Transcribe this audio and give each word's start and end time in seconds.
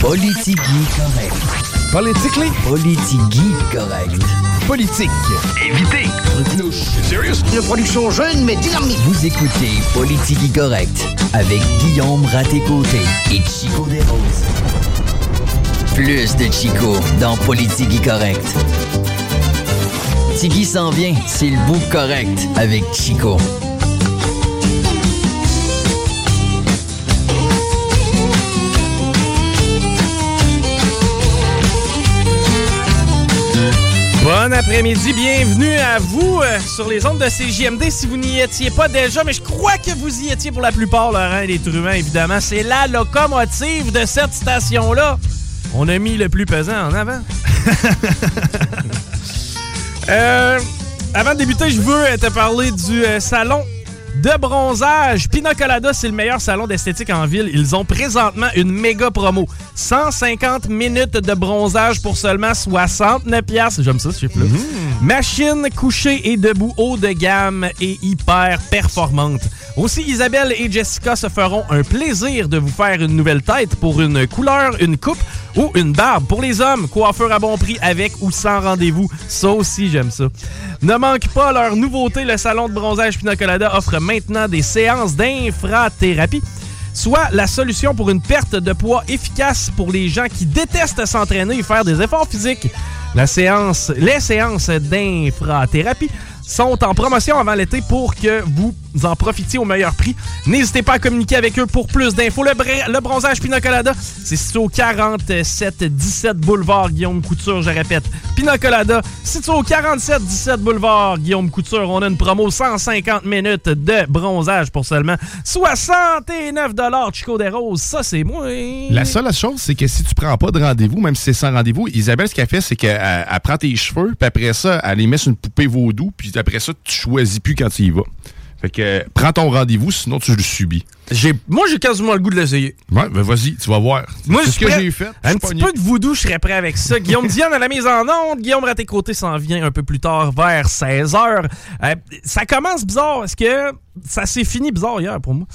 Politigui 0.00 0.56
correct. 0.96 1.34
Politically? 1.92 2.50
Politigui 2.66 3.52
correct. 3.70 4.22
Politique. 4.66 5.10
Évitez. 5.62 6.08
Une 7.54 7.62
production 7.62 8.10
jeune 8.10 8.44
mais 8.44 8.56
dynamique. 8.56 8.96
Vous 9.04 9.26
écoutez 9.26 9.72
Politigui 9.92 10.50
correct 10.50 11.06
avec 11.34 11.60
Guillaume 11.80 12.24
Raté-Côté 12.24 13.00
et 13.30 13.42
Chico 13.46 13.86
Desroses. 13.90 14.44
Plus 15.94 16.34
de 16.36 16.50
Chico 16.50 16.96
dans 17.20 17.36
Politigui 17.36 18.00
correct. 18.00 18.54
Tigui 20.38 20.64
s'en 20.64 20.88
vient, 20.88 21.14
c'est 21.26 21.50
le 21.50 21.58
bout 21.66 21.82
correct 21.90 22.48
avec 22.56 22.84
Chico. 22.94 23.36
Bon 34.42 34.54
après-midi, 34.54 35.12
bienvenue 35.12 35.74
à 35.74 35.98
vous 35.98 36.40
euh, 36.40 36.58
sur 36.60 36.88
les 36.88 37.04
ondes 37.04 37.18
de 37.18 37.26
CJMD 37.26 37.90
si 37.90 38.06
vous 38.06 38.16
n'y 38.16 38.40
étiez 38.40 38.70
pas 38.70 38.88
déjà, 38.88 39.22
mais 39.22 39.34
je 39.34 39.42
crois 39.42 39.76
que 39.76 39.90
vous 39.90 40.22
y 40.22 40.30
étiez 40.30 40.50
pour 40.50 40.62
la 40.62 40.72
plupart, 40.72 41.12
Laurent 41.12 41.40
et 41.40 41.46
les 41.46 41.58
truands, 41.58 41.90
évidemment. 41.90 42.40
C'est 42.40 42.62
la 42.62 42.86
locomotive 42.86 43.92
de 43.92 44.06
cette 44.06 44.32
station-là. 44.32 45.18
On 45.74 45.86
a 45.88 45.98
mis 45.98 46.16
le 46.16 46.30
plus 46.30 46.46
pesant 46.46 46.88
en 46.88 46.94
avant. 46.94 47.20
Euh, 50.08 50.58
avant 51.14 51.34
de 51.34 51.38
débuter, 51.38 51.70
je 51.70 51.80
veux 51.80 52.18
te 52.18 52.32
parler 52.32 52.72
du 52.72 53.04
euh, 53.04 53.20
salon 53.20 53.62
de 54.16 54.38
bronzage. 54.38 55.28
Pina 55.28 55.54
Colada, 55.54 55.92
c'est 55.92 56.08
le 56.08 56.14
meilleur 56.14 56.40
salon 56.40 56.66
d'esthétique 56.66 57.10
en 57.10 57.26
ville. 57.26 57.50
Ils 57.52 57.74
ont 57.74 57.84
présentement 57.84 58.48
une 58.56 58.70
méga 58.70 59.10
promo. 59.10 59.46
150 59.74 60.68
minutes 60.68 61.12
de 61.14 61.34
bronzage 61.34 62.02
pour 62.02 62.16
seulement 62.16 62.54
69 62.54 63.42
pièces. 63.42 63.80
J'aime 63.80 63.98
ça 63.98 64.12
ce 64.12 64.20
chiffre-là. 64.20 64.46
Machine 65.00 65.68
couchée 65.74 66.30
et 66.30 66.36
debout 66.36 66.74
haut 66.76 66.96
de 66.96 67.08
gamme 67.08 67.68
et 67.80 67.98
hyper 68.02 68.60
performante. 68.70 69.42
Aussi, 69.76 70.02
Isabelle 70.02 70.54
et 70.58 70.70
Jessica 70.70 71.16
se 71.16 71.28
feront 71.28 71.64
un 71.70 71.82
plaisir 71.82 72.48
de 72.48 72.58
vous 72.58 72.68
faire 72.68 73.00
une 73.00 73.16
nouvelle 73.16 73.42
tête 73.42 73.76
pour 73.76 74.00
une 74.00 74.26
couleur, 74.26 74.76
une 74.80 74.98
coupe 74.98 75.18
ou 75.56 75.70
une 75.74 75.92
barbe. 75.92 76.26
Pour 76.26 76.42
les 76.42 76.60
hommes, 76.60 76.88
coiffeur 76.88 77.32
à 77.32 77.38
bon 77.38 77.56
prix 77.58 77.78
avec 77.80 78.12
ou 78.20 78.30
sans 78.30 78.60
rendez-vous. 78.60 79.08
Ça 79.28 79.50
aussi, 79.50 79.90
j'aime 79.90 80.10
ça. 80.10 80.24
Ne 80.82 80.96
manque 80.96 81.28
pas 81.28 81.52
leur 81.52 81.76
nouveauté. 81.76 82.24
Le 82.24 82.36
salon 82.36 82.68
de 82.68 82.74
bronzage 82.74 83.18
Pina 83.18 83.36
Colada 83.36 83.74
offre 83.76 83.98
maintenant 83.98 84.48
des 84.48 84.62
séances 84.62 85.14
d'infrathérapie 85.14 86.42
soit 86.92 87.28
la 87.32 87.46
solution 87.46 87.94
pour 87.94 88.10
une 88.10 88.20
perte 88.20 88.56
de 88.56 88.72
poids 88.72 89.04
efficace 89.08 89.70
pour 89.76 89.92
les 89.92 90.08
gens 90.08 90.26
qui 90.26 90.46
détestent 90.46 91.06
s'entraîner 91.06 91.58
et 91.58 91.62
faire 91.62 91.84
des 91.84 92.02
efforts 92.02 92.26
physiques. 92.28 92.68
La 93.14 93.26
séance, 93.26 93.92
les 93.96 94.20
séances 94.20 94.70
d'infrathérapie 94.70 96.10
sont 96.50 96.82
en 96.84 96.94
promotion 96.94 97.38
avant 97.38 97.54
l'été 97.54 97.80
pour 97.88 98.14
que 98.14 98.42
vous 98.44 98.74
en 99.04 99.14
profitiez 99.14 99.58
au 99.58 99.64
meilleur 99.64 99.94
prix. 99.94 100.16
N'hésitez 100.46 100.82
pas 100.82 100.94
à 100.94 100.98
communiquer 100.98 101.36
avec 101.36 101.58
eux 101.58 101.66
pour 101.66 101.86
plus 101.86 102.14
d'infos. 102.14 102.42
Le, 102.42 102.50
le 102.92 103.00
bronzage 103.00 103.40
Pina 103.40 103.60
Colada, 103.60 103.92
c'est 104.24 104.36
situé 104.36 104.58
au 104.58 104.68
47-17 104.68 106.32
boulevard 106.34 106.90
Guillaume 106.90 107.22
Couture, 107.22 107.62
je 107.62 107.70
répète. 107.70 108.04
Pina 108.34 108.58
Colada, 108.58 109.00
situé 109.22 109.52
au 109.52 109.62
47-17 109.62 110.56
boulevard 110.56 111.18
Guillaume 111.18 111.50
Couture. 111.50 111.88
On 111.88 112.02
a 112.02 112.08
une 112.08 112.16
promo 112.16 112.50
150 112.50 113.24
minutes 113.24 113.68
de 113.68 114.06
bronzage 114.08 114.70
pour 114.70 114.84
seulement 114.84 115.16
69 115.44 116.72
Chico 117.12 117.38
des 117.38 117.48
Roses. 117.48 117.82
Ça, 117.82 118.02
c'est 118.02 118.24
moi. 118.24 118.46
La 118.90 119.04
seule 119.04 119.32
chose, 119.32 119.60
c'est 119.60 119.74
que 119.76 119.86
si 119.86 120.02
tu 120.02 120.14
prends 120.14 120.36
pas 120.36 120.50
de 120.50 120.60
rendez-vous, 120.60 121.00
même 121.00 121.14
si 121.14 121.24
c'est 121.24 121.32
sans 121.32 121.52
rendez-vous, 121.52 121.86
Isabelle, 121.88 122.28
ce 122.28 122.34
qu'elle 122.34 122.48
fait, 122.48 122.60
c'est 122.60 122.76
qu'elle 122.76 123.00
elle 123.00 123.40
prend 123.40 123.56
tes 123.56 123.74
cheveux, 123.76 124.14
puis 124.18 124.26
après 124.26 124.52
ça, 124.52 124.80
elle 124.82 124.98
les 124.98 125.06
met 125.06 125.16
sur 125.16 125.30
une 125.30 125.36
poupée 125.36 125.66
vaudou, 125.66 126.12
puis 126.16 126.32
après 126.40 126.60
ça, 126.60 126.72
tu 126.84 126.92
choisis 126.92 127.38
plus 127.38 127.54
quand 127.54 127.68
tu 127.68 127.84
y 127.84 127.90
vas. 127.90 128.02
Fait 128.60 128.68
que 128.68 128.82
euh, 128.82 129.04
prends 129.14 129.32
ton 129.32 129.50
rendez-vous, 129.50 129.90
sinon 129.90 130.18
tu 130.18 130.36
le 130.36 130.42
subis. 130.42 130.84
J'ai, 131.10 131.32
moi, 131.48 131.64
j'ai 131.70 131.78
quasiment 131.78 132.12
le 132.12 132.18
goût 132.18 132.28
de 132.28 132.36
l'essayer. 132.36 132.76
Ouais, 132.92 133.08
ben 133.08 133.22
vas-y, 133.22 133.56
tu 133.56 133.70
vas 133.70 133.78
voir. 133.78 134.04
Moi, 134.26 134.42
c'est 134.44 134.50
ce 134.50 134.58
que 134.58 134.70
j'ai 134.70 134.90
fait. 134.90 135.08
Un 135.24 135.36
petit 135.36 135.54
peu 135.54 135.72
de 135.72 135.78
voodoo, 135.78 136.14
je 136.14 136.20
serais 136.20 136.38
prêt 136.38 136.52
avec 136.52 136.76
ça. 136.76 137.00
Guillaume 137.00 137.26
Diane 137.26 137.54
à 137.54 137.58
la 137.58 137.68
mise 137.68 137.86
en 137.86 138.02
onde. 138.02 138.40
Guillaume 138.40 138.64
Raté-Côté 138.64 139.14
s'en 139.14 139.36
vient 139.38 139.64
un 139.64 139.70
peu 139.70 139.82
plus 139.82 139.98
tard, 139.98 140.32
vers 140.32 140.66
16h. 140.66 141.48
ça 142.22 142.44
commence 142.44 142.84
bizarre, 142.84 143.20
parce 143.20 143.34
que 143.34 143.72
ça 144.06 144.26
s'est 144.26 144.44
fini 144.44 144.72
bizarre 144.72 145.00
hier 145.00 145.18
pour 145.20 145.34
moi. 145.34 145.46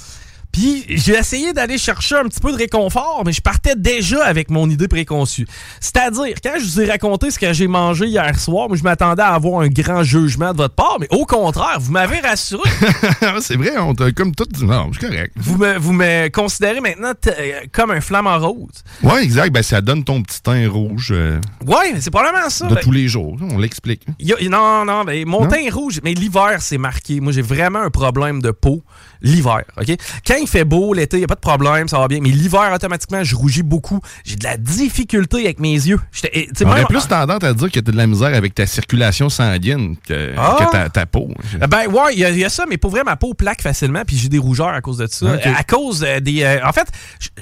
Puis 0.56 0.86
j'ai 0.88 1.12
essayé 1.12 1.52
d'aller 1.52 1.76
chercher 1.76 2.14
un 2.14 2.24
petit 2.24 2.40
peu 2.40 2.50
de 2.50 2.56
réconfort, 2.56 3.22
mais 3.26 3.32
je 3.32 3.42
partais 3.42 3.76
déjà 3.76 4.24
avec 4.24 4.48
mon 4.50 4.70
idée 4.70 4.88
préconçue. 4.88 5.46
C'est-à-dire, 5.80 6.36
quand 6.42 6.54
je 6.58 6.64
vous 6.64 6.80
ai 6.80 6.86
raconté 6.90 7.30
ce 7.30 7.38
que 7.38 7.52
j'ai 7.52 7.66
mangé 7.66 8.06
hier 8.06 8.38
soir, 8.38 8.66
moi, 8.68 8.76
je 8.78 8.82
m'attendais 8.82 9.20
à 9.22 9.34
avoir 9.34 9.60
un 9.60 9.68
grand 9.68 10.02
jugement 10.02 10.52
de 10.52 10.56
votre 10.56 10.74
part, 10.74 10.96
mais 10.98 11.08
au 11.10 11.26
contraire, 11.26 11.76
vous 11.78 11.92
m'avez 11.92 12.20
rassuré. 12.20 12.70
c'est 13.40 13.56
vrai, 13.56 13.76
on 13.76 13.94
t'a 13.94 14.10
comme 14.12 14.34
tout 14.34 14.46
dit. 14.50 14.64
Non, 14.64 14.90
c'est 14.98 15.06
correct. 15.06 15.32
vous, 15.36 15.58
me, 15.58 15.76
vous 15.78 15.92
me 15.92 16.28
considérez 16.28 16.80
maintenant 16.80 17.12
euh, 17.26 17.60
comme 17.70 17.90
un 17.90 18.00
flamant 18.00 18.38
rose. 18.38 18.82
Ouais, 19.02 19.22
exact. 19.24 19.52
Ben, 19.52 19.62
ça 19.62 19.82
donne 19.82 20.04
ton 20.04 20.22
petit 20.22 20.40
teint 20.40 20.66
rouge 20.70 21.10
euh, 21.12 21.38
mais 21.66 22.00
c'est 22.00 22.10
probablement 22.10 22.48
ça. 22.48 22.66
de 22.66 22.74
Ben, 22.76 22.80
tous 22.80 22.92
les 22.92 23.08
jours. 23.08 23.36
On 23.42 23.58
l'explique. 23.58 24.06
Non, 24.50 24.86
non, 24.86 25.04
mais 25.04 25.24
mon 25.26 25.42
Non? 25.42 25.48
teint 25.48 25.68
rouge, 25.70 26.00
mais 26.02 26.14
l'hiver, 26.14 26.56
c'est 26.60 26.78
marqué. 26.78 27.20
Moi, 27.20 27.32
j'ai 27.32 27.42
vraiment 27.42 27.80
un 27.80 27.90
problème 27.90 28.40
de 28.40 28.52
peau 28.52 28.82
l'hiver, 29.22 29.62
OK? 29.80 29.96
Quand 30.26 30.36
il 30.40 30.46
fait 30.46 30.64
beau, 30.64 30.92
l'été, 30.94 31.18
il 31.18 31.24
a 31.24 31.26
pas 31.26 31.34
de 31.34 31.40
problème, 31.40 31.88
ça 31.88 31.98
va 31.98 32.08
bien. 32.08 32.20
Mais 32.20 32.30
l'hiver, 32.30 32.70
automatiquement, 32.74 33.22
je 33.24 33.34
rougis 33.36 33.62
beaucoup. 33.62 34.00
J'ai 34.24 34.36
de 34.36 34.44
la 34.44 34.56
difficulté 34.56 35.44
avec 35.44 35.60
mes 35.60 35.72
yeux. 35.74 36.00
J'étais- 36.12 36.30
eh, 36.34 36.48
tu 36.54 36.64
On 36.64 36.84
plus 36.84 37.06
tendance 37.08 37.42
à 37.42 37.52
dire 37.54 37.70
que 37.70 37.80
t'as 37.80 37.92
de 37.92 37.96
la 37.96 38.06
misère 38.06 38.34
avec 38.34 38.54
ta 38.54 38.66
circulation 38.66 39.28
sanguine 39.28 39.96
que, 40.06 40.32
Ah! 40.36 40.56
que 40.58 40.70
ta, 40.70 40.88
ta 40.88 41.06
peau. 41.06 41.28
Euh, 41.60 41.66
Ben 41.66 41.86
ouais, 41.88 42.12
il 42.14 42.20
y, 42.20 42.24
a- 42.24 42.30
il 42.30 42.38
y 42.38 42.44
a 42.44 42.48
ça, 42.48 42.64
mais 42.68 42.76
pour 42.76 42.90
vrai, 42.90 43.02
ma 43.04 43.16
peau 43.16 43.34
plaque 43.34 43.62
facilement, 43.62 44.02
puis 44.06 44.16
j'ai 44.16 44.28
des 44.28 44.38
rougeurs 44.38 44.68
à 44.68 44.80
cause 44.80 44.98
de 44.98 45.06
ça. 45.06 45.36
À 45.56 45.64
cause 45.64 46.04
euh, 46.06 46.20
des... 46.20 46.42
euh, 46.42 46.58
en 46.66 46.72
fait, 46.72 46.86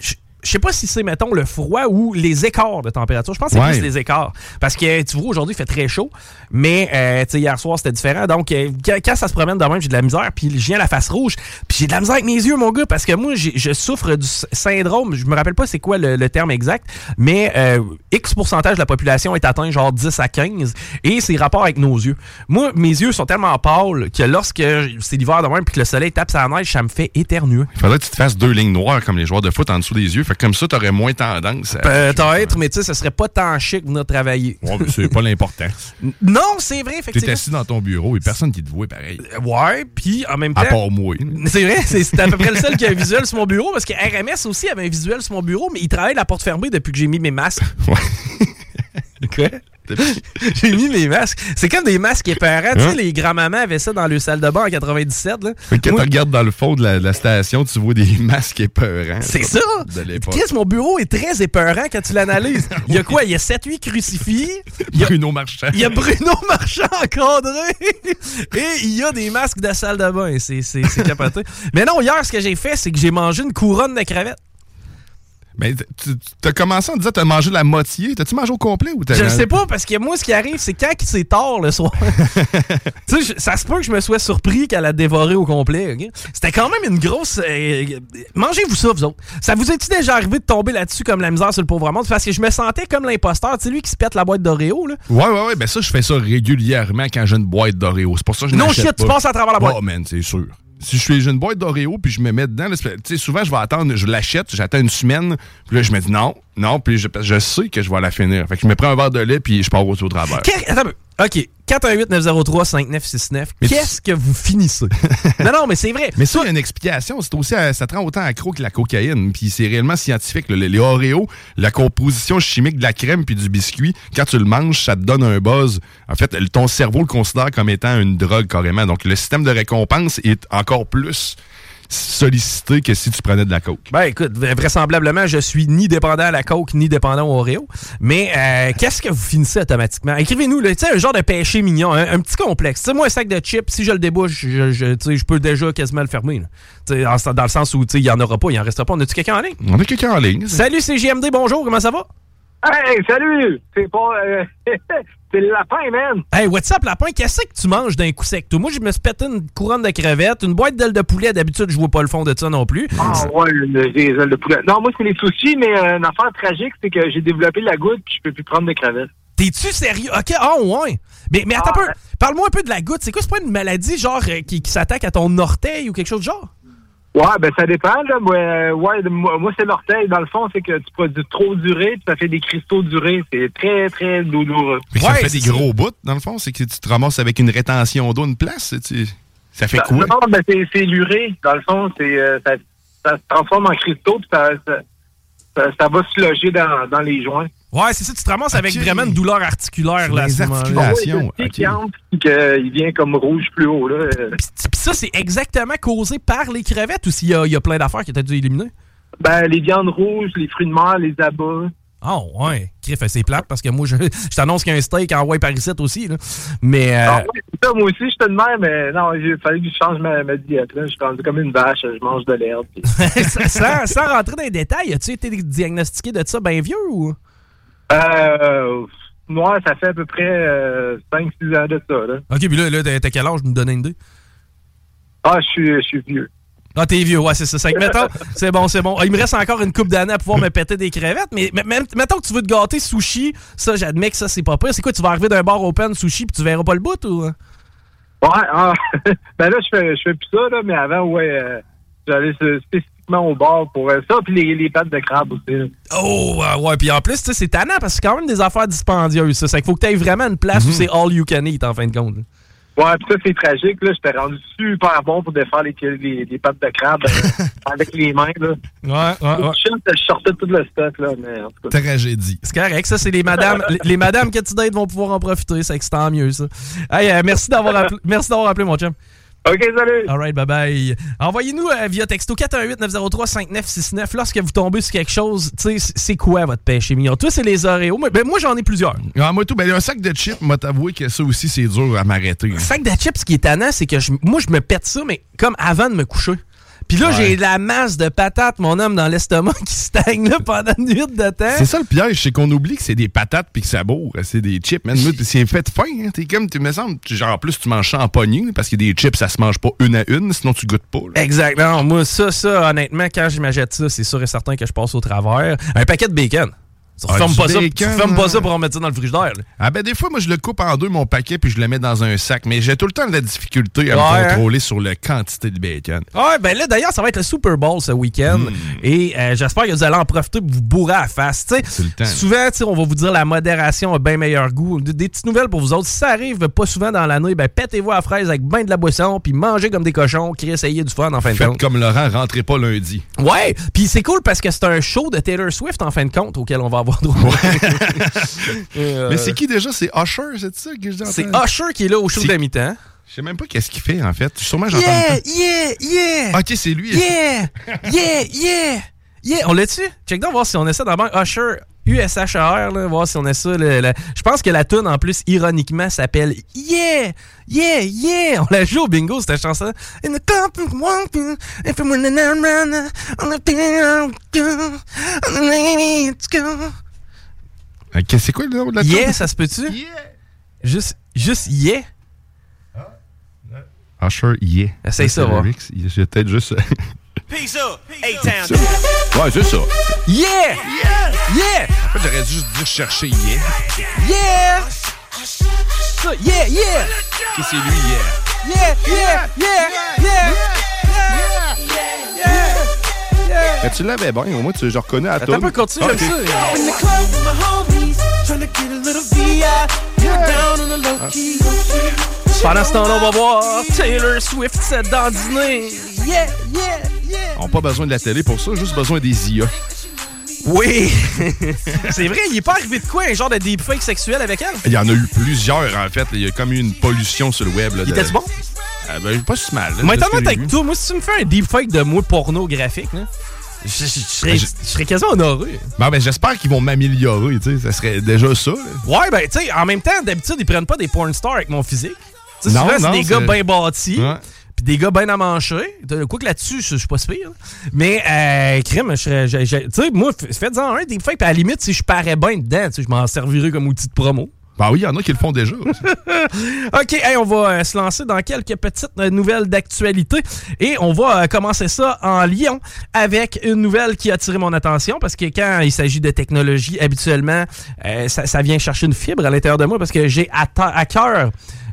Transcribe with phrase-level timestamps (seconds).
[0.01, 3.35] je- je sais pas si c'est, mettons, le froid ou les écarts de température.
[3.35, 3.73] Je pense que c'est Ouais.
[3.73, 4.33] plus les écarts.
[4.61, 6.11] Parce que, tu vois, aujourd'hui, il fait très chaud,
[6.51, 8.27] mais, euh, tu sais, hier soir, c'était différent.
[8.27, 10.67] Donc, euh, quand, quand ça se promène de même, j'ai de la misère, puis je
[10.67, 11.37] viens à la face rouge,
[11.69, 14.15] puis j'ai de la misère avec mes yeux, mon gars, parce que moi, je souffre
[14.17, 16.87] du syndrome, je me rappelle pas c'est quoi le, le terme exact,
[17.19, 17.81] mais euh,
[18.13, 20.75] X pourcentage de la population est atteint, genre 10 à 15,
[21.05, 22.17] et c'est rapport avec nos yeux.
[22.49, 24.63] Moi, mes yeux sont tellement pâles que lorsque
[25.01, 27.65] c'est l'hiver de même, puis que le soleil tape sa neige, ça me fait éternuer.
[27.75, 29.79] Il faudrait que tu te fasses deux lignes noires comme les joueurs de foot en
[29.79, 30.25] dessous des yeux.
[30.25, 31.79] Fait Fait que comme ça, t'aurais moins tendance à...
[31.79, 34.59] Peut-être, mais tu sais, ce serait pas tant chic de venir travailler.
[34.63, 35.67] Ouais, c'est pas l'important.
[36.21, 37.33] Non, c'est vrai, T'es effectivement.
[37.33, 39.21] assis dans ton bureau et personne qui te voit pareil.
[39.45, 40.63] Ouais, puis en même temps.
[40.63, 41.15] À part moi.
[41.47, 43.71] C'est vrai, c'est à peu près le seul qui a un visuel sur mon bureau
[43.73, 46.43] parce que RMS aussi avait un visuel sur mon bureau, mais il travaille la porte
[46.43, 47.63] fermée depuis que j'ai mis mes masques.
[49.35, 49.49] Quoi?
[50.55, 51.39] J'ai mis mes masques.
[51.57, 52.73] C'est comme des masques épeurants.
[52.75, 52.95] Tu sais, Hein?
[52.97, 55.45] les grands-mamans avaient ça dans le salle de bain en 97.
[55.45, 55.53] Là.
[55.59, 57.95] Fait que Quand tu regardes dans le fond de la, de la station, tu vois
[57.95, 59.21] des masques épeurants.
[59.23, 59.61] C'est ça!
[60.31, 62.69] Chris, mon bureau est très épeurant quand tu l'analyses.
[62.89, 63.25] Il y a quoi?
[63.25, 64.49] Il y a 7-8 crucifix.
[64.93, 65.69] Il y a, Bruno Marchand.
[65.73, 67.77] il y a Bruno Marchand encadré.
[68.57, 70.37] Et il y a des masques de salle de bain.
[70.39, 71.43] C'est capoté.
[71.75, 74.39] Mais non, hier, ce que j'ai fait, c'est que j'ai mangé une couronne de crevettes.
[75.59, 75.85] Mais t-
[76.43, 78.15] tu as commencé en disant que t'as mangé la moitié.
[78.15, 80.33] T'as-tu mangé au complet ou t'as Je ne sais pas, parce que moi, ce qui
[80.33, 81.93] arrive, c'est quand c'est tard le soir.
[83.09, 85.97] tu sais, ça se peut que je me sois surpris qu'elle a dévoré au complet.
[86.33, 87.41] C'était quand même une grosse.
[87.49, 87.85] euh,
[88.35, 89.17] Mangez-vous ça, vous autres.
[89.41, 92.07] Ça vous est-tu déjà arrivé de tomber là-dessus comme la misère sur le pauvre monde?
[92.09, 93.57] Parce que je me sentais comme l'imposteur.
[93.59, 94.97] Tu sais, lui qui se pète la boîte d'Oreo, là.
[95.11, 95.55] Ouais, ouais, ouais.
[95.57, 98.15] Ben ça, je fais ça régulièrement quand j'ai une boîte d'Oreo.
[98.17, 99.15] C'est pour ça que je Non shit, tu pas.
[99.15, 99.75] passes à travers la boîte.
[99.79, 100.47] Oh, man, c'est sûr.
[100.85, 102.67] Si je suis une boîte d'Oreo puis je me mets dedans,
[103.17, 105.37] souvent je vais attendre, je l'achète, j'attends une semaine,
[105.67, 108.11] puis là je me dis non, non, puis je, je sais que je vais la
[108.11, 108.47] finir.
[108.47, 110.39] Fait que je me prends un verre de lait puis je pars au, au travers.
[110.69, 110.91] Attends.
[111.25, 111.49] OK.
[111.69, 113.47] 418-903-5969.
[113.61, 114.87] Mais tu- Qu'est-ce que vous finissez?
[115.45, 116.11] non, non, mais c'est vrai.
[116.17, 117.21] Mais ça, il y a une explication.
[117.21, 119.33] C'est aussi, à- ça te rend autant accro que la cocaïne.
[119.33, 120.47] Puis c'est réellement scientifique.
[120.49, 124.85] Les, Oreos, la composition chimique de la crème puis du biscuit, quand tu le manges,
[124.85, 125.81] ça te donne un buzz.
[126.09, 128.87] En fait, ton cerveau le considère comme étant une drogue carrément.
[128.87, 131.37] Donc le système de récompense est encore plus
[131.89, 133.81] sollicité que si tu prenais de la coke?
[133.93, 137.67] Ben écoute, vraisemblablement, je suis ni dépendant à la coke ni dépendant au Oreo.
[138.01, 140.17] Mais euh, qu'est-ce que vous finissez automatiquement?
[140.17, 142.83] Écrivez-nous, là, tu sais, un genre de péché mignon, un, un petit complexe.
[142.83, 145.73] Tu sais, moi, un sac de chips, si je le débouche, je, je, peux déjà
[145.73, 146.41] quasiment le fermer.
[146.41, 147.15] là.
[147.15, 148.95] En- dans le sens où il n'y en aura pas, il en restera pas.
[148.95, 149.55] On a-tu quelqu'un en ligne?
[149.69, 150.47] On a quelqu'un en ligne.
[150.47, 152.07] Salut, c'est JMD, bonjour, comment ça va?
[152.65, 153.61] Hey, salut!
[153.77, 154.11] C'est pas.
[154.25, 154.45] euh,
[155.31, 156.23] c'est le lapin, man!
[156.33, 157.07] Hey, what's up, lapin?
[157.15, 158.49] Qu'est-ce que tu manges d'un coup sec?
[158.49, 158.59] toi?
[158.59, 161.33] Moi, je me suis pété une couronne de crevettes, une boîte d'ailes de poulet.
[161.35, 162.89] D'habitude, je vois pas le fond de ça non plus.
[162.99, 164.59] Ah, ouais, le- les ailes de poulet.
[164.67, 167.77] Non, moi, c'est les sushis, mais euh, une affaire tragique, c'est que j'ai développé la
[167.77, 169.11] goutte puis je peux plus prendre de crevettes.
[169.37, 170.11] T'es-tu sérieux?
[170.17, 170.99] Ok, ah ouais.
[171.33, 171.93] Mais, mais attends Ah, un peu.
[172.21, 173.01] Parle-moi un peu de la goutte.
[173.03, 173.21] C'est quoi?
[173.21, 176.21] C'est pas une maladie genre euh, qui, qui s'attaque à ton orteil ou quelque chose
[176.21, 176.55] de genre?
[177.15, 178.19] Ouais, ben ça dépend, là.
[178.21, 180.09] Moi, euh, ouais, de- moi, moi, c'est l'orteil.
[180.09, 183.23] Dans le fond, c'est que tu produis trop d'urée puis ça fait des cristaux d'urée.
[183.33, 184.81] C'est très, très douloureux.
[184.93, 186.39] Que ça Ouais, fait des gros bouts, dans le fond.
[186.39, 188.75] C'est que tu te ramasses avec une rétention d'eau, une place.
[188.85, 189.07] tu-
[189.53, 189.99] Ça fait quoi?
[190.07, 191.33] Non, ben c'est, l'urée.
[191.45, 192.55] Dans le fond, c'est euh, ça,
[193.05, 194.79] ça se transforme en cristaux puis ça, ça,
[195.57, 197.47] ça, ça va se loger dans, dans les joints.
[197.75, 198.13] Ouais, c'est ça.
[198.17, 200.13] Tu te ramasses avec vraiment une douleur articulaire.
[200.13, 201.19] Là, Les articulations.
[201.19, 201.35] Oui, ok.
[201.39, 204.07] c'est qui entre, puis qu'il vient comme rouge plus haut, là.
[204.17, 207.57] Puis puis ça, c'est exactement causé par les crevettes ou s'il y a, il y
[207.57, 208.71] a plein d'affaires qui étaient dû éliminer?
[209.21, 211.69] Ben, les viandes rouges, les fruits de mer, les abats.
[212.07, 212.71] Oh, ouais.
[212.83, 213.97] Criff, c'est plate parce que moi, je,
[214.31, 216.07] je t'annonce qu'il y a un steak en white parisite aussi.
[216.09, 216.17] Là.
[216.61, 216.95] Mais.
[216.95, 217.25] euh, Ah
[217.63, 220.37] ça, moi aussi, je te demande, mais non, il fallait que je change ma, ma
[220.37, 220.75] diète.
[220.75, 220.83] Là.
[220.83, 222.67] Je suis rendu comme une vache, je mange de l'herbe.
[222.75, 222.83] puis-
[223.49, 227.15] sans, sans rentrer dans les détails, as-tu été diagnostiqué de ça bien vieux ou?
[227.93, 228.87] Euh,
[229.29, 232.07] moi, ça fait à peu près euh, 5-6 ans de ça.
[232.07, 232.19] Là.
[232.31, 233.43] Ok, puis là, là t'as quel âge?
[233.43, 233.97] Me donner une idée?
[235.23, 236.29] Ah, je suis, je suis vieux.
[236.77, 237.69] Ah, t'es vieux, ouais, c'est ça.
[237.79, 238.97] Mettons, c'est bon, c'est bon.
[238.99, 241.51] Ah, Il me reste encore une coupe d'années à pouvoir me péter des crevettes, mais
[241.55, 244.75] mettons que tu veux te gâter sushi, ça, j'admets que ça, c'est pas pire.
[244.75, 247.03] C'est quoi, tu vas arriver d'un bar open sushi puis tu verras pas le bout
[247.05, 247.25] ou?
[247.25, 247.33] Ouais,
[248.53, 248.73] ah,
[249.39, 251.61] ben là, je fais, je fais plus ça, là, mais avant, ouais, euh,
[252.09, 252.33] j'allais
[253.13, 255.73] au bar pour euh, ça, puis les, les pâtes de crabe aussi.
[255.97, 256.77] Oh, ouais, ouais.
[256.77, 259.37] Puis en plus, tu sais, c'est tannant parce que c'est quand même des affaires dispendieuses,
[259.37, 259.49] ça.
[259.49, 261.63] C'est qu'il faut que tu aies vraiment une place où c'est all you can eat,
[261.65, 262.17] en fin de compte.
[262.77, 263.79] Ouais, puis ça, c'est tragique.
[263.83, 267.95] Là, j'étais rendu super bon pour défaire les, les, les pâtes de crabe euh, avec
[267.95, 268.33] les mains.
[268.37, 268.49] Là.
[268.83, 269.53] Ouais, ouais, ouais.
[269.65, 271.81] Je, je sortais tout le stock, là, mais en tout cas.
[271.81, 272.41] Tragédie.
[272.43, 275.21] C'est correct, ça, c'est les madames, les, les madames que tu dates vont pouvoir en
[275.21, 276.47] profiter, c'est que c'est tant mieux, ça.
[276.91, 278.93] Hey, euh, merci d'avoir appelé, merci d'avoir appelé, mon chum.
[279.47, 280.07] OK, salut!
[280.09, 280.97] All right, bye bye.
[281.21, 285.51] Envoyez-nous euh, via texto 418-903-5969 lorsque vous tombez sur quelque chose.
[285.59, 287.15] Tu sais, c'est quoi votre péché mignon?
[287.17, 287.99] Toi, c'est les Oreos.
[287.99, 288.97] Moi, ben, moi j'en ai plusieurs.
[289.19, 291.95] Ah, moi, tout, ben, un sac de chips, moi, t'avouer que ça aussi, c'est dur
[291.99, 292.47] à m'arrêter.
[292.49, 294.87] Le sac de chips, ce qui est tannant, c'est que je- moi, je me pète
[294.87, 296.33] ça, mais comme avant de me coucher.
[296.89, 297.15] Puis là, Ouais.
[297.17, 301.07] j'ai la masse de patates, mon homme, dans l'estomac qui stagne là pendant une nuit
[301.07, 301.55] de temps.
[301.57, 304.13] C'est ça le piège, c'est qu'on oublie que c'est des patates puis que ça bourre.
[304.23, 304.97] C'est des chips, man.
[304.97, 305.83] C'est fait fin.
[305.85, 306.11] Hein.
[306.13, 308.77] T'es comme, tu me semble, genre, en plus, tu manges ça en poignée parce que
[308.77, 311.01] des chips, ça se mange pas une à une, sinon tu goûtes pas.
[311.15, 311.23] là.
[311.23, 311.83] Exactement.
[311.85, 314.95] Moi, ça, ça, honnêtement, quand je m'achète ça, c'est sûr et certain que je passe
[314.95, 315.57] au travers.
[315.75, 316.51] Un paquet de bacon.
[317.01, 318.41] Tu refermes pas, ça, tu bacon, refermes pas ça hein.
[318.43, 319.23] pour en mettre ça dans le frigidaire.
[319.37, 319.43] là.
[319.59, 321.67] Ah ben des fois, moi, je le coupe en deux, mon paquet, puis je le
[321.69, 322.47] mets dans un sac.
[322.47, 324.29] Mais j'ai tout le temps de la difficulté à Ouais, me hein?
[324.35, 326.01] contrôler sur la quantité de bacon.
[326.15, 328.39] Ouais, ben là, d'ailleurs, ça va être le Super Bowl ce week-end.
[328.39, 328.49] Hmm.
[328.83, 331.47] Et euh, j'espère que vous allez en profiter pour vous bourrer à la face.
[331.51, 332.05] Le temps.
[332.05, 334.81] Souvent, on va vous dire la modération a bien meilleur goût.
[334.81, 335.89] Des, des petites nouvelles pour vous autres.
[335.89, 338.71] Si ça arrive pas souvent dans l'année, ben pétez-vous à la fraise avec ben de
[338.71, 341.49] la boisson, puis mangez comme des cochons, qui essayez du fun en fin de Faites
[341.49, 341.61] compte.
[341.61, 343.03] comme Laurent, rentrez pas lundi.
[343.19, 346.13] Ouais, puis c'est cool parce que c'est un show de Taylor Swift en fin de
[346.13, 347.35] compte auquel on va avoir droit.
[348.77, 349.73] Euh, Mais c'est qui déjà?
[349.73, 351.13] C'est Usher, c'est ça que je dis?
[351.13, 352.77] C'est Usher qui est là au show de mi-temps.
[353.09, 354.37] Je sais même pas qu'est-ce qu'il fait, en fait.
[354.39, 355.21] Sûrement, j'entends Yeah, pas.
[355.25, 356.39] yeah, yeah!
[356.39, 356.95] Ok, c'est lui.
[356.97, 357.47] Yeah!
[357.93, 358.23] Yeah!
[358.33, 358.81] Yeah!
[359.23, 359.39] Yeah!
[359.49, 359.83] On l'a-tu?
[360.07, 363.57] Check donc, voir si on essaie d'abord Usher USHR, là, voir si on a ça.
[363.57, 367.13] le- le- Je pense que la tune en plus, ironiquement, s'appelle Yeah!
[367.47, 367.83] Yeah!
[367.83, 368.43] Yeah!
[368.43, 369.73] On la joue au bingo, cette chanson.
[370.05, 372.75] In the company walking, if I'm running around,
[373.23, 374.79] on the thing I'm doing,
[375.29, 376.39] on the lady it's go.
[377.95, 379.13] Ok, c'est quoi le nom de la Yeah, tune?
[379.13, 379.63] ça se peut-tu?
[380.63, 381.83] Juste, juste yeah?
[384.03, 384.69] Usher, yeah.
[384.85, 385.71] Essaye ça, lyrics.
[385.75, 386.55] J'ai peut-être juste...
[387.35, 388.47] Peace up, A-Town.
[388.53, 389.57] ouais, c'est ça.
[390.07, 390.55] Yeah!
[391.35, 391.67] Yeah!
[391.89, 393.41] En fait, j'aurais dû juste dire chercher yeah.
[394.09, 394.61] Yeah!
[396.01, 396.87] Ça, yeah, yeah!
[397.37, 398.55] Ok, c'est lui, yeah.
[398.55, 399.69] Yeah, yeah, yeah,
[400.01, 400.35] yeah!
[403.65, 405.39] Mais tu l'avais bien, au moins, tu, je reconnais à toi.
[405.67, 405.81] ça.
[412.45, 413.43] Pendant ce temps-là, on va voir
[413.75, 415.71] Taylor Swift se dandiner.
[416.07, 417.19] Yeah, yeah, yeah!
[417.39, 419.47] On n'a pas besoin de la télé pour ça, juste besoin des IA.
[420.45, 420.93] Oui!
[421.91, 423.05] C'est vrai, il est pas arrivé de quoi?
[423.09, 424.55] Un genre de deepfake sexuel avec elle?
[424.67, 426.07] Il y en a eu plusieurs, en fait.
[426.13, 427.75] Il y a comme eu une pollution sur le web.
[427.77, 428.23] Là, Il de- était bon?
[428.91, 429.73] Ah, ben, pas si mal.
[429.83, 433.07] là, j'ai avec toi, moi, si tu me fais un deepfake de moi pornographique, là,
[433.65, 435.59] je, je- je serais, Ben, je- serais quasiment honoré.
[435.79, 437.63] Bon, ben, j'espère qu'ils vont m'améliorer, tu sais.
[437.63, 438.51] Ça serait déjà ça.
[438.51, 438.57] là.
[438.87, 441.49] Ouais, ben, tu sais, en même temps, d'habitude, ils prennent pas des porn stars avec
[441.49, 441.93] mon physique.
[442.45, 444.01] Tu sais, Non, souvent, c'est des gars bien bâtis.
[444.01, 444.15] Ouais.
[444.57, 445.65] Puis des gars bien à manger.
[446.09, 447.31] Quoi que là-dessus, je suis pas si pire.
[447.73, 451.73] Mais, euh, je- Tu sais, moi, faites-en un, des fois, puis à la limite, si
[451.73, 454.31] je parais bien dedans, je m'en servirais comme outil de promo.
[454.57, 455.57] Ben oui, il y en a qui le font déjà.
[456.73, 460.19] OK, hey, on va euh, se lancer dans quelques petites euh, nouvelles d'actualité
[460.61, 462.61] et on va euh, commencer ça en Lyon
[462.93, 466.79] avec une nouvelle qui a attiré mon attention parce que quand il s'agit de technologie,
[466.79, 467.45] habituellement,
[468.07, 470.87] ça, ça vient chercher une fibre à l'intérieur de moi parce que j'ai à, à
[470.87, 471.31] cœur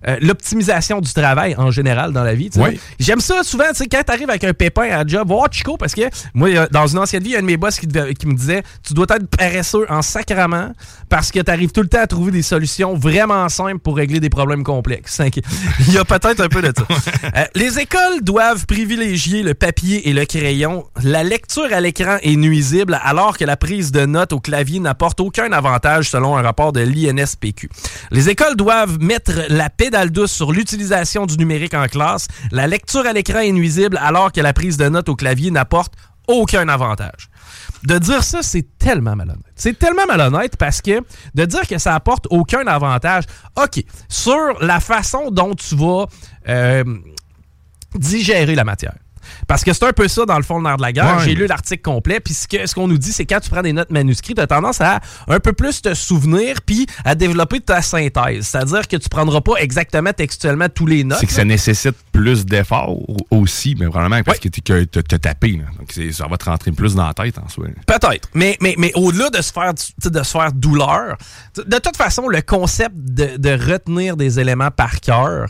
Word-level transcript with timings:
euh, 0.08 0.18
l'optimisation 0.22 1.00
du 1.02 1.12
travail 1.14 1.56
en 1.58 1.72
général 1.72 2.12
dans 2.14 2.24
la 2.24 2.34
vie. 2.34 2.50
Oui. 2.56 2.80
J'aime 3.00 3.20
ça 3.20 3.44
souvent, 3.44 3.66
tu 3.70 3.76
sais, 3.76 3.88
quand 3.88 4.04
t'arrives 4.04 4.30
avec 4.30 4.44
un 4.44 4.54
pépin 4.54 4.90
à 4.92 5.06
job, 5.06 5.28
voir 5.28 5.48
Chico, 5.52 5.78
parce 5.78 5.94
que 5.94 6.04
moi, 6.34 6.68
dans 6.72 6.88
une 6.88 7.00
ancienne 7.00 7.24
vie, 7.24 7.30
il 7.30 7.34
y 7.34 7.36
a 7.36 7.40
un 7.40 7.42
de 7.42 7.48
mes 7.48 7.58
boss 7.58 7.80
qui, 7.80 7.88
devait- 7.88 8.14
qui 8.14 8.28
me 8.28 8.34
disait 8.34 8.64
Tu 8.86 8.94
dois 8.94 9.06
être 9.10 9.28
paresseux 9.28 9.86
en 9.90 10.02
sacrament 10.02 10.74
parce 11.10 11.32
que 11.32 11.40
t'arrives 11.40 11.72
tout 11.72 11.82
le 11.82 11.88
temps 11.90 12.02
à 12.02 12.08
trouver 12.08 12.32
des 12.32 12.42
solutions 12.42 12.96
vraiment 12.96 13.48
simples 13.50 13.80
pour 13.80 13.98
régler 13.98 14.20
des 14.20 14.30
problèmes 14.30 14.64
complexes. 14.64 15.22
Il 15.88 15.94
y 15.94 15.98
a 15.98 16.06
peut-être 16.06 16.42
un 16.42 16.48
peu 16.50 16.62
de 16.62 16.72
ça. 16.76 16.84
Euh, 17.36 17.46
les 17.56 17.80
écoles 17.80 18.22
doivent 18.24 18.66
privilégier 18.66 19.42
le 19.44 19.54
papier 19.54 20.10
et 20.10 20.14
le 20.14 20.26
crayon. 20.26 20.86
La 21.04 21.24
lecture 21.24 21.68
à 21.72 21.80
l'écran 21.80 22.18
est 22.22 22.36
nuisible 22.36 23.00
alors 23.04 23.38
que 23.38 23.46
la 23.46 23.56
prise 23.56 23.92
de 23.92 24.06
notes 24.06 24.34
au 24.34 24.40
clavier 24.40 24.80
n'apporte 24.80 25.20
aucun 25.22 25.52
avantage 25.54 26.10
selon 26.10 26.36
un 26.36 26.42
rapport 26.42 26.74
de 26.74 26.82
l'INSPQ. 26.82 27.70
Les 28.12 28.30
écoles 28.30 28.56
doivent 28.58 29.00
mettre 29.00 29.32
la 29.50 29.70
pédale 29.70 29.91
douce 30.12 30.32
sur 30.32 30.52
l'utilisation 30.52 31.26
du 31.26 31.38
numérique 31.38 31.74
en 31.74 31.88
classe. 31.88 32.28
La 32.52 32.68
lecture 32.68 33.06
à 33.06 33.14
l'écran 33.14 33.40
est 33.40 33.52
nuisible 33.52 33.98
alors 34.02 34.32
que 34.32 34.42
la 34.42 34.54
prise 34.54 34.78
de 34.78 34.90
notes 34.90 35.10
au 35.10 35.16
clavier 35.16 35.52
n'apporte 35.52 35.94
aucun 36.28 36.68
avantage. 36.70 37.30
De 37.84 37.98
dire 37.98 38.24
ça, 38.24 38.42
c'est 38.42 38.78
tellement 38.78 39.16
malhonnête. 39.16 39.44
C'est 39.56 39.78
tellement 39.78 40.06
malhonnête 40.06 40.56
parce 40.58 40.82
que 40.82 41.02
de 41.36 41.46
dire 41.46 41.68
que 41.68 41.78
ça 41.78 41.96
apporte 41.96 42.28
aucun 42.30 42.66
avantage, 42.68 43.24
OK, 43.62 43.84
sur 44.08 44.60
la 44.62 44.80
façon 44.80 45.32
dont 45.32 45.54
tu 45.56 45.76
vas 45.76 46.06
euh, 46.48 46.84
digérer 47.96 48.56
la 48.56 48.64
matière. 48.64 48.96
Parce 49.48 49.64
que 49.64 49.74
c'est 49.74 49.86
un 49.86 49.94
peu 49.94 50.08
ça, 50.08 50.26
dans 50.26 50.38
le 50.38 50.44
fond, 50.44 50.58
le 50.58 50.64
nerf 50.64 50.78
de 50.78 50.82
la 50.82 50.92
guerre. 50.92 51.18
Ouais. 51.18 51.26
J'ai 51.26 51.36
lu 51.36 51.48
l'article 51.48 51.82
complet, 51.82 52.20
puis 52.20 52.34
ce 52.34 52.48
que- 52.48 52.66
ce 52.66 52.74
qu'on 52.76 52.88
nous 52.88 52.98
dit, 52.98 53.12
c'est 53.12 53.26
quand 53.26 53.40
tu 53.40 53.50
prends 53.50 53.62
des 53.62 53.74
notes 53.74 53.92
manuscrites, 53.92 54.38
tu 54.38 54.42
as 54.42 54.48
tendance 54.48 54.82
à 54.82 55.00
un 55.28 55.40
peu 55.40 55.54
plus 55.54 55.82
te 55.82 55.94
souvenir, 55.94 56.62
puis 56.66 56.86
à 57.06 57.16
développer 57.16 57.60
ta 57.60 57.82
synthèse. 57.82 58.48
C'est-à-dire 58.48 58.88
que 58.88 58.98
tu 58.98 59.10
prendras 59.10 59.42
pas 59.42 59.56
exactement 59.60 60.14
textuellement 60.14 60.68
tous 60.74 60.86
les 60.86 61.04
notes. 61.04 61.20
C'est 61.20 61.28
que 61.28 61.34
ça 61.34 61.46
nécessite 61.46 61.96
plus 62.12 62.46
d'efforts 62.46 62.96
aussi, 63.30 63.76
mais 63.80 63.88
probablement 63.88 64.22
parce 64.24 64.40
que 64.40 64.50
tu 64.50 64.62
t'as 64.62 65.18
tapé. 65.20 65.52
là. 65.54 65.66
Donc, 65.80 65.92
ça 66.14 66.28
va 66.28 66.38
te 66.38 66.46
rentrer 66.46 66.72
plus 66.72 66.96
dans 66.96 67.08
la 67.08 67.14
tête 67.14 67.38
en 67.40 67.48
soi. 67.48 67.68
Peut-être. 67.88 68.30
Mais, 68.34 68.58
mais, 68.62 68.76
mais 68.78 68.92
au-delà 68.96 69.30
de 69.30 69.42
se 69.42 69.52
faire 69.52 69.74
de 69.74 70.24
se 70.24 70.32
faire 70.32 70.52
douleur, 70.54 71.18
de 71.56 71.78
toute 71.78 71.98
façon, 71.98 72.28
le 72.28 72.42
concept 72.42 72.96
de, 72.96 73.38
de 73.38 73.72
retenir 73.72 74.18
des 74.18 74.40
éléments 74.40 74.72
par 74.72 75.00
cœur, 75.00 75.48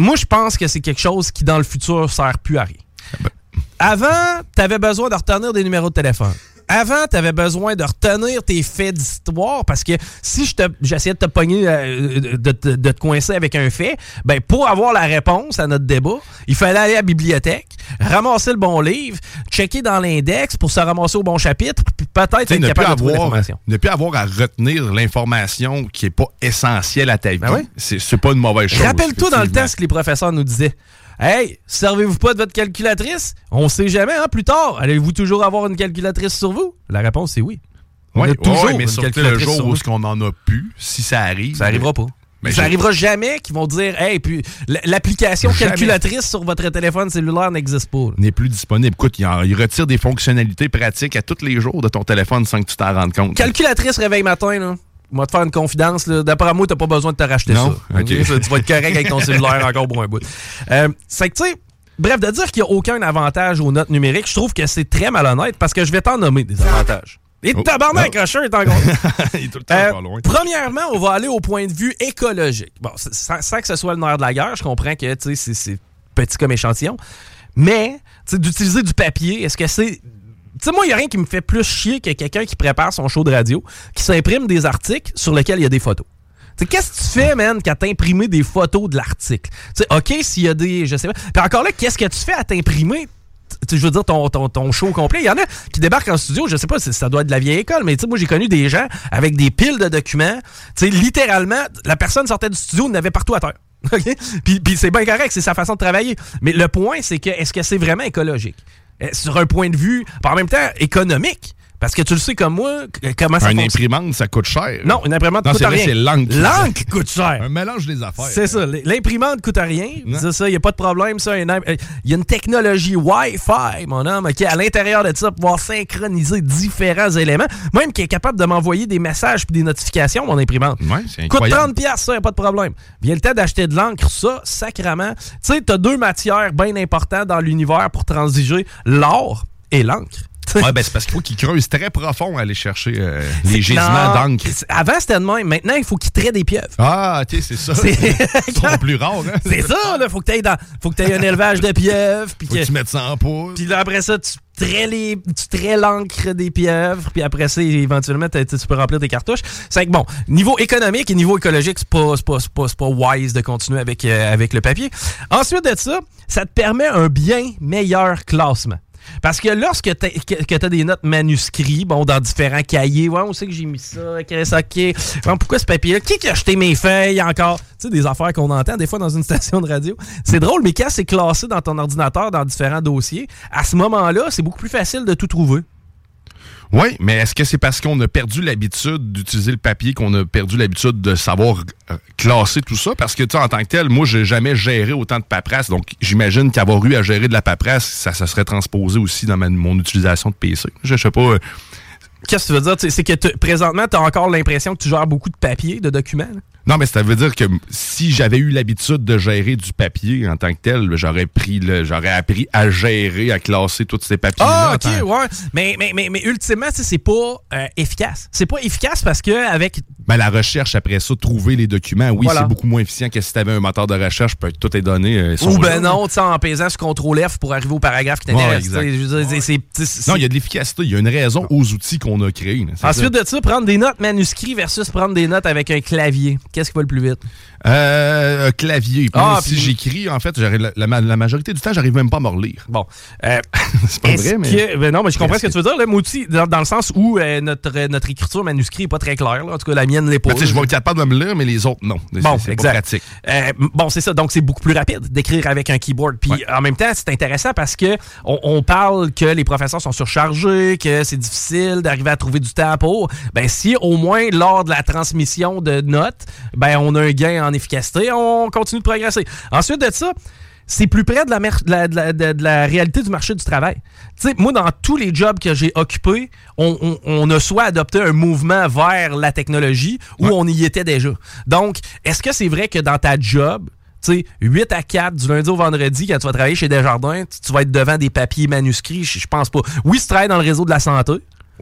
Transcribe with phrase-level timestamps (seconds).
[0.00, 2.78] moi, je pense que c'est quelque chose qui, dans le futur, sert plus à rien.
[3.78, 6.32] Avant, tu avais besoin de retenir des numéros de téléphone.
[6.72, 11.18] Avant, tu avais besoin de retenir tes faits d'histoire parce que si je j'essayais de
[11.18, 15.00] te pogner, euh, de, te- de te coincer avec un fait, ben pour avoir la
[15.00, 17.66] réponse à notre débat, il fallait aller à la bibliothèque,
[17.98, 19.18] ramasser le bon livre,
[19.50, 23.12] checker dans l'index pour se ramasser au bon chapitre, puis peut-être être capable de trouver
[23.14, 23.58] l'information.
[23.66, 27.68] ne plus avoir à retenir l'information qui n'est pas essentielle à ta vie, Ben oui.
[27.76, 28.82] c'est pas une mauvaise chose.
[28.82, 30.74] Rappelle-toi dans le temps ce que les professeurs nous disaient.
[31.20, 33.34] Hey, servez-vous pas de votre calculatrice?
[33.50, 34.78] On sait jamais, hein, plus tard.
[34.80, 36.74] Allez-vous toujours avoir une calculatrice sur vous?
[36.88, 37.60] La réponse, c'est oui.
[38.14, 39.74] On Ouais, a toujours ouais, mais une surtout le calculatrice sur jour nous.
[39.74, 41.56] où on en a plus, si ça arrive.
[41.56, 42.06] Ça arrivera pas.
[42.42, 44.40] Mais ça arrivera jamais qu'ils vont dire, hey, puis
[44.86, 48.06] l'application calculatrice sur votre téléphone cellulaire n'existe pas.
[48.16, 48.94] n'est plus disponible.
[48.94, 52.46] Écoute, il, en- il retire des fonctionnalités pratiques à tous les jours de ton téléphone
[52.46, 53.34] sans que tu t'en rendes compte.
[53.36, 54.74] Calculatrice réveil matin, là.
[55.12, 56.08] Moi, te faire une confidence.
[56.08, 57.76] D'après moi, t'as pas besoin de te racheter Non?
[57.90, 58.00] ça.
[58.00, 58.06] Ok.
[58.06, 60.20] Tu vas être correct avec ton cellulaire encore pour un bout.
[60.70, 61.56] Euh, c'est que, tu sais,
[61.98, 64.88] bref, de dire qu'il n'y a aucun avantage aux notes numériques, je trouve que c'est
[64.88, 67.18] très malhonnête parce que je vais t'en nommer des avantages.
[67.42, 67.62] Et Oh.
[67.62, 68.18] tabarnak, Oh.
[68.18, 68.74] Crusher est encore
[69.34, 70.20] Il est tout le temps Euh, loin.
[70.22, 72.72] Premièrement, on va aller au point de vue écologique.
[72.82, 75.34] Bon, sans, sans que ce soit le nerf de la guerre, je comprends que tu
[75.36, 75.78] sais, c'est-
[76.14, 76.96] petit comme échantillon.
[77.56, 77.98] Mais
[78.32, 80.00] d'utiliser du papier, est-ce que c'est.
[80.60, 82.56] Tu sais, moi, il n'y a rien qui me fait plus chier que quelqu'un qui
[82.56, 83.64] prépare son show de radio,
[83.94, 86.06] qui s'imprime des articles sur lesquels il y a des photos.
[86.68, 89.50] Qu'est-ce que tu fais, man, quand t'as imprimé des photos de l'article?
[89.74, 90.86] Tu OK, s'il y a des.
[90.86, 91.14] Je sais pas.
[91.14, 93.08] Puis encore là, qu'est-ce que tu fais à t'imprimer?
[93.70, 95.20] Je veux dire, ton, ton, ton show complet.
[95.22, 97.26] Il y en a qui débarquent en studio, je sais pas si ça doit être
[97.26, 99.78] de la vieille école, mais tu sais, moi, j'ai connu des gens avec des piles
[99.78, 100.38] de documents.
[100.76, 103.54] Tu sais, littéralement, la personne sortait du studio, il en avait partout à terre.
[103.92, 104.16] OK?
[104.44, 106.16] Puis, puis c'est bien correct, c'est sa façon de travailler.
[106.42, 108.56] Mais le point, c'est que est-ce que c'est vraiment écologique?
[109.02, 111.54] Euh, Sur un point de vue, par en même temps, économique.
[111.80, 112.82] Parce que tu le sais comme moi,
[113.16, 113.64] comment ça Un fonctionne.
[113.64, 114.80] imprimante, ça coûte cher.
[114.84, 115.84] Non, une imprimante Non, coûte c'est vrai, rien.
[115.86, 117.40] c'est l'encre L'encre coûte cher.
[117.42, 118.26] Un mélange des affaires.
[118.26, 118.66] C'est ça.
[118.66, 119.88] L'imprimante coûte rien.
[120.04, 120.18] Non.
[120.20, 121.18] C'est ça, il n'y a pas de problème.
[121.18, 121.38] ça.
[121.38, 125.12] une imp- euh, Il y a une technologie Wi-Fi, mon homme, qui à l'intérieur de
[125.16, 129.62] ça, pouvoir synchroniser différents éléments, même qui est capable de m'envoyer des messages puis des
[129.62, 130.78] notifications, mon imprimante.
[130.82, 131.62] Ouais, c'est Coûte incroyable.
[131.62, 132.72] 30 pièces, ça, y a pas de problème.
[133.00, 135.14] Vient le temps d'acheter de l'encre, ça, sacrament.
[135.16, 140.18] Tu sais, t'as deux matières bien importantes dans l'univers pour transiger, l'or et l'encre.
[140.62, 143.62] Ouais, ben, c'est parce qu'il faut qu'ils creusent très profond à aller chercher euh, les
[143.62, 144.46] gisements d'encre.
[144.68, 145.46] Avant, c'était de même.
[145.46, 146.68] Maintenant, il faut qu'ils traient des pieuvres.
[146.78, 147.74] Ah, ok, c'est ça.
[147.74, 149.38] C'est- sont plus rares, hein?
[149.44, 150.08] C'est ça, là.
[150.08, 150.56] Faut que t'ailles dans.
[150.82, 152.32] Faut que t'aies un élevage de pieuvres.
[152.38, 153.54] Puis Faut que que- tu mettes ça en poudre.
[153.54, 154.30] Puis là, après ça, tu
[154.60, 157.10] les, tu traies l'encre des pieuvres.
[157.12, 159.40] Puis après ça, éventuellement, tu peux remplir tes cartouches.
[159.68, 162.14] C'est que bon, niveau économique et niveau écologique, c'est pas,
[162.76, 164.90] pas, wise de continuer avec, euh, avec le papier.
[165.30, 168.78] Ensuite de ça, ça te permet un bien meilleur classement.
[169.22, 173.46] Parce que lorsque tu as des notes manuscrites, bon, dans différents cahiers, ouais, on sait
[173.46, 174.94] que j'ai mis ça, que ça, ok.
[175.24, 176.00] Bon, pourquoi ce papier-là?
[176.00, 177.58] Qui a acheté mes feuilles encore?
[177.58, 179.96] Tu sais, des affaires qu'on entend des fois dans une station de radio.
[180.24, 184.26] C'est drôle, mais quand c'est classé dans ton ordinateur, dans différents dossiers, à ce moment-là,
[184.30, 185.60] c'est beaucoup plus facile de tout trouver.
[186.72, 190.24] Oui, mais est-ce que c'est parce qu'on a perdu l'habitude d'utiliser le papier qu'on a
[190.24, 192.92] perdu l'habitude de savoir euh, classer tout ça?
[192.96, 195.68] Parce que, tu en tant que tel, moi, j'ai jamais géré autant de paperasse.
[195.68, 199.36] Donc, j'imagine qu'avoir eu à gérer de la paperasse, ça, ça serait transposé aussi dans
[199.36, 200.68] ma- mon utilisation de PC.
[200.84, 201.20] Je sais pas.
[201.20, 201.38] euh,
[202.28, 202.90] Qu'est-ce que tu veux dire?
[202.92, 206.28] C'est que présentement, tu encore l'impression que tu gères beaucoup de papier, de documents.
[206.66, 210.36] Non, mais ça veut dire que si j'avais eu l'habitude de gérer du papier en
[210.36, 214.44] tant que tel, j'aurais pris le, j'aurais appris à gérer, à classer tous ces papiers.
[214.46, 215.26] Ah, ok, ouais.
[215.52, 217.12] Mais, mais, mais, mais ultimement, c'est pas
[217.54, 218.28] euh, efficace.
[218.32, 222.24] C'est pas efficace parce que avec Ben, la recherche après ça, trouver les documents, oui,
[222.24, 222.40] Voilà.
[222.42, 224.82] c'est beaucoup moins efficient que si tu avais un moteur de recherche, peut toutes les
[224.82, 225.80] données euh, sont Ou ben là.
[225.80, 228.70] non, tu en pesant sur CTRL F pour arriver au paragraphe qui t'intéresse.
[228.70, 230.82] Non, il y a de l'efficacité.
[230.82, 232.66] Il y a une raison aux outils qu'on a créés.
[232.82, 233.22] Ensuite ça.
[233.22, 236.38] de ça, prendre des notes manuscrites versus prendre des notes avec un clavier.
[236.52, 237.20] Qu'est-ce qui va le plus vite?
[237.66, 239.10] Euh, un clavier.
[239.10, 241.94] Puis Ah, si puis- j'écris, en fait, la, la ma- la majorité du temps, j'arrive
[241.94, 242.64] même pas à me relire.
[242.68, 242.86] Bon.
[243.24, 243.38] Euh,
[243.88, 244.48] c'est pas vrai, mais.
[244.50, 245.76] que- ben non, mais je comprends ce que tu veux dire.
[245.76, 248.88] Là, moi aussi, dans, dans le sens où euh, notre, euh, notre écriture manuscrite n'est
[248.88, 249.44] pas très claire.
[249.44, 249.52] là.
[249.54, 250.30] En tout cas, la mienne l'est pas.
[250.30, 251.96] Ben, tu sais, je vais être capable de me lire, mais les autres, non.
[252.12, 252.72] Bon, c'est pas exact.
[252.72, 253.02] pratique.
[253.28, 254.14] Euh, bon, c'est ça.
[254.14, 256.16] Donc, c'est beaucoup plus rapide d'écrire avec un keyboard.
[256.18, 259.92] Puis, en même temps, c'est intéressant parce que on, on parle que les professeurs sont
[259.92, 263.08] surchargés, que c'est difficile d'arriver à trouver du temps pour.
[263.34, 266.24] Ben, si au moins lors de la transmission de notes,
[266.56, 269.24] ben, on a un gain en efficacité, on continue de progresser.
[269.52, 270.12] Ensuite de ça,
[270.66, 273.10] c'est plus près de la, mer- de la- de la- de- de la réalité du
[273.10, 273.76] marché du travail.
[274.20, 277.64] Tu sais, moi, dans tous les jobs que j'ai occupés, on, on- on a soit
[277.64, 281.10] adopté un mouvement vers la technologie ou on y était déjà.
[281.46, 283.68] Donc, est-ce que c'est vrai que dans ta job,
[284.04, 287.24] tu sais, 8 à 4 du lundi au vendredi, quand tu vas travailler chez Desjardins,
[287.24, 289.60] tu, tu vas être devant des papiers manuscrits, je, pense pas.
[289.84, 291.14] Oui, si tu travailles dans le réseau de la santé.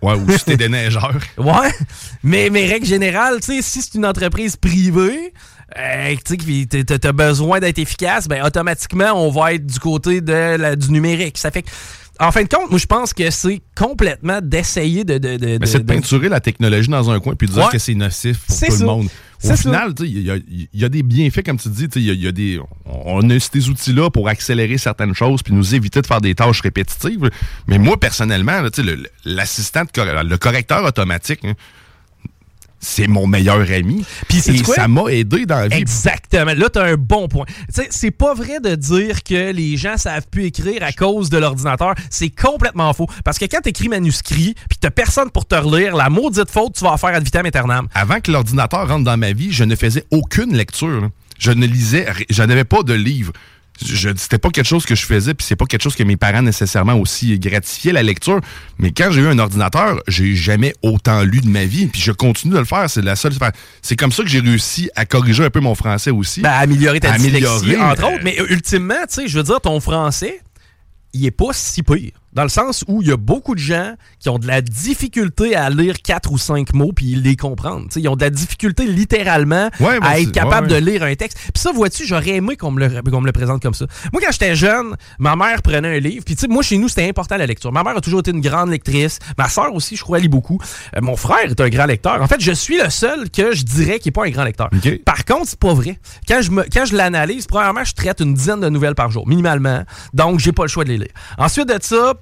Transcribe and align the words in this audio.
Ouais, 0.03 0.14
ou 0.14 0.31
si 0.31 0.44
t'es 0.44 0.57
des 0.57 0.68
neigeurs. 0.68 1.18
Ouais, 1.38 1.72
mais, 2.22 2.51
mais 2.51 2.66
règle 2.66 2.87
générale, 2.87 3.40
tu 3.40 3.55
sais, 3.57 3.62
si 3.62 3.83
c'est 3.83 3.94
une 3.94 4.07
entreprise 4.07 4.55
privée, 4.55 5.33
euh, 5.76 6.14
tu 6.24 6.66
t'as 6.66 7.12
besoin 7.12 7.61
d'être 7.61 7.78
efficace, 7.78 8.26
ben 8.28 8.44
automatiquement, 8.44 9.12
on 9.14 9.31
va 9.31 9.54
être 9.54 9.66
du 9.66 9.78
côté 9.78 10.20
de 10.20 10.57
la- 10.57 10.76
du 10.76 10.90
numérique. 10.90 11.37
Ça 11.38 11.50
fait 11.50 11.62
que, 11.62 11.70
en 12.20 12.33
fin 12.33 12.42
de 12.42 12.48
compte, 12.48 12.70
moi, 12.70 12.78
je 12.78 12.87
pense 12.87 13.12
que 13.12 13.31
c'est 13.31 13.61
complètement 13.76 14.40
d'essayer 14.42 15.04
de... 15.04 15.18
de, 15.18 15.37
de- 15.37 15.66
c'est 15.66 15.81
de 15.81 15.85
peinturer 15.85 16.28
la 16.28 16.40
technologie 16.40 16.88
dans 16.88 17.11
un 17.11 17.20
coin 17.20 17.35
puis 17.35 17.46
de 17.46 17.52
dire 17.52 17.64
Ouais. 17.64 17.70
que 17.70 17.78
c'est 17.78 17.94
nocif 17.94 18.38
pour 18.46 18.59
tout 18.59 18.64
ça. 18.72 18.78
le 18.81 18.87
monde. 18.87 19.09
Au 19.44 19.54
final, 19.57 19.94
il 20.00 20.22
y, 20.22 20.31
a- 20.33 20.37
il 20.37 20.68
y 20.72 20.85
a 20.85 20.88
des 20.88 21.04
bienfaits, 21.04 21.44
comme 21.44 21.59
tu 21.59 21.68
dis. 21.68 21.85
y 21.94 22.11
a, 22.11 22.12
il 22.12 22.24
y 22.24 22.26
a 22.26 22.33
des, 22.33 22.59
on 22.87 23.28
a 23.31 23.38
ces 23.38 23.68
outils-là 23.68 24.11
pour 24.11 24.26
accélérer 24.28 24.78
certaines 24.78 25.14
choses 25.14 25.42
puis 25.44 25.52
nous 25.54 25.76
éviter 25.76 26.00
de 26.00 26.07
faire 26.09 26.20
des 26.20 26.35
tâches 26.35 26.61
répétitives. 26.62 27.31
Mais 27.68 27.78
moi, 27.78 28.00
personnellement, 28.00 28.62
le- 28.62 29.04
l'assistant, 29.24 29.85
cor- 29.94 30.07
le 30.24 30.37
correcteur 30.38 30.85
automatique, 30.85 31.44
hein, 31.44 31.52
c'est 32.81 33.07
mon 33.07 33.27
meilleur 33.27 33.61
ami. 33.71 34.05
Puis 34.29 34.43
Et 34.49 34.62
quoi? 34.62 34.75
ça 34.75 34.88
m'a 34.88 35.05
aidé 35.11 35.47
dans 35.47 35.57
la 35.59 35.69
vie. 35.69 35.77
Exactement. 35.79 36.53
Là, 36.57 36.69
tu 36.71 36.79
as 36.79 36.85
un 36.85 36.95
bon 36.97 37.29
point. 37.29 37.45
Tu 37.47 37.83
sais, 37.83 37.88
c'est 37.91 38.11
pas 38.11 38.35
vrai 38.35 38.61
de 38.61 38.75
dire 38.75 39.23
que 39.23 39.53
les 39.53 39.77
gens 39.77 39.97
savent 39.97 40.27
plus 40.31 40.45
écrire 40.47 40.83
à 40.83 40.93
cause 40.93 41.31
de 41.31 41.38
l'ordinateur. 41.38 41.95
C'est 42.11 42.31
complètement 42.31 42.93
faux. 42.93 43.07
Parce 43.25 43.38
que 43.38 43.47
quand 43.47 43.61
tu 43.62 43.71
écris 43.71 43.88
manuscrit, 43.88 44.55
puis 44.69 44.79
t'as 44.81 44.91
personne 44.91 45.31
pour 45.31 45.47
te 45.47 45.55
relire, 45.55 45.97
la 45.97 46.09
maudite 46.11 46.51
faute, 46.51 46.75
tu 46.77 46.85
vas 46.85 46.93
en 46.93 46.97
faire 46.97 47.11
ad 47.14 47.25
vitam 47.25 47.47
aeternam. 47.47 47.88
Avant 47.95 48.21
que 48.21 48.31
l'ordinateur 48.31 48.88
rentre 48.88 49.05
dans 49.05 49.17
ma 49.17 49.33
vie, 49.33 49.53
je 49.53 49.64
ne 49.64 49.75
faisais 49.75 50.05
aucune 50.11 50.55
lecture. 50.57 51.09
Je 51.38 51.51
ne 51.53 51.67
lisais, 51.67 52.07
je 52.31 52.43
n'avais 52.43 52.64
pas 52.64 52.83
de 52.83 52.95
livre. 52.95 53.33
Je, 53.85 54.09
c'était 54.17 54.38
pas 54.38 54.51
quelque 54.51 54.67
chose 54.67 54.85
que 54.85 54.95
je 54.95 55.07
faisais, 55.07 55.35
puis 55.35 55.47
c'est 55.47 55.57
pas 55.57 55.67
quelque 55.67 55.83
chose 55.83 55.95
que 55.95 56.03
mes 56.03 56.17
parents 56.17 56.43
nécessairement 56.43 56.95
aussi 56.95 57.38
gratifiaient 57.38 57.93
la 57.93 58.03
lecture. 58.03 58.41
Mais 58.79 58.91
quand 58.91 59.11
j'ai 59.11 59.21
eu 59.21 59.27
un 59.27 59.38
ordinateur, 59.38 60.01
j'ai 60.09 60.35
jamais 60.35 60.75
autant 60.83 61.23
lu 61.23 61.41
de 61.41 61.49
ma 61.49 61.64
vie, 61.64 61.87
puis 61.87 62.01
je 62.01 62.12
continue 62.12 62.55
de 62.55 62.59
le 62.59 62.64
faire. 62.64 62.91
C'est 62.91 63.03
la 63.03 63.17
seule. 63.17 63.33
enfin, 63.35 63.53
C'est 63.83 63.97
comme 63.97 64.12
ça 64.12 64.23
que 64.23 64.29
j'ai 64.29 64.41
réussi 64.41 64.91
à 64.97 65.07
corriger 65.07 65.45
un 65.45 65.51
peu 65.51 65.61
mon 65.61 65.75
français 65.75 66.11
aussi. 66.11 66.41
Ben, 66.41 66.51
améliorer 66.51 67.01
ta 67.01 67.12
Améliorer, 67.12 67.61
dyslexie, 67.61 67.81
entre 67.81 68.05
euh, 68.05 68.14
autres. 68.14 68.25
Mais 68.25 68.37
ultimement, 68.49 68.95
tu 69.09 69.14
sais, 69.23 69.29
je 69.29 69.38
veux 69.38 69.45
dire, 69.45 69.61
ton 69.61 69.79
français, 69.81 70.41
il 71.12 71.25
est 71.25 71.31
pas 71.31 71.53
si 71.53 71.83
pire. 71.83 72.12
Dans 72.38 72.44
le 72.44 72.51
sens 72.51 72.85
où 72.87 73.03
il 73.03 73.09
y 73.09 73.11
a 73.11 73.16
beaucoup 73.16 73.57
de 73.57 73.61
gens 73.61 73.94
qui 74.20 74.29
ont 74.29 74.38
de 74.38 74.46
la 74.46 74.61
difficulté 74.61 75.57
à 75.57 75.70
lire 75.70 76.01
quatre 76.01 76.31
ou 76.31 76.38
cinq 76.38 76.72
mots 76.72 76.92
puis 76.94 77.16
les 77.16 77.35
comprendre. 77.35 77.88
T'sais, 77.88 78.01
ils 78.01 78.09
ont 78.09 78.14
de 78.14 78.20
la 78.20 78.31
difficulté 78.31 78.87
littéralement 78.87 79.68
Ouais, 79.81 79.98
ben, 79.98 80.07
à 80.07 80.20
être 80.20 80.31
capable 80.31 80.68
ouais, 80.68 80.74
ouais. 80.74 80.81
de 80.81 80.87
lire 80.88 81.03
un 81.03 81.16
texte. 81.16 81.37
Puis 81.53 81.61
ça, 81.61 81.72
vois-tu, 81.72 82.07
j'aurais 82.07 82.37
aimé 82.37 82.57
qu'on 82.57 82.70
me, 82.70 82.87
le, 82.87 83.03
qu'on 83.03 83.20
me 83.20 83.27
le 83.27 83.33
présente 83.33 83.61
comme 83.61 83.74
ça. 83.74 83.87
Moi, 84.12 84.22
quand 84.24 84.31
j'étais 84.31 84.55
jeune, 84.55 84.94
ma 85.18 85.35
mère 85.35 85.62
prenait 85.62 85.96
un 85.96 85.98
livre. 85.98 86.24
Puis 86.24 86.37
tu 86.37 86.42
sais, 86.42 86.46
moi, 86.46 86.62
chez 86.62 86.79
nous, 86.79 86.88
c'était 86.88 87.09
important 87.09 87.37
la 87.37 87.46
lecture. 87.46 87.72
Ma 87.72 87.83
mère 87.83 87.96
a 87.96 88.01
toujours 88.01 88.20
été 88.20 88.31
une 88.31 88.40
grande 88.40 88.70
lectrice. 88.70 89.18
Ma 89.37 89.48
soeur 89.48 89.74
aussi, 89.74 89.96
je 89.96 90.05
crois, 90.05 90.20
lit 90.20 90.29
beaucoup. 90.29 90.61
Euh, 90.96 91.01
mon 91.01 91.16
frère 91.16 91.51
est 91.51 91.61
un 91.61 91.68
grand 91.68 91.87
lecteur. 91.87 92.22
En 92.22 92.29
fait, 92.29 92.40
je 92.40 92.53
suis 92.53 92.79
le 92.81 92.88
seul 92.88 93.31
que 93.31 93.53
je 93.53 93.64
dirais 93.64 93.98
qui 93.98 94.07
n'est 94.09 94.12
pas 94.12 94.27
un 94.27 94.31
grand 94.31 94.44
lecteur. 94.44 94.70
Par 95.05 95.24
contre, 95.24 95.48
c'est 95.48 95.59
pas 95.59 95.74
vrai. 95.74 95.98
Quand 96.29 96.40
je, 96.40 96.53
me, 96.53 96.62
quand 96.72 96.85
je 96.85 96.94
l'analyse, 96.94 97.46
premièrement, 97.46 97.83
je 97.83 97.94
traite 97.94 98.20
une 98.20 98.35
dizaine 98.35 98.61
de 98.61 98.68
nouvelles 98.68 98.94
par 98.94 99.11
jour, 99.11 99.27
minimalement. 99.27 99.83
Donc, 100.14 100.38
j'ai 100.38 100.53
pas 100.53 100.62
le 100.62 100.68
choix 100.68 100.85
de 100.85 100.90
les 100.90 100.98
lire. 100.98 101.12
Ensuite 101.37 101.66
de 101.66 101.79
ça, 101.83 102.14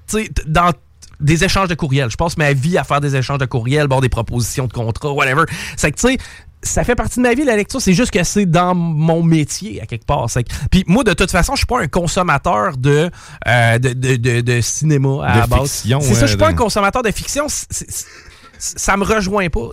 dans 0.45 0.71
des 1.19 1.43
échanges 1.43 1.67
de 1.67 1.75
courriels. 1.75 2.11
Je 2.11 2.17
passe 2.17 2.37
ma 2.37 2.53
vie 2.53 2.77
à 2.77 2.83
faire 2.83 3.01
des 3.01 3.15
échanges 3.15 3.39
de 3.39 3.45
courriels, 3.45 3.87
bon, 3.87 3.99
des 4.01 4.09
propositions 4.09 4.67
de 4.67 4.73
contrat, 4.73 5.11
whatever. 5.11 5.43
C'est 5.75 5.91
que, 5.91 5.97
tu 5.99 6.07
sais, 6.09 6.17
ça 6.61 6.83
fait 6.83 6.95
partie 6.95 7.17
de 7.17 7.21
ma 7.23 7.33
vie, 7.33 7.43
la 7.43 7.55
lecture. 7.55 7.81
C'est 7.81 7.93
juste 7.93 8.11
que 8.11 8.23
c'est 8.23 8.45
dans 8.45 8.75
mon 8.75 9.23
métier, 9.23 9.81
à 9.81 9.85
quelque 9.85 10.05
part. 10.05 10.27
Que- 10.27 10.41
Puis 10.69 10.83
moi, 10.87 11.03
de 11.03 11.13
toute 11.13 11.31
façon, 11.31 11.53
je 11.53 11.59
suis 11.59 11.65
pas 11.65 11.79
un 11.81 11.87
consommateur 11.87 12.77
de, 12.77 13.09
euh, 13.47 13.79
de, 13.79 13.93
de, 13.93 14.15
de- 14.15 14.41
de 14.41 14.61
cinéma 14.61 15.25
à 15.25 15.33
De 15.35 15.39
la 15.39 15.47
base. 15.47 15.71
fiction, 15.71 15.99
C'est 16.01 16.13
ça, 16.13 16.21
je 16.21 16.27
suis 16.27 16.37
pas 16.37 16.49
un 16.49 16.53
consommateur 16.55 17.01
de 17.03 17.11
fiction. 17.11 17.47
Ça 18.59 18.97
me 18.97 19.03
rejoint 19.03 19.49
pas. 19.49 19.69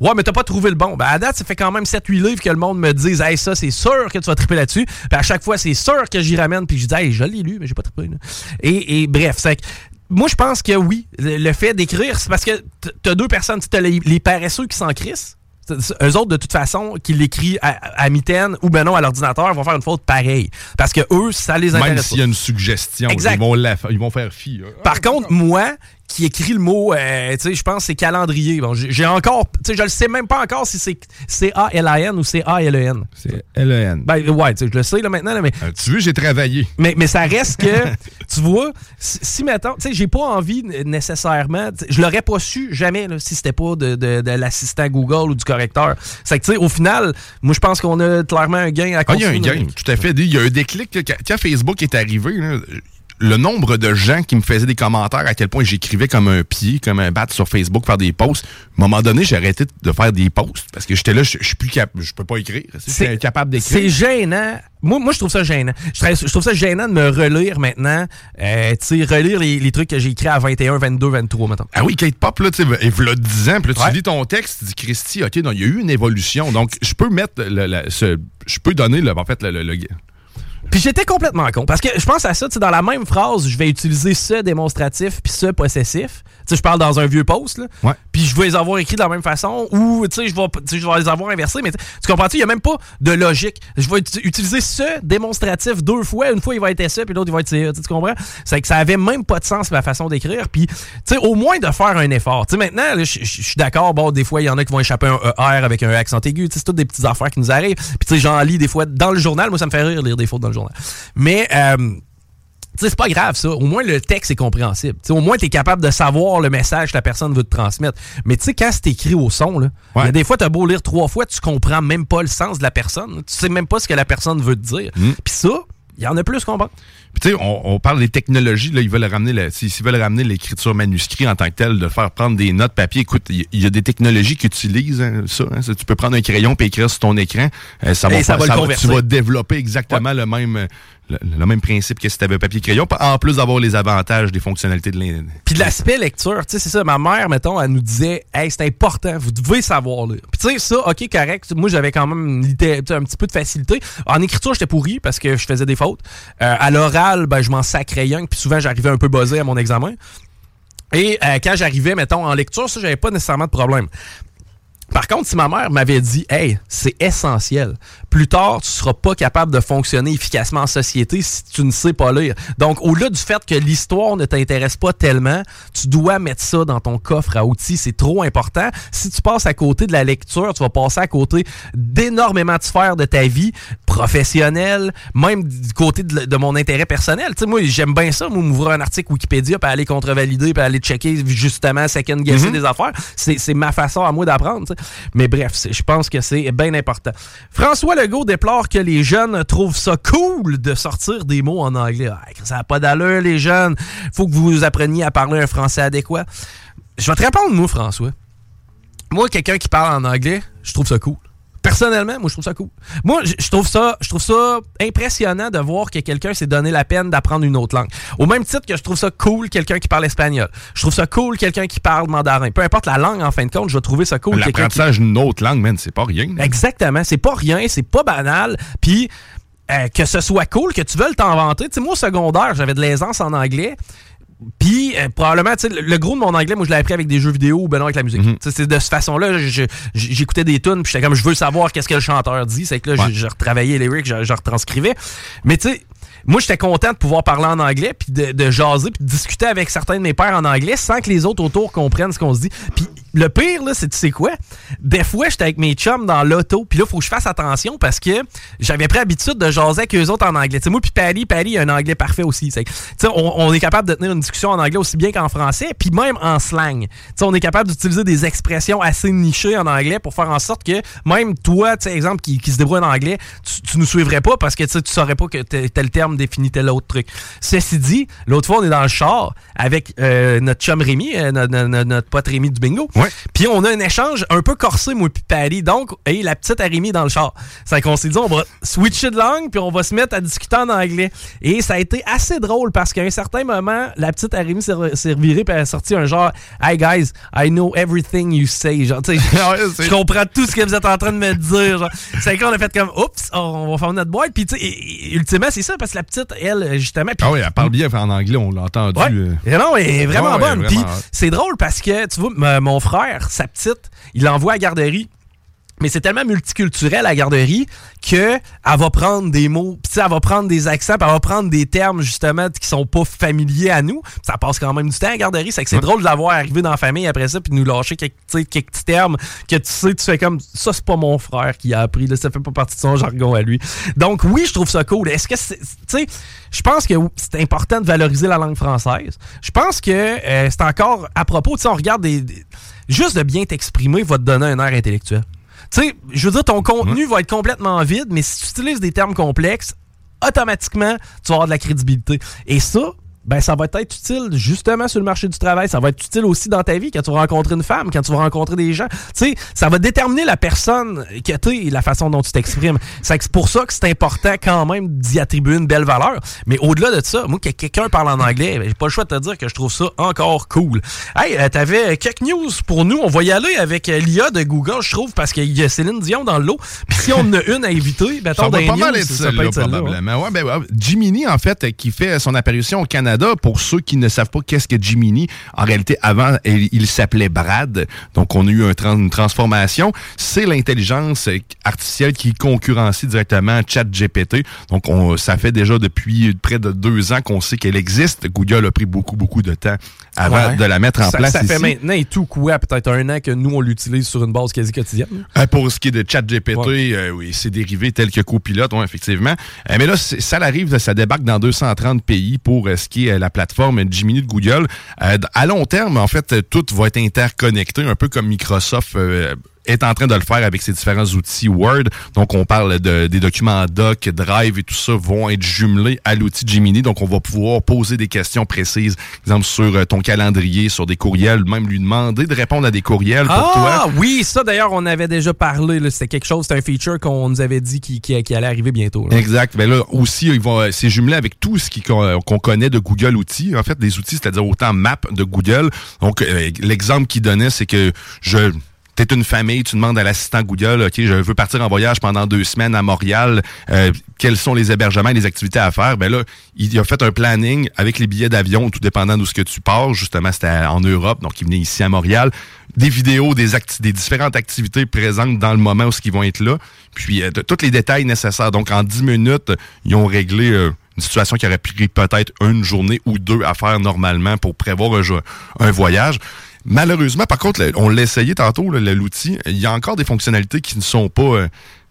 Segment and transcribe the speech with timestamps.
[0.00, 0.96] ouais, mais t'as pas trouvé le bon.
[0.96, 3.36] Ben, à date, ça fait quand même 7-8 livres que le monde me dise, hey,
[3.36, 4.84] ça, c'est sûr que tu vas triper là-dessus.
[4.86, 6.66] Puis à chaque fois, c'est sûr que j'y ramène.
[6.66, 8.08] Puis je dis, hey, je l'ai lu, mais j'ai pas trippé.
[8.08, 8.16] là.
[8.62, 9.62] Et, et bref, c'est que
[10.10, 12.62] moi, je pense que oui, le, fait d'écrire, c'est parce que
[13.02, 13.60] t'as deux personnes.
[13.60, 15.36] Tu as les, les paresseux qui s'en crissent.
[15.70, 19.54] Eux autres, de toute façon, qui l'écrivent à, à mitaine ou ben non à l'ordinateur,
[19.54, 20.50] vont faire une faute pareille.
[20.76, 22.18] Parce que eux, ça les Même intéresse s'il pas.
[22.18, 23.34] y a une suggestion, Exact.
[23.34, 24.58] ils vont, la- ils vont faire fi.
[24.58, 24.66] là.
[24.82, 25.76] Par contre, moi,
[26.12, 28.60] qui écrit le mot, euh, tu sais, je pense que c'est calendrier.
[28.60, 32.22] Bon, j'ai encore, tu sais, je le sais même pas encore si c'est C-A-L-A-N ou
[32.24, 33.04] C-A-L-E-N.
[33.14, 34.02] C'est L-E-N.
[34.04, 36.12] Ben, ouais, tu sais, je le sais là maintenant, là, mais, Euh, tu veux, j'ai
[36.12, 36.66] travaillé.
[36.78, 37.66] mais, mais ça reste que,
[38.32, 42.74] tu vois, si, si mettons, tu sais, j'ai pas envie nécessairement, je l'aurais pas su
[42.74, 45.96] jamais là, si c'était pas de, de, de l'assistant Google ou du correcteur.
[46.24, 49.02] C'est que, tu sais, au final, moi, je pense qu'on a clairement un gain à
[49.06, 50.10] Ah, il y a un gain, tout à fait.
[50.10, 50.98] Il y a un déclic.
[51.26, 52.58] quand Facebook est arrivé, là,
[53.22, 56.42] le nombre de gens qui me faisaient des commentaires à quel point j'écrivais comme un
[56.42, 58.44] pied, comme un bat sur Facebook, faire des posts.
[58.44, 58.48] À
[58.82, 61.54] un moment donné, j'ai arrêté de faire des posts parce que j'étais là, je suis
[61.56, 62.64] plus capable, je peux pas écrire.
[62.86, 63.90] Je suis incapable C'est d'écrire.
[64.10, 64.60] gênant.
[64.84, 65.72] Moi, moi, je trouve ça gênant.
[65.94, 68.06] Je trouve, ça gênant de me relire maintenant.
[68.40, 71.66] Euh, tu sais, relire les, les trucs que j'ai écrits à 21, 22, 23, mettons.
[71.72, 73.92] Ah oui, Kate Pop, là, tu sais, v'là 10 ans, puis là, tu Ouais.
[73.92, 76.50] lis ton texte, tu dis, Christy, OK, non, il y a eu une évolution.
[76.50, 79.76] Donc, je peux mettre, le, ce- je peux donner, le, en fait, le, le- le-
[80.72, 81.66] Puis j'étais complètement con.
[81.66, 84.14] Parce que je pense à ça, tu sais, dans la même phrase, je vais utiliser
[84.14, 86.24] ce démonstratif puis ce possessif.
[86.46, 87.66] Tu sais, je parle dans un vieux post, là.
[87.82, 87.94] Ouais.
[88.10, 90.98] Puis je vais les avoir écrits de la même façon ou, tu sais, je vais,
[90.98, 91.60] les avoir inversés.
[91.62, 92.36] Mais tu tu comprends-tu?
[92.36, 93.60] Il n'y a même pas de logique.
[93.76, 96.30] Je vais ut- utiliser ce démonstratif deux fois.
[96.32, 97.48] Une fois, il va être ça, puis l'autre, il va être.
[97.48, 98.14] Tu sais, tu comprends?
[98.44, 100.48] C'est que ça avait même pas de sens, ma façon d'écrire.
[100.48, 100.74] Puis, tu
[101.04, 102.46] sais, au moins de faire un effort.
[102.46, 103.94] Tu sais, maintenant, je suis d'accord.
[103.94, 106.20] Bon, des fois, il y en a qui vont échapper un ER avec un accent
[106.20, 106.48] aigu.
[106.48, 107.76] Tu sais, c'est toutes des petites affaires qui nous arrivent.
[107.76, 109.48] Puis, tu sais, j'en lis des fois dans le journal.
[109.50, 110.72] Moi, ça me fait rire lire des fautes dans le journal.
[111.14, 111.76] Mais, euh,
[112.76, 113.50] c'est pas grave, ça.
[113.50, 114.98] Au moins, le texte est compréhensible.
[115.10, 117.98] Au moins, tu es capable de savoir le message que la personne veut te transmettre.
[118.24, 120.48] Mais tu sais, quand c'est écrit au son, là, y a des fois, tu as
[120.48, 123.22] beau lire trois fois, tu comprends même pas le sens de la personne.
[123.26, 124.90] Tu sais même pas ce que la personne veut te dire.
[124.96, 125.12] Mm.
[125.24, 125.50] Puis ça,
[125.98, 126.70] il y en a plus qu'on pense.
[127.12, 130.00] Puis, tu sais, on, on parle des technologies, là, ils veulent ramener, la- s'ils veulent
[130.00, 133.02] ramener l'écriture manuscrite en tant que telle, de faire prendre des notes papier.
[133.02, 135.62] Écoute, il y, a des technologies qui utilisent hein, ça, hein.
[135.62, 137.48] Ça, Tu peux prendre un crayon et écrire sur ton écran.
[137.84, 140.66] Euh, ça va ça va ça tu vas développer exactement le même
[141.10, 144.38] le, le même principe que si tu avais papier-crayon, en plus d'avoir les avantages des
[144.40, 146.84] fonctionnalités de l'in- Puis de l'aspect lecture, tu sais, c'est ça.
[146.84, 150.20] Ma mère, mettons, elle nous disait, hey, c'est important, vous devez savoir lire.
[150.30, 151.52] Puis tu sais, ça, ok, correct.
[151.56, 153.80] Moi, j'avais quand même un petit peu de facilité.
[154.06, 156.00] En écriture, j'étais pourri parce que je faisais des fautes.
[156.40, 158.24] Euh, à l'oral, ben, je m'en sacrais rien.
[158.26, 159.94] Puis souvent, j'arrivais un peu buzzé à mon examen.
[160.92, 163.88] Et euh, quand j'arrivais, mettons, en lecture, ça, j'avais pas nécessairement de problème.
[164.92, 167.74] Par contre, si ma mère m'avait dit, hey, c'est essentiel,
[168.10, 171.92] plus tard, tu seras pas capable de fonctionner efficacement en société si tu ne sais
[171.92, 172.34] pas lire.
[172.58, 176.80] Donc, au-delà du fait que l'histoire ne t'intéresse pas tellement, tu dois mettre ça dans
[176.80, 177.76] ton coffre à outils.
[177.76, 178.68] C'est trop important.
[178.90, 182.62] Si tu passes à côté de la lecture, tu vas passer à côté d'énormément de
[182.62, 183.52] sphères de ta vie
[183.86, 187.34] professionnelle, même du côté de, de mon intérêt personnel.
[187.34, 190.62] Tu sais, moi, j'aime bien ça, moi, m'ouvrir un article Wikipédia, puis aller contrevalider, puis
[190.62, 192.92] aller checker justement second guesser des affaires.
[193.16, 194.74] C'est c'est ma façon à moi d'apprendre.
[195.14, 197.12] Mais bref, je pense que c'est bien important.
[197.50, 202.08] François Legault déplore que les jeunes trouvent ça cool de sortir des mots en anglais.
[202.10, 203.76] Ah, ça n'a pas d'allure, les jeunes.
[204.12, 206.24] faut que vous appreniez à parler un français adéquat.
[206.98, 208.10] Je vais te répondre, moi, François.
[209.10, 211.16] Moi, quelqu'un qui parle en anglais, je trouve ça cool.
[211.62, 212.68] Personnellement, moi, je trouve ça cool.
[213.04, 216.84] Moi, je trouve ça, je trouve ça impressionnant de voir que quelqu'un s'est donné la
[216.84, 217.88] peine d'apprendre une autre langue.
[218.18, 220.48] Au même titre que je trouve ça cool quelqu'un qui parle espagnol.
[220.74, 222.50] Je trouve ça cool quelqu'un qui parle mandarin.
[222.50, 225.16] Peu importe la langue, en fin de compte, je vais trouver ça cool L'apprentissage d'une
[225.16, 226.36] autre langue, man, c'est pas rien.
[226.38, 227.04] Exactement.
[227.04, 228.56] C'est pas rien, c'est pas banal.
[228.80, 229.08] Puis
[229.70, 231.68] euh, que ce soit cool, que tu veuilles t'inventer.
[231.68, 233.76] Tu sais, moi, au secondaire, j'avais de l'aisance en anglais.
[234.58, 236.94] Puis, euh, probablement, tu sais, le, le gros de mon anglais, moi, je l'ai appris
[236.94, 238.22] avec des jeux vidéo ou ben non, avec la musique.
[238.42, 239.38] Sais, C'est de cette façon-là,
[239.94, 242.66] j'écoutais des tunes, puis j'étais comme, je veux savoir qu'est-ce que le chanteur dit.
[242.66, 243.12] C'est que là, Ouais.
[243.12, 244.94] je, retravaillais les lyrics, je, je retranscrivais.
[245.44, 245.82] Mais tu sais,
[246.26, 249.46] moi, j'étais content de pouvoir parler en anglais, puis de, de jaser, puis de discuter
[249.46, 252.34] avec certains de mes pères en anglais sans que les autres autour comprennent ce qu'on
[252.34, 252.50] se dit.
[252.76, 254.30] Puis le pire, là, c'est tu sais quoi?
[254.80, 257.76] Des fois, j'étais avec mes chums dans l'auto, puis là, faut que je fasse attention
[257.78, 258.10] parce que
[258.58, 260.60] j'avais pris l'habitude de jaser avec eux autres en anglais.
[260.60, 262.50] Tu sais, moi, puis Paris, Paris, a un anglais parfait aussi.
[262.50, 262.62] Tu
[262.96, 265.90] sais, on, est capable de tenir une discussion en anglais aussi bien qu'en français, puis
[265.90, 266.86] même en slang.
[266.88, 270.38] Tu sais, on est capable d'utiliser des expressions assez nichées en anglais pour faire en
[270.38, 273.18] sorte que même toi, tu sais, exemple, qui, qui se débrouille en anglais,
[273.64, 276.86] tu, nous suivrais pas parce que tu saurais pas que tel terme définit tel autre
[276.86, 277.06] truc.
[277.40, 281.32] Ceci dit, l'autre fois, on est dans le char avec euh, notre chum Rémi, euh,
[281.32, 282.88] notre- notre pote Rémi du bingo.
[283.34, 285.62] Puis on a un échange un peu corsé, moi puis Paris.
[285.62, 287.34] Donc, et la petite a Rémi dans le char.
[287.64, 290.20] C'est qu'on s'est dit, on va switcher de langue, puis on va se mettre à
[290.20, 291.10] discuter en anglais.
[291.40, 294.72] Et ça a été assez drôle parce qu'à un certain moment, la petite Rémi s'est
[294.72, 298.46] re- s'est revirée, puis elle a sorti un genre, Hi guys, I know everything you
[298.46, 298.84] say.
[298.84, 301.88] Genre, tu je comprends tout ce que vous êtes en train de me dire.
[302.20, 304.32] C'est qu'on a fait comme, oups, on va faire notre boîte.
[304.34, 307.12] Puis, tu sais, ultimement, c'est ça, parce que la petite, elle, justement.
[307.20, 308.98] Ah oui, elle parle bien en anglais, on l'a entendu.
[308.98, 309.08] Ouais.
[309.12, 309.34] euh.
[309.46, 310.66] Et non, elle est vraiment Ouais, bonne.
[310.66, 310.78] Puis
[311.10, 312.91] c'est drôle parce que, tu vois, mon frère,
[313.30, 315.08] sa petite, il l'envoie à garderie.
[315.82, 317.66] Mais c'est tellement multiculturel à la garderie
[318.06, 321.20] que elle va prendre des mots, puis elle va prendre des accents, puis elle va
[321.20, 324.00] prendre des termes justement qui sont pas familiers à nous.
[324.22, 326.36] Ça passe quand même du temps à la garderie, c'est que c'est drôle de l'avoir
[326.36, 329.16] arrivé dans la famille après ça puis de nous lâcher quelques, petits termes
[329.48, 332.16] que tu sais, tu fais comme ça c'est pas mon frère qui a appris, là,
[332.16, 333.58] ça fait pas partie de son jargon à lui.
[333.96, 335.08] Donc oui, je trouve ça cool.
[335.08, 336.06] Est-ce que c'est tu sais,
[336.50, 339.18] je pense que c'est important de valoriser la langue française.
[339.42, 342.44] Je pense que euh, c'est encore à propos, tu sais, on regarde des, des-
[342.88, 345.22] juste de bien t'exprimer va te donner un air intellectuel.
[345.72, 348.80] Tu sais, je veux dire, ton contenu va être complètement vide, mais si tu utilises
[348.80, 349.74] des termes complexes,
[350.26, 352.18] automatiquement, tu vas avoir de la crédibilité.
[352.46, 352.92] Et ça,
[353.24, 355.68] ben, ça va être utile justement sur le marché du travail.
[355.68, 358.02] Ça va être utile aussi dans ta vie quand tu vas rencontrer une femme, quand
[358.02, 358.88] tu vas rencontrer des gens.
[358.90, 362.32] Tu sais, ça va déterminer la personne que tu es et la façon dont tu
[362.32, 362.78] t'exprimes.
[363.02, 366.18] C'est pour ça que c'est important quand même d'y attribuer une belle valeur.
[366.46, 369.04] Mais au-delà de ça, moi, que quelqu'un parle en anglais, ben, j'ai pas le choix
[369.04, 370.80] de te dire que je trouve ça encore cool.
[371.16, 372.98] Hey, euh, t'avais quelques news pour nous.
[373.02, 375.68] On va y aller avec euh, l'IA de Google, je trouve, parce qu'il y a
[375.68, 376.58] Céline Dion dans le lot.
[376.88, 379.06] Puis si on en a une à éviter, ben, Ça attends, va pas mal être
[379.06, 380.22] ça peut celle-là, être probablement.
[380.22, 380.66] Ouais, ben, ouais.
[380.76, 383.11] Jiminy, en fait, qui fait son apparition au Canada.
[383.42, 387.28] Pour ceux qui ne savent pas qu'est-ce que Jiminy, en réalité, avant, il, il s'appelait
[387.28, 387.86] Brad.
[388.14, 389.92] Donc, on a eu un une transformation.
[390.16, 391.28] C'est l'intelligence
[391.64, 394.44] artificielle qui concurrencie directement ChatGPT.
[394.70, 398.28] Donc, on, ça fait déjà depuis près de deux ans qu'on sait qu'elle existe.
[398.28, 399.76] Google a pris beaucoup, beaucoup de temps
[400.16, 400.56] avant Ouais.
[400.56, 401.62] de la mettre en ça, place Ça fait ici.
[401.62, 404.72] maintenant et tout quoi, peut-être un an que nous, on l'utilise sur une base quasi
[404.72, 405.26] quotidienne.
[405.38, 406.92] Euh, pour ce qui est de ChatGPT, Ouais.
[406.94, 409.34] euh, oui, c'est dérivé tel que copilote, ouais, effectivement.
[409.70, 413.18] Euh, mais là, ça arrive, ça débarque dans 230 pays pour ce qui est euh,
[413.18, 414.66] la plateforme Gemini de Google.
[415.02, 418.96] Euh, à long terme, en fait, euh, tout va être interconnecté, un peu comme Microsoft.
[419.68, 421.84] Euh, est en train de le faire avec ses différents outils Word.
[422.14, 426.14] Donc, on parle de, des documents Doc, Drive et tout ça vont être jumelés à
[426.14, 426.82] l'outil Gemini.
[426.82, 428.96] Donc, on va pouvoir poser des questions précises,
[429.26, 432.82] exemple sur euh, ton calendrier, sur des courriels, même lui demander de répondre à des
[432.82, 433.70] courriels pour toi.
[433.84, 435.78] Ah oui, ça d'ailleurs, on avait déjà parlé.
[435.90, 438.72] C'était quelque chose, c'était un feature qu'on nous avait dit qui, qui- qui allait arriver
[438.72, 439.08] bientôt.
[439.08, 439.16] là.
[439.16, 439.56] Exact.
[439.56, 443.16] Ben là aussi, ils vont, c'est jumelé avec tout ce qu'on qu'on connaît de Google
[443.16, 443.54] Outils.
[443.56, 445.70] En fait, des outils, c'est-à-dire autant Map de Google.
[446.00, 448.52] Donc, euh, l'exemple qu'il donnait, c'est que je
[448.94, 452.26] T'es une famille, tu demandes à l'assistant Google, OK, je veux partir en voyage pendant
[452.26, 455.96] deux semaines à Montréal, euh, quels sont les hébergements les activités à faire?
[455.96, 456.24] Ben là,
[456.56, 459.62] il a fait un planning avec les billets d'avion, tout dépendant d'où ce que tu
[459.62, 459.94] pars.
[459.94, 462.30] Justement, c'était en Europe, donc il venait ici à Montréal.
[462.76, 463.48] Des vidéos des,
[463.80, 466.58] des différentes activités présentes dans le moment où ils vont être là.
[466.94, 468.50] Puis, euh, tous les détails nécessaires.
[468.50, 469.52] Donc, en 10 minutes,
[469.86, 470.50] ils ont réglé...
[470.50, 474.54] euh, une situation qui aurait pris peut-être une journée ou deux à faire normalement pour
[474.54, 475.00] prévoir
[475.58, 476.18] un voyage.
[476.64, 480.76] Malheureusement, par contre, on l'a essayé tantôt, l'outil, il y a encore des fonctionnalités qui
[480.76, 481.22] ne sont pas...
[481.22, 481.48] euh,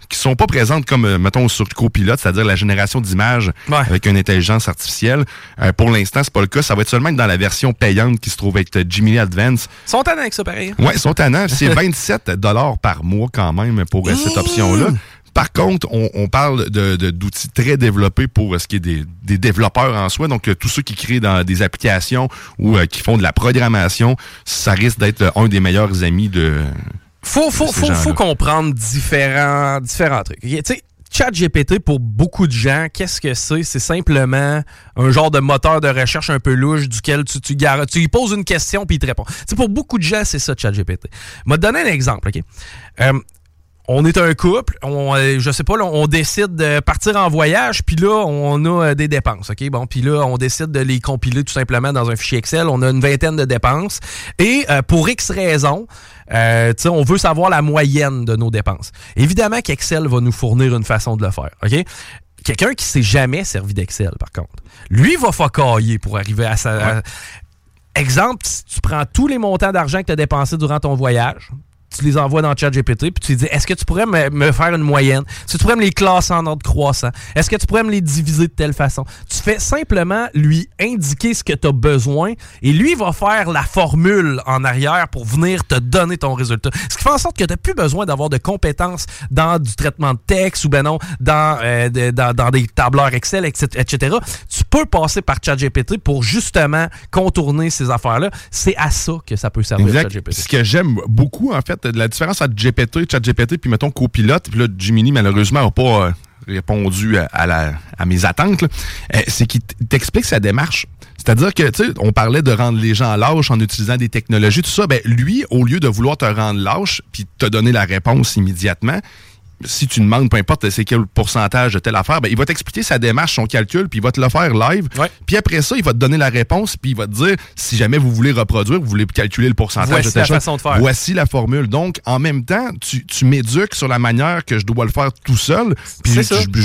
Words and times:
qui 0.10 0.18
sont 0.18 0.36
pas 0.36 0.48
présentes 0.48 0.86
comme, 0.86 1.06
euh, 1.06 1.18
mettons, 1.18 1.48
sur 1.48 1.70
Copilot, 1.70 2.16
c'est-à-dire 2.18 2.44
la 2.44 2.56
génération 2.56 3.00
d'images 3.00 3.52
avec 3.72 4.06
une 4.08 4.18
intelligence 4.18 4.68
artificielle. 4.68 5.24
Euh, 5.62 5.72
pour 5.72 5.90
l'instant, 5.90 6.22
c'est 6.24 6.34
pas 6.34 6.42
le 6.42 6.48
cas. 6.48 6.62
Ça 6.62 6.76
va 6.76 6.82
être 6.82 6.90
seulement 6.90 7.12
dans 7.14 7.28
la 7.28 7.38
version 7.38 7.72
payante 7.72 8.20
qui 8.20 8.30
se 8.30 8.36
trouve 8.36 8.58
être 8.58 8.84
Gemini 8.90 9.20
Advance. 9.20 9.70
Ils 9.88 9.90
sont 9.92 10.02
tannants 10.02 10.22
avec 10.22 10.34
ça, 10.34 10.44
pareil. 10.44 10.74
Ouais, 10.80 10.94
ils 10.96 11.00
sont 11.00 11.14
tannants. 11.14 11.46
C'est 11.48 11.68
27 11.74 12.32
dollars 12.32 12.78
par 12.80 13.04
mois 13.04 13.30
quand 13.32 13.54
même 13.54 13.86
pour 13.90 14.10
cette 14.10 14.36
option-là. 14.36 14.88
Par 15.34 15.52
contre, 15.54 15.88
on, 15.92 16.10
on 16.14 16.28
parle 16.28 16.70
de- 16.70 16.96
de- 16.96 17.10
d'outils 17.10 17.50
très 17.50 17.78
développés 17.78 18.28
pour 18.28 18.54
euh, 18.56 18.60
ce 18.60 18.68
qui 18.68 18.76
est 18.76 18.80
des, 18.82 19.04
des 19.24 19.38
développeurs 19.38 19.96
en 19.96 20.10
soi. 20.10 20.28
Donc, 20.28 20.48
euh, 20.48 20.56
tous 20.56 20.68
ceux 20.68 20.82
qui 20.82 20.96
créent 20.96 21.20
dans 21.22 21.44
des 21.44 21.62
applications 21.62 22.28
ou 22.60 22.76
euh, 22.78 22.86
qui 22.86 23.02
font 23.02 23.18
de 23.18 23.24
la 23.24 23.32
programmation, 23.34 24.16
ça 24.46 24.74
risque 24.74 25.00
d'être 25.00 25.32
un 25.38 25.48
des 25.48 25.60
meilleurs 25.60 26.04
amis 26.04 26.28
de. 26.30 26.60
Faut, 27.24 27.52
faut, 27.52 27.68
de 27.68 27.94
faut, 27.94 28.14
comprendre 28.14 28.74
différents, 28.74 29.80
différents 29.80 30.24
trucs. 30.24 30.40
Tu 30.42 30.60
sais, 30.66 30.82
ChatGPT, 31.14 31.80
pour 31.80 32.00
beaucoup 32.00 32.48
de 32.48 32.52
gens, 32.52 32.88
qu'est-ce 32.92 33.22
que 33.22 33.34
c'est? 33.34 33.64
C'est 33.64 33.80
simplement 33.80 34.64
un 34.96 35.12
genre 35.12 35.30
de 35.30 35.40
moteur 35.40 35.82
de 35.82 35.88
recherche 35.88 36.30
un 36.30 36.40
peu 36.40 36.54
louche 36.54 36.88
duquel 36.90 37.24
tu, 37.26 37.40
tu, 37.42 37.56
tu 37.56 38.10
poses 38.10 38.32
une 38.32 38.44
question 38.46 38.86
puis 38.86 38.96
il 38.96 39.00
te 39.00 39.06
répond. 39.06 39.26
Pour 39.56 39.70
beaucoup 39.70 39.98
de 39.98 40.04
gens, 40.04 40.24
c'est 40.24 40.40
ça, 40.40 40.54
ChatGPT. 40.58 41.08
Je 41.46 41.50
vais 41.52 41.58
te 41.58 41.62
donner 41.62 41.82
un 41.82 41.86
exemple, 41.94 42.30
OK? 42.30 42.42
Euh, 43.02 43.20
on 43.88 44.06
est 44.06 44.18
un 44.18 44.34
couple, 44.34 44.78
on, 44.84 45.16
euh, 45.16 45.38
je 45.40 45.52
sais 45.52 45.64
pas, 45.64 45.76
là, 45.76 45.86
on 45.86 46.08
décide 46.08 46.56
de 46.56 46.80
partir 46.80 47.16
en 47.18 47.30
voyage, 47.30 47.84
puis 47.84 47.96
là, 47.96 48.24
on 48.26 48.64
a 48.66 48.86
euh, 48.90 48.96
des 48.96 49.08
dépenses, 49.08 49.50
OK? 49.50 49.70
Bon, 49.70 49.86
puis 49.88 50.02
là, 50.02 50.24
on 50.26 50.38
décide 50.38 50.72
de 50.72 50.80
les 50.80 51.00
compiler 51.00 51.44
tout 51.44 51.52
simplement 51.54 51.92
dans 51.92 52.10
un 52.10 52.16
fichier 52.16 52.38
Excel. 52.38 52.68
On 52.68 52.82
a 52.84 52.90
une 52.90 53.02
vingtaine 53.02 53.36
de 53.36 53.46
dépenses. 53.46 54.00
Et 54.40 54.66
euh, 54.70 54.82
pour 54.82 55.10
X 55.10 55.32
raisons, 55.32 55.88
euh, 56.34 56.74
tu 56.74 56.84
sais, 56.84 56.90
on 56.90 57.04
veut 57.04 57.18
savoir 57.18 57.50
la 57.50 57.62
moyenne 57.62 58.24
de 58.24 58.36
nos 58.36 58.52
dépenses. 58.52 58.92
Évidemment 59.16 59.62
qu'Excel 59.62 60.08
va 60.08 60.22
nous 60.22 60.32
fournir 60.32 60.76
une 60.76 60.84
façon 60.86 61.18
de 61.18 61.26
le 61.26 61.32
faire, 61.32 61.50
OK? 61.64 61.76
Quelqu'un 62.44 62.74
qui 62.74 62.86
s'est 62.86 63.04
jamais 63.04 63.44
servi 63.44 63.74
d'Excel, 63.74 64.12
par 64.20 64.32
contre. 64.32 64.64
Lui 64.90 65.16
va 65.16 65.32
focailler 65.32 66.00
pour 66.00 66.18
arriver 66.18 66.46
à 66.46 66.56
sa. 66.58 66.98
à- 66.98 67.02
Exemple, 67.94 68.46
si 68.46 68.64
tu 68.64 68.80
prends 68.82 69.04
tous 69.06 69.28
les 69.28 69.38
montants 69.38 69.72
d'argent 69.74 70.00
que 70.00 70.06
tu 70.06 70.12
as 70.14 70.16
dépensés 70.16 70.56
durant 70.58 70.80
ton 70.80 70.96
voyage, 70.96 71.50
tu 71.98 72.04
les 72.06 72.18
envoies 72.18 72.42
dans 72.42 72.56
ChatGPT, 72.56 73.00
puis 73.12 73.14
tu 73.22 73.32
lui 73.34 73.38
dis 73.38 73.46
est-ce 73.46 73.68
que 73.68 73.74
tu 73.74 73.86
pourrais 73.86 74.06
me, 74.06 74.30
me 74.30 74.52
faire 74.52 74.74
une 74.74 74.82
moyenne? 74.82 75.24
Est-ce 75.28 75.54
que 75.54 75.58
tu 75.58 75.64
pourrais 75.64 75.76
me 75.76 75.82
les 75.82 75.92
classer 75.92 76.34
en 76.34 76.46
ordre 76.46 76.64
croissant? 76.64 77.10
Est-ce 77.36 77.50
que 77.50 77.56
tu 77.56 77.66
pourrais 77.68 77.84
me 77.84 77.92
les 77.92 78.02
diviser 78.02 78.48
de 78.48 78.54
telle 78.54 78.74
façon? 78.74 79.04
Tu 79.30 79.38
fais 79.38 79.60
simplement 79.60 80.28
lui 80.34 80.70
indiquer 80.80 81.34
ce 81.34 81.44
que 81.44 81.54
tu 81.54 81.68
as 81.68 81.72
besoin 81.72 82.34
et 82.62 82.72
lui 82.72 82.96
va 82.96 83.12
faire 83.14 83.50
la 83.52 83.64
formule 83.64 84.42
en 84.46 84.64
arrière 84.64 85.08
pour 85.10 85.26
venir 85.26 85.66
te 85.66 85.76
donner 85.76 86.18
ton 86.18 86.34
résultat. 86.34 86.70
Ce 86.90 86.98
qui 86.98 87.04
fait 87.04 87.10
en 87.10 87.18
sorte 87.18 87.38
que 87.38 87.44
tu 87.44 87.52
n'as 87.52 87.58
plus 87.58 87.74
besoin 87.74 88.06
d'avoir 88.06 88.30
de 88.30 88.38
compétences 88.38 89.06
dans 89.30 89.60
du 89.60 89.76
traitement 89.76 90.14
de 90.14 90.20
texte 90.26 90.66
ou 90.66 90.70
ben 90.70 90.84
non, 90.84 91.00
dans, 91.20 91.58
euh, 91.62 91.90
de- 91.90 92.12
dans, 92.12 92.34
dans 92.34 92.50
des 92.50 92.68
tableurs 92.68 93.14
Excel, 93.14 93.46
etc., 93.46 93.68
etc. 93.76 94.18
Tu 94.50 94.64
peux 94.70 94.86
passer 94.86 95.22
par 95.22 95.38
ChatGPT 95.44 95.98
pour 95.98 96.24
justement 96.24 96.88
contourner 97.12 97.70
ces 97.70 97.90
affaires-là. 97.90 98.30
C'est 98.52 98.76
à 98.78 98.90
ça 98.92 99.14
que 99.26 99.36
ça 99.36 99.50
peut 99.50 99.64
servir 99.64 99.88
Exact. 99.88 100.04
ChatGPT. 100.04 100.34
Ce 100.34 100.48
que 100.48 100.64
j'aime 100.64 100.98
beaucoup, 101.08 101.52
en 101.54 101.62
fait, 101.62 101.81
de 101.88 101.98
la 101.98 102.08
différence 102.08 102.42
entre 102.42 102.54
GPT, 102.56 103.10
ChatGPT, 103.12 103.58
puis 103.58 103.70
mettons 103.70 103.92
Copilote, 103.92 104.50
puis 104.50 104.60
là, 104.60 104.68
Jiminy, 104.78 105.12
malheureusement, 105.12 105.64
n'a 105.64 105.72
pas 105.72 106.08
euh, 106.08 106.12
répondu 106.48 107.18
à, 107.18 107.48
la- 107.48 107.74
à 107.98 108.06
mes 108.06 108.26
attentes, 108.26 108.64
euh, 108.64 109.20
c'est 109.28 109.46
qu'il 109.46 109.62
t'explique 109.90 110.26
sa 110.26 110.40
démarche. 110.40 110.86
C'est-à-dire 111.18 111.54
que, 111.54 111.70
tu 111.70 111.84
sais, 111.86 111.90
on 112.00 112.12
parlait 112.12 112.42
de 112.42 112.52
rendre 112.52 112.80
les 112.80 112.96
gens 112.96 113.16
lâches 113.16 113.52
en 113.52 113.60
utilisant 113.60 113.96
des 113.98 114.10
technologies, 114.10 114.64
tout 114.64 114.70
ça. 114.72 114.88
Ben, 114.88 115.00
lui, 115.06 115.46
au 115.52 115.66
lieu 115.66 115.80
de 115.80 115.88
vouloir 115.88 116.18
te 116.18 116.26
rendre 116.26 116.60
lâche, 116.60 117.02
puis 117.12 117.28
te 117.38 117.46
donner 117.46 117.72
la 117.72 117.84
réponse 117.86 118.36
immédiatement, 118.38 119.00
si 119.66 119.88
tu 119.88 120.00
demandes, 120.00 120.30
peu 120.30 120.38
importe 120.38 120.70
c'est 120.70 120.86
quel 120.86 121.06
pourcentage 121.06 121.74
de 121.74 121.80
telle 121.80 121.96
affaire, 121.96 122.22
ben, 122.22 122.30
il 122.30 122.38
va 122.38 122.46
t'expliquer 122.46 122.84
sa 122.84 123.00
démarche, 123.00 123.36
son 123.36 123.46
calcul, 123.46 123.90
puis 123.90 124.00
il 124.00 124.04
va 124.04 124.12
te 124.12 124.22
le 124.22 124.30
faire 124.30 124.54
live. 124.54 124.88
Puis 125.26 125.38
après 125.38 125.62
ça, 125.62 125.76
il 125.78 125.84
va 125.84 125.94
te 125.94 125.98
donner 125.98 126.18
la 126.18 126.30
réponse, 126.30 126.78
puis 126.78 126.92
il 126.92 126.98
va 126.98 127.08
te 127.08 127.14
dire 127.14 127.36
si 127.56 127.78
jamais 127.78 127.98
vous 127.98 128.12
voulez 128.12 128.32
reproduire, 128.32 128.80
vous 128.80 128.88
voulez 128.88 129.06
calculer 129.06 129.48
le 129.48 129.54
pourcentage 129.54 129.90
Voici 129.90 130.08
de 130.08 130.14
telle 130.14 130.22
la 130.22 130.26
chose, 130.28 130.36
façon 130.36 130.56
de 130.58 130.62
faire. 130.62 130.80
Voici 130.80 131.14
la 131.14 131.26
formule. 131.26 131.68
Donc, 131.68 132.00
en 132.06 132.20
même 132.20 132.46
temps, 132.46 132.70
tu, 132.80 133.06
tu 133.06 133.26
m'éduques 133.26 133.76
sur 133.76 133.88
la 133.88 134.00
manière 134.00 134.46
que 134.46 134.60
je 134.60 134.66
dois 134.66 134.86
le 134.86 134.92
faire 134.92 135.12
tout 135.14 135.38
seul, 135.38 135.76
puis 136.04 136.14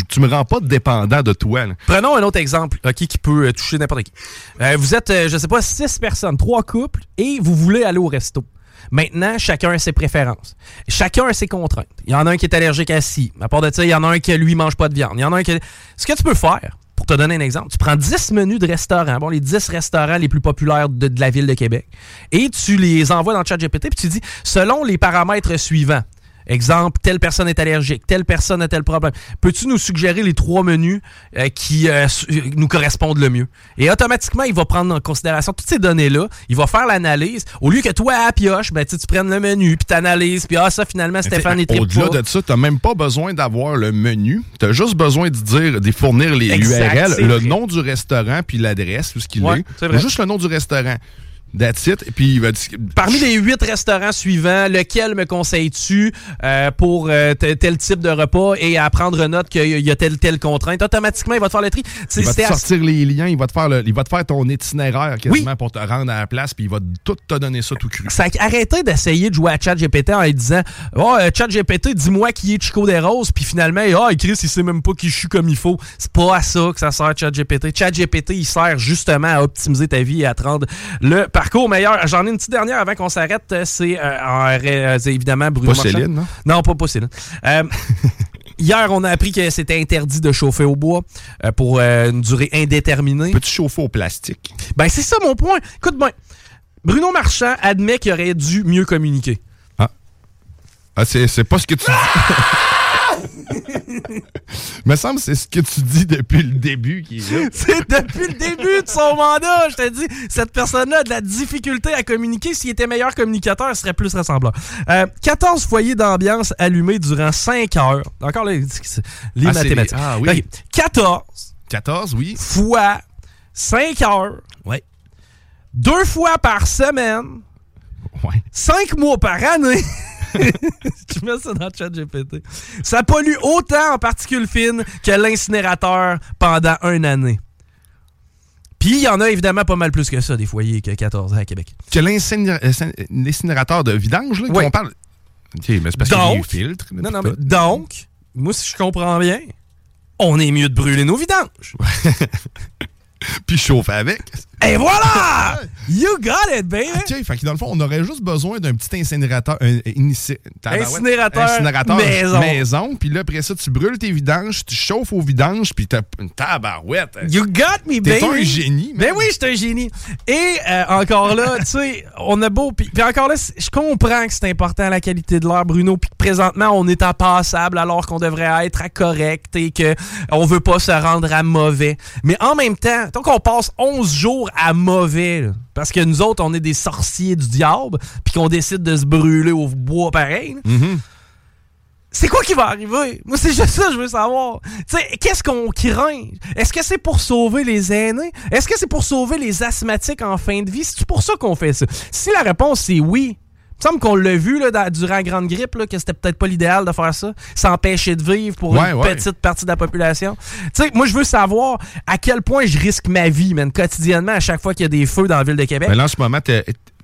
tu 0.09 0.21
me 0.21 0.29
rends 0.29 0.45
pas 0.45 0.61
dépendant 0.61 1.23
de 1.23 1.33
toi. 1.33 1.67
là. 1.67 1.75
Prenons 1.87 2.17
un 2.17 2.23
autre 2.23 2.39
exemple 2.39 2.79
ok, 2.85 2.95
qui 2.95 3.19
peut 3.19 3.47
euh, 3.47 3.53
toucher 3.53 3.79
n'importe 3.79 4.05
qui. 4.05 4.13
Euh, 4.61 4.77
vous 4.79 4.95
êtes, 4.95 5.11
euh, 5.11 5.29
je 5.29 5.39
sais 5.39 5.49
pas, 5.49 5.63
six 5.63 5.99
personnes, 5.99 6.37
trois 6.37 6.63
couples, 6.63 7.01
et 7.19 7.39
vous 7.41 7.55
voulez 7.55 7.85
aller 7.85 7.99
au 7.99 8.07
resto. 8.07 8.45
Maintenant, 8.91 9.39
chacun 9.39 9.71
a 9.71 9.79
ses 9.79 9.93
préférences. 9.93 10.57
Chacun 10.89 11.27
a 11.27 11.33
ses 11.33 11.49
contraintes. 11.49 11.87
Il 12.07 12.13
y 12.13 12.15
en 12.15 12.27
a 12.27 12.31
un 12.31 12.37
qui 12.37 12.47
est 12.47 12.55
allergique 12.55 12.91
à 12.91 13.01
ci. 13.01 13.33
À 13.41 13.49
part 13.49 13.61
de 13.61 13.71
ça, 13.73 13.85
il 13.85 13.89
y 13.89 13.95
en 13.95 14.05
a 14.05 14.09
un 14.09 14.19
qui, 14.19 14.37
lui, 14.37 14.55
mange 14.55 14.77
pas 14.77 14.89
de 14.89 14.95
viande. 14.95 15.15
Il 15.17 15.21
y 15.21 15.25
en 15.25 15.33
a 15.33 15.39
un 15.39 15.43
qui... 15.43 15.59
Ce 15.97 16.07
que 16.07 16.13
tu 16.13 16.23
peux 16.23 16.35
faire, 16.35 16.77
pour 16.95 17.07
te 17.07 17.15
donner 17.15 17.37
un 17.37 17.41
exemple, 17.41 17.69
tu 17.71 17.79
prends 17.79 17.97
10 17.97 18.33
menus 18.33 18.59
de 18.59 18.67
restaurants, 18.67 19.19
bon, 19.19 19.29
les 19.29 19.41
10 19.41 19.69
restaurants 19.69 20.17
les 20.17 20.29
plus 20.29 20.41
populaires 20.41 20.89
de, 20.89 21.09
de 21.09 21.21
la 21.21 21.31
ville 21.31 21.47
de 21.47 21.55
Québec, 21.55 21.87
et 22.33 22.49
tu 22.49 22.77
les 22.77 23.13
envoies 23.13 23.35
dans 23.35 23.41
le 23.41 23.45
chat 23.47 23.59
GPT, 23.59 23.89
puis 23.91 23.97
tu 23.97 24.09
dis, 24.09 24.21
selon 24.43 24.83
les 24.83 24.97
paramètres 24.99 25.59
suivants, 25.59 26.03
Exemple, 26.47 27.01
telle 27.03 27.19
personne 27.19 27.49
est 27.49 27.59
allergique, 27.59 28.07
telle 28.07 28.25
personne 28.25 28.63
a 28.63 28.69
tel 28.69 28.85
problème. 28.85 29.13
Peux-tu 29.41 29.67
nous 29.67 29.79
suggérer 29.79 30.23
les 30.23 30.35
trois 30.35 30.63
menus 30.63 31.01
euh, 31.37 31.49
qui 31.49 31.89
euh, 31.89 32.07
euh, 32.31 32.41
nous 32.57 32.69
correspondent 32.69 33.19
le 33.19 33.31
mieux? 33.31 33.47
Et 33.79 33.91
automatiquement, 33.91 34.45
il 34.45 34.55
va 34.55 34.65
prendre 34.65 34.95
en 34.95 35.01
considération 35.01 35.53
toutes 35.53 35.69
ces 35.69 35.79
données-là. 35.79 36.29
Il 36.49 36.57
va 36.57 36.67
faire 36.67 36.87
l'analyse. 36.87 37.45
Au 37.61 37.71
lieu 37.71 37.81
que 37.83 37.93
toi, 37.93 38.15
à 38.29 38.33
pioche, 38.33 38.73
ben, 38.73 38.85
tu 38.85 38.97
prennes 39.09 39.31
le 39.31 39.41
menu, 39.41 39.77
puis 39.77 39.87
t'analyses, 39.87 40.47
puis 40.47 40.57
ah, 40.57 40.71
ça, 40.71 40.85
finalement, 40.85 41.21
Stéphane 41.23 41.61
est 41.61 41.79
Au-delà 41.79 42.23
de 42.23 42.27
ça, 42.27 42.41
tu 42.43 42.53
n'as 42.53 42.57
même 42.57 42.79
pas 42.79 42.95
besoin 42.95 43.35
d'avoir 43.35 43.77
le 43.77 43.93
menu. 43.93 44.43
Tu 44.61 44.67
as 44.67 44.73
juste 44.73 44.95
besoin 44.95 45.31
de 45.31 45.37
dire, 45.37 45.81
de 45.81 45.93
fournir 45.93 46.35
les 46.35 46.51
Exact, 46.53 46.95
URL, 46.95 47.27
le 47.27 47.35
vrai. 47.39 47.47
nom 47.49 47.67
du 47.67 47.81
restaurant, 47.81 48.41
puis 48.47 48.59
l'adresse, 48.59 49.15
où 49.17 49.21
ce 49.21 49.29
qu'il 49.29 49.43
Ouais, 49.43 49.65
est. 49.81 49.87
vrai. 49.87 49.99
Juste 49.99 50.19
le 50.19 50.25
nom 50.27 50.37
du 50.37 50.47
restaurant. 50.47 50.97
That's 51.59 51.87
it. 51.87 52.05
Puis 52.15 52.39
dire- 52.41 52.53
Parmi 52.95 53.19
les 53.19 53.35
huit 53.35 53.61
restaurants 53.63 54.13
suivants, 54.13 54.69
lequel 54.69 55.15
me 55.15 55.25
conseilles-tu 55.25 56.13
euh, 56.45 56.71
pour 56.71 57.09
euh, 57.09 57.35
te- 57.35 57.55
tel 57.55 57.79
type 57.79 58.01
de 58.01 58.11
repas 58.11 58.55
et 58.59 58.77
à 58.79 58.89
prendre 58.91 59.27
note 59.27 59.49
qu'il 59.49 59.81
y 59.81 59.91
a 59.91 59.97
telle 59.97 60.19
telle 60.19 60.39
contrainte? 60.39 60.83
Automatiquement, 60.83 61.35
il 61.35 61.41
va 61.41 61.47
te 61.47 61.53
faire 61.53 61.63
le 61.63 61.71
tri. 61.71 61.83
Il 62.17 62.25
va 62.25 62.31
te 62.35 62.41
sortir 62.49 62.85
les 62.85 63.05
liens, 63.07 63.27
il 63.27 63.39
va 63.39 63.47
te 63.47 63.53
faire, 63.53 63.69
le- 63.69 63.83
il 63.87 63.95
va 63.95 64.05
te 64.05 64.09
faire 64.11 64.25
ton 64.25 64.47
itinéraire 64.49 65.17
quasiment 65.19 65.57
pour 65.57 65.71
te 65.73 65.79
rendre 65.79 66.13
à 66.13 66.19
la 66.21 66.27
place, 66.27 66.53
puis 66.53 66.65
il 66.65 66.71
va 66.71 66.79
tout 67.05 67.17
te 67.27 67.35
donner 67.39 67.63
ça 67.63 67.75
tout 67.77 67.89
cru. 67.89 68.05
Ça 68.09 68.27
arrêtez 68.39 68.83
d'essayer 68.83 69.31
de 69.31 69.35
jouer 69.35 69.53
à 69.53 69.59
ChatGPT 69.59 70.11
en 70.11 70.23
lui 70.23 70.35
disant 70.35 70.63
Oh, 70.95 71.17
euh, 71.19 71.31
ChatGPT, 71.35 71.95
dis-moi 71.95 72.33
qui 72.33 72.55
est 72.55 72.63
Chico 72.63 72.87
des 72.87 72.99
Roses, 72.99 73.33
puis 73.33 73.45
finalement, 73.45 73.81
ah, 73.99 74.15
Chris, 74.15 74.39
il 74.43 74.49
sait 74.49 74.63
même 74.63 74.83
pas 74.83 74.93
qui 74.93 75.09
je 75.09 75.17
suis 75.17 75.29
comme 75.29 75.49
il 75.49 75.57
faut. 75.57 75.79
C'est 75.97 76.13
pas 76.13 76.37
à 76.37 76.43
ça 76.43 76.71
que 76.75 76.81
ça 76.81 76.91
sert 76.91 77.13
ChatGPT. 77.17 77.75
ChatGPT, 77.77 78.31
il 78.35 78.45
sert 78.45 78.79
justement 78.79 79.29
à 79.29 79.43
optimiser 79.43 79.89
ta 79.89 80.03
vie 80.03 80.23
et 80.23 80.27
à 80.27 80.35
te 80.35 80.43
rendre 80.43 80.67
le 81.01 81.27
parcours 81.29 81.46
meilleur. 81.69 82.07
J'en 82.07 82.27
ai 82.27 82.31
une 82.31 82.37
petite 82.37 82.51
dernière 82.51 82.79
avant 82.79 82.95
qu'on 82.95 83.09
s'arrête. 83.09 83.45
euh, 83.53 83.65
C'est 83.65 83.99
euh, 83.99 84.59
euh, 84.65 84.99
c'est 85.01 85.15
évidemment 85.15 85.51
Bruno 85.51 85.73
Pas 85.73 85.77
Marchand. 85.77 85.99
Céline, 85.99 86.15
non? 86.15 86.27
Non, 86.45 86.63
pas, 86.63 86.75
pas 86.75 86.87
Céline. 86.87 87.09
Euh, 87.45 87.63
Hier, 88.59 88.87
on 88.91 89.05
a 89.05 89.11
appris 89.11 89.33
que 89.33 89.51
c'était 89.51 89.79
interdit 89.79 90.21
de 90.23 90.33
chauffer 90.33 90.65
au 90.65 90.77
bois 90.77 91.03
euh, 91.45 91.53
pour 91.53 91.79
euh, 91.79 92.11
une 92.11 92.23
durée 92.23 92.49
indéterminée. 92.55 93.31
Peux-tu 93.31 93.51
chauffer 93.51 93.83
au 93.83 93.89
plastique? 93.89 94.55
Ben, 94.77 94.89
c'est 94.89 95.03
ça 95.03 95.17
mon 95.23 95.35
point. 95.35 95.59
Écoute, 95.77 95.99
ben, 95.99 96.09
Bruno 96.83 97.13
Marchand 97.13 97.55
admet 97.61 97.99
qu'il 97.99 98.13
aurait 98.13 98.33
dû 98.33 98.65
mieux 98.65 98.85
communiquer. 98.87 99.41
Ah, 100.99 101.05
c'est 101.05 101.29
c'est 101.29 101.45
pas 101.45 101.59
ce 101.59 101.67
que 101.67 101.75
tu 101.75 101.85
dis. 101.85 101.93
Me 104.87 104.97
semble 104.97 105.17
que 105.17 105.23
c'est 105.23 105.35
ce 105.35 105.47
que 105.49 105.61
tu 105.61 105.81
dis 105.81 106.07
depuis 106.07 106.43
le 106.43 106.55
début 106.55 107.03
qui 107.03 107.19
est. 107.19 107.23
C'est 107.53 107.89
depuis 107.89 108.29
le 108.29 108.35
début 108.35 108.83
de 108.83 108.89
son 108.89 109.17
mandat, 109.17 109.69
je 109.71 109.77
te 109.77 109.89
dis. 109.89 110.07
Cette 110.29 110.53
personne-là 110.53 110.99
a 110.99 111.03
de 111.05 111.11
la 111.11 111.21
difficulté 111.21 111.93
à 111.93 112.03
communiquer. 112.03 112.55
S'il 112.55 112.71
était 112.71 112.87
meilleur 112.87 113.15
communicateur, 113.15 113.69
il 113.71 113.77
serait 113.77 113.93
plus 113.95 114.15
ressemblant. 114.15 114.53
Euh, 114.89 115.07
14 115.23 115.65
foyers 115.67 115.95
d'ambiance 115.95 116.53
allumés 116.59 116.99
durant 116.99 117.33
5 117.33 117.77
heures. 117.77 118.03
Encore 118.21 118.45
là, 118.45 118.53
les 118.53 118.65
Ah, 118.65 118.69
c'est- 118.83 119.03
mathématiques. 119.45 119.99
ah, 120.01 120.19
oui. 120.21 120.45
Ok. 120.45 120.65
14 120.73 121.23
14, 121.69 122.15
oui. 122.15 122.37
fois 122.39 123.01
5 123.53 124.03
heures. 124.03 124.41
Ouais. 124.65 124.83
Deux 125.75 126.05
fois 126.05 126.39
par 126.39 126.67
semaine. 126.67 127.41
Ouais. 128.23 128.43
5 128.51 128.97
mois 128.97 129.19
par 129.19 129.43
année. 129.43 129.83
tu 131.09 131.25
mets 131.25 131.39
ça 131.39 131.55
dans 131.55 131.67
le 131.67 131.73
chat 131.77 131.91
GPT. 131.91 132.43
Ça 132.83 133.03
pollue 133.03 133.35
autant 133.43 133.95
en 133.95 133.99
particules 133.99 134.47
fines 134.47 134.85
que 135.03 135.11
l'incinérateur 135.13 136.19
pendant 136.39 136.77
une 136.83 137.05
année. 137.05 137.41
Puis 138.79 138.97
il 138.99 139.03
y 139.03 139.09
en 139.09 139.21
a 139.21 139.31
évidemment 139.31 139.65
pas 139.65 139.77
mal 139.77 139.91
plus 139.91 140.09
que 140.11 140.21
ça, 140.21 140.37
des 140.37 140.47
foyers 140.47 140.81
que 140.81 140.93
14 140.93 141.33
ans 141.33 141.37
à 141.37 141.45
Québec. 141.45 141.75
Que 141.91 141.99
euh, 141.99 142.93
l'incinérateur 143.11 143.85
de 143.85 143.93
vidange, 143.93 144.43
là, 144.43 144.49
Oui. 144.51 144.65
qu'on 144.65 144.71
parle. 144.71 144.93
OK, 145.57 145.69
mais 145.69 145.91
c'est 145.91 145.97
parce 145.97 146.11
Donc, 146.11 146.47
non, 146.93 147.11
non, 147.11 147.21
mais 147.25 147.31
donc, 147.39 148.07
moi, 148.35 148.53
si 148.53 148.71
je 148.71 148.77
comprends 148.77 149.19
bien, 149.19 149.41
on 150.19 150.39
est 150.39 150.51
mieux 150.51 150.69
de 150.69 150.75
brûler 150.75 151.05
nos 151.05 151.17
vidanges. 151.17 151.75
Puis 153.47 153.57
chauffer 153.59 153.93
avec. 153.93 154.21
Et 154.65 154.77
voilà! 154.77 155.61
You 155.89 156.19
got 156.21 156.53
it, 156.53 156.67
baby! 156.67 156.89
OK, 156.97 157.25
fait 157.25 157.37
que 157.37 157.47
dans 157.47 157.53
le 157.53 157.59
fond, 157.59 157.69
on 157.71 157.79
aurait 157.79 158.03
juste 158.03 158.21
besoin 158.21 158.59
d'un 158.59 158.75
petit 158.75 159.01
incinérateur. 159.01 159.57
Un, 159.61 159.79
inici-. 159.95 160.37
Incinérateur 160.65 161.45
Incinérateur 161.45 161.97
maison. 161.97 162.41
maison. 162.41 162.97
Puis 162.97 163.09
là, 163.09 163.21
après 163.21 163.41
ça, 163.41 163.55
tu 163.55 163.71
brûles 163.71 163.97
tes 163.97 164.11
vidanges, 164.11 164.65
tu 164.65 164.75
chauffes 164.75 165.13
aux 165.13 165.21
vidanges, 165.21 165.73
puis 165.75 165.87
t'as 165.87 166.01
une 166.19 166.31
tabarouette. 166.31 167.17
You 167.29 167.45
got 167.47 167.87
me, 167.87 168.01
T'es 168.01 168.21
baby! 168.21 168.41
un 168.41 168.43
génie, 168.43 168.95
Ben 168.97 169.13
oui, 169.17 169.27
je 169.29 169.35
suis 169.35 169.53
un 169.53 169.55
génie. 169.55 169.91
Et 170.27 170.57
euh, 170.69 170.85
encore 170.89 171.37
là, 171.37 171.57
tu 171.61 171.67
sais, 171.67 172.05
on 172.19 172.43
a 172.43 172.49
beau... 172.51 172.73
Puis 172.73 172.91
encore 173.01 173.29
là, 173.29 173.37
je 173.37 173.71
comprends 173.71 174.27
que 174.27 174.33
c'est 174.33 174.51
important 174.51 174.89
la 174.89 175.01
qualité 175.01 175.39
de 175.39 175.47
l'air, 175.47 175.65
Bruno, 175.65 175.97
puis 175.97 176.11
que 176.11 176.17
présentement, 176.17 176.71
on 176.73 176.89
est 176.89 177.03
à 177.03 177.15
passable 177.15 177.79
alors 177.79 178.07
qu'on 178.07 178.19
devrait 178.19 178.67
être 178.67 178.83
à 178.83 178.89
correct 178.89 179.55
et 179.55 179.71
que 179.71 179.95
on 180.33 180.47
veut 180.47 180.61
pas 180.61 180.81
se 180.81 180.91
rendre 180.91 181.33
à 181.33 181.45
mauvais. 181.45 181.97
Mais 182.25 182.37
en 182.41 182.57
même 182.57 182.77
temps, 182.77 183.09
tant 183.13 183.23
qu'on 183.23 183.39
passe 183.39 183.71
11 183.79 184.13
jours 184.13 184.46
à 184.55 184.73
mauvais, 184.73 185.41
là, 185.43 185.53
parce 185.75 185.91
que 185.93 186.01
nous 186.01 186.23
autres, 186.23 186.43
on 186.45 186.53
est 186.55 186.61
des 186.61 186.75
sorciers 186.75 187.37
du 187.37 187.49
diable, 187.49 187.99
puis 188.25 188.35
qu'on 188.35 188.49
décide 188.49 188.83
de 188.83 188.97
se 188.97 189.05
brûler 189.05 189.53
au 189.53 189.69
bois 189.69 190.11
pareil, 190.11 190.55
là, 190.55 190.61
Mhm. 190.65 190.99
c'est 192.11 192.29
quoi 192.29 192.43
qui 192.43 192.55
va 192.55 192.69
arriver? 192.69 193.21
Moi, 193.25 193.37
c'est 193.37 193.53
juste 193.53 193.69
ça 193.69 193.87
que 193.89 193.93
je 193.93 193.99
veux 193.99 194.09
savoir. 194.09 194.61
Tu 194.89 194.97
sais, 194.97 195.17
qu'est-ce 195.21 195.43
qu'on 195.43 195.69
craint? 195.71 196.29
Est-ce 196.57 196.73
que 196.73 196.83
c'est 196.83 196.99
pour 196.99 197.21
sauver 197.21 197.63
les 197.65 197.93
aînés? 197.93 198.33
Est-ce 198.51 198.67
que 198.69 198.79
c'est 198.79 198.87
pour 198.87 199.05
sauver 199.05 199.39
les 199.39 199.63
asthmatiques 199.63 200.23
en 200.23 200.39
fin 200.39 200.63
de 200.63 200.71
vie? 200.71 200.85
C'est 200.85 201.05
pour 201.07 201.23
ça 201.23 201.35
qu'on 201.39 201.55
fait 201.55 201.73
ça? 201.75 201.85
Si 202.11 202.31
la 202.33 202.43
réponse 202.43 202.81
c'est 202.81 203.01
oui, 203.01 203.37
il 203.79 203.87
me 203.87 203.91
semble 203.91 204.01
qu'on 204.01 204.17
l'a 204.17 204.37
vu 204.37 204.59
là, 204.59 204.71
dans- 204.71 204.91
durant 204.91 205.15
la 205.17 205.23
grande 205.23 205.49
grippe, 205.49 205.75
là, 205.75 205.87
que 205.87 205.99
c'était 205.99 206.15
peut-être 206.15 206.39
pas 206.39 206.47
l'idéal 206.47 206.85
de 206.85 206.93
faire 206.93 207.13
ça, 207.15 207.33
s'empêcher 207.55 208.17
de 208.17 208.23
vivre 208.23 208.57
pour 208.57 208.73
Ouais, 208.73 208.91
une 208.93 208.97
ouais. 208.97 209.15
petite 209.15 209.37
partie 209.39 209.65
de 209.67 209.71
la 209.71 209.77
population. 209.77 210.37
Tu 210.75 210.83
sais, 210.85 210.91
moi, 210.95 211.07
je 211.07 211.13
veux 211.13 211.25
savoir 211.25 211.79
à 212.07 212.17
quel 212.19 212.41
point 212.43 212.65
je 212.67 212.79
risque 212.79 213.09
ma 213.09 213.29
vie, 213.29 213.53
man, 213.55 213.71
quotidiennement, 213.71 214.33
à 214.33 214.41
chaque 214.41 214.61
fois 214.63 214.73
qu'il 214.75 214.85
y 214.85 214.87
a 214.87 214.89
des 214.89 215.05
feux 215.07 215.29
dans 215.29 215.37
la 215.37 215.45
ville 215.45 215.57
de 215.57 215.65
Québec. 215.65 215.89
Mais 215.91 215.95
là, 215.95 216.05
en 216.05 216.09
ce 216.09 216.17
moment, 216.19 216.39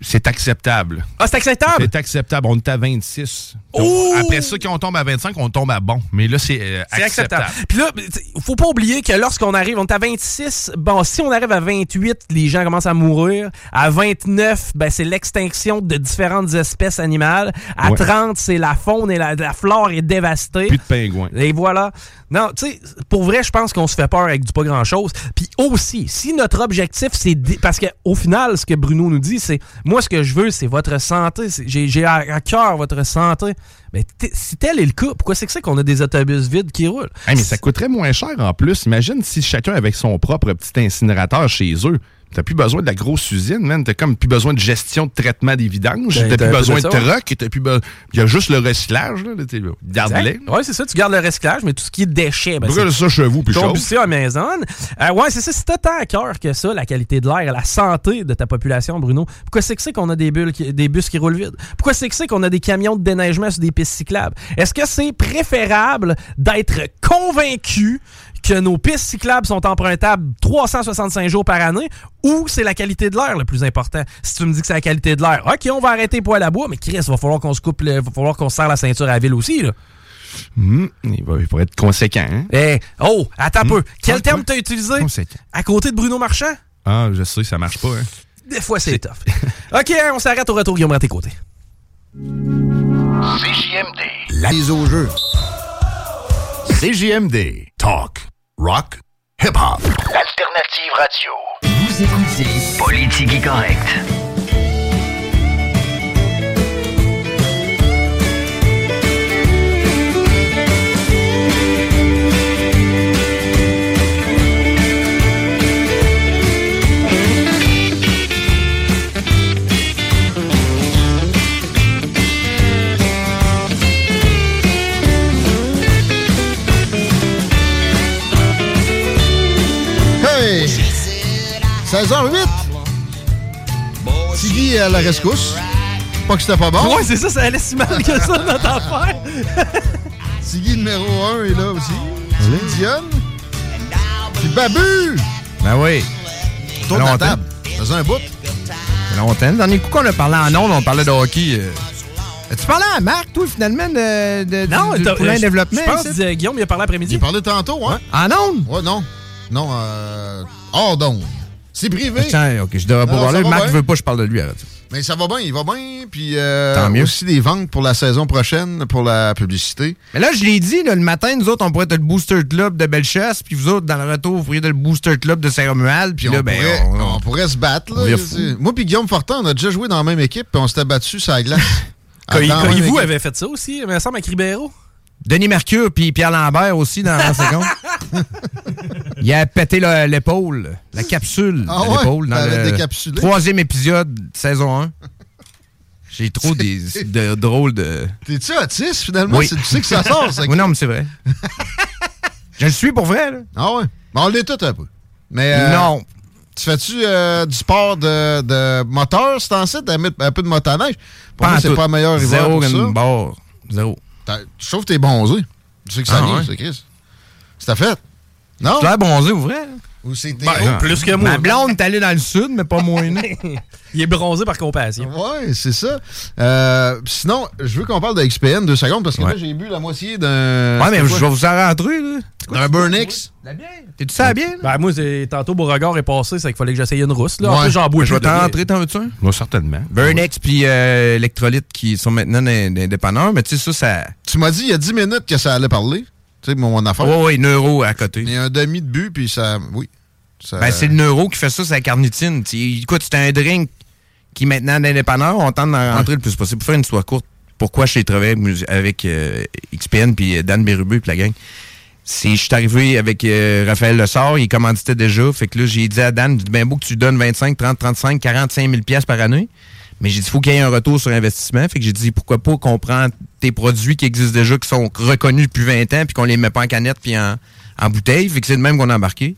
C'est 0.02 0.26
acceptable. 0.26 1.04
Ah, 1.18 1.26
c'est 1.26 1.36
acceptable? 1.36 1.76
C'est 1.80 1.96
acceptable. 1.96 2.46
On 2.50 2.56
est 2.56 2.68
à 2.68 2.76
26. 2.76 3.54
Donc, 3.74 3.86
Ouh! 3.86 4.14
après 4.20 4.40
ça, 4.42 4.56
quand 4.60 4.74
on 4.74 4.78
tombe 4.78 4.96
à 4.96 5.04
25, 5.04 5.34
on 5.38 5.48
tombe 5.48 5.70
à 5.70 5.80
bon. 5.80 6.00
Mais 6.12 6.28
là, 6.28 6.38
c'est 6.38 6.58
euh, 6.60 6.82
acceptable. 6.90 7.44
acceptable. 7.44 7.66
Puis 7.68 7.78
là, 7.78 7.90
il 8.36 8.42
faut 8.42 8.56
pas 8.56 8.66
oublier 8.66 9.02
que 9.02 9.12
lorsqu'on 9.12 9.54
arrive, 9.54 9.78
on 9.78 9.84
est 9.86 9.92
à 9.92 9.98
26. 9.98 10.72
Bon, 10.76 11.02
si 11.04 11.22
on 11.22 11.30
arrive 11.30 11.52
à 11.52 11.60
28, 11.60 12.16
les 12.30 12.48
gens 12.48 12.64
commencent 12.64 12.86
à 12.86 12.94
mourir. 12.94 13.50
À 13.72 13.90
29, 13.90 14.72
ben, 14.74 14.90
c'est 14.90 15.04
l'extinction 15.04 15.80
de 15.80 15.96
différentes 15.96 16.52
espèces 16.54 16.98
animales. 16.98 17.52
À 17.76 17.90
Ouais. 17.90 17.96
30, 17.96 18.36
c'est 18.38 18.58
la 18.58 18.74
faune 18.74 19.10
et 19.10 19.18
la, 19.18 19.34
la 19.34 19.52
flore 19.52 19.90
est 19.90 20.02
dévastée. 20.02 20.66
Plus 20.68 20.78
de 20.78 20.82
pingouins. 20.82 21.28
Et 21.36 21.52
voilà. 21.52 21.92
Non, 22.30 22.50
tu 22.56 22.66
sais, 22.66 22.80
pour 23.10 23.24
vrai, 23.24 23.42
je 23.42 23.50
pense 23.50 23.72
qu'on 23.72 23.86
se 23.86 23.94
fait 23.94 24.08
peur 24.08 24.22
avec 24.22 24.42
du 24.44 24.52
pas 24.52 24.62
grand-chose. 24.62 25.12
Puis 25.36 25.48
aussi, 25.58 26.08
si 26.08 26.32
notre 26.32 26.60
objectif, 26.62 27.10
c'est... 27.12 27.36
Parce 27.60 27.78
qu'au 27.78 28.14
final, 28.14 28.56
ce 28.56 28.64
que 28.64 28.74
Bruno 28.74 29.10
nous 29.10 29.18
dit, 29.18 29.38
c'est... 29.38 29.58
Moi, 29.92 30.00
ce 30.00 30.08
que 30.08 30.22
je 30.22 30.32
veux, 30.32 30.50
c'est 30.50 30.68
votre 30.68 30.98
santé. 30.98 31.48
J'ai 31.66 32.04
à, 32.06 32.40
cœur 32.40 32.78
votre 32.78 33.04
santé. 33.04 33.52
Mais 33.92 34.06
si 34.32 34.56
tel 34.56 34.78
est 34.78 34.86
le 34.86 34.92
cas, 34.92 35.08
pourquoi 35.08 35.34
c'est 35.34 35.44
que 35.44 35.52
c'est 35.52 35.60
qu'on 35.60 35.76
a 35.76 35.82
des 35.82 36.00
autobus 36.00 36.48
vides 36.48 36.72
qui 36.72 36.88
roulent? 36.88 37.10
Mais 37.28 37.36
ça 37.36 37.58
coûterait 37.58 37.90
moins 37.90 38.10
cher 38.12 38.30
en 38.38 38.54
plus. 38.54 38.86
Imagine 38.86 39.22
si 39.22 39.42
chacun 39.42 39.74
avait 39.74 39.92
son 39.92 40.18
propre 40.18 40.54
petit 40.54 40.80
incinérateur 40.80 41.46
chez 41.46 41.74
eux. 41.84 41.98
T'as 42.34 42.42
plus 42.42 42.54
besoin 42.54 42.80
de 42.82 42.86
la 42.86 42.94
grosse 42.94 43.30
usine, 43.30 43.60
man. 43.60 43.84
T'as 43.84 43.94
comme 43.94 44.16
plus 44.16 44.28
besoin 44.28 44.54
de 44.54 44.58
gestion 44.58 45.06
de 45.06 45.12
traitement 45.14 45.54
des 45.56 45.68
vidanges. 45.68 46.20
Ben, 46.20 46.28
T'as 46.36 46.36
plus 46.48 46.56
besoin 46.58 46.76
de 46.76 46.88
truck. 46.88 47.24
T'as 47.38 47.48
plus 47.48 47.60
be- 47.60 47.80
Il 48.12 48.18
y 48.20 48.22
a 48.22 48.26
juste 48.26 48.48
le 48.50 48.58
recyclage, 48.58 49.22
là. 49.24 49.30
Garde-les. 49.84 50.40
Oui, 50.48 50.60
c'est 50.62 50.72
ça. 50.72 50.84
Tu 50.86 50.96
gardes 50.96 51.12
le 51.12 51.18
recyclage, 51.20 51.62
mais 51.62 51.72
tout 51.72 51.84
ce 51.84 51.90
qui 51.90 52.02
est 52.02 52.06
déchets, 52.06 52.58
ben, 52.58 52.68
Brûle 52.68 52.92
ça 52.92 53.08
chez 53.08 53.24
vous, 53.26 53.42
puis 53.42 53.54
chauffe. 53.60 53.92
à 53.98 54.06
maison. 54.06 54.46
Euh, 55.00 55.12
ouais, 55.12 55.30
c'est 55.30 55.40
ça. 55.40 55.52
Si 55.52 55.64
t'as 55.64 55.76
tant 55.76 55.98
à 56.00 56.06
cœur 56.06 56.38
que 56.40 56.52
ça, 56.52 56.72
la 56.74 56.86
qualité 56.86 57.20
de 57.20 57.28
l'air, 57.28 57.52
la 57.52 57.64
santé 57.64 58.24
de 58.24 58.34
ta 58.34 58.46
population, 58.46 58.98
Bruno, 58.98 59.26
pourquoi 59.44 59.62
c'est 59.62 59.76
que 59.76 59.82
c'est 59.82 59.92
qu'on 59.92 60.08
a 60.08 60.16
des, 60.16 60.30
bulles 60.30 60.52
qui- 60.52 60.72
des 60.72 60.88
bus 60.88 61.08
qui 61.10 61.18
roulent 61.18 61.36
vides? 61.36 61.56
Pourquoi 61.76 61.92
c'est 61.94 62.08
que 62.08 62.14
c'est 62.14 62.26
qu'on 62.26 62.42
a 62.42 62.50
des 62.50 62.60
camions 62.60 62.96
de 62.96 63.02
déneigement 63.02 63.50
sur 63.50 63.60
des 63.60 63.72
pistes 63.72 63.92
cyclables? 63.92 64.34
Est-ce 64.56 64.72
que 64.74 64.86
c'est 64.86 65.12
préférable 65.12 66.16
d'être 66.38 66.80
convaincu 67.06 68.00
que 68.42 68.54
nos 68.58 68.76
pistes 68.78 69.06
cyclables 69.06 69.46
sont 69.46 69.64
empruntables 69.66 70.34
365 70.40 71.28
jours 71.28 71.44
par 71.44 71.60
année 71.60 71.88
ou 72.22 72.46
c'est 72.48 72.62
la 72.64 72.74
qualité 72.74 73.08
de 73.10 73.16
l'air 73.16 73.36
le 73.38 73.44
plus 73.44 73.62
important? 73.64 74.02
Si 74.22 74.34
tu 74.34 74.44
me 74.44 74.52
dis 74.52 74.60
que 74.60 74.66
c'est 74.66 74.72
la 74.74 74.80
qualité 74.80 75.16
de 75.16 75.22
l'air, 75.22 75.42
OK, 75.46 75.68
on 75.72 75.80
va 75.80 75.90
arrêter 75.90 76.20
poil 76.22 76.42
à 76.42 76.50
bois, 76.50 76.66
mais 76.68 76.76
Chris, 76.76 76.98
va 77.06 77.16
falloir 77.16 77.40
qu'on 77.40 77.54
se 77.54 77.60
coupe, 77.60 77.80
le- 77.82 78.00
va 78.00 78.10
falloir 78.10 78.36
qu'on 78.36 78.48
se 78.48 78.56
serre 78.56 78.68
la 78.68 78.76
ceinture 78.76 79.06
à 79.06 79.12
la 79.12 79.18
ville 79.18 79.34
aussi, 79.34 79.62
là. 79.62 79.72
Hum, 80.56 80.88
il, 81.04 81.22
va, 81.24 81.34
il 81.38 81.46
faut 81.46 81.58
être 81.58 81.76
conséquent, 81.76 82.26
hein? 82.30 82.46
Eh, 82.52 82.80
oh, 83.00 83.28
attends 83.36 83.60
un 83.60 83.66
peu. 83.66 83.82
Quel 84.02 84.22
terme 84.22 84.42
t'as 84.44 84.56
utilisé? 84.56 84.98
Conséquent. 84.98 85.38
À 85.52 85.62
côté 85.62 85.90
de 85.90 85.96
Bruno 85.96 86.18
Marchand? 86.18 86.54
Ah, 86.86 87.10
je 87.12 87.22
sais, 87.22 87.44
ça 87.44 87.58
marche 87.58 87.78
pas, 87.78 87.88
hein? 87.90 88.02
Des 88.50 88.60
fois, 88.60 88.80
c'est 88.80 88.98
tough. 88.98 89.10
OK, 89.72 89.90
hein, 89.90 90.12
on 90.14 90.18
s'arrête 90.18 90.48
au 90.48 90.54
retour, 90.54 90.74
Guillaume, 90.74 90.92
à 90.92 90.98
tes 90.98 91.08
côtés. 91.08 91.32
CJMD. 92.14 94.00
La 94.30 94.50
mise 94.52 94.70
au 94.70 94.86
jeu. 94.86 95.08
CJMD. 96.80 97.66
Talk. 97.78 98.26
Rock. 98.64 99.00
Hip-hop. 99.42 99.80
Alternative 100.14 100.92
radio. 100.94 101.32
Vous 101.64 102.00
écoutez 102.00 102.78
Politique 102.78 103.42
Correct. 103.42 104.31
16h08! 131.92 132.46
Tiggy 134.36 134.78
à 134.78 134.88
la 134.88 134.98
rescousse. 134.98 135.54
Pas 136.26 136.36
que 136.36 136.42
c'était 136.42 136.56
pas 136.56 136.70
bon. 136.70 136.96
Ouais, 136.96 137.02
c'est 137.04 137.16
ça, 137.16 137.28
ça 137.28 137.42
allait 137.42 137.58
si 137.58 137.76
mal 137.76 138.02
que 138.02 138.18
ça, 138.18 138.38
notre 138.38 138.66
affaire. 138.66 139.16
Tiggy 140.50 140.76
numéro 140.76 141.04
1 141.40 141.44
est 141.44 141.48
là 141.50 141.72
aussi. 141.72 141.92
Dion. 142.76 143.02
Puis 144.34 144.48
Babu! 144.48 145.16
Ben 145.62 145.76
oui. 145.78 146.02
Autour 146.84 146.96
de 146.98 147.02
la 147.02 147.10
longtemps. 147.10 147.26
table. 147.26 147.42
Ça 147.64 147.78
faisait 147.78 147.94
un 147.94 148.02
bout. 148.02 148.14
Fait 148.18 149.18
longtemps. 149.18 149.50
Le 149.50 149.56
dernier 149.56 149.78
coup 149.78 149.90
qu'on 149.90 150.06
a 150.06 150.12
parlé 150.12 150.36
en 150.36 150.54
ondes, 150.62 150.72
on 150.72 150.82
parlait 150.82 151.04
de 151.04 151.10
hockey. 151.10 151.58
euh. 151.60 151.70
As-tu 152.50 152.66
parlé 152.66 152.84
à 152.96 153.00
Marc, 153.00 153.32
toi, 153.32 153.44
finalement, 153.46 153.88
de, 153.88 154.44
de, 154.44 154.66
Non, 154.66 154.94
du, 154.94 155.04
poulain 155.14 155.36
je- 155.36 155.40
développement? 155.42 155.80
Je 155.86 155.90
pense 155.92 156.02
que 156.04 156.32
Guillaume, 156.34 156.56
il 156.58 156.62
a 156.62 156.66
parlé 156.66 156.84
après-midi. 156.84 157.14
J'ai 157.14 157.18
parlé 157.20 157.40
tantôt, 157.42 157.86
hein? 157.88 157.98
En 158.12 158.24
ondes? 158.26 158.64
Ouais, 158.68 158.82
non. 158.82 159.02
Non, 159.50 159.68
euh, 159.72 160.42
hors 160.72 160.96
d'onde. 160.96 161.22
C'est 161.72 161.88
privé. 161.90 162.22
Tiens, 162.28 162.62
ok, 162.62 162.70
je 162.76 162.86
devrais 162.86 163.06
pas 163.06 163.30
va 163.32 163.40
Marc 163.48 163.62
bien. 163.64 163.72
veut 163.72 163.82
pas 163.82 163.92
que 163.94 163.98
je 163.98 164.02
parle 164.02 164.18
de 164.18 164.24
lui 164.24 164.40
à 164.40 164.44
la 164.44 164.48
radio. 164.50 164.66
Mais 164.92 165.02
ça 165.02 165.14
va 165.16 165.26
bien, 165.26 165.38
il 165.40 165.54
va 165.54 165.64
bien. 165.64 166.04
Puis 166.10 166.32
euh, 166.36 166.74
Tant 166.74 166.90
mieux. 166.90 167.04
aussi 167.04 167.24
des 167.24 167.40
ventes 167.40 167.70
pour 167.70 167.80
la 167.80 167.94
saison 167.94 168.26
prochaine, 168.26 168.84
pour 168.86 169.02
la 169.02 169.32
publicité. 169.34 169.96
Mais 170.12 170.20
là, 170.20 170.28
je 170.36 170.44
l'ai 170.44 170.60
dit, 170.60 170.82
là, 170.84 170.94
le 170.94 171.00
matin, 171.00 171.34
nous 171.34 171.48
autres, 171.48 171.64
on 171.64 171.72
pourrait 171.72 171.84
être 171.86 171.92
le 171.92 171.98
Booster 171.98 172.42
Club 172.48 172.76
de 172.76 172.84
Bellechasse, 172.84 173.42
puis 173.42 173.54
vous 173.54 173.68
autres, 173.68 173.86
dans 173.86 173.96
le 173.96 174.10
retour, 174.10 174.36
vous 174.36 174.44
pourriez 174.44 174.58
être 174.58 174.66
le 174.66 174.74
Booster 174.74 175.16
Club 175.16 175.40
de 175.40 175.48
Saint-Romuald, 175.48 176.14
puis 176.14 176.26
là, 176.28 176.40
on, 176.40 176.42
ben, 176.42 176.56
pourrait, 176.56 176.82
on- 176.84 177.14
on 177.16 177.20
pourrait 177.20 177.48
se 177.48 177.56
battre. 177.56 177.94
Là. 177.94 178.16
Moi 178.58 178.74
puis 178.74 178.84
Guillaume 178.84 179.08
Fortin, 179.08 179.36
on 179.42 179.46
a 179.46 179.54
déjà 179.54 179.70
joué 179.70 179.88
dans 179.88 179.96
la 179.96 180.04
même 180.04 180.20
équipe, 180.20 180.46
puis 180.52 180.60
on 180.60 180.68
s'était 180.68 180.84
battu 180.84 181.18
sur 181.20 181.32
la 181.32 181.42
glace. 181.42 181.60
Quand 182.28 182.38
Dans 182.40 182.46
la 182.46 182.62
même 182.68 182.80
vous 182.82 182.88
équipe. 182.88 182.98
avait 182.98 183.18
fait 183.18 183.34
ça 183.36 183.46
aussi, 183.46 183.78
il 183.78 183.86
me 183.86 183.98
semble, 183.98 184.16
avec 184.16 184.26
Ribeiro? 184.26 184.70
Denis 185.26 185.48
Mercure 185.48 185.90
puis 185.92 186.12
Pierre 186.12 186.30
Lambert 186.30 186.76
aussi 186.76 187.02
dans 187.02 187.16
la 187.16 187.32
seconde. 187.34 187.64
Il 189.22 189.32
a 189.32 189.46
pété 189.46 189.78
le- 189.80 190.06
l'épaule, 190.06 190.76
la 190.92 191.04
capsule 191.04 191.64
Ah 191.68 191.82
ouais? 191.82 191.98
l'épaule 191.98 192.28
dans 192.28 192.36
le 192.44 193.12
troisième 193.14 193.58
épisode, 193.58 194.18
saison 194.34 194.82
1. 194.82 194.92
J'ai 196.10 196.30
trop 196.30 196.54
des, 196.54 196.78
de 197.04 197.34
drôles 197.34 197.72
de... 197.72 198.06
T'es-tu 198.26 198.52
autiste, 198.58 199.02
finalement? 199.04 199.38
Oui. 199.38 199.46
C'est- 199.48 199.56
Tu 199.56 199.62
sais 199.64 199.80
que 199.80 199.86
ça 199.86 200.02
sort, 200.02 200.32
ça. 200.32 200.42
Oui, 200.46 200.56
non, 200.56 200.68
mais 200.68 200.74
c'est 200.74 200.86
vrai. 200.86 201.06
Je 202.58 202.66
le 202.66 202.72
suis 202.72 202.92
pour 202.92 203.06
vrai, 203.06 203.30
là. 203.30 203.38
Ah 203.56 203.72
ouais? 203.76 203.84
Ben, 204.14 204.22
on 204.22 204.28
l'est 204.28 204.44
tout 204.44 204.62
un 204.64 204.72
peu. 204.74 204.86
Mais 205.30 205.52
euh, 205.54 205.74
Non. 205.76 206.02
Tu 206.54 206.64
fais-tu 206.64 206.92
euh, 207.02 207.46
du 207.46 207.56
sport 207.56 207.96
de, 207.96 208.42
de 208.42 208.82
moteur, 208.82 209.40
c'est 209.40 209.54
en 209.54 209.64
site, 209.64 209.88
un, 209.88 209.96
un 210.04 210.32
peu 210.32 210.42
de 210.42 210.48
motoneige? 210.48 210.96
Pour 211.36 211.46
Pas 211.46 211.52
moi, 211.52 211.60
c'est 211.62 211.74
pas 211.74 211.86
le 211.86 211.92
meilleur 211.92 212.16
hiver 212.22 212.28
Zéro 212.28 212.60
pour 212.60 212.64
ça. 212.64 213.34
Zéro. 213.70 213.98
Je 214.58 214.68
trouve 214.68 214.80
que 214.84 214.92
t'es 214.92 214.98
bronzé. 214.98 215.44
Tu 215.88 215.94
sais 215.96 216.02
que 216.02 216.08
ça 216.08 216.18
Ah 216.22 216.26
vient, 216.26 216.36
ouais? 216.38 216.44
c'est 216.46 216.56
Chris. 216.56 216.84
C'est 217.58 217.66
ta 217.66 217.76
fête. 217.76 217.98
Non? 218.60 218.78
Tu 218.78 218.84
l'as 218.84 218.96
bronzé, 218.96 219.32
ou 219.32 219.40
vrai? 219.40 219.66
Ou 220.04 220.14
c'est 220.16 220.32
Ben, 220.32 220.46
gros? 220.58 220.78
plus 220.80 221.04
que 221.04 221.12
moi. 221.14 221.30
Ma 221.30 221.38
blonde 221.38 221.70
est 221.70 221.80
allée 221.80 222.00
dans 222.00 222.10
le 222.10 222.18
sud, 222.18 222.48
mais 222.50 222.64
pas 222.64 222.82
moi. 222.82 223.02
non. 223.02 223.22
Il 223.94 224.00
est 224.02 224.06
bronzé 224.06 224.44
par 224.44 224.58
compassion. 224.58 225.04
Ouais, 225.10 225.52
c'est 225.54 225.72
ça. 225.72 226.00
Euh, 226.40 227.00
sinon, 227.04 227.46
je 227.60 227.78
veux 227.78 227.84
qu'on 227.84 228.00
parle 228.00 228.16
de 228.16 228.24
XPN 228.24 228.64
deux 228.66 228.74
secondes 228.76 229.04
parce 229.04 229.16
que 229.16 229.22
Ouais. 229.22 229.32
là, 229.32 229.36
j'ai 229.38 229.54
bu 229.54 229.68
la 229.68 229.78
moitié 229.78 230.18
d'un. 230.18 230.80
Ouais, 230.80 230.90
mais 230.90 230.98
je 230.98 231.14
vais 231.14 231.28
vous 231.28 231.44
en 231.44 231.56
rentrer, 231.68 232.00
là. 232.00 232.18
D'un 232.50 232.68
Burn 232.68 232.92
X. 232.94 233.32
La 233.44 233.54
bière? 233.54 233.68
T'es-tu 233.96 234.14
ça 234.14 234.34
bien? 234.34 234.54
Ben, 234.62 234.76
moi, 234.78 234.92
c'est- 234.92 235.28
tantôt, 235.30 235.54
Beauregard 235.54 235.96
est 235.96 236.02
passé, 236.02 236.38
c'est 236.40 236.48
qu'il 236.48 236.56
fallait 236.56 236.72
que 236.72 236.78
j'essaye 236.78 237.00
une 237.02 237.12
rousse. 237.12 237.40
Là. 237.40 237.50
En 237.52 237.56
Ouais. 237.58 237.64
plus, 237.66 237.70
j'en 237.72 237.86
bois 237.88 238.04
Je 238.04 238.14
vais 238.14 238.20
t'en 238.20 238.40
rentrer, 238.40 238.66
t'en 238.66 238.80
veux-tu 238.80 238.96
un? 238.96 239.08
Moi, 239.20 239.32
certainement. 239.32 239.82
Burnex 239.90 240.38
puis 240.40 240.62
euh, 240.64 241.16
Electrolyte 241.16 241.66
qui 241.72 241.96
sont 241.96 242.10
maintenant 242.10 242.42
dans 242.42 242.74
des 242.74 242.88
dépanneurs, 242.88 243.32
mais 243.32 243.42
tu 243.44 243.56
sais, 243.56 243.72
ça, 243.72 243.72
ça. 243.72 244.06
Tu 244.26 244.38
m'as 244.38 244.50
dit 244.50 244.62
il 244.64 244.68
y 244.70 244.72
a 244.72 244.78
10 244.78 244.92
minutes 244.92 245.26
que 245.26 245.38
ça 245.38 245.54
allait 245.54 245.68
parler. 245.68 246.04
Tu 246.42 246.50
sais, 246.50 246.54
mon 246.56 246.84
affaire. 246.86 247.06
Ouais, 247.08 247.22
ouais, 247.22 247.38
neuro 247.38 247.82
à 247.82 247.94
côté. 247.94 248.22
Il 248.22 248.30
y 248.30 248.36
a 248.36 248.44
un 248.44 248.50
demi 248.50 248.80
de 248.80 248.86
but, 248.86 249.10
puis 249.12 249.28
ça. 249.28 249.58
Oui. 249.72 249.88
Ça- 250.44 250.58
Ben, 250.58 250.70
c'est 250.72 250.88
le 250.88 250.94
neuro 250.94 251.28
qui 251.28 251.38
fait 251.38 251.50
ça, 251.50 251.64
c'est 251.64 251.74
la 251.74 251.80
carnitine. 251.80 252.42
Tu- 252.42 252.80
écoute, 252.80 253.02
c'est 253.02 253.14
un 253.16 253.30
drink 253.30 253.70
qui, 254.34 254.44
maintenant, 254.46 254.74
dans 254.80 254.82
les 254.88 254.94
dépanneurs, 254.94 255.38
on 255.38 255.52
tente 255.52 255.70
d'en 255.70 255.94
rentrer 255.94 256.14
le 256.14 256.20
plus 256.20 256.34
possible. 256.34 256.58
Pour 256.58 256.66
faire 256.66 256.74
une 256.74 256.80
histoire 256.80 257.04
courte, 257.04 257.24
pourquoi 257.58 257.86
j'ai 257.86 258.02
travaillé 258.02 258.32
avec, 258.32 258.68
avec, 258.68 259.04
euh, 259.04 259.44
XPN 259.72 260.14
puis 260.16 260.36
euh, 260.38 260.42
Dan 260.42 260.64
Bérubé 260.64 260.98
puis 260.98 261.08
la 261.10 261.16
gang? 261.16 261.32
C'est, 262.04 262.30
je 262.30 262.36
suis 262.42 262.48
arrivé 262.52 262.98
avec 262.98 263.22
euh, 263.22 263.64
Raphaël 263.68 263.96
Lessard, 263.96 264.36
il 264.40 264.48
commanditait 264.48 264.96
déjà. 264.96 265.32
Fait 265.32 265.46
que 265.46 265.60
là, 265.60 265.66
j'ai 265.66 265.86
dit 265.86 266.00
à 266.00 266.10
Dan, 266.10 266.36
ben 266.50 266.64
beau 266.66 266.74
que 266.76 266.84
tu 266.86 266.96
donnes 266.96 267.16
25, 267.16 267.56
30, 267.56 267.78
35, 267.78 268.20
45 268.20 268.68
000 268.68 268.82
piastres 268.82 269.06
par 269.06 269.20
année. 269.20 269.48
Mais 270.02 270.08
j'ai 270.08 270.20
dit, 270.20 270.26
il 270.26 270.30
faut 270.30 270.40
qu'il 270.40 270.52
y 270.52 270.56
ait 270.56 270.60
un 270.60 270.68
retour 270.68 271.00
sur 271.00 271.12
investissement. 271.12 271.66
Fait 271.68 271.78
que 271.78 271.84
j'ai 271.84 271.92
dit, 271.92 272.10
pourquoi 272.10 272.42
pas 272.42 272.58
qu'on 272.58 272.76
prend 272.78 273.06
tes 273.38 273.52
produits 273.52 273.96
qui 273.96 274.04
existent 274.04 274.36
déjà, 274.36 274.58
qui 274.58 274.68
sont 274.68 274.90
reconnus 274.94 275.46
depuis 275.46 275.64
20 275.64 275.94
ans, 275.94 276.04
puis 276.04 276.12
qu'on 276.12 276.24
les 276.24 276.36
met 276.36 276.50
pas 276.50 276.62
en 276.62 276.66
canette 276.66 276.98
puis 277.00 277.16
en, 277.16 277.36
en 277.80 277.88
bouteille. 277.88 278.28
Fait 278.28 278.40
que 278.40 278.48
c'est 278.48 278.56
le 278.56 278.62
même 278.62 278.76
qu'on 278.76 278.90
a 278.90 278.96
embarqué. 278.96 279.36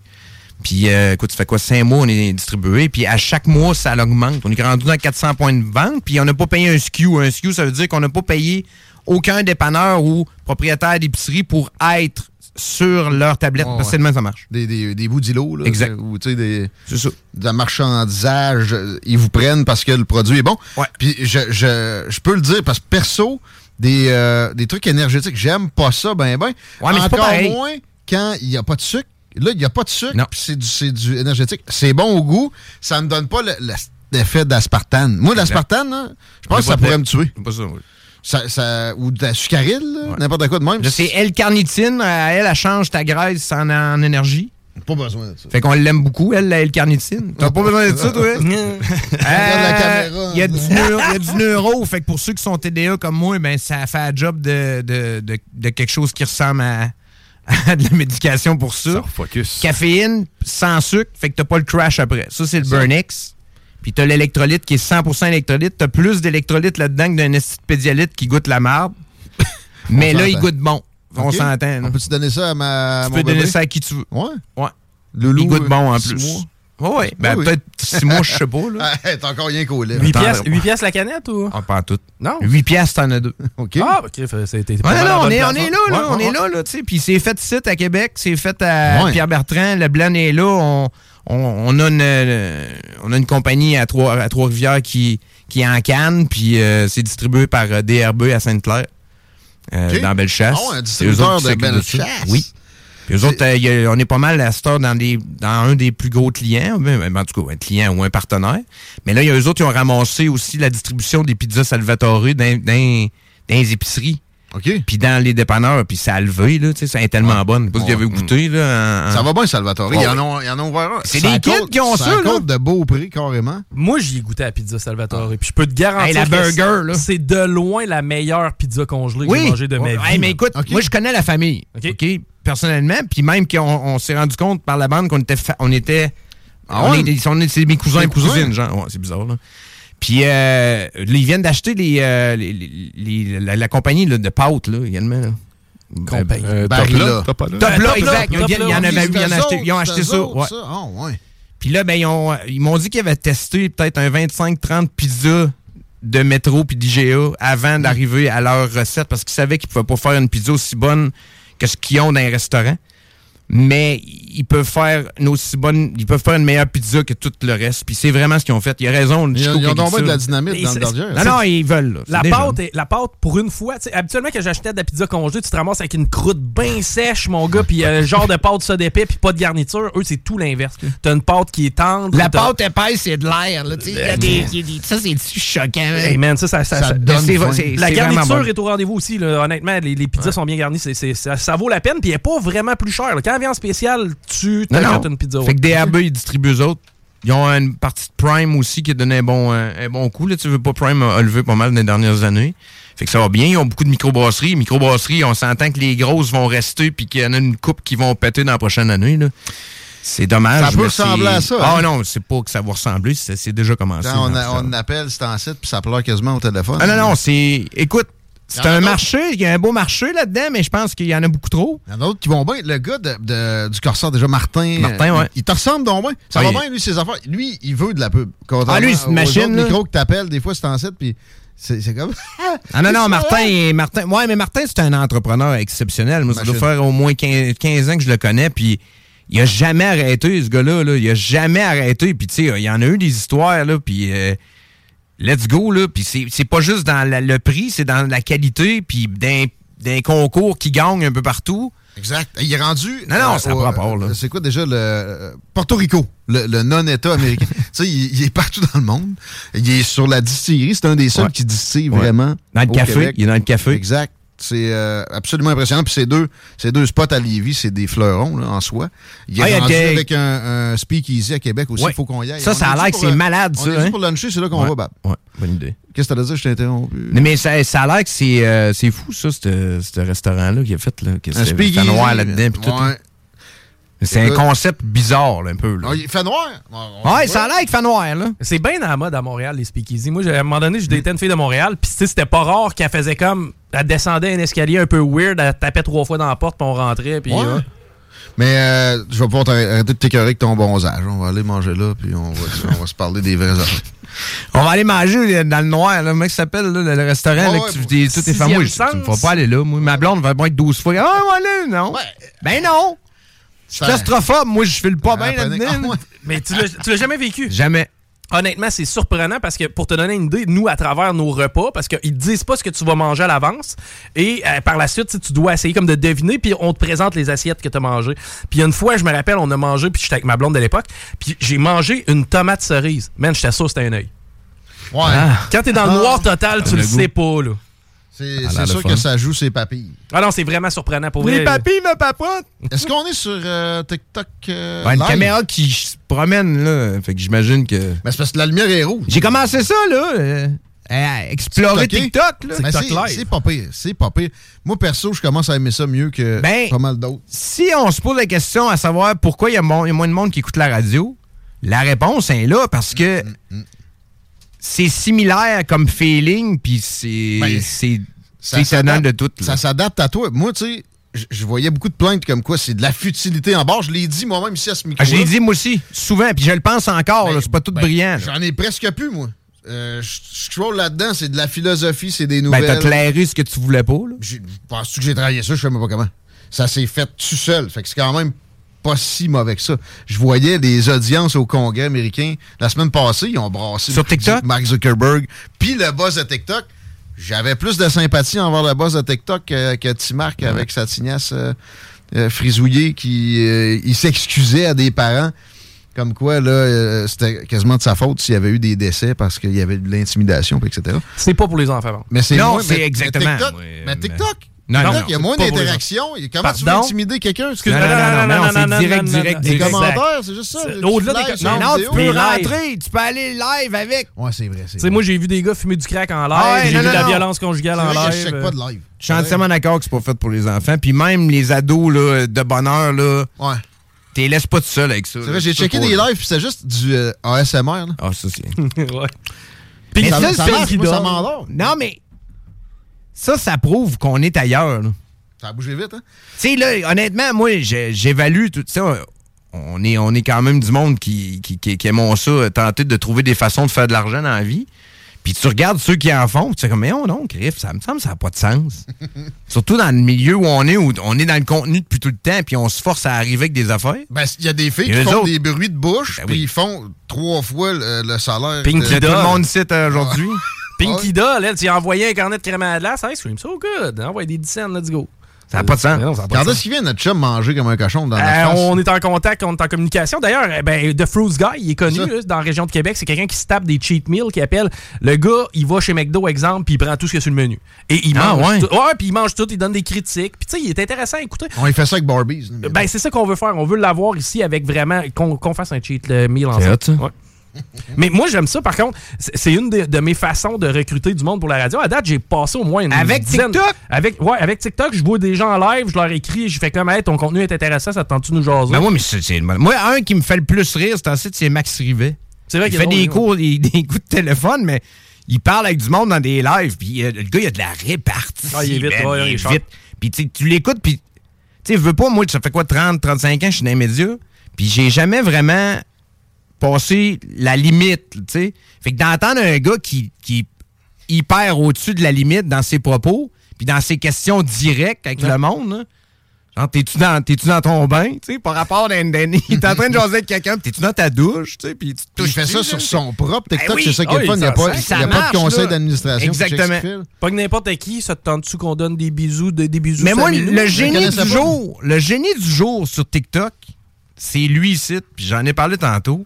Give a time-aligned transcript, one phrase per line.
[0.62, 2.88] Puis, euh, écoute, ça fait quoi, cinq mois, on est distribué.
[2.88, 4.40] Puis, à chaque mois, ça augmente.
[4.44, 6.02] On est rendu dans 400 points de vente.
[6.02, 7.18] Puis, on n'a pas payé un SKU.
[7.18, 8.64] Un SKU, ça veut dire qu'on n'a pas payé
[9.04, 13.66] aucun dépanneur ou propriétaire d'épicerie pour être sur leur tablette.
[13.66, 14.02] Parce que ouais.
[14.02, 14.46] même ça marche.
[14.50, 15.64] Des, des, des bouts d'îlots, là.
[15.66, 15.94] Exact.
[15.98, 16.70] Ou, tu sais, des.
[16.86, 17.08] C'est ça.
[17.34, 20.56] De marchandisage, euh, ils vous prennent parce que le produit est bon.
[20.76, 20.86] Ouais.
[20.98, 23.40] Puis je, je, je peux le dire parce que perso,
[23.78, 26.46] des, euh, des trucs énergétiques, j'aime pas ça, ben ben.
[26.46, 27.50] Ouais, mais pas Encore pareil.
[27.50, 27.72] moins
[28.08, 29.08] quand il n'y a pas de sucre.
[29.36, 30.26] Là, il n'y a pas de sucre, Non.
[30.30, 31.62] puis c'est du, c'est du énergétique.
[31.68, 33.74] C'est bon au goût, ça me donne pas le- le-
[34.12, 35.16] l'effet d'aspartame.
[35.16, 36.08] Moi, l'aspartame, là,
[36.40, 37.32] je pense que ça Pas pourrait me tuer.
[37.44, 37.80] Pas ça, oui.
[38.26, 40.82] Ça, ça- ou de la sucaril, là, n'importe quoi de même.
[40.84, 42.00] C'est L-carnitine.
[42.02, 44.50] euh, Elle, elle change ta graisse en, en énergie.
[44.86, 45.48] Pas besoin de ça.
[45.50, 47.34] Fait qu'on l'aime beaucoup, elle, la L-carnitine.
[47.38, 48.24] T'as pas besoin de ça, toi?
[48.40, 48.78] Euh,
[49.18, 50.30] caméra.
[50.34, 51.84] Il y, a du neuro- il y a du neuro.
[51.84, 54.82] Fait que pour ceux qui sont TDA comme moi, ben, ça fait un job de,
[54.82, 56.90] de, de, de quelque chose qui ressemble à,
[57.66, 58.92] à de la médication pour ça.
[58.94, 59.58] Ça refocus.
[59.62, 62.26] Caféine, sans sucre, fait que t'as pas le crash après.
[62.30, 63.34] Ça, c'est le Burnix.
[63.84, 65.74] Puis t'as l'électrolyte qui est 100% électrolyte.
[65.76, 68.94] T'as plus d'électrolyte là-dedans que d'un pédialyte qui goûte la marde.
[69.90, 70.80] Mais là, il goûte bon.
[71.14, 71.84] On s'entend.
[71.84, 73.02] On peut-tu donner ça à ma.
[73.04, 74.06] Tu mon peux donner ça à qui tu veux.
[74.10, 74.30] Ouais.
[74.56, 74.70] Ouais.
[75.12, 76.14] Loulou, il goûte bon en euh, plus.
[76.24, 76.40] mois.
[76.80, 77.12] Ouais, ouais.
[77.18, 77.44] Ben, Oui, oui.
[77.44, 78.92] peut-être six mois, je sais pas, là.
[79.04, 79.98] Ah, T'as encore rien collé.
[79.98, 80.50] 8 Attends, piastres, là.
[80.52, 81.50] 8 piastres la canette ou?
[81.52, 81.98] Ah, pas en tout.
[82.18, 82.38] Non.
[82.40, 83.34] 8 piastres, t'en as deux.
[83.58, 83.78] OK.
[83.82, 86.16] Ah, ok, c'était pas Ouais, mal non, on est, on est là, là, Ouais, on
[86.16, 86.82] ouais, est là, là, tu sais.
[86.82, 89.12] Puis c'est fait ici à Québec, c'est fait à Ouais.
[89.12, 90.46] Pierre-Bertrand, le blanc est là.
[90.46, 90.88] On,
[91.26, 92.68] on, on a, une, euh,
[93.02, 96.88] on a une compagnie à Trois- à Trois-Rivières qui, qui est en Cannes, puis euh,
[96.88, 98.86] c'est distribué par euh, DRB à Sainte-Claire,
[99.72, 100.58] euh, dans Bellechasse.
[100.70, 101.54] Ouais, un distributeur de.
[101.54, 102.06] Bellechasse.
[102.28, 102.44] Oui.
[103.06, 105.92] Puis eux autres, euh, on est pas mal à heure dans, des, dans un des
[105.92, 108.60] plus gros clients, ben, ben, en tout cas, un client ou un partenaire.
[109.04, 111.64] Mais là, il y a eux autres qui ont ramassé aussi la distribution des pizzas
[111.64, 113.08] Salvatore dans, dans,
[113.48, 114.22] dans les épiceries.
[114.54, 114.70] OK.
[114.86, 117.70] Puis dans les dépanneurs, puis ça a levé, là, tu sais, ça est tellement bonne.
[117.72, 119.08] Pas si vous avez goûté, là.
[119.08, 119.90] en- Ça va bien, Salvatore.
[119.90, 120.20] Ouais, Ils, en ouais.
[120.20, 121.00] ont, ils en ont ouvert un.
[121.04, 122.38] C'est des kids qui ont c'est ça, là.
[122.40, 123.62] de beau prix, carrément.
[123.74, 125.30] Moi, j'y ai goûté à la pizza Salvatore.
[125.40, 126.94] Puis je peux te garantir Hey, la que burger, c'est- là.
[126.94, 129.50] c'est de loin la meilleure pizza congelée que j'ai Oui.
[129.50, 130.02] mangée de ma Ouais, vie.
[130.12, 131.64] hey, mais écoute, moi, je connais la famille.
[131.76, 132.04] OK.
[132.44, 135.36] Personnellement, puis même qu'on on s'est rendu compte par la bande qu'on était.
[135.36, 136.12] fa- on était.
[136.68, 137.00] Ah on ouais?
[137.00, 138.74] est, sont- c'est mes cousins et cousines, genre.
[138.76, 139.36] Ouais, c'est bizarre, là.
[140.04, 144.28] Puis, euh, ils viennent d'acheter les, euh, les- les- les- la, la compagnie là, de
[144.28, 145.18] pâtes, là, également.
[145.18, 145.30] Là.
[146.06, 146.44] Compagnie.
[146.44, 147.22] Euh, Barilla.
[147.24, 147.58] top là, top là.
[147.58, 148.32] Top Ben, là, Top là, exact.
[148.38, 150.16] Top Il y en- avait eu, ils, acheté- ils ont acheté ça.
[150.16, 150.46] eux autres, ouais.
[150.46, 150.56] ça.
[150.66, 151.18] Ah, ouais.
[151.58, 155.46] Puis là, ben, ils, ont- ils m'ont dit qu'ils avaient testé peut-être un 25-30 pizzas
[156.02, 159.96] de métro puis d'IGA avant d'arriver à leur recette parce qu'ils savaient qu'ils pouvaient pas
[159.96, 161.12] faire une pizza aussi bonne
[161.58, 162.76] que ce qu'ils ont dans les restaurants.
[163.48, 164.00] Mais
[164.36, 167.52] ils peuvent faire une aussi bonne, ils peuvent faire une meilleure pizza que tout le
[167.52, 167.84] reste.
[167.84, 168.76] Puis c'est vraiment ce qu'ils ont fait.
[168.80, 169.28] Il a raison.
[169.32, 171.04] Ils, ont- ils donc de la dynamite dans le c'est- Dodger.
[171.16, 171.92] Non, non, ils veulent.
[171.92, 172.00] là.
[172.08, 174.84] La pâte, est- la pâte, pour une fois, tu sais, habituellement, quand j'achetais de la
[174.84, 178.26] pizza congelée, tu te ramasses avec une croûte bien sèche, mon gars, puis un genre
[178.26, 179.90] de pâte ça d'épais, puis pas de garniture.
[179.94, 180.74] Eux, c'est tout l'inverse.
[181.02, 182.16] T'as une pâte qui est tendre.
[182.16, 183.64] La pâte épaisse, c'est de l'air.
[184.82, 185.80] Ça, c'est choquant.
[185.80, 187.52] Hey man, ça, ça, ça, Ça ça- donne c'est- faim.
[187.52, 189.18] c'est- La garniture est au rendez-vous aussi.
[189.18, 189.42] là.
[189.44, 190.78] Honnêtement, les, les pizzas sont bien garnies.
[190.78, 191.98] c'est- c'est- ça, ça vaut la peine.
[192.00, 193.14] Puis elle n'est pas vraiment plus chère.
[193.14, 193.22] là.
[193.22, 195.40] Quand elle vient en spécial, tu t'achètes une pizza?
[195.42, 196.80] Fait que DRB, ils distribuent eux autres.
[197.26, 200.10] Ils ont une partie de Prime aussi qui a donné un bon, euh, un bon
[200.10, 200.26] coup.
[200.26, 202.54] Là, tu veux pas, Prime a levé pas mal dans les dernières années.
[202.96, 203.46] Fait que ça va bien.
[203.46, 204.56] Ils ont beaucoup de microbrasseries.
[204.56, 207.80] Microbrasseries, on s'entend que les grosses vont rester puis qu'il y en a une coupe
[207.82, 209.16] qui vont péter dans la prochaine année.
[209.16, 209.28] là.
[210.02, 210.66] C'est dommage.
[210.70, 211.82] Ça peut ressembler à ça, Ah hein?
[211.82, 213.14] non, c'est pas que ça va ressembler.
[213.14, 214.06] C'est c'est déjà commencé.
[214.12, 216.76] Quand on, a- on appelle, c'est en site, puis ça pleure quasiment au téléphone.
[216.78, 217.64] Ah non, non, c'est...
[217.74, 218.06] Écoute,
[218.46, 219.18] c'est un marché.
[219.32, 221.48] Il y a un beau marché là-dedans, mais je pense qu'il y en a beaucoup
[221.48, 221.80] trop.
[221.86, 222.56] Il y en a d'autres qui vont bien.
[222.64, 224.78] Le gars de, de- du Corsair, déjà, Martin.
[224.80, 225.26] Martin, ouais.
[225.34, 226.12] Il, il te ressemble donc bien.
[226.28, 227.16] Ça Ah, va il- bien, lui, ses affaires.
[227.26, 228.30] Lui, il veut de la pub.
[228.68, 229.64] Ah, lui, c'est une machine, là.
[229.64, 231.16] micros que t'appelles, des fois, c'est en site, puis
[231.56, 232.12] c'est comme.
[232.72, 234.04] Ah non, non, C'est Martin, est- Martin.
[234.08, 236.24] Ouais, mais Martin, c'est un entrepreneur exceptionnel.
[236.24, 238.78] Moi, ça doit faire au moins 15, 15 ans que je le connais, puis
[239.30, 240.84] il a jamais arrêté, ce gars-là.
[240.84, 240.96] Là.
[240.96, 242.12] Il a jamais arrêté.
[242.14, 244.34] Puis, tu sais, il y en a eu des histoires, là, puis euh,
[245.18, 245.86] let's go, là.
[245.88, 250.58] Puis c'est pas juste dans la- le prix, c'est dans la qualité, puis d'un concours
[250.58, 251.72] qui gagne un peu partout.
[251.96, 252.28] Exact.
[252.40, 252.90] Il est rendu.
[253.08, 254.06] Non, non, ça a au- pas rapport, là.
[254.06, 254.72] euh, C'est quoi déjà le.
[254.74, 257.46] euh, Porto Rico, le, le non-État américain?
[257.48, 259.10] tu sais, il, il est partout dans le monde.
[259.54, 260.74] Il est sur la distillerie.
[260.74, 261.30] C'est un des seuls Ouais.
[261.30, 261.98] qui distille Ouais.
[261.98, 262.34] vraiment.
[262.52, 263.14] Dans le café, Québec.
[263.18, 263.70] il est dans le café.
[263.72, 264.12] Exact.
[264.36, 265.84] C'est euh, absolument impressionnant.
[265.84, 266.28] Puis ces deux,
[266.58, 268.88] ces deux spots à Lévis, c'est des fleurons là, en soi.
[269.28, 271.82] Il Ah, y a rendu des- avec un, un speakeasy à Québec aussi.
[271.82, 271.92] Il Ouais.
[271.92, 272.40] faut qu'on y aille.
[272.40, 273.90] Ça, On ça a l'air que c'est euh, malade, On ça, est dû hein?
[273.90, 274.68] pour luncher, c'est là qu'on Ouais.
[274.68, 274.90] va, Bab.
[275.04, 275.76] Ouais, bonne idée.
[275.94, 276.36] Qu'est-ce que t'as dit?
[276.36, 276.96] Je t'ai interrompu.
[277.12, 280.78] Mais, mais ça, ça a l'air que c'est euh, fou, ça, ce restaurant-là qu'il a
[280.78, 281.00] fait.
[281.02, 281.86] Là, que Un speakeasy.
[281.86, 282.50] noir là-dedans.
[282.60, 282.88] tout, Ouais.
[282.90, 282.96] là.
[284.04, 285.76] C'est un concept bizarre, là, un peu.
[285.76, 285.88] Là.
[285.90, 286.48] Ah, il fait noir.
[286.72, 288.26] On- on- Ouais, ça a l'air qu'il fait noir, là.
[288.40, 290.10] C'est bien à la mode à Montréal, les speakeasy.
[290.10, 292.26] Moi, à un moment donné, je datais une fille de Montréal, puis tu sais, c'était
[292.26, 293.52] pas rare qu'elle faisait comme.
[293.72, 296.66] Elle descendait un escalier un peu weird, elle tapait trois fois dans la porte, puis
[296.66, 297.32] on rentrait, puis.
[297.32, 297.40] Ouais.
[297.40, 297.60] ouais.
[298.36, 301.02] Mais euh, je vais pouvoir t'arrêter de t'écœurer avec ton bronzage.
[301.08, 302.46] On va aller manger là, puis on va,
[302.76, 303.80] on va se parler des vrais affaires.
[304.54, 307.50] On va aller manger dans le noir, là, comment ça s'appelle, là, le restaurant, là,
[307.52, 308.54] Ouais, que tu, ouais, t'es- tout est fermé.
[308.54, 308.60] Tu
[308.96, 309.64] me feras pas aller là.
[309.64, 310.94] Moi, ma blonde va pas être 12 fois.
[310.98, 311.92] Ah, on va aller, non.
[312.42, 312.96] Ben non.
[313.80, 315.90] Claustrophobe, moi, je file pas bien là-dedans.
[315.92, 315.96] Ah.
[316.24, 317.50] Mais tu l'as jamais vécu?
[317.50, 317.88] Jamais.
[318.32, 321.70] Honnêtement, c'est surprenant parce que pour te donner une idée, nous, à travers nos repas,
[321.72, 323.76] parce qu'ils disent pas ce que tu vas manger à l'avance,
[324.16, 327.14] et euh, par la suite, tu dois essayer comme de deviner, puis on te présente
[327.14, 328.14] les assiettes que tu as mangées.
[328.48, 330.58] Puis une fois, je me rappelle, on a mangé, puis j'étais avec ma blonde de
[330.58, 330.86] l'époque,
[331.20, 333.12] puis j'ai mangé une tomate cerise.
[333.18, 334.08] Man, j'étais sûr c'était un œil.
[334.92, 335.02] Ouais.
[335.52, 335.94] Quand t'es dans le Ah.
[335.94, 337.50] noir total, tu Le le sais pas, là.
[338.16, 339.90] C'est Ah, sûr que ça joue ses papilles.
[340.12, 341.44] Ah non, c'est vraiment surprenant pour Les vrai.
[341.44, 342.46] papilles me papotent.
[342.70, 345.08] Est-ce qu'on est sur euh, TikTok euh, Ouais, une live?
[345.08, 347.00] caméra qui se promène, là.
[347.02, 347.74] Fait que j'imagine que.
[348.04, 349.04] Mais c'est parce que la lumière est rouge.
[349.08, 350.12] J'ai commencé ça, là.
[350.16, 350.48] euh,
[350.88, 351.88] à explorer?
[351.88, 352.54] TikTok, là.
[352.56, 353.64] C'est- C'est pas pire.
[353.72, 354.28] C'est pas pire.
[354.64, 357.22] Moi, perso, je commence à aimer ça mieux que Ben, pas mal d'autres.
[357.26, 360.12] Si on se pose la question à savoir pourquoi il y, a y moins de
[360.12, 361.16] monde qui écoute la radio,
[361.62, 363.62] la réponse est là parce que Mm,
[364.66, 368.00] c'est similaire comme feeling, puis c'est Ben, c'est
[368.60, 369.30] étonnant s'adapte- de tout.
[369.40, 369.46] là.
[369.46, 370.30] Ça s'adapte à toi.
[370.32, 370.84] Moi, tu sais,
[371.30, 373.80] je- voyais beaucoup de plaintes comme quoi c'est de la futilité en bas.
[373.82, 375.02] Je l'ai dit moi-même ici à ce micro.
[375.02, 377.60] Ah, je l'ai dit moi aussi, souvent, puis je le pense encore, là, c'est pas
[377.60, 378.16] tout brillant.
[378.16, 378.18] là.
[378.18, 379.28] J'en ai presque plus, moi.
[379.68, 382.66] Euh, je scroll là-dedans, c'est de la philosophie, c'est des Ben, nouvelles.
[382.66, 384.16] t'as clairé ce que tu voulais pas, là.
[384.68, 385.54] Penses-tu que j'ai travaillé ça?
[385.54, 386.08] Je sais même pas comment.
[386.50, 387.68] Ça s'est fait tout seul.
[387.70, 388.32] Fait que c'est quand même
[388.84, 389.76] pas si mauvais que ça.
[390.06, 394.44] Je voyais les audiences au Congrès américain la semaine passée, ils ont brassé Sur TikTok?
[394.44, 395.26] Mark Zuckerberg,
[395.58, 396.64] puis le boss de TikTok.
[397.16, 401.30] J'avais plus de sympathie envers le boss de TikTok que, que Timark avec sa tignasse
[401.32, 401.52] euh,
[402.16, 405.30] euh, frisouillée qui euh, il s'excusait à des parents.
[405.94, 409.14] Comme quoi, là, euh, c'était quasiment de sa faute s'il y avait eu des décès
[409.14, 410.96] parce qu'il y avait de l'intimidation, etc.
[411.16, 412.04] C'est pas pour les enfants.
[412.10, 413.36] Mais c'est Non, c'est mais exactement.
[413.36, 413.54] TikTok,
[413.86, 414.36] mais- TikTok,
[414.66, 416.04] Non, TikTok, non, il y a c'est moins d'interaction.
[416.32, 417.50] Comment tu veux intimider quelqu'un?
[417.50, 420.60] Non, non, non, non, non, non, c'est direct, direct, Des commentaires, c'est juste ça.
[420.64, 423.74] C'est- au-delà des lives co- sur Non, non, tu peux rentrer, tu peux aller live
[423.74, 424.08] avec.
[424.16, 424.64] Ouais, c'est vrai.
[424.70, 426.80] Tu sais, moi, j'ai vu des gars fumer du crack en live, Ah j'ai non,
[426.80, 427.08] vu non, de la non.
[427.08, 428.24] violence conjugale en C'est je live.
[428.32, 428.80] check pas de live.
[428.98, 430.78] Je suis entièrement d'accord que c'est pas fait pour les enfants.
[430.78, 433.54] Puis même les ados là, de bonheur, là, Ouais.
[434.14, 435.20] t'es laisse pas tout seul avec ça.
[435.22, 437.84] C'est vrai, j'ai checké des lives, puis c'était juste du euh, ASMR.
[438.00, 438.48] Ah, ça, c'est.
[438.94, 439.08] ouais.
[439.96, 441.46] Mais ça, c'est- m'endort.
[441.50, 442.00] Non, mais
[443.14, 444.82] ça, ça prouve qu'on est ailleurs.
[444.82, 444.90] là.
[445.40, 446.02] Ça a bougé vite, hein?
[446.40, 448.98] Tu sais, là, honnêtement, moi, j'ai- j'évalue tout ça.
[449.52, 452.50] On est, on est quand même du monde qui, qui, qui, qui aimons ça, euh,
[452.50, 454.66] tenter de trouver des façons de faire de l'argent dans la vie.
[455.22, 457.72] Puis tu regardes ceux qui en font, tu sais comme, mais oh non, Griff, ça
[457.72, 458.84] me semble que ça n'a pas de sens.
[459.48, 462.08] Surtout dans le milieu où on est, où on est dans le contenu depuis tout
[462.08, 463.94] le temps, puis on se force à arriver avec des affaires.
[464.10, 465.24] Ben, il y a des filles Et qui font autres?
[465.26, 466.42] des bruits de bouche, Ben puis oui.
[466.42, 468.62] ils font trois fois le, le salaire.
[468.62, 470.28] De- Que tout le monde cite euh, aujourd'hui.
[470.78, 473.04] Pinky Doll, elle, tu envoyé un carnet de crème à la glace.
[473.04, 474.00] Hey, scream so good.
[474.00, 475.08] Envoie des 10 cents, let's go.
[475.46, 476.00] Ça n'a pas de sens.
[476.00, 478.20] Non, ça a pas ce qu'il vient, notre chum, manger comme un cochon dans Euh,
[478.20, 478.58] notre face.
[478.60, 480.18] on est en contact, on est en communication.
[480.18, 482.96] D'ailleurs, euh, ben, The Fruits Guy, il est connu là, dans la région de Québec.
[482.96, 484.70] C'est quelqu'un qui se tape des cheat meals, qui appelle.
[485.02, 487.20] Le gars, il va chez McDo, exemple, puis il prend tout ce qu'il y a
[487.20, 487.60] sur le menu.
[487.90, 488.58] Et il Ah, mange ouais?
[488.60, 488.74] tout.
[488.74, 490.32] Ouais, puis il mange tout, il donne des critiques.
[490.38, 491.46] Puis tu sais, il est intéressant à écouter.
[491.58, 492.50] On fait ça avec Barbies.
[492.50, 493.52] Ben, c'est ça qu'on veut faire.
[493.56, 495.02] On veut l'avoir ici avec vraiment.
[495.14, 496.78] qu'on fasse un cheat meal ensemble.
[497.00, 497.10] Ouais.
[497.96, 498.60] Mais moi, j'aime ça.
[498.62, 501.78] Par contre, c'est une de, de mes façons de recruter du monde pour la radio.
[501.80, 503.74] À date, j'ai passé au moins une Avec dizaine- TikTok?
[503.88, 506.70] Avec, ouais, avec TikTok, je vois des gens en live, je leur écris, je fais
[506.70, 508.72] comme, hey, ton contenu est intéressant, ça te tente-tu nous jaser?
[508.72, 511.48] Ben moi, mais c'est, moi, un qui me fait le plus rire, c'est ensuite, c'est
[511.48, 512.16] Max Rivet.
[512.48, 514.80] c'est vrai Il qu'il fait des, cours, des, des coups de téléphone, mais
[515.28, 516.76] il parle avec du monde dans des lives.
[516.76, 518.48] Puis euh, le gars, il a de la répartie.
[518.54, 519.64] Ah, il est vite, man, ouais, il est vite.
[520.00, 521.00] Puis tu l'écoutes, puis
[521.64, 523.74] tu sais, veux pas, moi, ça fait quoi, 30, 35 ans, je suis dans les
[523.74, 524.16] médias.
[524.56, 525.78] Puis j'ai jamais vraiment
[526.64, 528.54] passé la limite, tu sais.
[528.80, 530.46] Fait que d'entendre un gars qui, qui est
[531.08, 535.36] hyper au-dessus de la limite dans ses propos, puis dans ses questions directes avec le
[535.38, 535.86] monde.
[536.56, 539.74] Genre, t'es-tu dans, t'es-tu dans ton bain, tu sais, par rapport à il est en
[539.74, 542.28] train de jaser avec quelqu'un, t'es-tu dans ta douche, tu sais, puis tu te Il
[542.28, 543.82] fait touches-tu, ça sur son propre TikTok, Ben oui.
[543.84, 544.34] c'est ça qui est Ah fun.
[544.36, 546.28] Il n'y a, pas, de conseil d'administration.
[546.28, 547.02] Exactement.
[547.18, 550.14] Pas que n'importe qui, ça te tente-tu qu'on donne des bisous, de- des bisous Mais
[550.14, 553.52] moi, le génie du jour, le génie du jour sur TikTok,
[554.16, 556.24] c'est lui ici, puis j'en ai parlé tantôt.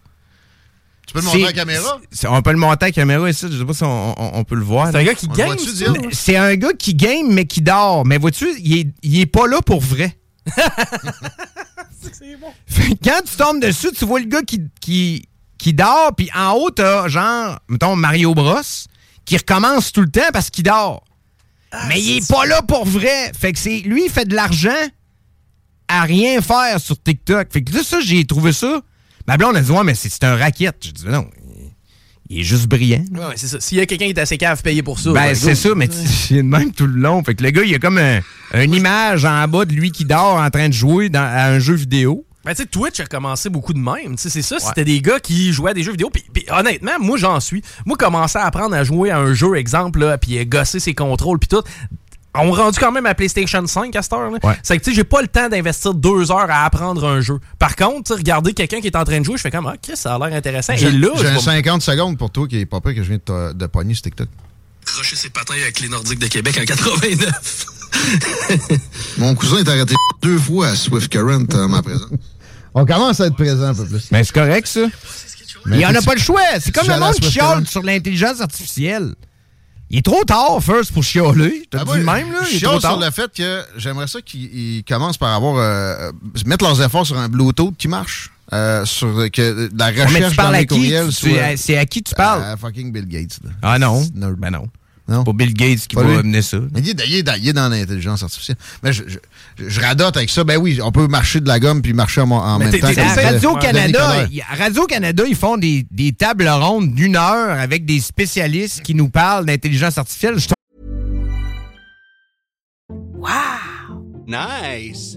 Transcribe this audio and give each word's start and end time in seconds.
Tu 1.09 1.15
peux 1.15 1.21
le 1.21 1.25
montrer 1.25 1.43
à 1.43 1.47
la 1.47 1.53
caméra? 1.55 2.01
c'est- 2.13 2.29
On 2.29 2.43
peut 2.43 2.51
le 2.53 2.59
monter 2.59 2.85
à 2.85 2.89
la 2.89 2.93
caméra 2.93 3.29
ici, 3.31 3.47
je 3.51 3.59
sais 3.59 3.65
pas 3.65 3.73
si 3.73 3.83
on, 3.83 4.15
on- 4.21 4.39
on 4.39 4.45
peut 4.45 4.55
le 4.55 4.63
voir. 4.63 4.91
C'est 4.93 4.99
un 4.99 5.05
gars 5.05 5.15
qui 5.15 5.27
On? 5.27 5.33
Mais 5.93 6.13
C'est 6.13 6.37
un 6.37 6.55
gars 6.55 6.73
qui 6.79 6.95
game, 6.95 7.33
mais 7.33 7.47
qui 7.47 7.63
dort. 7.63 8.05
Mais 8.05 8.19
vois-tu, 8.19 8.47
il 8.61 8.79
est, 8.79 8.89
il 9.03 9.19
est 9.21 9.27
pas 9.27 9.47
là 9.47 9.61
pour 9.63 9.81
vrai. 9.81 10.17
Fait 12.67 12.95
que 12.95 13.05
Quand 13.05 13.21
tu 13.25 13.37
tombes 13.37 13.61
dessus, 13.61 13.91
tu 13.97 14.05
vois 14.05 14.21
le 14.21 14.27
gars 14.27 14.43
qui, 14.43 14.61
qui, 14.81 15.29
qui 15.59 15.73
dort, 15.73 16.13
puis 16.17 16.31
en 16.37 16.53
haut, 16.53 16.71
t'as 16.71 17.09
genre, 17.09 17.59
mettons, 17.69 17.97
Mario 17.97 18.35
Bros, 18.35 18.61
qui 19.25 19.37
recommence 19.37 19.93
tout 19.93 20.03
le 20.03 20.11
temps 20.11 20.29
parce 20.33 20.51
qu'il 20.51 20.65
dort. 20.65 21.05
mais 21.89 22.01
il 22.01 22.19
est 22.19 22.29
pas 22.29 22.47
là 22.47 22.63
pour 22.63 22.85
vrai. 22.85 23.33
Fait 23.39 23.53
que 23.53 23.59
c'est. 23.59 23.81
Lui, 23.81 24.05
il 24.07 24.11
fait 24.11 24.25
de 24.27 24.35
l'argent 24.35 24.71
à 25.89 26.03
rien 26.03 26.41
faire 26.41 26.81
sur 26.81 27.03
TikTok. 27.03 27.49
Fait 27.53 27.63
que 27.63 27.75
là, 27.75 27.83
ça, 27.83 27.99
j'ai 28.01 28.25
trouvé 28.27 28.53
ça. 28.53 28.81
Ma 29.29 29.37
blonde 29.37 29.57
a 29.57 29.61
dit, 29.61 29.71
ouais, 29.71 29.85
mais 29.85 29.95
c'est 29.95 30.25
un 30.25 30.35
racket. 30.37 30.75
J'ai 30.81 30.91
dit, 30.93 31.05
non. 31.07 31.27
il 32.31 32.41
est 32.41 32.45
juste 32.45 32.67
brillant. 32.67 33.05
Ouais, 33.13 33.21
ouais, 33.21 33.35
c'est 33.37 33.47
ça. 33.47 33.61
S'il 33.61 33.79
y 33.79 33.81
a 33.81 33.87
quelqu'un 33.87 34.07
qui 34.07 34.11
est 34.13 34.19
assez 34.19 34.39
cave 34.39 34.61
payé 34.63 34.83
pour 34.83 34.99
ça. 34.99 35.13
Ben, 35.13 35.35
c'est 35.35 35.55
ça, 35.55 35.69
mais 35.77 35.89
c'est 35.93 36.37
de 36.37 36.43
même 36.43 36.73
tout 36.73 36.87
le 36.87 36.99
long. 37.01 37.23
Fait 37.23 37.35
que 37.35 37.45
le 37.45 37.51
gars, 37.51 37.63
il 37.63 37.75
a 37.75 37.79
comme 37.79 37.99
un- 37.99 38.21
une 38.55 38.75
image 38.75 39.25
en 39.25 39.47
bas 39.47 39.65
de 39.67 39.73
lui 39.73 39.93
qui 39.93 40.05
dort 40.05 40.37
en 40.37 40.51
train 40.51 40.69
de 40.69 40.75
jouer 40.75 41.09
dans, 41.11 41.21
à 41.23 41.45
un 41.51 41.59
jeu 41.59 41.75
vidéo. 41.75 42.25
Ben, 42.45 42.53
tu 42.55 42.63
sais, 42.63 42.67
Twitch 42.67 43.01
a 43.01 43.05
commencé 43.07 43.51
beaucoup 43.51 43.75
de 43.75 43.79
même. 43.79 44.17
Tu 44.17 44.23
sais, 44.23 44.31
C'est 44.31 44.41
ça, 44.43 44.59
c'était 44.59 44.85
des 44.85 45.03
gars 45.03 45.21
qui 45.21 45.53
jouaient 45.53 45.73
à 45.73 45.75
des 45.75 45.83
jeux 45.83 45.91
vidéo. 45.93 46.09
Puis, 46.11 46.47
honnêtement, 46.51 46.93
moi, 46.99 47.19
j'en 47.19 47.41
suis. 47.41 47.63
Moi, 47.85 47.97
commencer 47.99 48.39
à 48.39 48.47
apprendre 48.47 48.75
à 48.75 48.83
jouer 48.85 49.11
à 49.11 49.19
un 49.19 49.35
jeu, 49.35 49.57
exemple, 49.57 49.99
là, 50.01 50.17
puis 50.17 50.45
gosser 50.47 50.81
ses 50.81 50.95
contrôles, 50.95 51.39
puis 51.39 51.49
tout. 51.49 51.63
On 52.35 52.47
est 52.55 52.61
rendu 52.61 52.79
quand 52.79 52.93
même 52.93 53.07
à 53.07 53.15
PlayStation 53.15 53.67
5 53.67 53.97
à 53.97 54.03
cette 54.03 54.13
heure. 54.13 54.31
Ouais. 54.31 54.57
C'est 54.63 54.79
que, 54.79 54.85
tu 54.85 54.91
sais, 54.91 54.97
j'ai 54.97 55.05
pas 55.05 55.23
le 55.23 55.29
temps 55.29 55.49
d'investir 55.49 55.95
deux 55.95 56.31
heures 56.31 56.51
à 56.51 56.65
apprendre 56.65 57.05
un 57.07 57.21
jeu. 57.21 57.39
Par 57.59 57.75
contre, 57.75 58.15
regarder 58.15 58.53
quelqu'un 58.53 58.81
qui 58.81 58.87
est 58.87 58.97
en 58.97 59.05
train 59.05 59.19
de 59.21 59.25
jouer, 59.25 59.37
je 59.37 59.43
fais 59.43 59.51
comme, 59.51 59.67
ah, 59.67 59.75
Chris, 59.81 59.97
ça 59.97 60.15
a 60.15 60.19
l'air 60.19 60.37
intéressant. 60.37 60.75
J'ai 60.77 60.89
Et 60.89 60.93
là, 60.93 61.09
je 61.17 61.21
j'ai 61.23 61.29
un 61.29 61.35
vais 61.35 61.41
50 61.41 61.83
secondes 61.83 62.17
pour 62.19 62.31
toi 62.31 62.47
qui 62.47 62.59
est 62.61 62.67
pas 62.67 62.81
prêt 62.81 62.95
que 62.95 63.03
je 63.03 63.09
viens 63.09 63.17
de, 63.17 63.23
te- 63.23 63.53
de 63.55 63.67
pogner 63.67 63.95
sur 63.95 64.03
TikTok. 64.05 64.29
crocher 64.85 65.17
ses 65.17 65.31
patins 65.31 65.55
avec 65.55 65.81
les 65.81 65.89
Nordiques 65.89 66.19
de 66.21 66.27
Québec 66.29 66.59
en 66.61 66.65
89. 66.65 67.67
Mon 69.19 69.35
cousin 69.35 69.59
est 69.59 69.69
arrêté 69.69 69.95
deux 70.23 70.39
fois 70.39 70.69
à 70.69 70.77
Swift 70.77 71.09
Current 71.11 71.47
en 71.55 71.69
ma 71.69 71.83
présence. 71.83 72.11
On 72.75 72.85
commence 72.85 73.21
à 73.21 73.27
être 73.27 73.35
présent 73.37 73.69
un 73.69 73.75
peu 73.75 73.87
plus. 73.87 74.09
Mais 74.13 74.23
c'est 74.23 74.33
correct, 74.35 74.67
ça. 74.67 74.83
Mais 75.67 75.81
il 75.81 75.87
en 75.87 75.95
a 75.95 76.03
pas 76.03 76.15
le 76.15 76.21
choix. 76.21 76.41
C'est 76.61 76.73
comme 76.73 76.87
le 76.87 76.93
à 76.93 76.99
monde 77.01 77.15
qui 77.15 77.31
chiale 77.31 77.67
sur 77.67 77.83
l'intelligence 77.83 78.41
artificielle. 78.41 79.15
Il 79.91 79.99
est 79.99 80.03
trop 80.03 80.23
tard, 80.25 80.59
first, 80.63 80.93
pour 80.93 81.03
chialer. 81.03 81.63
Je 81.73 81.79
te 81.79 81.83
Ah 81.83 81.85
dis 81.85 82.05
même, 82.05 82.31
là. 82.33 82.41
Je 82.45 82.51
Il 82.51 82.57
est 82.57 82.61
trop 82.61 82.73
sur 82.81 82.91
tard. 82.91 82.99
le 83.01 83.11
fait 83.11 83.31
que 83.35 83.63
j'aimerais 83.77 84.07
ça 84.07 84.21
qu'ils 84.21 84.45
ils 84.79 84.85
commencent 84.85 85.17
par 85.17 85.35
avoir 85.35 85.57
euh, 85.57 86.13
mettre 86.45 86.65
leurs 86.65 86.83
efforts 86.83 87.07
sur 87.07 87.17
un 87.19 87.29
Bluetooth 87.29 87.75
qui 87.77 87.89
marche. 87.89 88.31
euh, 88.53 88.85
sur 88.87 89.31
que 89.31 89.71
la 89.77 89.87
Ouais, 89.87 89.93
mais 89.97 90.05
recherche 90.05 90.31
tu 90.31 90.37
dans 90.37 90.51
les 90.51 90.67
qui? 90.67 90.75
courriels 90.75 91.57
C'est 91.57 91.77
à 91.79 91.87
qui 91.87 92.03
tu 92.03 92.15
parles? 92.15 92.43
À 92.45 92.57
fucking 92.57 92.93
Bill 92.93 93.07
Gates. 93.07 93.39
là. 93.45 93.51
Ah 93.63 93.79
non. 93.79 94.07
Ben 94.15 94.51
non. 94.51 94.67
Non? 95.09 95.25
Pas 95.25 95.33
Bill 95.33 95.55
Gates 95.55 95.87
qui 95.89 95.97
Pas 95.97 96.03
va 96.03 96.09
lui? 96.11 96.17
amener 96.19 96.43
ça. 96.43 96.59
Mais 96.73 96.81
il, 96.81 96.91
est, 96.91 97.03
il 97.07 97.15
est 97.17 97.23
dans, 97.23 97.35
il 97.35 97.49
est 97.49 97.53
dans 97.55 97.69
l'intelligence 97.69 98.23
artificielle. 98.23 98.59
Mais 98.83 98.93
je, 98.93 99.05
je, 99.07 99.19
je 99.69 99.81
radote 99.81 100.17
avec 100.19 100.29
ça. 100.29 100.45
Ben 100.45 100.59
oui, 100.59 100.81
on 100.83 100.93
peut 100.93 101.07
marcher 101.09 101.41
de 101.41 101.49
la 101.49 101.59
gomme 101.59 101.81
puis 101.81 101.95
marcher 101.95 102.21
en, 102.21 102.31
en 102.31 102.59
Mais 102.59 102.67
même 102.71 102.81
temps. 102.81 102.89
Radio-Canada, 103.17 104.27
Radio-Canada, 104.59 105.25
ils 105.27 105.35
font 105.37 105.57
des, 105.57 105.87
des 105.91 106.13
tables 106.13 106.49
rondes 106.49 106.95
d'une 106.95 107.17
heure 107.17 107.59
avec 107.59 107.87
des 107.87 108.01
spécialistes 108.01 108.83
qui 108.83 108.95
nous 108.95 109.09
parlent 109.09 109.47
d'intelligence 109.47 109.97
artificielle. 109.97 110.39
Je 110.39 110.49
Nice. 114.27 115.17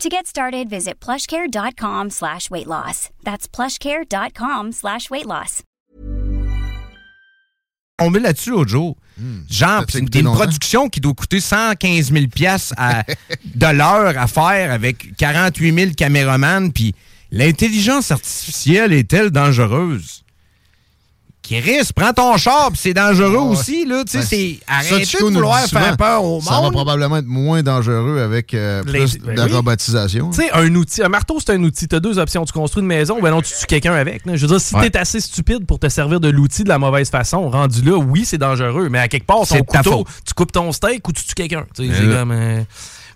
To 0.00 0.08
get 0.08 0.26
started, 0.26 0.70
visit 0.70 0.98
plushcare.com 0.98 2.08
slash 2.10 2.50
weight 2.50 2.66
loss. 2.66 3.10
That's 3.22 3.46
plushcare.com 3.46 4.72
slash 4.72 5.10
weight 5.10 5.26
loss. 5.26 5.62
tombé 7.98 8.18
là-dessus 8.20 8.48
l'autre 8.50 8.70
jour. 8.70 8.96
Genre, 9.50 9.84
T'as 9.84 9.92
c'est 9.92 9.98
une 9.98 10.24
longtemps? 10.24 10.32
production 10.38 10.88
qui 10.88 11.00
doit 11.02 11.12
coûter 11.12 11.38
115 11.38 12.12
000 12.12 12.28
piastres 12.28 12.72
à- 12.78 13.02
de 13.44 13.66
l'heure 13.76 14.16
à 14.16 14.26
faire 14.26 14.72
avec 14.72 15.14
48 15.18 15.74
000 15.74 15.90
caméramans. 15.94 16.72
Puis 16.72 16.94
l'intelligence 17.30 18.10
artificielle 18.10 18.94
est-elle 18.94 19.30
dangereuse? 19.30 20.22
Chris, 21.42 21.88
prends 21.96 22.12
ton 22.12 22.36
char, 22.36 22.68
puis 22.70 22.78
c'est 22.80 22.94
dangereux 22.94 23.34
Ah 23.40 23.42
ouais. 23.42 23.50
aussi, 23.56 23.84
là. 23.84 24.04
Tu 24.04 24.12
sais, 24.12 24.18
Ben, 24.18 24.24
c'est 24.24 24.60
arrêtez 24.94 25.18
de 25.18 25.24
vouloir 25.32 25.58
faire 25.66 25.96
peur 25.96 26.22
au 26.24 26.40
Ça 26.40 26.50
va 26.52 26.60
monde. 26.62 26.72
probablement 26.72 27.16
être 27.16 27.26
moins 27.26 27.62
dangereux 27.62 28.20
avec 28.20 28.54
euh, 28.54 28.82
plus 28.84 29.18
ben 29.18 29.34
de 29.34 29.42
oui. 29.42 29.52
robotisation. 29.52 30.30
Tu 30.30 30.42
sais, 30.42 30.50
un 30.52 30.72
outil, 30.76 31.02
un 31.02 31.08
marteau, 31.08 31.38
c'est 31.40 31.50
un 31.52 31.62
outil. 31.64 31.88
Tu 31.88 31.96
as 31.96 32.00
deux 32.00 32.18
options. 32.18 32.44
Tu 32.44 32.52
construis 32.52 32.82
une 32.82 32.86
maison 32.86 33.18
ou 33.18 33.22
ben 33.22 33.30
non, 33.30 33.42
tu 33.42 33.52
tues 33.52 33.66
quelqu'un 33.66 33.94
avec. 33.94 34.24
là. 34.26 34.36
Je 34.36 34.42
veux 34.42 34.48
dire, 34.48 34.60
si 34.60 34.74
Ouais. 34.76 34.90
t'es 34.90 34.98
assez 34.98 35.18
stupide 35.20 35.66
pour 35.66 35.78
te 35.80 35.88
servir 35.88 36.20
de 36.20 36.28
l'outil 36.28 36.62
de 36.62 36.68
la 36.68 36.78
mauvaise 36.78 37.10
façon, 37.10 37.50
rendu 37.50 37.82
là, 37.82 37.96
oui, 37.96 38.24
c'est 38.24 38.38
dangereux. 38.38 38.88
Mais 38.88 38.98
à 39.00 39.08
quelque 39.08 39.26
part, 39.26 39.38
ton 39.38 39.44
C'est 39.46 39.66
couteau, 39.66 40.04
tu 40.24 40.34
coupes 40.34 40.52
ton 40.52 40.70
steak 40.70 41.08
ou 41.08 41.12
tu 41.12 41.24
tues 41.24 41.34
quelqu'un. 41.34 41.64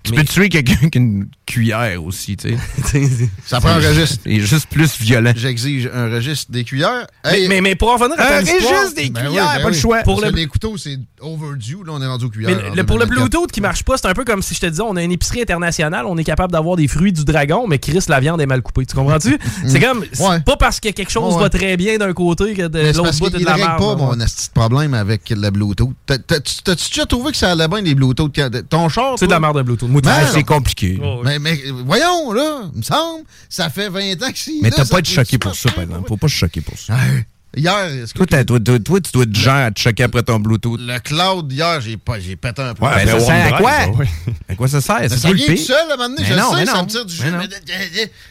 Tu 0.05 0.11
Mais 0.11 0.19
peux 0.19 0.25
tuer 0.25 0.49
quelqu'un 0.51 0.75
avec 0.83 0.95
une 0.97 1.29
cuillère 1.47 2.05
aussi, 2.05 2.37
tu 2.37 2.55
sais. 2.85 3.09
Ça 3.47 3.59
prend 3.59 3.71
un 3.71 3.77
registre. 3.77 4.19
Il 4.27 4.37
est 4.37 4.41
juste 4.41 4.67
plus 4.69 4.99
violent. 5.01 5.33
J'exige 5.35 5.89
un 5.95 6.11
registre 6.11 6.53
des 6.53 6.63
cuillères. 6.63 7.07
mais, 7.25 7.41
Hey, 7.41 7.49
mais, 7.49 7.63
mais 7.63 7.75
pour 7.75 7.89
en 7.91 7.97
revenir 7.97 8.21
à 8.21 8.25
Un 8.37 8.41
ton 8.45 8.47
histoire- 8.55 8.81
registre 8.81 8.97
des 8.97 9.09
ben 9.09 9.21
oui, 9.23 9.27
cuillères, 9.29 9.53
ben 9.57 9.63
pas 9.63 9.69
le 9.71 9.75
oui. 9.75 9.81
choix. 9.81 9.99
Pour 10.03 10.21
le- 10.21 10.29
les 10.31 10.47
couteaux, 10.47 10.77
c'est 10.77 10.99
overdue. 11.21 11.79
Là, 11.87 11.93
on 11.95 12.03
est 12.03 12.07
rendu 12.07 12.27
aux 12.27 12.29
cuillères. 12.29 12.51
Mais 12.71 12.77
le- 12.77 12.85
pour 12.85 12.99
le 12.99 13.07
2024. 13.07 13.09
Bluetooth 13.31 13.51
qui 13.53 13.63
marche 13.63 13.83
pas, 13.83 13.97
c'est 13.97 14.07
un 14.07 14.13
peu 14.13 14.25
comme 14.25 14.43
si 14.43 14.55
je 14.55 14.61
te 14.61 14.67
disais, 14.67 14.83
on 14.83 14.95
a 14.97 15.03
une 15.03 15.13
épicerie 15.13 15.41
internationale, 15.41 16.05
on 16.07 16.19
est 16.19 16.25
capable 16.25 16.53
d'avoir 16.53 16.77
des 16.77 16.87
fruits 16.87 17.13
du 17.15 17.25
dragon, 17.25 17.67
mais 17.67 17.79
Chris, 17.79 18.01
la 18.09 18.21
viande 18.21 18.43
est 18.43 18.47
mal 18.47 18.61
coupée. 18.61 18.85
Tu 18.85 18.95
comprends-tu? 18.95 19.39
c'est 19.67 19.81
comme, 19.81 20.05
c'est 20.13 20.23
Ouais. 20.23 20.41
pas 20.41 20.57
parce 20.59 20.81
que 20.81 20.91
quelque 20.91 21.11
chose 21.11 21.35
Ouais, 21.35 21.41
va 21.43 21.49
très 21.49 21.79
bien 21.79 21.97
d'un 21.97 22.13
côté 22.13 22.53
que 22.53 22.67
de 22.69 22.79
l'autre 22.89 23.03
parce 23.05 23.19
bout 23.21 23.31
de 23.31 23.43
la 23.43 23.57
merde. 23.57 23.79
pas 23.79 23.97
mon 23.97 24.15
problème 24.53 24.93
avec 24.93 25.31
le 25.31 25.49
Bluetooth. 25.51 25.95
T'as- 26.05 26.19
T'as-tu 26.19 26.91
déjà 26.91 27.07
trouvé 27.07 27.31
que 27.31 27.39
ça 27.39 27.53
allait 27.53 27.69
bien 27.69 27.81
les 27.81 27.95
Bluetooth? 27.95 28.31
Ton 28.69 28.89
char, 28.91 29.15
C'est 29.19 29.27
de 29.27 29.31
la 29.31 29.41
merde 29.41 29.57
de 29.57 29.63
Bluetooth. 29.63 29.94
Ah, 30.07 30.27
c'est 30.33 30.43
compliqué. 30.45 30.99
Oh, 31.03 31.17
oui. 31.19 31.23
Mais, 31.25 31.39
mais 31.39 31.61
voyons, 31.85 32.33
là, 32.33 32.63
il 32.73 32.79
me 32.79 32.83
semble, 32.83 33.25
ça 33.49 33.71
fait 33.71 33.89
20 33.89 34.13
ans 34.23 34.31
que 34.33 34.39
c'est. 34.39 34.53
Mais 34.63 34.71
t'as 34.71 34.85
pas 34.85 34.99
fait- 34.99 35.05
choqué 35.07 35.39
pour 35.39 35.55
ça, 35.55 35.71
par 35.71 35.85
exemple. 35.85 36.09
Faut 36.09 36.17
pas 36.17 36.29
se 36.29 36.35
choquer 36.35 36.61
pour 36.61 36.79
ça. 36.79 36.95
Ouais. 36.95 37.27
Hier, 37.57 37.85
est-ce 37.85 38.13
que 38.13 38.19
Toi, 38.25 38.45
toi, 38.45 38.59
toi, 38.59 38.79
toi, 38.81 39.01
tu 39.01 39.13
dois 39.13 39.23
être 39.23 39.35
genre 39.37 39.55
à 39.55 39.71
te 39.71 39.79
choquer 39.81 40.03
après 40.03 40.25
ton 40.25 40.41
Bluetooth. 40.41 40.81
le 40.81 40.99
cloud, 40.99 41.53
hier, 41.53 41.81
j'ai 41.81 41.97
pas, 41.97 42.19
j'ai 42.19 42.35
pété 42.35 42.61
un 42.63 42.75
peu. 42.75 42.85
Ouais, 42.85 42.91
après 42.91 43.07
ça 43.07 43.21
sert 43.21 43.55
à 43.55 43.59
quoi? 43.59 43.71
ah 43.79 43.89
ouais. 43.91 44.09
À 44.49 44.55
quoi 44.57 44.67
ça 44.67 44.81
sert? 44.81 44.99
C'est 45.03 45.11
ça 45.11 45.29
toi 45.29 45.33
vient 45.35 45.47
tout 45.47 45.57
seul, 45.57 45.77
à 45.77 45.95
un 45.95 45.97
moment 45.97 46.09
donné, 46.09 46.23
Mais 46.23 46.35
je 46.35 46.35
non, 46.35 46.51
sais, 46.51 46.57
mais 46.57 46.67
ça 46.67 46.73
non. 46.75 46.83
me 46.83 46.89
tire 46.89 47.05
du 47.07 47.15
jeu. 47.15 47.25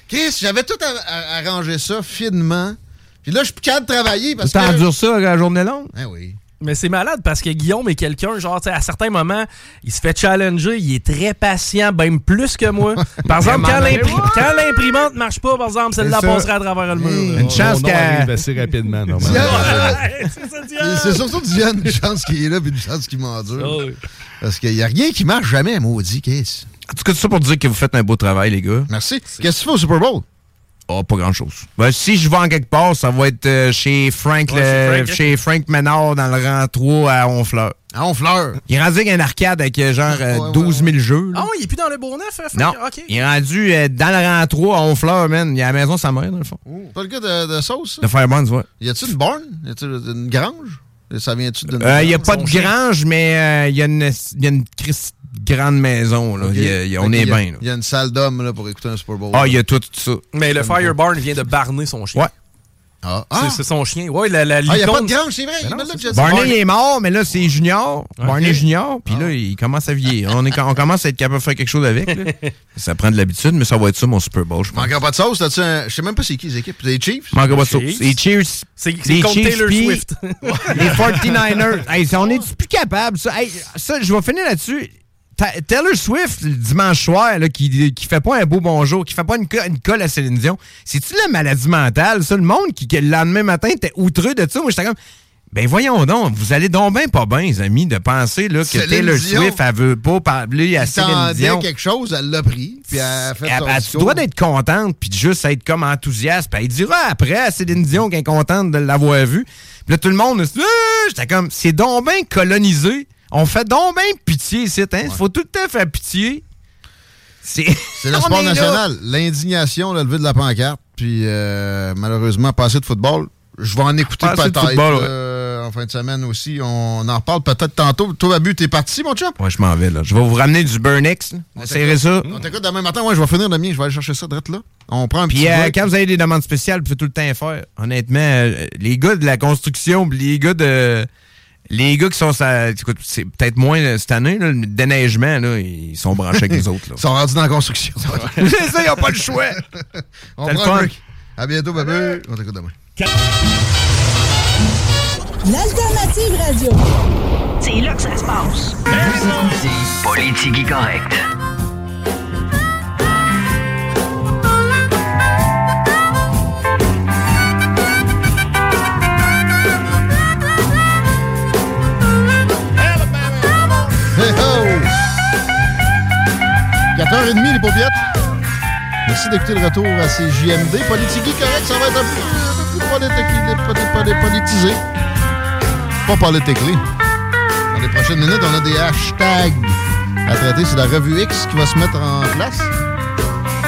Chris, 0.09 0.37
j'avais 0.41 0.63
tout 0.63 0.73
arrangé 1.07 1.77
ça 1.79 2.01
finement. 2.03 2.75
Puis 3.23 3.31
là, 3.31 3.39
je 3.41 3.45
suis 3.45 3.53
plus 3.53 3.61
capable 3.61 3.85
de 3.87 3.93
travailler 3.93 4.35
parce 4.35 4.51
Tu 4.51 4.57
que... 4.59 4.63
t'endures 4.65 4.93
ça 4.93 5.15
à 5.15 5.19
la 5.21 5.37
journée 5.37 5.63
longue? 5.63 5.87
Ah 5.95 6.09
oui. 6.09 6.35
Mais 6.63 6.75
c'est 6.75 6.89
malade 6.89 7.19
parce 7.23 7.41
que 7.41 7.49
Guillaume 7.49 7.89
est 7.89 7.95
quelqu'un, 7.95 8.39
genre, 8.39 8.61
tu 8.61 8.69
sais, 8.69 8.75
à 8.75 8.81
certains 8.81 9.09
moments, 9.09 9.45
il 9.83 9.91
se 9.91 9.99
fait 9.99 10.17
challenger, 10.17 10.77
il 10.77 10.95
est 10.95 11.05
très 11.05 11.33
patient, 11.33 11.91
même 11.91 12.19
plus 12.19 12.57
que 12.57 12.69
moi. 12.69 12.95
Par 13.27 13.37
exemple, 13.39 13.69
quand 13.69 14.53
l'imprimante 14.55 15.15
marche 15.15 15.39
pas, 15.39 15.57
par 15.57 15.67
exemple, 15.67 15.95
celle-là 15.95 16.19
C'est 16.21 16.27
passerait 16.27 16.53
à 16.53 16.59
travers 16.59 16.95
le 16.95 17.01
mur. 17.01 17.39
Une 17.39 17.49
chance 17.49 17.81
qu'elle... 17.81 18.29
assez 18.29 18.59
rapidement, 18.59 19.05
normalement. 19.05 19.39
C'est. 20.33 21.03
C'est 21.03 21.13
surtout 21.13 21.41
Diane, 21.41 21.81
une 21.83 21.91
chance 21.91 22.23
qu'il 22.23 22.43
est 22.43 22.49
là 22.49 22.59
puis 22.61 22.71
une 22.71 22.77
chance 22.77 23.07
qu'il 23.07 23.19
m'endure. 23.19 23.77
Oui. 23.79 23.93
Parce 24.41 24.59
qu'il 24.59 24.73
n'y 24.73 24.83
a 24.83 24.87
rien 24.87 25.11
qui 25.11 25.25
marche 25.25 25.47
jamais, 25.47 25.79
maudit, 25.79 26.21
qu'est-ce. 26.21 26.65
En 26.91 26.95
tout 26.95 27.03
cas, 27.03 27.13
tout 27.13 27.19
ça 27.19 27.29
pour 27.29 27.39
dire 27.39 27.57
que 27.57 27.67
vous 27.67 27.73
faites 27.73 27.95
un 27.95 28.03
beau 28.03 28.15
travail, 28.15 28.51
les 28.51 28.61
gars. 28.61 28.83
Merci. 28.89 29.21
Qu'est-ce 29.21 29.37
que 29.37 29.59
tu 29.59 29.65
fais 29.65 29.71
au 29.71 29.77
Super 29.77 29.99
Bowl? 29.99 30.21
Oh, 30.89 31.01
pas 31.03 31.15
grand-chose. 31.15 31.53
Ben, 31.77 31.91
si 31.91 32.17
je 32.17 32.29
vais 32.29 32.35
en 32.37 32.47
quelque 32.49 32.69
part, 32.69 32.95
ça 32.95 33.09
va 33.09 33.27
être 33.29 33.45
euh, 33.45 33.71
chez 33.71 34.11
Frank, 34.11 34.49
Ouais, 34.51 34.59
le- 34.59 34.65
chez 34.65 35.05
Frank, 35.05 35.09
hein? 35.09 35.13
chez 35.15 35.37
Frank 35.37 35.69
Ménard 35.69 36.15
dans 36.15 36.27
le 36.27 36.43
rang 36.45 36.65
3 36.67 37.11
à 37.11 37.27
Honfleur. 37.27 37.73
À 37.93 38.05
Honfleur? 38.05 38.55
Il 38.67 38.75
est 38.75 38.81
rendu 38.83 38.97
avec 38.99 39.07
un 39.09 39.19
arcade 39.19 39.61
avec 39.61 39.79
euh, 39.79 39.93
genre 39.93 40.15
euh, 40.19 40.37
Ouais, 40.39 40.45
ouais, 40.47 40.51
12 40.51 40.83
000 40.83 40.97
jeux. 40.97 41.31
là. 41.31 41.43
Ah 41.43 41.47
il 41.57 41.63
est 41.63 41.67
plus 41.67 41.75
dans 41.77 41.87
le 41.89 41.97
Bourneuf, 41.97 42.31
Frank? 42.33 42.53
non, 42.55 42.73
OK. 42.85 43.01
il 43.07 43.15
est 43.15 43.25
rendu 43.25 43.73
euh, 43.73 43.87
dans 43.87 44.09
le 44.09 44.27
rang 44.27 44.45
3 44.47 44.77
à 44.77 44.81
Honfleur, 44.81 45.29
man. 45.29 45.55
Il 45.55 45.59
est 45.59 45.63
à 45.63 45.71
la 45.71 45.79
maison 45.79 45.95
de 45.95 45.99
sa 45.99 46.11
mère, 46.11 46.29
dans 46.31 46.37
le 46.39 46.43
fond. 46.43 46.57
Pas 46.93 47.01
le 47.03 47.07
gars 47.07 47.19
de, 47.19 47.55
de 47.55 47.61
sauce? 47.61 47.95
ça? 47.95 48.01
De 48.01 48.07
Fireburns, 48.07 48.49
ouais. 48.49 48.63
Y 48.81 48.89
a-tu 48.89 49.05
une 49.05 49.13
borne? 49.15 49.43
Y 49.65 49.69
a-tu 49.71 49.85
une 49.85 50.27
grange? 50.29 50.79
Ça 51.19 51.35
vient-tu 51.35 51.65
d'une. 51.65 51.83
Euh, 51.83 52.01
Il 52.01 52.07
n'y 52.07 52.13
a 52.15 52.19
pas 52.19 52.35
de 52.35 52.45
chien. 52.47 52.61
grange, 52.61 53.05
mais 53.05 53.35
euh, 53.35 53.69
il 53.69 53.75
y 53.75 53.83
a 53.83 53.85
une, 53.85 54.11
y 54.39 54.45
a 54.47 54.49
une 54.49 54.65
grande 55.45 55.79
maison. 55.79 56.35
Là. 56.37 56.45
Ok. 56.47 56.51
Il 56.55 56.63
y 56.63 56.67
a- 56.69 56.83
il 56.85 56.91
y 56.91 56.97
a- 56.97 57.01
on 57.01 57.11
est 57.11 57.25
bien. 57.25 57.53
Il 57.61 57.67
y 57.67 57.69
a 57.69 57.73
une 57.73 57.83
salle 57.83 58.11
d'homme 58.11 58.43
là, 58.43 58.53
pour 58.53 58.67
écouter 58.69 58.89
un 58.89 58.97
Super 58.97 59.15
Bowl. 59.15 59.31
Ah, 59.33 59.47
il 59.47 59.53
y 59.53 59.57
a 59.57 59.63
tout, 59.63 59.79
tout 59.79 59.87
ça. 59.93 60.11
Mais 60.33 60.53
le 60.53 60.63
Firebarn 60.63 61.17
vient 61.19 61.33
de 61.35 61.43
barner 61.43 61.85
son 61.85 62.05
chien. 62.05 62.21
Ouais. 62.21 62.27
Ah, 63.05 63.25
C'est- 63.41 63.57
C'est 63.57 63.63
son 63.63 63.83
chien. 63.83 64.07
Ouais, 64.07 64.29
la, 64.29 64.45
la 64.45 64.57
Ah, 64.59 64.61
il 64.61 64.71
n'y 64.75 64.81
a 64.83 64.87
pas 64.87 65.01
de 65.01 65.07
grange, 65.07 65.33
c'est 65.33 65.43
vrai. 65.43 65.55
Non. 65.69 65.75
Barney, 66.15 66.59
est 66.59 66.63
mort, 66.63 67.01
mais 67.01 67.09
là, 67.09 67.25
c'est 67.25 67.49
Junior. 67.49 68.07
Barney. 68.17 68.53
Junior. 68.53 69.01
Puis 69.03 69.15
là, 69.19 69.29
il 69.29 69.57
commence 69.57 69.89
à 69.89 69.93
vieillir. 69.93 70.31
On, 70.33 70.45
est, 70.45 70.57
on 70.57 70.73
commence 70.73 71.05
à 71.05 71.09
être 71.09 71.17
capable 71.17 71.39
de 71.39 71.43
faire 71.43 71.55
quelque 71.55 71.67
chose 71.67 71.85
avec. 71.85 72.07
là. 72.07 72.31
Ça 72.77 72.95
prend 72.95 73.11
de 73.11 73.17
l'habitude, 73.17 73.51
mais 73.55 73.65
ça 73.65 73.75
va 73.77 73.89
être 73.89 73.97
ça, 73.97 74.07
mon 74.07 74.21
Super 74.21 74.45
Bowl. 74.45 74.65
Manquera 74.73 75.01
pas 75.01 75.11
de 75.11 75.15
sauce, 75.15 75.41
là-dessus. 75.41 75.59
un- 75.59 75.89
Je 75.89 75.93
sais 75.93 76.01
même 76.01 76.15
pas 76.15 76.23
c'est 76.23 76.37
qui 76.37 76.47
les 76.47 76.57
équipes. 76.59 76.81
Les 76.83 76.97
Chiefs? 76.97 77.33
Manquera 77.33 77.57
pas 77.57 77.63
de 77.63 77.67
sauce. 77.67 77.81
Chiefs. 77.83 77.99
Les 77.99 78.15
Cheers. 78.15 78.43
C'est 78.73 78.93
contre 78.93 79.33
Chiefs, 79.33 79.49
Taylor 79.57 79.67
Swift. 79.67 80.13
les 80.77 80.89
49ers. 80.95 81.83
Hey, 81.89 82.07
on 82.15 82.29
est 82.29 82.55
plus 82.55 82.67
capable, 82.69 83.17
ça? 83.17 83.37
Hey, 83.37 83.51
ça, 83.75 84.01
je 84.01 84.13
vais 84.13 84.21
finir 84.21 84.45
là-dessus. 84.45 84.89
Ta- 85.35 85.61
Taylor 85.67 85.95
Swift, 85.95 86.41
le 86.43 86.51
dimanche 86.51 87.03
soir, 87.05 87.39
là, 87.39 87.49
qui, 87.49 87.93
qui 87.93 88.05
fait 88.07 88.21
pas 88.21 88.41
un 88.41 88.45
beau 88.45 88.59
bonjour, 88.61 89.03
qui 89.03 89.13
fait 89.15 89.23
pas 89.23 89.35
une, 89.37 89.47
co- 89.47 89.63
une 89.67 89.79
colle 89.79 90.01
à 90.03 90.07
Céline 90.07 90.37
Dion, 90.37 90.57
c'est-tu 90.85 91.13
la 91.15 91.27
maladie 91.31 91.67
mentale, 91.67 92.23
ça? 92.23 92.35
Le 92.35 92.43
monde 92.43 92.71
qui, 92.75 92.87
le 92.91 93.09
lendemain 93.09 93.41
matin, 93.43 93.69
était 93.69 93.91
outreux 93.95 94.35
de 94.35 94.47
ça. 94.49 94.61
Moi, 94.61 94.69
j'étais 94.69 94.85
comme, 94.85 94.93
ben 95.51 95.67
voyons 95.67 96.05
donc, 96.05 96.33
vous 96.35 96.51
allez 96.53 96.69
donc 96.69 96.95
bien 96.95 97.07
pas 97.07 97.25
bien, 97.25 97.41
les 97.41 97.61
amis, 97.61 97.85
de 97.87 97.97
penser 97.99 98.47
là, 98.47 98.59
que 98.61 98.65
Céline 98.65 98.89
Taylor 98.89 99.17
Dion. 99.17 99.41
Swift, 99.41 99.57
elle 99.59 99.75
veut 99.75 99.95
pas 99.95 100.19
parler 100.19 100.77
à 100.77 100.85
Céline 100.85 101.33
Dion. 101.35 101.59
quelque 101.59 101.79
chose, 101.81 102.15
elle 102.17 102.29
l'a 102.29 102.41
pris, 102.43 102.81
puis 102.87 102.97
elle 102.97 103.03
a 103.03 103.33
fait 103.35 103.47
Elle- 103.49 103.59
son 103.59 103.67
elle- 103.67 103.83
tu 103.83 103.97
dois 103.97 104.13
d'être 104.13 104.35
contente, 104.35 104.95
puis 104.99 105.09
juste 105.11 105.45
être 105.45 105.63
comme 105.63 105.83
enthousiaste. 105.83 106.49
Puis 106.51 106.61
elle 106.63 106.67
dira 106.69 106.95
après 107.09 107.37
à 107.37 107.49
Céline 107.51 107.83
Dion 107.83 108.09
qu'elle 108.09 108.19
est 108.19 108.23
contente 108.23 108.71
de 108.71 108.77
l'avoir 108.79 109.25
vue. 109.25 109.45
Puis 109.85 109.93
là, 109.93 109.97
tout 109.97 110.09
le 110.09 110.15
monde, 110.15 110.43
Ah! 110.57 110.61
j'étais 111.09 111.27
comme, 111.27 111.49
c'est 111.51 111.73
donc 111.73 112.05
bien 112.05 112.23
colonisé. 112.29 113.07
On 113.33 113.45
fait 113.45 113.67
donc 113.67 113.95
bien 113.95 114.03
pitié 114.23 114.61
ici. 114.61 114.81
Hein? 114.81 115.09
Faut 115.09 115.27
tout 115.27 115.41
le 115.41 115.47
temps 115.47 115.67
faire 115.67 115.89
pitié. 115.89 116.43
C'est 117.41 117.65
le 118.05 118.13
sport 118.21 118.43
national. 118.43 118.97
L'indignation, 119.01 119.91
le 119.93 120.03
lever 120.03 120.19
de 120.19 120.23
la 120.23 120.33
pancarte, 120.33 120.79
puis 120.95 121.21
euh, 121.25 121.93
malheureusement, 121.97 122.53
passer 122.53 122.79
de 122.79 122.85
football. 122.85 123.27
Je 123.59 123.75
vais 123.75 123.83
en 123.83 123.95
écouter 123.97 124.25
peut-être 124.35 124.59
football, 124.59 124.95
ouais. 124.95 125.01
euh, 125.03 125.63
en 125.63 125.71
fin 125.71 125.85
de 125.85 125.91
semaine 125.91 126.23
aussi. 126.23 126.59
On 126.61 127.07
en 127.07 127.15
reparle 127.15 127.41
peut-être 127.41 127.75
tantôt. 127.75 128.13
Toi, 128.13 128.29
Babu, 128.29 128.55
t'es 128.55 128.67
parti, 128.67 129.03
mon 129.03 129.13
chum? 129.13 129.31
Ouais, 129.39 129.51
je 129.51 129.61
m'en 129.61 129.75
vais, 129.75 129.91
là. 129.91 130.01
Je 130.01 130.15
vais 130.15 130.21
vous 130.21 130.33
ramener 130.33 130.63
du 130.63 130.79
Burnex. 130.79 131.33
là. 131.33 131.63
Essayerez 131.63 131.97
ça. 131.99 132.23
On 132.25 132.39
t'écoute 132.39 132.63
demain 132.63 132.81
matin. 132.81 133.03
Ouais, 133.03 133.13
je 133.13 133.21
vais 133.21 133.27
finir 133.27 133.49
le 133.49 133.57
mien. 133.59 133.69
Je 133.71 133.77
vais 133.77 133.83
aller 133.83 133.93
chercher 133.93 134.15
ça 134.15 134.25
direct 134.27 134.49
là. 134.49 134.59
On 134.89 135.07
prend 135.07 135.21
un 135.21 135.27
petit 135.27 135.37
Puis 135.37 135.47
euh, 135.47 135.69
quand 135.73 135.85
vous 135.85 135.93
avez 135.93 136.07
des 136.07 136.17
demandes 136.17 136.41
spéciales, 136.41 136.79
vous 136.79 136.85
pouvez 136.85 136.95
tout 136.95 137.05
le 137.05 137.11
temps 137.11 137.33
faire. 137.33 137.63
Honnêtement, 137.77 138.19
euh, 138.19 138.65
les 138.79 138.97
gars 138.97 139.15
de 139.15 139.25
la 139.25 139.37
construction, 139.37 140.09
les 140.09 140.39
gars 140.39 140.53
de. 140.55 141.05
Les 141.73 141.97
gars 141.97 142.09
qui 142.09 142.17
sont. 142.17 142.31
c'est 142.33 143.25
peut-être 143.25 143.57
moins 143.57 143.79
euh, 143.79 143.97
cette 143.97 144.11
année, 144.11 144.37
là, 144.37 144.51
le 144.51 144.65
déneigement, 144.67 145.39
là, 145.39 145.57
ils 145.57 145.97
sont 145.97 146.13
branchés 146.13 146.37
avec 146.37 146.51
les 146.51 146.67
autres. 146.67 146.87
Là. 146.89 146.95
Ils 146.97 147.01
sont 147.01 147.09
rendus 147.13 147.33
dans 147.33 147.41
la 147.41 147.47
construction. 147.47 147.93
C'est 148.35 148.71
ça, 148.71 148.83
ils 148.83 148.87
n'ont 148.87 148.95
pas 148.95 149.09
le 149.09 149.15
choix. 149.15 149.45
On 150.37 150.47
le 150.47 150.53
prend 150.53 150.63
un 150.63 150.65
fun. 150.65 150.75
break. 150.77 151.01
À 151.35 151.47
bientôt, 151.47 151.73
Babu. 151.73 152.21
On 152.29 152.35
t'écoute 152.35 152.53
demain. 152.53 152.69
L'alternative 155.51 156.37
radio. 156.37 156.69
C'est 157.59 157.81
là 157.81 157.93
que 157.95 158.01
ça 158.03 158.17
se 158.17 158.23
passe. 158.23 158.75
Politique 160.03 160.69
correcte. 160.69 161.42
4h30, 177.13 177.53
les 177.53 177.59
paupiettes. 177.59 177.93
Merci 179.07 179.29
d'écouter 179.29 179.53
le 179.53 179.63
retour 179.63 179.85
à 179.85 180.09
ces 180.09 180.31
JMD. 180.31 180.79
Politique 180.87 181.23
correct, 181.39 181.63
ça 181.63 181.75
va 181.77 181.85
être 181.85 181.99
un 181.99 182.03
peu, 182.95 183.05
un 183.99 184.03
peu 184.03 184.27
politisé. 184.27 184.73
Pas 186.07 186.17
politically. 186.17 186.73
Dans 186.73 187.81
les 187.81 187.89
prochaines 187.89 188.19
minutes, 188.19 188.41
on 188.41 188.57
a 188.57 188.61
des 188.61 188.75
hashtags 188.79 189.53
à 190.27 190.35
traiter. 190.37 190.65
C'est 190.65 190.75
la 190.75 190.85
revue 190.85 191.21
X 191.21 191.47
qui 191.51 191.55
va 191.55 191.67
se 191.67 191.77
mettre 191.77 192.01
en 192.01 192.21
place. 192.35 192.57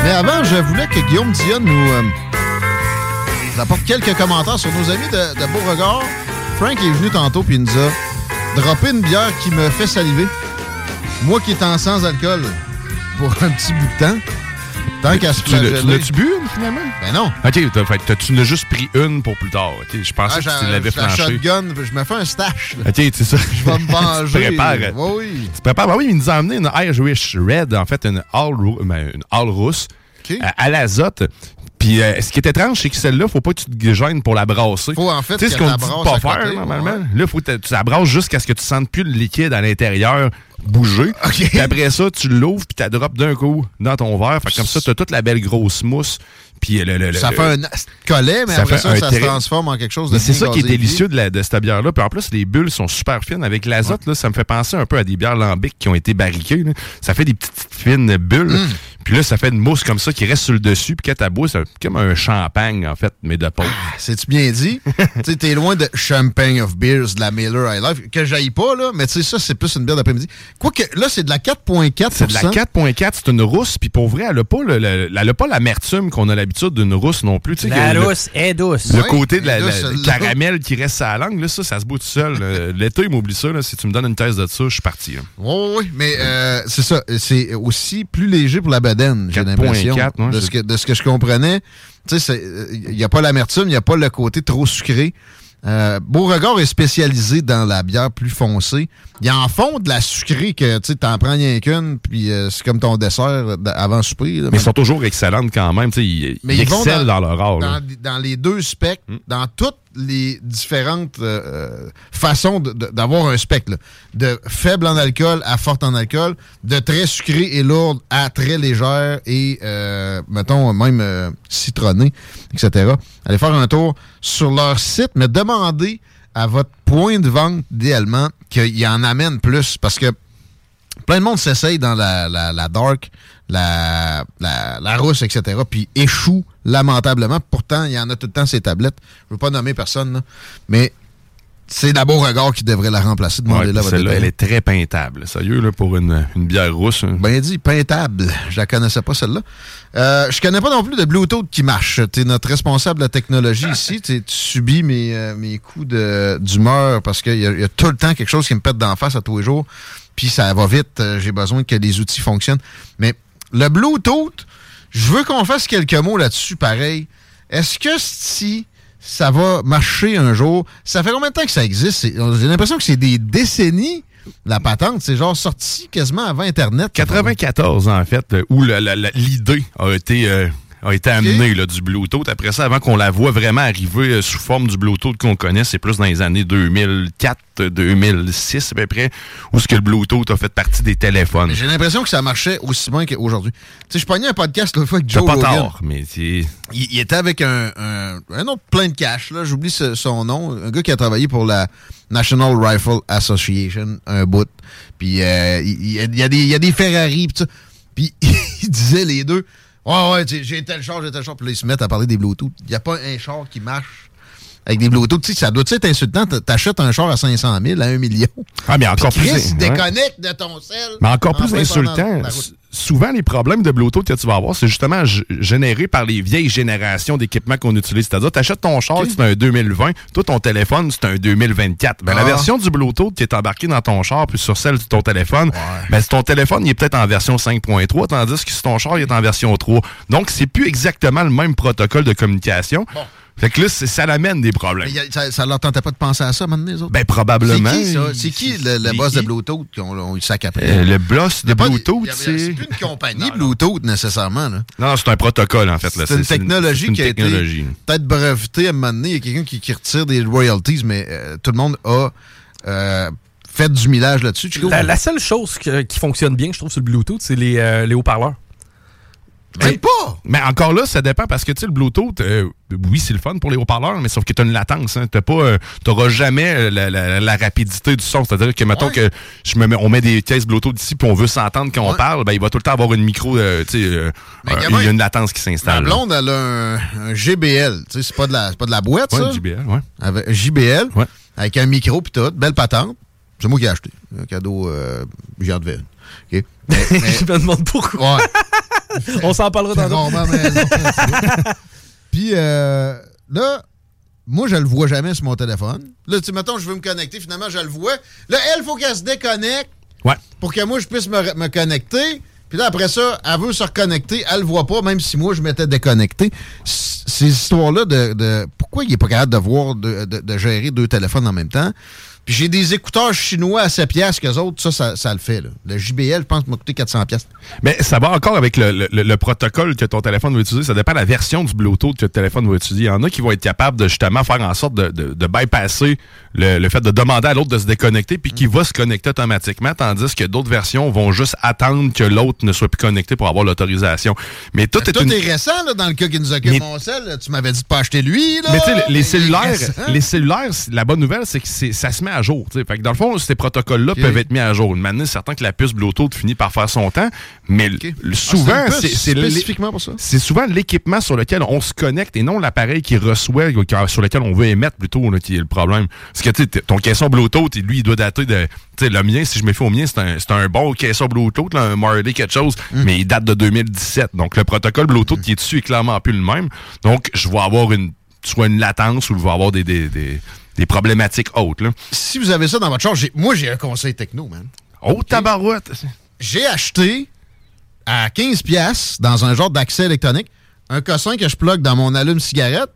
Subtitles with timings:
[0.04, 5.08] Mais avant, je voulais que Guillaume Dionne nous, euh, apporte quelques commentaires sur nos amis
[5.12, 6.02] de, de Beauregard.
[6.58, 10.26] Frank est venu tantôt puis il nous a droppé une bière qui me fait saliver.
[11.22, 12.41] Moi qui est en sans alcool
[13.18, 14.20] pour un petit bout de temps.
[15.01, 15.97] Tant qu'à se Tu l'as- tu flageller.
[15.99, 16.82] l'as-tu bu, une, finalement?
[17.01, 17.32] Ben non.
[17.43, 19.74] OK, t'as- fait tu n'as juste pris une pour plus tard.
[19.93, 21.34] Je pensais Ah, que tu l'avais j'ai la flanché.
[21.34, 22.76] shotgun, je me fais un stash.
[22.84, 22.89] là.
[22.89, 23.38] OK, c'est ça.
[23.38, 24.39] Je vais me venger.
[24.39, 24.76] tu prépares.
[24.95, 25.49] Oui, oui.
[25.55, 25.88] Tu prépares.
[25.88, 28.53] Ben oui, il nous a amené une Irish Red, en fait, une All,
[28.84, 29.88] ben, une all rousse
[30.41, 31.24] à, à l'azote.
[31.80, 34.22] Puis euh, ce qui est étrange, c'est que celle-là, faut pas que tu te gênes
[34.24, 34.94] pour la brasser.
[34.94, 36.86] Faut en fait tu sais ce qu'on dit pas faire, côté, normalement?
[36.92, 37.06] ouais.
[37.20, 39.62] Là, faut que tu la brasses jusqu'à ce que tu sentes plus le liquide à
[39.62, 40.30] l'intérieur
[40.66, 41.12] bouger.
[41.30, 44.40] Puis après ça, tu l'ouvres puis tu la droppes d'un coup dans ton verre.
[44.42, 46.18] Fait que comme ça, tu as toute la belle grosse mousse.
[46.62, 47.58] Puis le, le- le- Ça fait un
[48.08, 50.60] collet, mais ça après ça, ça se transforme en quelque chose de c'est ça qui
[50.60, 51.92] est délicieux de, la, de cette bière-là.
[51.92, 53.44] Puis en plus, les bulles sont super fines.
[53.44, 55.96] Avec l'azote, là, ça me fait penser un peu à des bières lambiques qui ont
[55.96, 56.64] été barriquées.
[56.64, 56.72] là.
[57.02, 58.48] Ça fait des petites fines bulles.
[58.54, 58.70] Mm.
[59.06, 60.95] Puis là, ça fait une mousse comme ça qui reste sur le dessus.
[60.97, 63.64] Puis quand tu bois, c'est comme un champagne, en fait, mais de peau.
[63.97, 64.82] C'est-tu bien dit?
[64.97, 68.49] tu sais, t'es loin de Champagne of Beers, de la Miller High Life, que j'aille
[68.49, 70.28] pas, là, mais tu sais, ça, c'est plus une bière d'après-midi.
[70.60, 73.78] Quoique, là, c'est de la 4.4 C'est de la 4.4, c'est une rousse.
[73.78, 76.74] Puis pour vrai, elle n'a pas le- le- elle a pas l'amertume qu'on a l'habitude
[76.74, 77.56] d'une rousse non plus.
[77.56, 78.91] Tu sais, La le- rousse est douce.
[78.91, 79.60] Le côté de la,
[80.03, 82.74] caramel qui reste à la langue, là, ça, ça se bout tout seul.
[82.76, 83.49] L'été, il m'oublie ça.
[83.51, 83.62] Là.
[83.62, 85.12] Si tu me donnes une caisse de ça, je suis parti.
[85.14, 85.22] là.
[85.38, 87.03] Oui, oui, mais euh, c'est ça.
[87.20, 88.80] C'est aussi plus léger pour la
[89.30, 89.96] j'ai 4.4, l'impression.
[89.96, 91.62] ouais, de, ce que, de ce que je comprenais.
[92.08, 92.41] Tu sais,
[92.72, 95.14] il n'y a pas l'amertume, il n'y a pas le côté trop sucré.
[95.66, 98.88] Euh, Beauregard est spécialisé dans la bière plus foncée.
[99.22, 102.64] Il en font de la sucrée que tu t'en prends rien qu'une, puis euh, c'est
[102.64, 104.41] comme ton dessert avant souper.
[104.41, 104.50] là.
[104.52, 105.89] Mais ils sont toujours excellentes quand même.
[105.91, 107.58] tu sais, Ils, Mais ils ils vont excellent dans, leur art.
[107.60, 113.70] dans, dans les deux specs, dans toutes les différentes euh, euh, façons d'avoir un spec.
[113.70, 113.78] là.
[114.14, 118.58] De faible en alcool à forte en alcool, de très sucré et lourde à très
[118.58, 122.14] légère et, euh, mettons, même euh, citronné,
[122.54, 122.93] etc.
[123.26, 126.00] Allez faire un tour sur leur site, mais demandez
[126.34, 129.78] à votre point de vente, idéalement, qu'il y en amène plus.
[129.78, 130.12] Parce que
[131.06, 133.10] plein de monde s'essaye dans la, la dark,
[133.50, 137.39] la, la, la rousse, etc., puis échoue lamentablement.
[137.39, 138.98] Pourtant, il y en a tout le temps ces tablettes.
[139.30, 140.22] Je veux pas nommer personne, là,
[140.68, 140.91] mais
[141.68, 143.41] c'est la Beauregard qui devrait la remplacer.
[143.41, 145.28] Demandez-la votre Celle-là, elle est très peintable.
[145.28, 147.04] Sérieux, là, pour une, une bière rousse.
[147.04, 147.18] hein.
[147.20, 148.32] Ben dit, peintable.
[148.52, 149.41] Je la connaissais pas, celle-là.
[149.96, 152.02] Euh, je connais pas non plus de Bluetooth qui marche.
[152.14, 154.00] Tu es notre responsable de la technologie ici.
[154.04, 157.98] Tu subis mes, euh, mes coups de- d'humeur parce qu'il y, y a tout le
[157.98, 159.66] temps quelque chose qui me pète d'en face à tous les jours.
[160.16, 161.00] Puis ça va vite.
[161.00, 162.62] Euh, J'ai besoin que les outils fonctionnent.
[163.00, 163.16] Mais
[163.56, 164.45] le Bluetooth,
[164.91, 167.08] je veux qu'on fasse quelques mots là-dessus pareil.
[167.49, 168.66] Est-ce que si
[169.06, 170.66] ça va marcher un jour.
[170.84, 172.08] Ça fait combien de temps que ça existe?
[172.08, 174.03] J'ai l'impression que c'est des décennies,
[174.45, 175.01] la patente.
[175.01, 176.91] C'est genre sorti quasiment avant Internet.
[176.91, 180.47] 94, en fait, euh, où l'idée a été, euh,
[180.86, 182.30] a été amenée là, du Bluetooth.
[182.30, 185.64] Après ça, avant qu'on la voit vraiment arriver euh, sous forme du Bluetooth qu'on connaît,
[185.64, 189.10] c'est plus dans les années 2004, euh, 2006 à peu près,
[189.52, 191.52] où ce que le Bluetooth a fait partie des téléphones.
[191.56, 193.52] J'ai l'impression que ça marchait aussi bien qu'aujourd'hui.
[193.52, 193.60] Tu
[193.90, 195.56] sais, je pognais un podcast l'autre fois avec Joe pas Rogan.
[195.56, 196.04] tort, mais.
[196.18, 199.44] Il, il était avec un, un, un autre plein de cash, là.
[199.44, 200.52] J'oublie son nom.
[200.52, 201.68] Un gars qui a travaillé pour la
[202.12, 204.48] National Rifle Association, un bout.
[205.00, 207.28] Puis euh, il, il y a, des, il y a des Ferrari.
[207.96, 208.14] Puis
[208.62, 209.46] il disait les deux,
[209.86, 211.36] ouais, ouais, tu j'ai tel char, j'ai tel char.
[211.36, 212.52] Puis là, ils se mettent à parler des Bluetooth.
[212.62, 214.10] Il n'y a pas un char qui marche
[214.66, 215.22] avec des Bluetooth.
[215.22, 216.26] Tu sais, ça doit être insultant?
[216.26, 218.28] T'a- T'achètes un char à 500 000, à 1 million.
[218.68, 219.26] Ah, mais encore plus...
[219.26, 219.32] Il
[219.64, 220.16] ouais.
[220.18, 220.78] de ton sel.
[221.02, 222.22] Mais encore en plus insultant,
[222.76, 225.04] souvent les problèmes de Bluetooth que tu vas avoir, c'est justement
[225.40, 228.08] généré par les vieilles générations d'équipements qu'on utilise.
[228.10, 232.04] C'est-à-dire, tu achètes ton char, c'est un 2020, toi, ton téléphone, c'est un 2024.
[232.04, 232.26] Ben, La Ah.
[232.26, 235.52] version du Bluetooth qui est embarquée dans ton char, puis sur celle de ton téléphone,
[235.90, 239.04] ben, ton téléphone, il est peut-être en version 5.3, tandis que sur ton char, il
[239.04, 239.82] est en version 3.
[240.10, 242.86] Donc, c'est plus exactement le même protocole de communication.
[243.38, 244.90] Fait que là, ça l'amène des problèmes.
[244.94, 246.92] Mais a- ça, ça leur tentait pas de penser à ça, maintenant, les autres?
[246.94, 247.70] Ben, probablement.
[247.70, 248.02] C'est qui, ça?
[248.14, 249.22] C'est qui le, boss de?
[249.22, 250.64] Bluetooth qu'on on, le sac après?
[250.70, 252.38] Euh, le boss de Bluetooth, c'est...
[252.38, 254.48] C'est plus une compagnie Bluetooth, nécessairement.
[254.48, 254.64] là.
[254.80, 255.96] Non, c'est un protocole, en fait.
[255.98, 256.06] là.
[256.08, 257.24] C'est une technologie qui a été
[257.86, 259.10] peut-être brevetée à un moment donné.
[259.10, 262.10] Il y a quelqu'un qui, qui retire des royalties, mais euh, tout le monde a
[262.68, 263.12] euh,
[263.54, 264.50] fait du millage là-dessus.
[264.70, 267.58] La, la seule chose que- qui fonctionne bien, je trouve, sur le Bluetooth, c'est les,
[267.58, 268.36] euh, les haut-parleurs.
[269.64, 270.18] Même pas!
[270.26, 272.49] Mais encore là, ça dépend parce que tu sais, le Bluetooth, euh,
[272.91, 274.97] oui, c'est le fun pour les haut-parleurs, mais sauf que tu as une latence.
[274.97, 275.08] Hein.
[275.12, 275.20] Tu
[275.88, 278.26] n'auras jamais euh, la, la- la rapidité du son.
[278.26, 279.10] C'est-à-dire que, mettons que
[279.45, 281.93] je me mets- on met des caisses Bluetooth ici puis on veut s'entendre quand on
[281.93, 284.12] parle, ben, il va tout le temps avoir une micro, euh, tu sais, euh,
[284.49, 285.84] euh, gamin, il y a une latence qui s'installe.
[285.84, 285.89] là.
[285.89, 286.76] blonde, elle a un,
[287.10, 287.84] un GBL.
[287.89, 289.32] Tu sais, c'est pas, de la- c'est pas de la boîte, Ouais, ça?
[289.32, 289.80] JBL, ouais.
[290.01, 291.06] Avec, JBL, Ouais.
[291.38, 292.32] avec un micro pis tout.
[292.32, 292.95] Belle patente.
[293.39, 293.89] C'est moi qui ai acheté.
[294.20, 295.06] Un cadeau euh,
[295.39, 295.80] géant de verre.
[296.34, 296.43] OK?
[296.68, 298.16] Mais- mais- je me demande pourquoi.
[298.16, 298.24] Ouais.
[299.24, 300.62] On s'en parlera dans rarement maison.
[302.12, 302.98] Puis euh,
[303.30, 303.64] là,
[304.28, 305.84] moi, je le vois jamais sur mon téléphone.
[306.08, 307.93] Là, tu mettons, je veux me connecter, finalement, je le vois.
[308.30, 309.70] Là, elle, faut qu'elle se déconnecte
[310.04, 310.16] Ouais.
[310.39, 312.22] pour que moi, je puisse me, me connecter.
[312.48, 314.24] Puis là, après ça, elle veut se reconnecter.
[314.32, 316.32] Elle le voit pas, même si moi, je m'étais déconnecté.
[316.64, 320.38] C- Ces histoires-là de, de- Pourquoi il est pas capable de voir, de, de- de
[320.38, 321.72] gérer deux téléphones en même temps?
[322.26, 325.42] Puis j'ai des écouteurs chinois à 7 piastres qu'eux autres, ça, ça, ça le fait.
[325.42, 325.50] Là.
[325.66, 327.30] Le JBL, je pense, m'a coûté 400 piastres.
[327.62, 330.66] Mais ça va encore avec le, le- le protocole que ton téléphone va utiliser.
[330.66, 332.86] Ça dépend de la version du Bluetooth que le téléphone va utiliser.
[332.86, 335.14] Il y en a qui vont être capables de justement faire en sorte de, de-
[335.14, 335.98] de bypasser
[336.34, 339.12] le, le fait de demander à l'autre de se déconnecter puis qui va se connecter
[339.12, 343.28] automatiquement, tandis que d'autres versions vont juste attendre que l'autre ne soit plus connecté pour
[343.28, 344.16] avoir l'autorisation.
[344.54, 345.12] Mais tout est Tout une...
[345.12, 347.18] est récent, là, dans le cas qui nous occupe Mais- mon sel.
[347.22, 348.50] Tu m'avais dit de pas acheter lui, là.
[348.52, 349.58] Mais tu sais, les- cellulaires,
[349.90, 352.45] les cellulaires, la bonne nouvelle, c'est que ça se met à jour.
[352.51, 352.66] tu sais.
[352.66, 354.76] Fait que dans le fond, ces protocoles-là peuvent être mis à jour.
[354.76, 357.09] Maintenant, c'est certain que la puce Bluetooth finit par faire son temps,
[357.47, 359.91] mais Ah, souvent, c'est spécifiquement pour ça.
[359.97, 363.45] souvent l'équipement sur lequel on se connecte et non l'appareil qui reçoit,
[363.88, 365.88] sur lequel on veut émettre plutôt, là, qui est le problème.
[366.13, 368.47] Parce que tu sais, t- ton caisson Bluetooth, lui, il doit dater de.
[368.80, 369.99] Sais, le mien, si je me fais au mien, c'est
[370.32, 372.84] un, un bon caisson Bluetooth, là, un Marley quelque chose, Mm.
[372.84, 374.11] mais il date de 2017.
[374.16, 376.49] Donc, le protocole Bluetooth qui est dessus est clairement plus le même.
[376.84, 377.91] Donc, je vais avoir une
[378.24, 380.20] soit une latence ou je vais avoir des, des, des,
[380.56, 381.62] des problématiques hautes.
[381.62, 381.72] Là.
[381.91, 384.47] Si vous avez ça dans votre char, moi, j'ai un conseil techno, man.
[384.82, 385.72] Oh, tabarouette!
[386.20, 387.10] J'ai acheté
[387.86, 390.28] à 15 pièces dans un genre d'accès électronique
[390.70, 392.72] un cossin que je plug dans mon allume-cigarette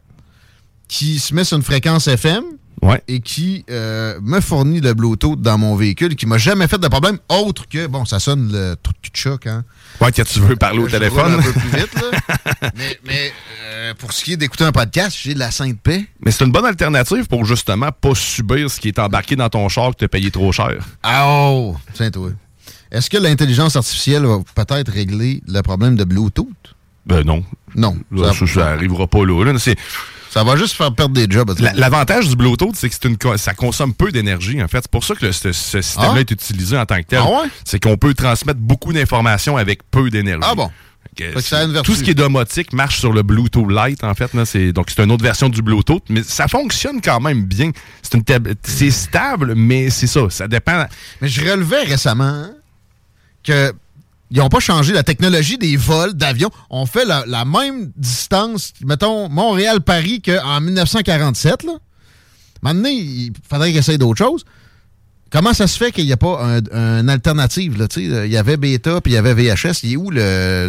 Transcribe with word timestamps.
qui 0.88 1.20
se 1.20 1.34
met 1.34 1.44
sur 1.44 1.58
une 1.58 1.64
fréquence 1.64 2.08
FM 2.08 2.44
Ouais. 2.82 3.02
et 3.08 3.20
qui 3.20 3.66
euh, 3.70 4.20
me 4.22 4.40
fournit 4.40 4.80
le 4.80 4.94
Bluetooth 4.94 5.42
dans 5.42 5.58
mon 5.58 5.76
véhicule 5.76 6.16
qui 6.16 6.26
m'a 6.26 6.38
jamais 6.38 6.68
fait 6.68 6.78
de 6.78 6.88
problème 6.88 7.18
autre 7.28 7.68
que, 7.68 7.88
bon, 7.88 8.06
ça 8.06 8.20
sonne 8.20 8.52
le 8.52 8.76
truc 8.82 8.96
de 9.02 9.18
choc, 9.18 9.48
hein. 9.48 9.66
Ouais, 10.00 10.12
que 10.14 10.22
tu 10.22 10.40
veux 10.40 10.56
parler 10.56 10.80
au 10.80 10.88
Je 10.88 10.96
téléphone. 10.96 11.34
un 11.34 11.42
peu 11.42 11.52
plus 11.52 11.70
vite, 11.70 11.94
là. 11.96 12.70
mais 12.78 13.00
mais, 13.06 13.34
euh, 13.66 13.94
pour 13.96 14.14
ce 14.14 14.24
qui 14.24 14.34
est 14.34 14.38
d'écouter 14.38 14.64
un 14.64 14.72
podcast, 14.72 15.18
j'ai 15.22 15.34
de 15.34 15.40
la 15.40 15.52
sainte 15.52 15.80
paix. 15.82 16.06
Mais 16.24 16.32
c'est 16.32 16.46
une 16.46 16.52
bonne 16.52 16.66
alternative 16.66 17.28
pour 17.28 17.44
justement 17.44 17.90
pas 17.92 18.16
subir 18.16 18.70
ce 18.72 18.80
qui 18.80 18.88
est 18.88 19.00
embarqué 19.00 19.36
dans 19.36 19.50
ton 19.50 19.68
char 19.68 19.92
que 19.92 19.98
tu 19.98 20.06
as 20.06 20.10
payé 20.10 20.32
trop 20.32 20.52
cher. 20.52 20.78
Ah, 21.04 21.26
Oh! 21.28 21.76
Tiens-toi. 21.96 22.30
Est-ce 22.92 23.10
que 23.10 23.18
l'intelligence 23.18 23.76
artificielle 23.76 24.26
va 24.26 24.40
peut-être 24.56 24.92
régler 24.92 25.42
le 25.48 25.62
problème 25.62 25.96
de 25.96 26.04
Bluetooth? 26.06 26.48
Ben 27.06 27.24
non. 27.24 27.44
Non. 27.76 27.98
Ça, 28.18 28.34
ça, 28.34 28.48
ça 28.48 28.68
arrivera 28.70 29.06
pas 29.08 29.26
là. 29.26 29.44
là. 29.52 29.60
C'est- 29.60 29.78
Ça 30.30 30.44
va 30.44 30.56
juste 30.56 30.76
faire 30.76 30.94
perdre 30.94 31.16
des 31.16 31.26
jobs. 31.30 31.54
La- 31.60 31.74
L'avantage 31.74 32.28
du 32.30 32.36
Bluetooth, 32.36 32.76
c'est 32.76 32.88
que 32.90 32.96
c'est 32.96 33.08
une 33.10 33.18
co- 33.18 33.38
ça 33.38 33.54
consomme 33.54 33.94
peu 33.94 34.12
d'énergie, 34.12 34.62
en 34.62 34.68
fait. 34.68 34.80
C'est 34.82 34.92
pour 34.92 35.04
ça 35.04 35.16
que 35.16 35.26
le- 35.26 35.32
ce, 35.32 35.52
ce 35.52 35.82
système-là 35.82 36.14
Ah? 36.16 36.20
est 36.20 36.32
utilisé 36.32 36.78
en 36.78 36.86
tant 36.86 36.98
que 36.98 37.08
tel. 37.08 37.20
Ah 37.24 37.30
ouais? 37.30 37.50
C'est 37.66 37.80
qu'on 37.82 37.98
peut 37.98 38.14
transmettre 38.14 38.60
beaucoup 38.60 38.94
d'informations 38.94 39.58
avec 39.58 39.82
peu 39.90 40.10
d'énergie. 40.10 40.48
Ah 40.50 40.56
bon? 40.56 40.70
Que 41.16 41.42
ça. 41.42 41.66
Tout 41.84 41.96
ce 41.96 42.04
qui 42.04 42.12
est 42.12 42.16
domotique 42.16 42.72
marche 42.74 43.00
sur 43.00 43.12
le 43.12 43.24
Bluetooth 43.24 43.66
Lite, 43.70 44.04
en 44.04 44.14
fait. 44.14 44.34
Là, 44.36 44.46
c'est, 44.46 44.72
donc, 44.72 44.92
c'est 44.96 45.04
une 45.04 45.12
autre 45.12 45.24
version 45.24 45.50
du 45.50 45.62
Bluetooth, 45.62 46.04
mais 46.10 46.22
ça 46.24 46.48
fonctionne 46.48 47.02
quand 47.02 47.20
même 47.20 47.44
bien. 47.46 47.72
C'est, 48.64 48.92
stable, 48.92 49.54
mais 49.56 49.90
c'est 49.90 50.08
ça. 50.08 50.22
Ça 50.30 50.48
dépend. 50.48 50.86
Mais 51.22 51.28
je 51.28 51.42
relevais 51.50 51.84
récemment 51.84 52.46
que 53.44 53.74
ils 54.32 54.38
n'ont 54.38 54.50
pas 54.50 54.60
changé 54.60 54.94
la 54.94 55.04
technologie 55.04 55.58
des 55.58 55.76
vols 55.76 56.14
d'avions. 56.14 56.52
On 56.70 56.86
fait 56.86 57.06
la, 57.06 57.46
même 57.46 57.92
distance, 57.96 58.74
mettons, 58.86 59.28
Montréal-Paris 59.30 60.22
qu'en 60.22 60.62
1947. 60.62 61.64
Là. 61.64 61.74
Maintenant, 62.62 62.90
il 62.90 63.32
faudrait 63.50 63.70
qu'ils 63.70 63.80
essayent 63.80 63.98
d'autres 63.98 64.24
choses. 64.24 64.46
Comment 65.32 65.54
ça 65.54 65.68
se 65.68 65.78
fait 65.78 65.92
qu'il 65.92 66.06
n'y 66.06 66.12
a 66.14 66.18
pas 66.18 66.42
un- 66.44 67.00
une 67.02 67.10
alternative? 67.10 67.78
là, 67.78 67.88
sais? 67.90 68.02
Il 68.04 68.32
y 68.32 68.38
avait 68.38 68.58
bêta, 68.58 69.02
puis 69.02 69.14
il 69.14 69.16
y 69.16 69.18
avait 69.18 69.34
VHS. 69.34 69.84
Il 69.84 69.94
est 69.94 69.96
où 69.98 70.10
le, 70.12 70.20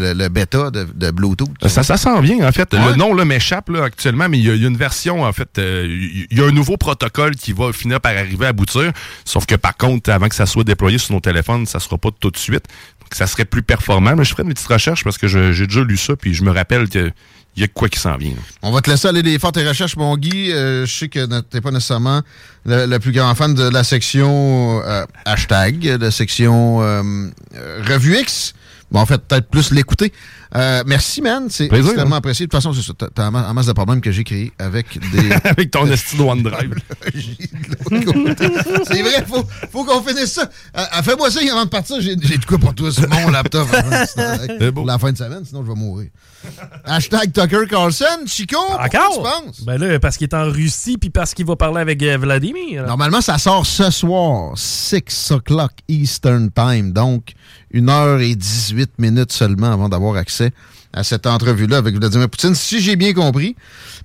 le- 0.00 0.12
le 0.14 0.28
bêta 0.28 0.70
de, 0.70 0.86
de 0.94 1.10
Bluetooth? 1.10 1.48
Ça, 1.66 1.82
ça 1.82 1.96
s'en 1.96 2.20
vient, 2.20 2.46
en 2.48 2.52
fait. 2.52 2.72
Ouais. 2.72 2.80
Le 2.90 2.96
nom 2.96 3.14
là, 3.14 3.24
m'échappe 3.24 3.70
actuellement, 3.82 4.28
mais 4.28 4.38
il 4.38 4.44
y, 4.46 4.50
a- 4.50 4.54
il 4.54 4.62
y 4.62 4.64
a 4.64 4.68
une 4.68 4.76
version, 4.76 5.22
en 5.22 5.32
fait, 5.32 5.58
euh, 5.58 5.86
il 6.30 6.38
y 6.38 6.40
a 6.40 6.46
un 6.46 6.52
nouveau 6.52 6.76
protocole 6.76 7.34
qui 7.36 7.52
va 7.52 7.72
finir 7.72 8.00
par 8.00 8.12
arriver 8.12 8.46
à 8.46 8.50
aboutir. 8.50 8.92
Sauf 9.24 9.46
que 9.46 9.54
par 9.54 9.76
contre, 9.76 10.10
avant 10.10 10.28
que 10.28 10.34
ça 10.34 10.46
soit 10.46 10.64
déployé 10.64 10.98
sur 10.98 11.14
nos 11.14 11.20
téléphones, 11.20 11.66
ça 11.66 11.80
sera 11.80 11.98
pas 11.98 12.10
tout 12.18 12.30
de 12.30 12.36
suite. 12.36 12.64
Donc, 13.00 13.14
ça 13.14 13.26
serait 13.26 13.44
plus 13.44 13.62
performant. 13.62 14.14
Mais 14.16 14.24
je 14.24 14.30
ferai 14.30 14.42
une 14.44 14.50
petite 14.52 14.66
recherche 14.66 15.04
parce 15.04 15.18
que 15.18 15.26
j'ai 15.28 15.66
déjà 15.66 15.82
lu 15.82 15.96
ça, 15.96 16.16
puis 16.16 16.34
je 16.34 16.42
me 16.44 16.50
rappelle 16.50 16.88
qu'il 17.60 17.64
y 17.64 17.64
a 17.64 17.66
de 17.68 17.78
quoi 17.78 17.88
qui 17.88 17.98
s'en 17.98 18.16
vient. 18.16 18.32
On 18.62 18.70
va 18.70 18.80
te 18.80 18.88
laisser 18.88 19.08
aller 19.08 19.22
les 19.22 19.38
faire 19.38 19.52
tes 19.52 19.66
recherches, 19.66 19.96
mon 19.96 20.16
Guy. 20.16 20.50
Euh, 20.50 20.86
je 20.86 20.98
sais 20.98 21.08
que 21.08 21.26
tu 21.26 21.44
n'es 21.54 21.60
pas 21.60 21.70
nécessairement 21.70 22.22
le, 22.64 22.98
plus 22.98 23.12
grand 23.12 23.34
fan 23.34 23.54
de 23.54 23.68
la 23.68 23.84
section 23.84 24.80
euh, 24.82 25.04
hashtag, 25.26 25.98
la 26.00 26.10
section 26.10 26.80
euh, 26.80 27.28
Revue 27.86 28.18
X. 28.18 28.54
Bon, 28.90 29.00
en 29.00 29.06
fait, 29.06 29.18
peut-être 29.18 29.48
plus 29.48 29.72
l'écouter. 29.72 30.12
Euh, 30.56 30.82
merci, 30.86 31.22
man. 31.22 31.46
C'est 31.48 31.72
extrêmement 31.72 32.16
hein. 32.16 32.18
apprécié. 32.18 32.46
De 32.46 32.50
toute 32.50 32.60
façon, 32.60 32.72
c'est 32.72 32.82
ça. 32.86 32.92
T'as- 32.96 33.08
T'as 33.14 33.24
un 33.26 33.30
ma- 33.30 33.46
un 33.48 33.52
masse 33.52 33.66
de 33.66 33.72
problèmes 33.72 34.00
que 34.00 34.10
j'ai 34.10 34.24
créés 34.24 34.52
avec 34.58 34.98
des... 35.12 35.30
Avec 35.44 35.70
ton 35.70 35.86
esti 35.90 36.16
de 36.16 36.22
OneDrive. 36.22 36.74
C'est 38.86 39.02
vrai, 39.02 39.24
faut, 39.26 39.44
faut 39.70 39.84
qu'on 39.84 40.02
finisse 40.02 40.32
ça. 40.32 40.42
Euh, 40.76 40.80
euh, 40.98 41.02
Fais-moi 41.02 41.30
ça 41.30 41.40
avant 41.50 41.64
de 41.64 41.70
partir. 41.70 42.00
J'ai 42.00 42.16
de 42.16 42.44
quoi 42.44 42.58
pour 42.58 42.74
toi 42.74 42.90
sur 42.90 43.08
mon 43.08 43.28
laptop 43.30 43.68
avant, 43.72 44.72
pour 44.72 44.86
la 44.86 44.98
fin 44.98 45.12
de 45.12 45.16
semaine, 45.16 45.44
sinon 45.44 45.62
je 45.64 45.68
vais 45.72 45.78
mourir. 45.78 46.08
Hashtag 46.84 47.32
Tucker 47.32 47.66
Carlson. 47.68 48.04
Chico, 48.26 48.56
pourquoi 48.68 48.88
tu 48.88 48.96
Encore? 48.96 49.22
penses? 49.22 49.64
Ben 49.64 49.78
là, 49.78 49.98
parce 50.00 50.16
qu'il 50.16 50.26
est 50.26 50.34
en 50.34 50.50
Russie 50.50 50.98
puis 50.98 51.10
parce 51.10 51.34
qu'il 51.34 51.46
va 51.46 51.56
parler 51.56 51.80
avec 51.80 52.02
Vladimir. 52.02 52.86
Normalement, 52.86 53.20
ça 53.20 53.38
sort 53.38 53.66
ce 53.66 53.90
soir, 53.90 54.52
6 54.56 55.30
o'clock 55.32 55.72
Eastern 55.88 56.50
Time. 56.50 56.92
Donc, 56.92 57.32
1h18 57.74 58.86
minutes 58.98 59.32
seulement 59.32 59.72
avant 59.72 59.88
d'avoir 59.88 60.16
accès 60.16 60.50
à 60.92 61.04
cette 61.04 61.26
entrevue-là 61.26 61.76
avec 61.76 61.94
Vladimir 61.96 62.28
Poutine, 62.28 62.54
si 62.54 62.80
j'ai 62.80 62.96
bien 62.96 63.12
compris. 63.12 63.54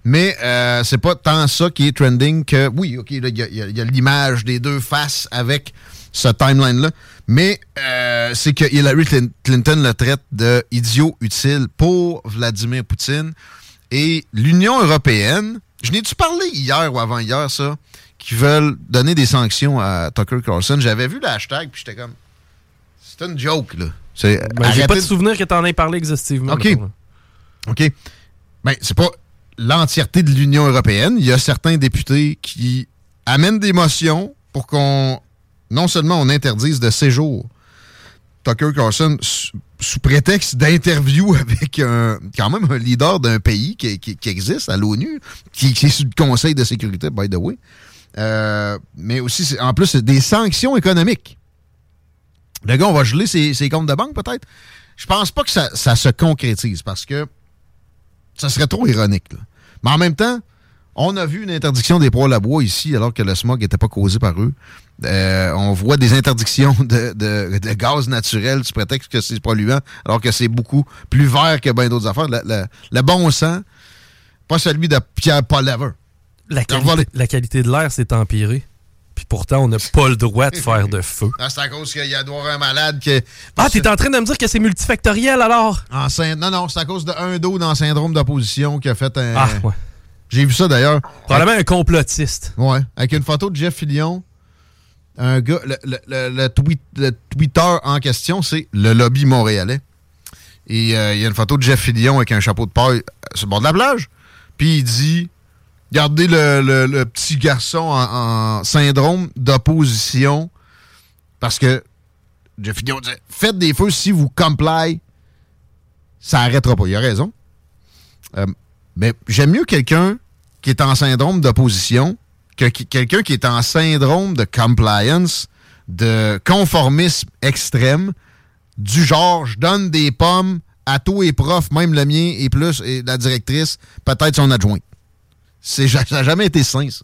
Mais 0.03 0.36
euh, 0.43 0.84
c'est 0.84 0.99
pas 0.99 1.16
tant 1.16 1.47
ça 1.47 1.70
qui 1.72 1.88
est 1.88 1.97
trending 1.97 2.45
que... 2.45 2.68
Oui, 2.76 2.97
OK, 2.97 3.09
il 3.11 3.28
y 3.36 3.82
a- 3.82 3.84
l'image 3.86 4.45
des 4.45 4.59
deux 4.59 4.80
faces 4.80 5.28
avec 5.32 5.74
ce 6.11 6.28
timeline-là. 6.28 6.91
Mais 7.28 7.59
euh, 7.80 8.32
c'est 8.36 8.53
que 8.53 8.66
Hillary 8.72 9.03
Clin- 9.05 9.32
Clinton 9.43 9.82
le 9.84 9.93
traite 9.95 10.22
de 10.32 10.63
idiot 10.70 11.18
utile 11.22 11.66
pour 11.76 12.22
Vladimir 12.26 12.84
Poutine. 12.86 13.34
Et 13.89 14.26
l'Union 14.32 14.80
européenne, 14.84 15.59
je 15.82 15.91
n'ai-tu 15.91 16.13
parlé 16.13 16.45
hier 16.53 16.93
ou 16.93 16.99
avant-hier, 16.99 17.49
ça, 17.49 17.76
qui 18.20 18.36
veulent 18.36 18.76
donner 18.89 19.16
des 19.16 19.26
sanctions 19.26 19.80
à 19.80 20.11
Tucker 20.13 20.41
Carlson? 20.45 20.78
J'avais 20.80 21.07
vu 21.07 21.20
le 21.20 21.28
hashtag, 21.28 21.70
puis 21.72 21.82
j'étais 21.84 21.99
comme... 21.99 22.13
C'est 23.18 23.26
une 23.26 23.38
joke, 23.39 23.74
là. 23.76 23.86
Ben, 24.24 24.72
J'ai 24.74 24.88
pas 24.88 24.95
de 24.95 24.99
souvenir 25.01 25.38
que 25.38 25.43
t'en 25.43 25.63
aies 25.66 25.74
parlé 25.74 25.97
exhaustivement. 25.97 26.53
OK. 26.53 26.66
mettons. 26.66 26.91
OK. 27.68 27.91
Ben, 28.63 28.74
c'est 28.82 28.95
pas 28.97 29.09
l'entièreté 29.57 30.24
de 30.24 30.32
l'Union 30.32 30.68
européenne. 30.68 31.16
Il 31.20 31.26
y 31.26 31.32
a 31.32 31.38
certains 31.38 31.78
députés 31.78 32.38
qui 32.41 32.88
amènent 33.26 33.59
des 33.59 33.74
motions 33.74 34.34
pour 34.53 34.68
qu'on, 34.68 35.20
non 35.72 35.88
seulement 35.88 36.20
on 36.20 36.30
interdise 36.30 36.80
de 36.80 36.89
séjour 36.89 37.47
Tucker 38.43 38.72
Carlson 38.76 39.18
sous, 39.22 39.99
prétexte 40.01 40.55
d'interview 40.55 41.36
avec 41.39 41.80
un, 41.80 42.20
quand 42.38 42.49
même 42.49 42.70
un 42.72 42.78
leader 42.78 43.20
d'un 43.20 43.39
pays 43.39 43.76
qui, 43.76 43.99
qui- 43.99 44.16
qui 44.16 44.30
existe 44.30 44.70
à 44.70 44.78
l'ONU, 44.78 45.20
qui, 45.51 45.74
qui 45.74 45.88
est 45.88 45.89
sous 45.89 46.03
le 46.03 46.09
Conseil 46.16 46.53
de 46.55 46.63
sécurité, 46.63 47.09
by 47.09 47.30
the 47.30 47.36
way. 47.36 47.57
Euh, 48.18 48.78
mais 48.95 49.20
aussi, 49.20 49.43
c'est- 49.45 49.59
en 49.59 49.74
plus, 49.74 49.95
des 49.95 50.22
sanctions 50.22 50.78
économiques. 50.78 51.38
Le 52.66 52.76
gars, 52.78 52.88
on 52.88 52.93
va 52.93 53.03
geler 53.03 53.28
ses, 53.28 53.53
ses 53.53 53.70
comptes 53.70 53.88
de 53.88 53.93
banque, 53.93 54.13
peut-être? 54.13 54.45
Je 54.97 55.05
pense 55.05 55.32
pas 55.32 55.43
que 55.43 55.51
ça, 55.51 55.70
ça 55.74 55.95
se 55.95 56.09
concrétise 56.09 56.82
parce 56.82 57.05
que 57.05 57.28
ça 58.36 58.49
serait 58.49 58.68
trop 58.68 58.88
ironique. 58.88 59.32
là. 59.34 59.39
Mais 59.84 59.91
en 59.91 59.97
même 59.97 60.16
temps, 60.16 60.39
on 60.95 61.18
a 61.18 61.26
vu 61.26 61.43
une 61.43 61.51
interdiction 61.51 61.99
des 61.99 62.09
poêles 62.09 62.32
à 62.34 62.39
bois 62.39 62.63
ici 62.63 62.95
alors 62.95 63.13
que 63.13 63.22
le 63.22 63.36
smog 63.36 63.59
n'était 63.61 63.78
pas 63.78 63.89
causé 63.89 64.18
par 64.20 64.39
eux. 64.41 64.53
Euh, 65.03 65.51
on 65.53 65.74
voit 65.74 65.97
des 65.97 66.13
interdictions 66.13 66.74
de, 66.80 67.11
de- 67.13 67.59
de 67.59 67.74
gaz 67.74 68.07
naturel 68.07 68.63
sous 68.63 68.72
prétexte 68.72 69.11
que 69.11 69.20
c'est 69.20 69.39
polluant 69.41 69.80
alors 70.05 70.22
que 70.22 70.32
c'est 70.32 70.47
beaucoup 70.47 70.86
plus 71.09 71.26
vert 71.26 71.59
que 71.59 71.70
bien 71.72 71.89
d'autres 71.89 72.07
affaires. 72.07 72.30
Le, 72.30 72.39
le- 72.45 72.66
le 72.91 73.01
bon 73.01 73.30
sang, 73.32 73.59
pas 74.47 74.57
celui 74.57 74.88
de 74.88 74.97
Pierre 75.16 75.43
Paul 75.43 75.66
La, 76.49 76.63
qualité, 76.63 77.05
la 77.13 77.28
qualité 77.28 77.61
de 77.63 77.70
l'air 77.70 77.91
s'est 77.91 78.13
empirée. 78.13 78.63
Puis 79.16 79.26
pourtant, 79.28 79.59
on 79.63 79.68
n'a 79.70 79.78
pas 79.93 80.09
le 80.09 80.18
droit 80.18 80.49
de 80.49 80.57
faire 80.57 80.88
de 80.89 81.01
feu. 81.01 81.30
Ah, 81.39 81.49
c'est 81.49 81.61
à 81.61 81.70
cause 81.70 81.93
qu'il 81.93 82.05
y 82.05 82.13
a 82.16 82.24
doit 82.24 82.38
avoir 82.39 82.53
un 82.53 82.57
malade 82.57 82.99
qui... 82.99 83.11
Ah, 83.55 83.70
t'es 83.72 83.88
en 83.88 83.95
train 83.95 84.09
de 84.09 84.20
me 84.20 84.26
dire 84.26 84.38
que 84.38 84.45
c'est 84.47 84.59
multifactoriel 84.59 85.41
alors? 85.41 85.84
En 85.91 86.07
Non, 86.38 86.51
non, 86.51 86.68
c'est 86.68 86.80
à 86.80 86.86
cause 86.86 87.05
de 87.05 87.13
un 87.18 87.38
dos 87.39 87.57
dans 87.57 87.70
le 87.70 87.76
syndrome 87.76 88.13
d'opposition 88.13 88.78
qui 88.80 88.89
a 88.89 88.95
fait 88.95 89.18
un... 89.18 89.34
Ah, 89.38 89.47
ouais. 89.63 89.74
J'ai 90.30 90.43
vu 90.43 90.53
ça 90.53 90.68
d'ailleurs. 90.68 90.99
Probablement 91.26 91.57
un 91.57 91.63
complotiste. 91.63 92.53
Ouais, 92.57 92.80
avec 92.97 93.13
une 93.13 93.24
photo 93.24 93.49
de 93.49 93.55
Jeff 93.55 93.76
Fillion. 93.76 94.22
Un 95.18 95.39
gars, 95.39 95.59
le, 95.66 95.78
le- 95.86 95.99
le- 96.07 96.30
le 96.36 96.49
tweet, 96.49 96.82
le 96.97 97.11
Twitter 97.30 97.61
en 97.84 97.99
question, 97.99 98.41
c'est 98.41 98.68
le 98.74 98.91
lobby 98.91 99.26
montréalais. 99.26 99.80
Et 100.68 100.97
euh, 100.97 101.13
il 101.13 101.22
y 101.22 101.26
a 101.26 101.28
une 101.30 101.34
photo 101.36 101.55
de 101.57 101.63
Jeff 101.63 101.80
Fillion 101.80 102.18
avec 102.18 102.32
un 102.34 102.41
chapeau 102.41 102.66
de 102.66 102.72
paille 102.72 103.01
sur 103.34 103.45
le 103.45 103.49
bord 103.51 103.59
de 103.59 103.66
la 103.66 103.72
plage. 103.72 104.09
Puis 104.57 104.80
il 104.80 104.84
dit 104.84 105.30
Regardez 105.92 106.28
le, 106.28 107.04
petit 107.06 107.38
garçon 107.38 107.80
en, 107.80 108.64
syndrome 108.64 109.30
d'opposition. 109.36 110.50
Parce 111.40 111.60
que 111.60 111.84
Jeff 112.62 112.78
Fillion 112.78 113.00
disait 113.00 113.22
Faites 113.30 113.58
des 113.58 113.74
feux 113.74 113.92
si 113.92 114.12
vous 114.12 114.30
comply, 114.30 115.00
ça 116.20 116.42
arrêtera 116.42 116.76
pas. 116.76 116.88
Il 116.88 116.96
a 116.96 117.00
raison. 117.00 117.32
Euh, 118.38 118.46
mais 118.96 119.14
j'aime 119.28 119.52
mieux 119.52 119.66
quelqu'un 119.66 120.18
qui 120.62 120.70
est 120.70 120.82
en 120.82 120.96
syndrome 120.96 121.42
d'opposition 121.42 122.18
que 122.58 122.66
quelqu'un 122.70 123.22
qui 123.22 123.34
est 123.34 123.46
en 123.46 123.62
syndrome 123.62 124.36
de 124.36 124.46
compliance, 124.46 125.48
de 125.88 126.40
conformisme 126.46 127.30
extrême, 127.42 128.14
du 128.78 129.04
genre 129.04 129.46
je 129.46 129.58
donne 129.58 129.90
des 129.90 130.12
pommes 130.12 130.60
à 130.86 131.00
tous 131.00 131.22
les 131.22 131.34
profs, 131.34 131.72
même 131.72 131.94
le 131.94 132.06
mien 132.06 132.34
et 132.38 132.50
plus, 132.50 132.82
et 132.82 133.02
la 133.04 133.18
directrice, 133.18 133.78
peut-être 134.06 134.36
son 134.36 134.52
adjoint. 134.52 134.80
Ça 135.68 135.84
n'a 136.11 136.24
jamais 136.24 136.45
été 136.45 136.63
sain, 136.63 136.88
ça. 136.91 137.03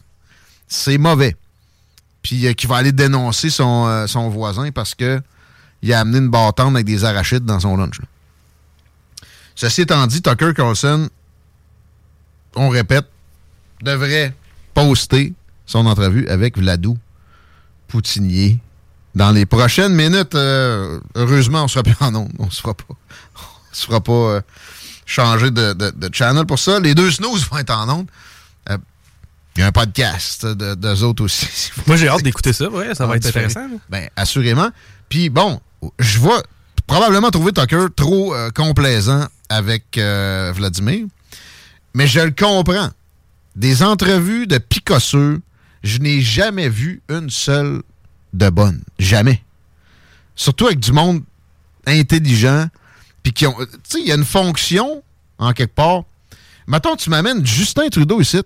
C'est 0.68 0.99
mauvais. 0.99 1.36
Puis 2.22 2.45
euh, 2.45 2.53
qui 2.53 2.68
va 2.68 2.78
aller 2.78 2.91
dénoncer 2.91 3.49
son, 3.49 3.88
euh, 3.88 4.05
son 4.07 4.30
voisin 4.30 4.72
parce 4.72 4.93
que 4.93 5.20
il 5.82 5.91
a 5.93 5.99
amené 6.01 6.20
une 6.20 6.30
bâtonne 6.30 6.76
avec 6.76 6.86
des 6.86 7.03
arachides 7.03 7.43
dans 7.43 7.59
son 7.59 7.76
lunch. 7.76 7.99
Ceci 9.55 9.82
étant 9.82 10.05
dit, 10.05 10.22
Tucker 10.22 10.53
Carlson, 10.55 11.09
on 12.55 12.70
répète, 12.70 13.07
devrait 13.82 14.34
poster 14.76 15.34
son 15.66 15.88
entrevue 15.88 16.28
avec 16.28 16.57
Vladou 16.57 16.97
Poutinier 17.88 18.59
dans 19.16 19.32
les 19.32 19.47
prochaines 19.47 19.95
minutes. 19.95 20.36
Euh, 20.36 20.99
heureusement, 21.16 21.64
on 21.64 21.68
sera 21.68 21.82
plus 21.82 21.95
en 21.99 22.14
ondes. 22.14 22.32
On 22.38 22.49
se 22.51 22.62
fera 22.62 22.76
pas. 22.76 22.86
On 22.89 23.74
se 23.76 23.86
fera 23.88 24.01
pas 24.01 24.41
changer 25.05 25.49
de, 25.49 25.74
de- 25.74 26.09
channel 26.14 26.45
pour 26.45 26.59
ça. 26.59 26.80
Les 26.80 26.93
deux 26.93 27.09
snooze 27.09 27.49
vont 27.49 27.57
être 27.57 27.72
en 27.74 27.89
ondes. 27.89 28.07
Euh, 29.52 29.58
Il 29.58 29.60
y 29.62 29.64
a 29.64 29.68
un 29.68 29.72
podcast 29.72 30.45
de, 30.45 30.76
d'eux 30.76 31.04
autres 31.04 31.24
aussi. 31.24 31.72
Moi, 31.88 31.95
j'ai 31.97 32.08
hâte 32.08 32.24
d'écouter 32.24 32.54
ça, 32.54 32.70
ouais, 32.70 32.95
ça 32.95 33.06
va 33.06 33.14
En 33.14 33.16
être 33.16 33.26
intéressant. 33.28 33.68
là. 33.68 33.76
Ben, 33.89 34.10
assurément. 34.16 34.70
Puis 35.10 35.30
bon, 35.30 35.60
je 35.99 36.20
vais 36.20 36.30
probablement 36.88 37.30
trouver 37.32 37.52
Tucker 37.52 37.88
trop 37.95 38.34
euh, 38.34 38.49
complaisant 38.52 39.28
avec 39.49 39.97
euh, 39.97 40.52
Vladimir, 40.56 41.06
mais 41.93 42.08
je 42.08 42.20
le 42.22 42.32
comprends. 42.32 42.89
Des 43.58 43.84
entrevues 43.84 44.47
de 44.47 44.58
picosseux, 44.58 45.41
je 45.84 45.97
n'ai 45.99 46.22
jamais 46.22 46.70
vu 46.70 47.02
une 47.10 47.30
seule 47.30 47.82
de 48.34 48.49
bonne. 48.49 48.82
Jamais. 48.97 49.43
Surtout 50.36 50.68
avec 50.68 50.80
du 50.80 50.93
monde 50.93 51.22
intelligent, 51.86 52.68
puis 53.24 53.34
qui 53.34 53.45
ont... 53.45 53.56
Tu 53.60 53.68
sais, 53.84 53.99
il 53.99 54.08
y 54.08 54.12
a 54.14 54.16
une 54.16 54.24
fonction, 54.24 55.04
en 55.38 55.52
quelque 55.52 55.76
part. 55.76 56.04
Mettons, 56.68 56.95
tu 56.95 57.10
m'amènes 57.10 57.45
Justin 57.45 57.89
Trudeau 57.89 58.22
ici, 58.22 58.39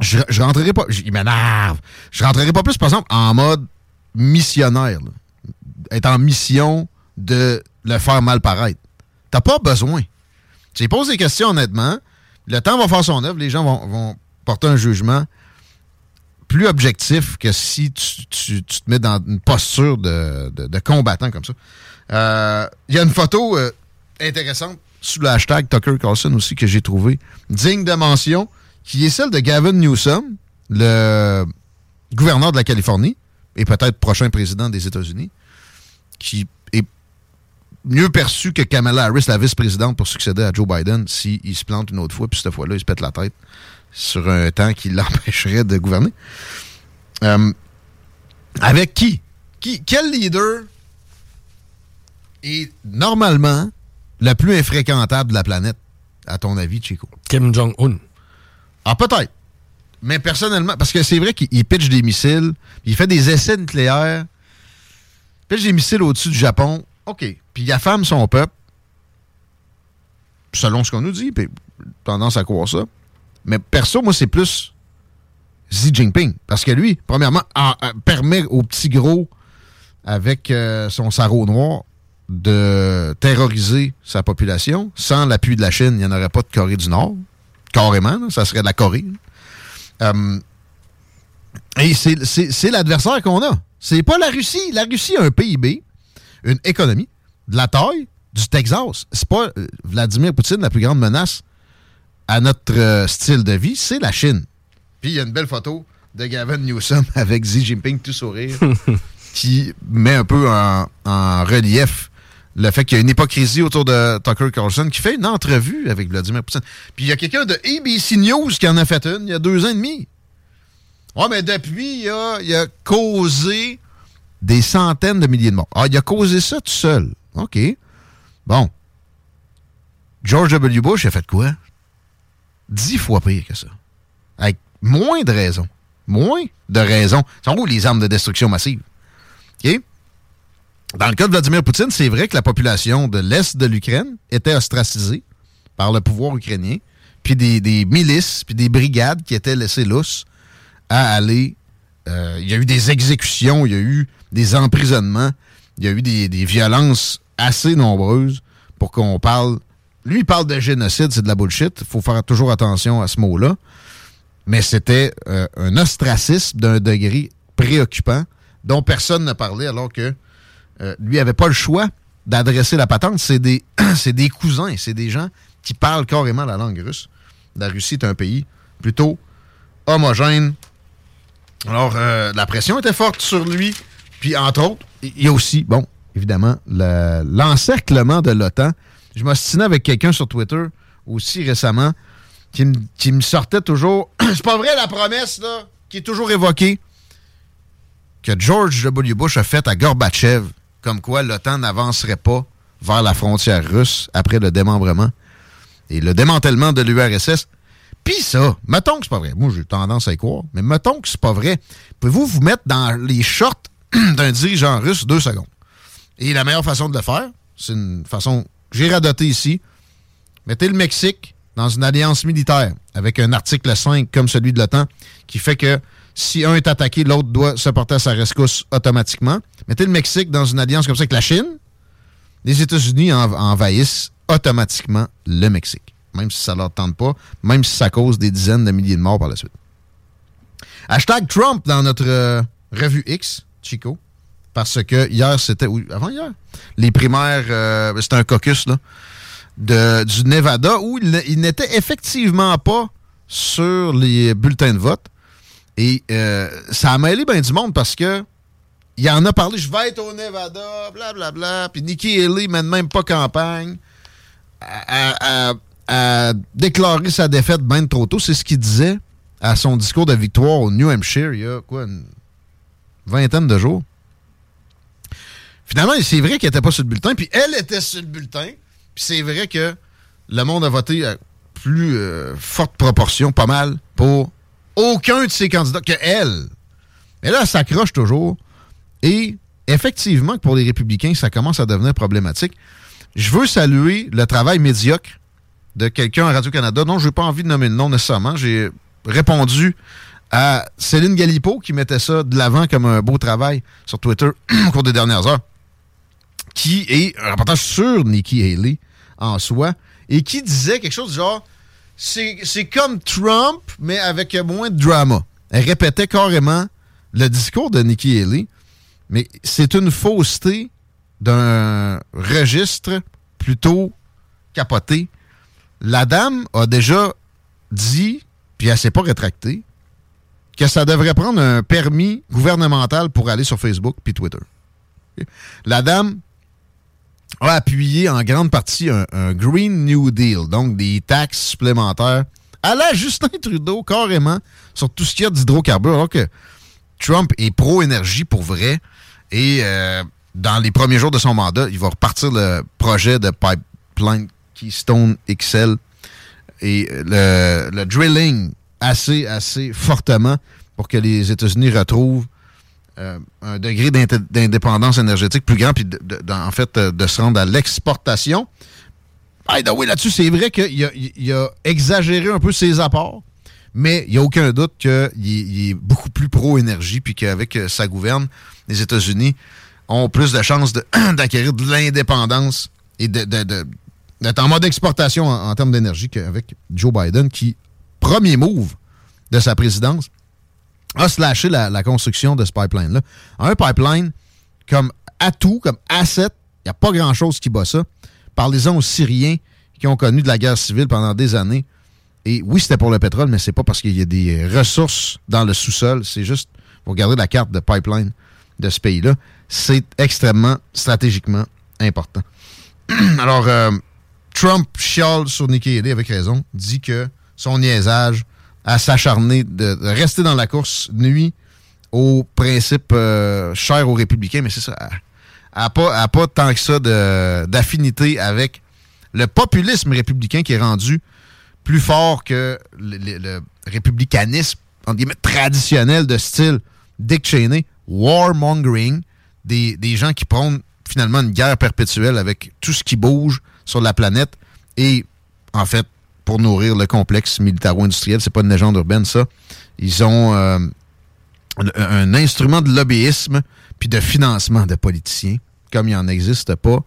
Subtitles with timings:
[0.00, 0.84] je, rentrerai pas.
[0.88, 1.78] il m'énerve.
[2.10, 3.66] Je rentrerai pas plus, par exemple, en mode
[4.14, 4.98] missionnaire.
[5.90, 8.80] Être en mission de le faire mal paraître.
[9.30, 10.02] T'as pas besoin.
[10.74, 11.98] Tu poses des questions honnêtement.
[12.46, 13.38] Le temps va faire son œuvre.
[13.38, 15.24] Les gens vont, porter un jugement
[16.48, 21.52] plus objectif que si tu, te mets dans une posture de combattant comme ça.
[22.12, 23.70] Euh, Il y a une photo euh,
[24.20, 28.48] intéressante sous le hashtag Tucker Carlson aussi que j'ai trouvé digne de mention,
[28.90, 30.34] qui est celle de Gavin Newsom,
[30.68, 31.44] le
[32.12, 33.16] gouverneur de la Californie.
[33.54, 35.30] et peut-être prochain président des États-Unis,
[36.18, 36.84] qui est
[37.84, 41.90] mieux perçu que Kamala Harris, la vice-présidente, pour succéder à Joe Biden, s'il se plante
[41.90, 43.32] une autre fois, puis cette fois-là, il se pète la tête
[43.92, 46.12] sur un temps qui l'empêcherait de gouverner.
[47.22, 47.52] Euh,
[48.60, 49.20] avec qui?
[49.60, 49.82] qui?
[49.84, 50.62] Quel leader
[52.42, 53.70] est normalement
[54.20, 55.76] le plus infréquentable de la planète,
[56.26, 57.08] à ton avis, Chico?
[57.28, 57.98] Kim Jong-un.
[58.84, 59.30] Ah, peut-être.
[60.02, 62.52] Mais personnellement, parce que c'est vrai qu'il pitch des missiles,
[62.86, 67.18] il fait des essais nucléaires, il pitch des missiles au-dessus du Japon, OK.
[67.52, 68.52] Puis il affame son peuple,
[70.54, 71.48] selon ce qu'on nous dit, puis
[72.04, 72.84] tendance à croire ça.
[73.44, 74.72] Mais perso, moi, c'est plus
[75.70, 76.34] Xi Jinping.
[76.46, 79.28] Parce que lui, premièrement, en- en- permet aux petits gros,
[80.04, 81.82] avec euh, son sarrau noir,
[82.30, 84.90] de terroriser sa population.
[84.94, 87.14] Sans l'appui de la Chine, il n'y en aurait pas de Corée du Nord.
[87.72, 89.04] Carrément, là, ça serait de la Corée.
[90.02, 90.38] Euh,
[91.78, 93.52] et c'est- l'adversaire qu'on a.
[93.78, 94.72] C'est pas la Russie.
[94.72, 95.82] La Russie a un PIB,
[96.44, 97.08] une économie,
[97.48, 99.06] de la taille du Texas.
[99.12, 101.42] C'est pas euh, Vladimir Poutine la plus grande menace
[102.28, 104.44] à notre euh, style de vie, c'est la Chine.
[105.00, 105.84] Puis il y a une belle photo
[106.14, 108.56] de Gavin Newsom avec Xi Jinping tout sourire
[109.34, 112.09] qui met un peu en, en relief
[112.56, 115.88] le fait qu'il y a une hypocrisie autour de Tucker Carlson qui fait une entrevue
[115.88, 116.62] avec Vladimir Poutine.
[116.96, 119.34] Puis il y a quelqu'un de ABC News qui en a fait une il y
[119.34, 120.08] a deux ans et demi.
[121.16, 123.78] Ouais, mais depuis, il a, causé
[124.42, 125.68] des centaines de milliers de morts.
[125.74, 127.12] Ah, il a causé ça tout seul.
[127.34, 127.58] OK.
[128.46, 128.70] Bon.
[130.22, 130.80] George W.
[130.80, 131.52] Bush a fait quoi?
[132.68, 133.66] Dix fois pire que ça.
[134.38, 135.68] Avec moins de raisons.
[136.06, 137.22] Moins de raisons.
[137.42, 138.80] C'est en gros les armes de destruction massive?
[139.64, 139.80] OK?
[140.98, 144.16] Dans le cas de Vladimir Poutine, c'est vrai que la population de l'Est de l'Ukraine
[144.30, 145.22] était ostracisée
[145.76, 146.78] par le pouvoir ukrainien,
[147.22, 150.24] puis des, milices, puis des brigades qui étaient laissées lousses
[150.88, 151.56] à aller.
[152.08, 155.30] euh, il y a eu des exécutions, il y a eu des emprisonnements,
[155.78, 158.42] il y a eu des, violences assez nombreuses
[158.78, 159.60] pour qu'on parle.
[160.04, 161.78] Lui, il parle de génocide, c'est de la bullshit.
[161.80, 163.56] Il faut faire toujours attention à ce mot-là.
[164.46, 168.24] Mais c'était euh, un ostracisme d'un degré préoccupant
[168.64, 170.14] dont personne n'a parlé alors que
[170.80, 171.88] euh, lui avait pas le choix
[172.26, 173.18] d'adresser la patente.
[173.18, 173.62] C'est des,
[174.06, 175.28] des cousins, c'est des gens
[175.62, 177.08] qui parlent carrément la langue russe.
[177.56, 178.46] La Russie est un pays
[178.80, 179.18] plutôt
[179.86, 180.54] homogène.
[181.68, 183.74] Alors, euh, la pression était forte sur lui.
[184.20, 188.70] Puis, entre autres, il y a aussi, bon, évidemment, le- l'encerclement de l'OTAN.
[189.16, 190.62] Je m'ostinais avec quelqu'un sur Twitter
[191.06, 191.92] aussi récemment
[192.52, 194.10] qui, me- qui me sortait toujours.
[194.20, 196.78] C'est pas vrai la promesse, là, qui est toujours évoquée
[198.22, 199.14] que George W.
[199.14, 200.44] Bush a faite à Gorbatchev,
[200.82, 202.44] comme quoi l'OTAN n'avancerait pas
[202.82, 205.10] vers la frontière russe après le démembrement
[205.90, 207.48] et le démantèlement de l'URSS.
[208.04, 209.32] Puis ça, mettons que c'est pas vrai.
[209.36, 211.58] Moi, j'ai tendance à y croire, mais mettons que c'est pas vrai.
[211.98, 213.62] Pouvez-vous vous mettre dans les shorts
[213.92, 215.46] d'un dirigeant russe deux secondes?
[216.18, 219.60] Et la meilleure façon de le faire, c'est une façon que j'ai radotée ici.
[220.46, 224.86] Mettez le Mexique dans une alliance militaire avec un article 5 comme celui de l'OTAN
[225.26, 225.78] qui fait que
[226.20, 229.38] si un est attaqué, l'autre doit se porter à sa rescousse automatiquement.
[229.68, 231.46] Mettez le Mexique dans une alliance comme ça avec la Chine.
[232.44, 237.74] Les États-Unis en- envahissent automatiquement le Mexique, même si ça leur tente pas, même si
[237.74, 239.52] ça cause des dizaines de milliers de morts par la suite.
[240.88, 242.42] Hashtag Trump dans notre euh,
[242.72, 243.96] revue X, Chico,
[244.52, 245.66] parce que hier, c'était...
[245.90, 246.30] Avant hier,
[246.76, 248.76] les primaires, euh, c'était un caucus, là,
[249.56, 252.88] de, du Nevada où il n'était effectivement pas
[253.26, 255.06] sur les bulletins de vote.
[255.80, 258.22] Et euh, ça a mêlé bien du monde parce que
[258.98, 261.12] il en a parlé, je vais être au Nevada, blablabla.
[261.14, 261.68] Bla, bla.
[261.72, 263.78] Puis Nikki Haley mène même pas campagne
[264.60, 265.54] à,
[266.54, 268.18] déclarer sa défaite bien trop tôt.
[268.18, 268.98] C'est ce qu'il disait
[269.40, 272.04] à son discours de victoire au New Hampshire il y a quoi, une
[273.06, 273.82] vingtaine de jours.
[275.64, 278.48] Finalement, c'est vrai qu'elle n'était pas sur le bulletin, puis elle était sur le bulletin.
[278.94, 279.74] Puis c'est vrai que
[280.28, 281.16] le monde a voté à
[281.54, 284.30] plus euh, forte proportion, pas mal, pour
[284.80, 286.46] aucun de ses candidats que elle.
[287.22, 288.36] Elle s'accroche toujours.
[289.02, 289.36] Et
[289.66, 292.52] effectivement, pour les républicains, ça commence à devenir problématique.
[293.16, 295.10] Je veux saluer le travail médiocre
[295.76, 296.84] de quelqu'un à Radio-Canada.
[296.84, 298.36] Non, je n'ai pas envie de nommer le nom nécessairement.
[298.36, 298.70] J'ai
[299.06, 299.76] répondu
[300.30, 304.30] à Céline Galipo qui mettait ça de l'avant comme un beau travail sur Twitter
[304.68, 305.40] au cours des dernières heures
[306.54, 308.78] qui est un reportage sur Nikki Haley
[309.18, 309.72] en soi,
[310.08, 311.44] et qui disait quelque chose du genre
[312.02, 315.22] c'est comme Trump, mais avec moins de drama.
[315.50, 316.66] Elle répétait carrément
[317.12, 318.46] le discours de Nikki Haley,
[319.10, 320.70] mais c'est une fausseté
[321.20, 323.02] d'un registre
[323.36, 323.92] plutôt
[324.54, 325.08] capoté.
[325.82, 327.12] La dame a déjà
[327.70, 328.24] dit,
[328.56, 329.62] puis elle s'est pas rétractée,
[330.56, 334.38] que ça devrait prendre un permis gouvernemental pour aller sur Facebook puis Twitter.
[335.66, 336.20] La dame
[337.40, 342.24] a appuyé en grande partie un, Green New Deal, donc des taxes supplémentaires
[342.62, 344.38] à la Justin Trudeau, carrément,
[344.74, 346.26] sur tout ce qu'il y a d'hydrocarbures, alors que
[346.98, 348.78] Trump est pro-énergie pour vrai.
[349.32, 350.04] Et euh,
[350.34, 355.16] dans les premiers jours de son mandat, il va repartir le projet de pipeline Keystone
[355.30, 355.76] XL
[356.60, 360.36] et le, le drilling assez, assez fortement
[360.76, 362.26] pour que les États-Unis retrouvent
[363.00, 365.98] euh, un degré d'indépendance énergétique plus grand, puis de-
[366.30, 368.46] en fait, euh, de se rendre à l'exportation.
[369.48, 370.84] By way, là-dessus, c'est vrai qu'il
[371.32, 373.22] a, exagéré un peu ses apports,
[373.72, 377.88] mais il n'y a aucun doute qu'il est, beaucoup plus pro-énergie, puis qu'avec euh, sa
[377.88, 378.28] gouverne,
[378.68, 379.34] les États-Unis
[379.88, 380.74] ont plus de chances
[381.14, 382.68] d'acquérir de, l'indépendance
[382.98, 383.64] et d'être
[384.38, 387.56] en mode exportation en, en termes d'énergie qu'avec Joe Biden, qui,
[387.98, 388.74] premier move
[389.30, 390.10] de sa présidence,
[390.96, 393.00] a slashé la, la construction de ce pipeline-là.
[393.38, 394.12] Un pipeline
[394.68, 396.28] comme atout, comme asset,
[396.64, 397.82] il n'y a pas grand-chose qui bat ça.
[398.34, 399.36] Parlez-en aux Syriens
[399.78, 401.64] qui ont connu de la guerre civile pendant des années.
[402.24, 405.18] Et oui, c'était pour le pétrole, mais c'est pas parce qu'il y a des ressources
[405.28, 406.04] dans le sous-sol.
[406.04, 406.50] C'est juste,
[406.84, 408.12] vous regardez la carte de pipeline
[408.58, 409.14] de ce pays-là,
[409.48, 411.44] c'est extrêmement stratégiquement
[411.80, 412.20] important.
[413.18, 413.70] Alors, euh,
[414.34, 418.24] Trump chiale sur Nikki Haley avec raison, dit que son niaisage
[418.64, 421.32] à s'acharner de, rester dans la course nuit
[421.92, 424.76] aux principes euh, chers aux républicains, mais c'est ça.
[425.56, 426.78] N'a pas, pas tant que ça
[427.46, 428.62] d'affinité avec
[429.12, 431.00] le populisme républicain qui est rendu
[431.64, 434.58] plus fort que le, républicanisme
[434.94, 436.60] guillemets, traditionnel de style
[436.98, 439.02] Dick Cheney, warmongering,
[439.44, 443.80] des, des gens qui prônent finalement une guerre perpétuelle avec tout ce qui bouge sur
[443.80, 444.32] la planète
[444.76, 445.04] et
[445.52, 445.86] en fait
[446.30, 449.24] pour nourrir le complexe militaro-industriel, c'est pas une légende urbaine ça.
[449.80, 450.60] Ils ont euh,
[451.74, 453.40] un, instrument de lobbyisme
[453.80, 455.38] puis de financement de politiciens
[455.72, 456.78] comme il n'en existe pas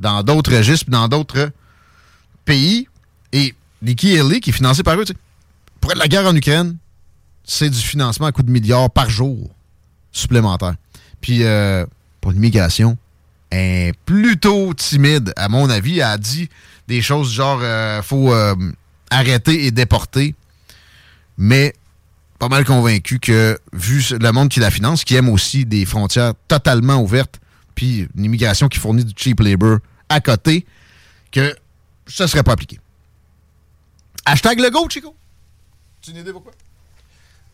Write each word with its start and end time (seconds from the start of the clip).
dans 0.00 0.24
d'autres 0.24 0.52
registres, 0.52 0.90
dans 0.90 1.06
d'autres 1.06 1.52
pays. 2.44 2.88
Et 3.32 3.54
Nikki 3.82 4.18
Haley, 4.18 4.40
qui 4.40 4.50
est 4.50 4.52
financé 4.52 4.82
par 4.82 4.98
eux, 4.98 5.04
pour 5.80 5.92
être 5.92 5.98
la 5.98 6.08
guerre 6.08 6.26
en 6.26 6.34
Ukraine, 6.34 6.76
c'est 7.44 7.70
du 7.70 7.78
financement 7.78 8.26
à 8.26 8.32
coût 8.32 8.42
de 8.42 8.50
milliards 8.50 8.90
par 8.90 9.08
jour 9.08 9.48
supplémentaire. 10.10 10.74
Puis 11.20 11.44
euh, 11.44 11.86
pour 12.20 12.32
l'immigration, 12.32 12.98
est 13.52 13.96
plutôt 14.04 14.74
timide, 14.74 15.32
à 15.36 15.48
mon 15.48 15.70
avis. 15.70 15.98
Elle 15.98 16.02
a 16.02 16.18
dit 16.18 16.48
des 16.88 17.00
choses 17.00 17.32
genre 17.32 17.60
euh, 17.62 18.02
faut 18.02 18.32
euh, 18.32 18.56
arrêter 19.10 19.64
et 19.66 19.70
déporter. 19.70 20.34
Mais 21.36 21.74
pas 22.38 22.48
mal 22.48 22.64
convaincu 22.64 23.18
que, 23.18 23.58
vu 23.72 24.02
le 24.10 24.30
monde 24.32 24.48
qui 24.48 24.60
la 24.60 24.70
finance, 24.70 25.04
qui 25.04 25.14
aime 25.14 25.28
aussi 25.28 25.64
des 25.64 25.84
frontières 25.84 26.34
totalement 26.48 27.02
ouvertes, 27.02 27.40
puis 27.74 28.08
une 28.16 28.24
immigration 28.24 28.68
qui 28.68 28.78
fournit 28.78 29.04
du 29.04 29.12
cheap 29.16 29.40
labor 29.40 29.78
à 30.08 30.20
côté, 30.20 30.66
que 31.32 31.54
ça 32.06 32.26
serait 32.26 32.42
pas 32.42 32.52
appliqué. 32.52 32.78
Hashtag 34.24 34.60
le 34.60 34.70
go, 34.70 34.88
Chico. 34.88 35.14
Tu 36.00 36.10
as 36.10 36.14
une 36.14 36.20
idée 36.20 36.32
pourquoi? 36.32 36.52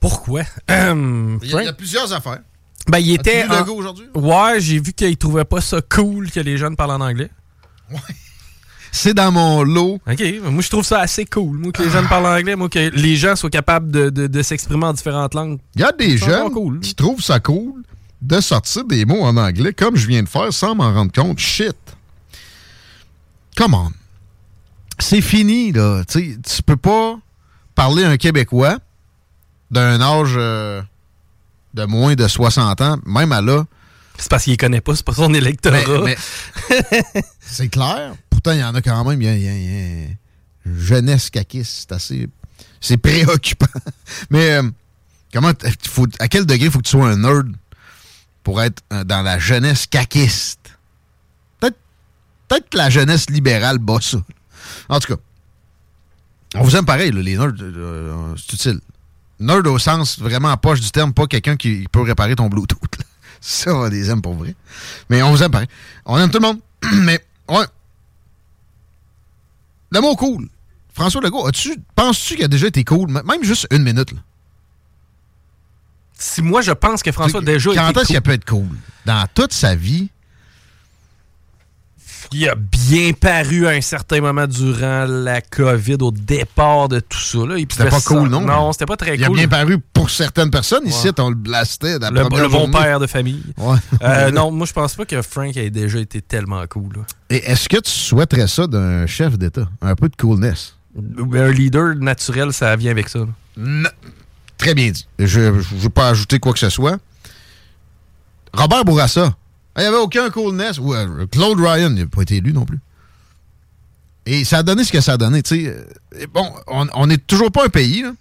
Pourquoi? 0.01 0.43
Il 0.69 1.51
y, 1.51 1.55
a, 1.55 1.63
il 1.63 1.65
y 1.65 1.69
a 1.69 1.73
plusieurs 1.73 2.13
affaires. 2.13 2.41
Ben, 2.87 2.99
il 2.99 3.13
était. 3.15 3.45
en- 3.49 3.67
aujourd'hui? 3.69 4.07
Ouais, 4.15 4.61
j'ai 4.61 4.79
vu 4.79 4.93
qu'il 4.93 5.17
trouvait 5.17 5.47
pas 5.47 5.63
ça 5.63 5.81
cool 5.81 6.31
que 6.31 6.41
les 6.41 6.59
jeunes 6.59 6.77
parlent 6.77 6.91
en 6.91 7.01
anglais. 7.01 7.31
C'est 8.97 9.13
dans 9.13 9.33
mon 9.33 9.65
lot. 9.65 10.01
OK. 10.09 10.23
Moi, 10.45 10.63
je 10.63 10.71
trouve 10.71 10.85
ça 10.85 11.01
assez 11.01 11.25
cool. 11.27 11.59
Moi, 11.59 11.73
que 11.73 11.83
les 11.83 11.91
jeunes 11.91 12.07
parlent 12.07 12.27
anglais. 12.27 12.55
Moi, 12.55 12.69
que 12.69 12.91
les 12.91 13.17
gens 13.17 13.35
soient 13.35 13.51
capables 13.51 13.91
de, 13.91 14.09
de- 14.09 14.29
de 14.29 14.43
s'exprimer 14.43 14.85
en 14.87 14.93
différentes 14.93 15.35
langues. 15.35 15.59
Il 15.75 15.81
y 15.81 15.85
a 15.85 15.91
des 15.91 16.17
jeunes 16.17 16.53
cool. 16.53 16.79
qui 16.79 16.95
trouvent 16.95 17.21
ça 17.21 17.41
cool 17.41 17.83
de 18.23 18.41
sortir 18.41 18.85
des 18.85 19.05
mots 19.05 19.23
en 19.23 19.37
anglais 19.37 19.73
comme 19.73 19.97
je 19.97 20.07
viens 20.07 20.23
de 20.23 20.29
faire 20.29 20.53
sans 20.53 20.77
m'en 20.77 20.93
rendre 20.95 21.11
compte. 21.13 21.41
Shit. 21.41 21.77
Come 23.57 23.75
on. 23.75 23.91
C'est 25.01 25.21
fini, 25.21 25.73
là. 25.73 26.03
Tu 26.09 26.33
sais, 26.33 26.39
tu 26.57 26.63
peux 26.63 26.77
pas 26.77 27.19
parler 27.75 28.05
un 28.05 28.17
Québécois 28.17 28.79
d'un 29.73 30.01
âge 30.01 30.35
euh, 30.37 30.81
de 31.75 31.85
moins 31.85 32.15
de 32.15 32.29
60 32.29 32.81
ans, 32.81 32.99
même 33.05 33.33
à 33.33 33.41
là. 33.41 33.65
C'est 34.17 34.31
parce 34.31 34.45
qu'il 34.45 34.57
connaît 34.57 34.81
pas, 34.81 34.95
c'est 34.95 35.05
pas 35.05 35.15
son 35.15 35.35
électorat. 35.35 35.79
Mais- 36.05 36.17
mais- 37.03 37.23
c'est 37.41 37.69
clair. 37.69 38.15
Il 38.53 38.59
y 38.59 38.65
en 38.65 38.75
a 38.75 38.83
quand 38.83 39.05
même. 39.05 39.21
Il 39.23 39.41
y 39.41 39.49
a, 39.49 40.15
une 40.67 40.79
jeunesse 40.79 41.31
caquiste. 41.31 41.87
C'est 41.89 41.93
assez. 41.93 42.29
C'est 42.81 42.97
préoccupant. 42.97 43.67
Mais 44.31 44.53
euh, 44.53 44.71
comment. 45.33 45.53
à 46.19 46.29
quel 46.29 46.47
degré 46.47 46.71
faut 46.71 46.79
que 46.79 46.85
tu 46.85 46.91
sois 46.91 47.09
un 47.09 47.17
nerd 47.17 47.53
pour 48.43 48.63
être 48.63 48.83
euh, 48.93 49.05
dans 49.05 49.23
la 49.23 49.39
jeunesse 49.39 49.87
caquiste? 49.87 50.77
Peut-être 51.61 51.79
peut-être 52.49 52.69
que 52.69 52.77
la 52.77 52.91
jeunesse 52.91 53.31
libérale 53.31 53.79
bat 53.79 54.01
ça. 54.01 54.19
En 54.89 54.99
tout 54.99 55.15
cas, 55.15 55.21
on 56.55 56.63
vous 56.63 56.77
aime 56.77 56.85
pareil, 56.85 57.11
les 57.11 57.37
nerds. 57.37 57.53
euh, 57.61 58.35
c'est 58.37 58.53
utile. 58.55 58.81
Nerd 59.41 59.67
au 59.67 59.79
sens 59.79 60.19
vraiment 60.19 60.57
poche 60.57 60.81
du 60.81 60.91
terme, 60.91 61.13
pas 61.13 61.27
quelqu'un 61.27 61.57
qui 61.57 61.87
peut 61.91 62.03
réparer 62.03 62.37
ton 62.37 62.49
Bluetooth. 62.49 62.79
Ça, 63.41 63.75
on 63.75 63.89
les 63.89 64.09
aime 64.09 64.23
pour 64.23 64.35
vrai. 64.35 64.55
Mais 65.11 65.23
on 65.23 65.31
vous 65.31 65.43
aime 65.43 65.51
pareil. 65.51 65.69
On 66.07 66.19
aime 66.19 66.31
tout 66.31 66.39
le 66.39 66.47
monde. 66.47 66.61
Mais, 67.03 67.23
ouais. 67.49 67.67
Le 69.95 70.01
mot 70.01 70.17
cool. 70.17 70.49
François 70.93 71.21
Legault, 71.21 71.47
as-tu, 71.47 71.77
penses-tu 71.95 72.35
qu'il 72.35 72.45
a 72.45 72.49
déjà 72.49 72.67
été 72.67 72.83
cool? 72.83 73.11
Même 73.11 73.43
juste 73.45 73.69
une 73.71 73.85
minute, 73.85 74.11
là. 74.13 74.19
Si 76.19 76.43
moi, 76.43 76.63
je 76.63 76.73
pense 76.73 77.03
que 77.03 77.13
François 77.13 77.41
a 77.41 77.45
déjà 77.45 77.73
Quand 77.75 77.91
été 77.91 78.01
est-ce 78.01 78.09
qu'il 78.09 78.21
peut 78.21 78.33
être 78.33 78.45
cool? 78.45 78.77
Dans 79.05 79.25
toute 79.35 79.53
sa 79.53 79.77
vie, 79.77 80.11
Il 82.33 82.49
a 82.49 82.55
bien 82.55 83.13
paru 83.13 83.67
à 83.67 83.71
un 83.71 83.81
certain 83.81 84.21
moment 84.21 84.47
durant 84.47 85.05
la 85.07 85.41
COVID, 85.41 85.97
au 86.01 86.11
départ 86.11 86.89
de 86.89 87.01
tout 87.01 87.19
ça. 87.19 87.39
là. 87.47 87.59
Il 87.59 87.67
c'était 87.71 87.89
pas 87.89 88.01
cool, 88.01 88.29
non? 88.29 88.41
Non, 88.41 88.73
c'était 88.73 88.87
pas 88.87 88.97
très 88.97 89.17
Il 89.17 89.25
a 89.25 89.27
cool. 89.29 89.37
bien 89.37 89.49
paru 89.49 89.79
pour 89.93 90.11
certaines 90.11 90.51
personnes. 90.51 90.87
Ici, 90.87 91.09
on 91.19 91.29
le 91.31 91.35
blastait. 91.35 91.99
la 91.99 92.11
Le, 92.11 92.49
bon 92.49 92.71
père 92.71 92.99
de 93.01 93.07
famille. 93.07 93.43
Ouais. 93.57 93.77
Euh, 94.03 94.31
non, 94.33 94.51
moi, 94.51 94.67
je 94.67 94.73
pense 94.73 94.95
pas 94.95 95.05
que 95.05 95.21
Frank 95.23 95.57
ait 95.57 95.71
déjà 95.71 95.99
été 95.99 96.21
tellement 96.23 96.65
cool. 96.69 96.93
là. 96.97 97.03
Et 97.31 97.37
est-ce 97.51 97.69
que 97.69 97.79
tu 97.79 97.91
souhaiterais 97.91 98.49
ça 98.49 98.67
d'un 98.67 99.07
chef 99.07 99.39
d'État? 99.39 99.69
Un 99.83 99.95
peu 99.95 100.09
de 100.09 100.17
coolness? 100.17 100.77
Un 100.97 101.51
leader 101.51 101.95
naturel, 101.97 102.53
ça 102.53 102.75
vient 102.77 102.91
avec 102.93 103.09
ça. 103.09 103.21
Non. 103.57 103.89
Très 104.57 104.75
bien 104.75 104.91
dit. 104.91 105.07
Je 105.19 105.41
ne 105.41 105.51
veux 105.51 105.91
pas 105.91 106.09
ajouter 106.11 106.39
quoi 106.39 106.53
que 106.53 106.59
ce 106.59 106.69
soit. 106.71 106.99
Robert 108.53 108.85
Bourassa. 108.85 109.35
Il 109.77 109.81
n'y 109.81 109.87
avait 109.87 109.97
aucun 109.97 110.31
coolness. 110.31 110.79
Claude 111.31 111.59
Ryan, 111.61 111.91
n'a 111.91 112.07
pas 112.07 112.23
été 112.23 112.37
élu 112.37 112.53
non 112.53 112.65
plus. 112.65 112.79
Et 114.27 114.45
ça 114.45 114.59
a 114.59 114.63
donné 114.63 114.85
ce 114.85 114.93
que 114.93 115.01
ça 115.01 115.15
a 115.15 115.17
donné. 115.17 115.43
Euh, 115.53 115.85
Bon, 116.33 116.53
on 116.69 117.07
n'est 117.07 117.19
toujours 117.19 117.51
pas 117.53 117.65
un 117.67 117.69
pays. 117.69 118.03
là. 118.03 118.13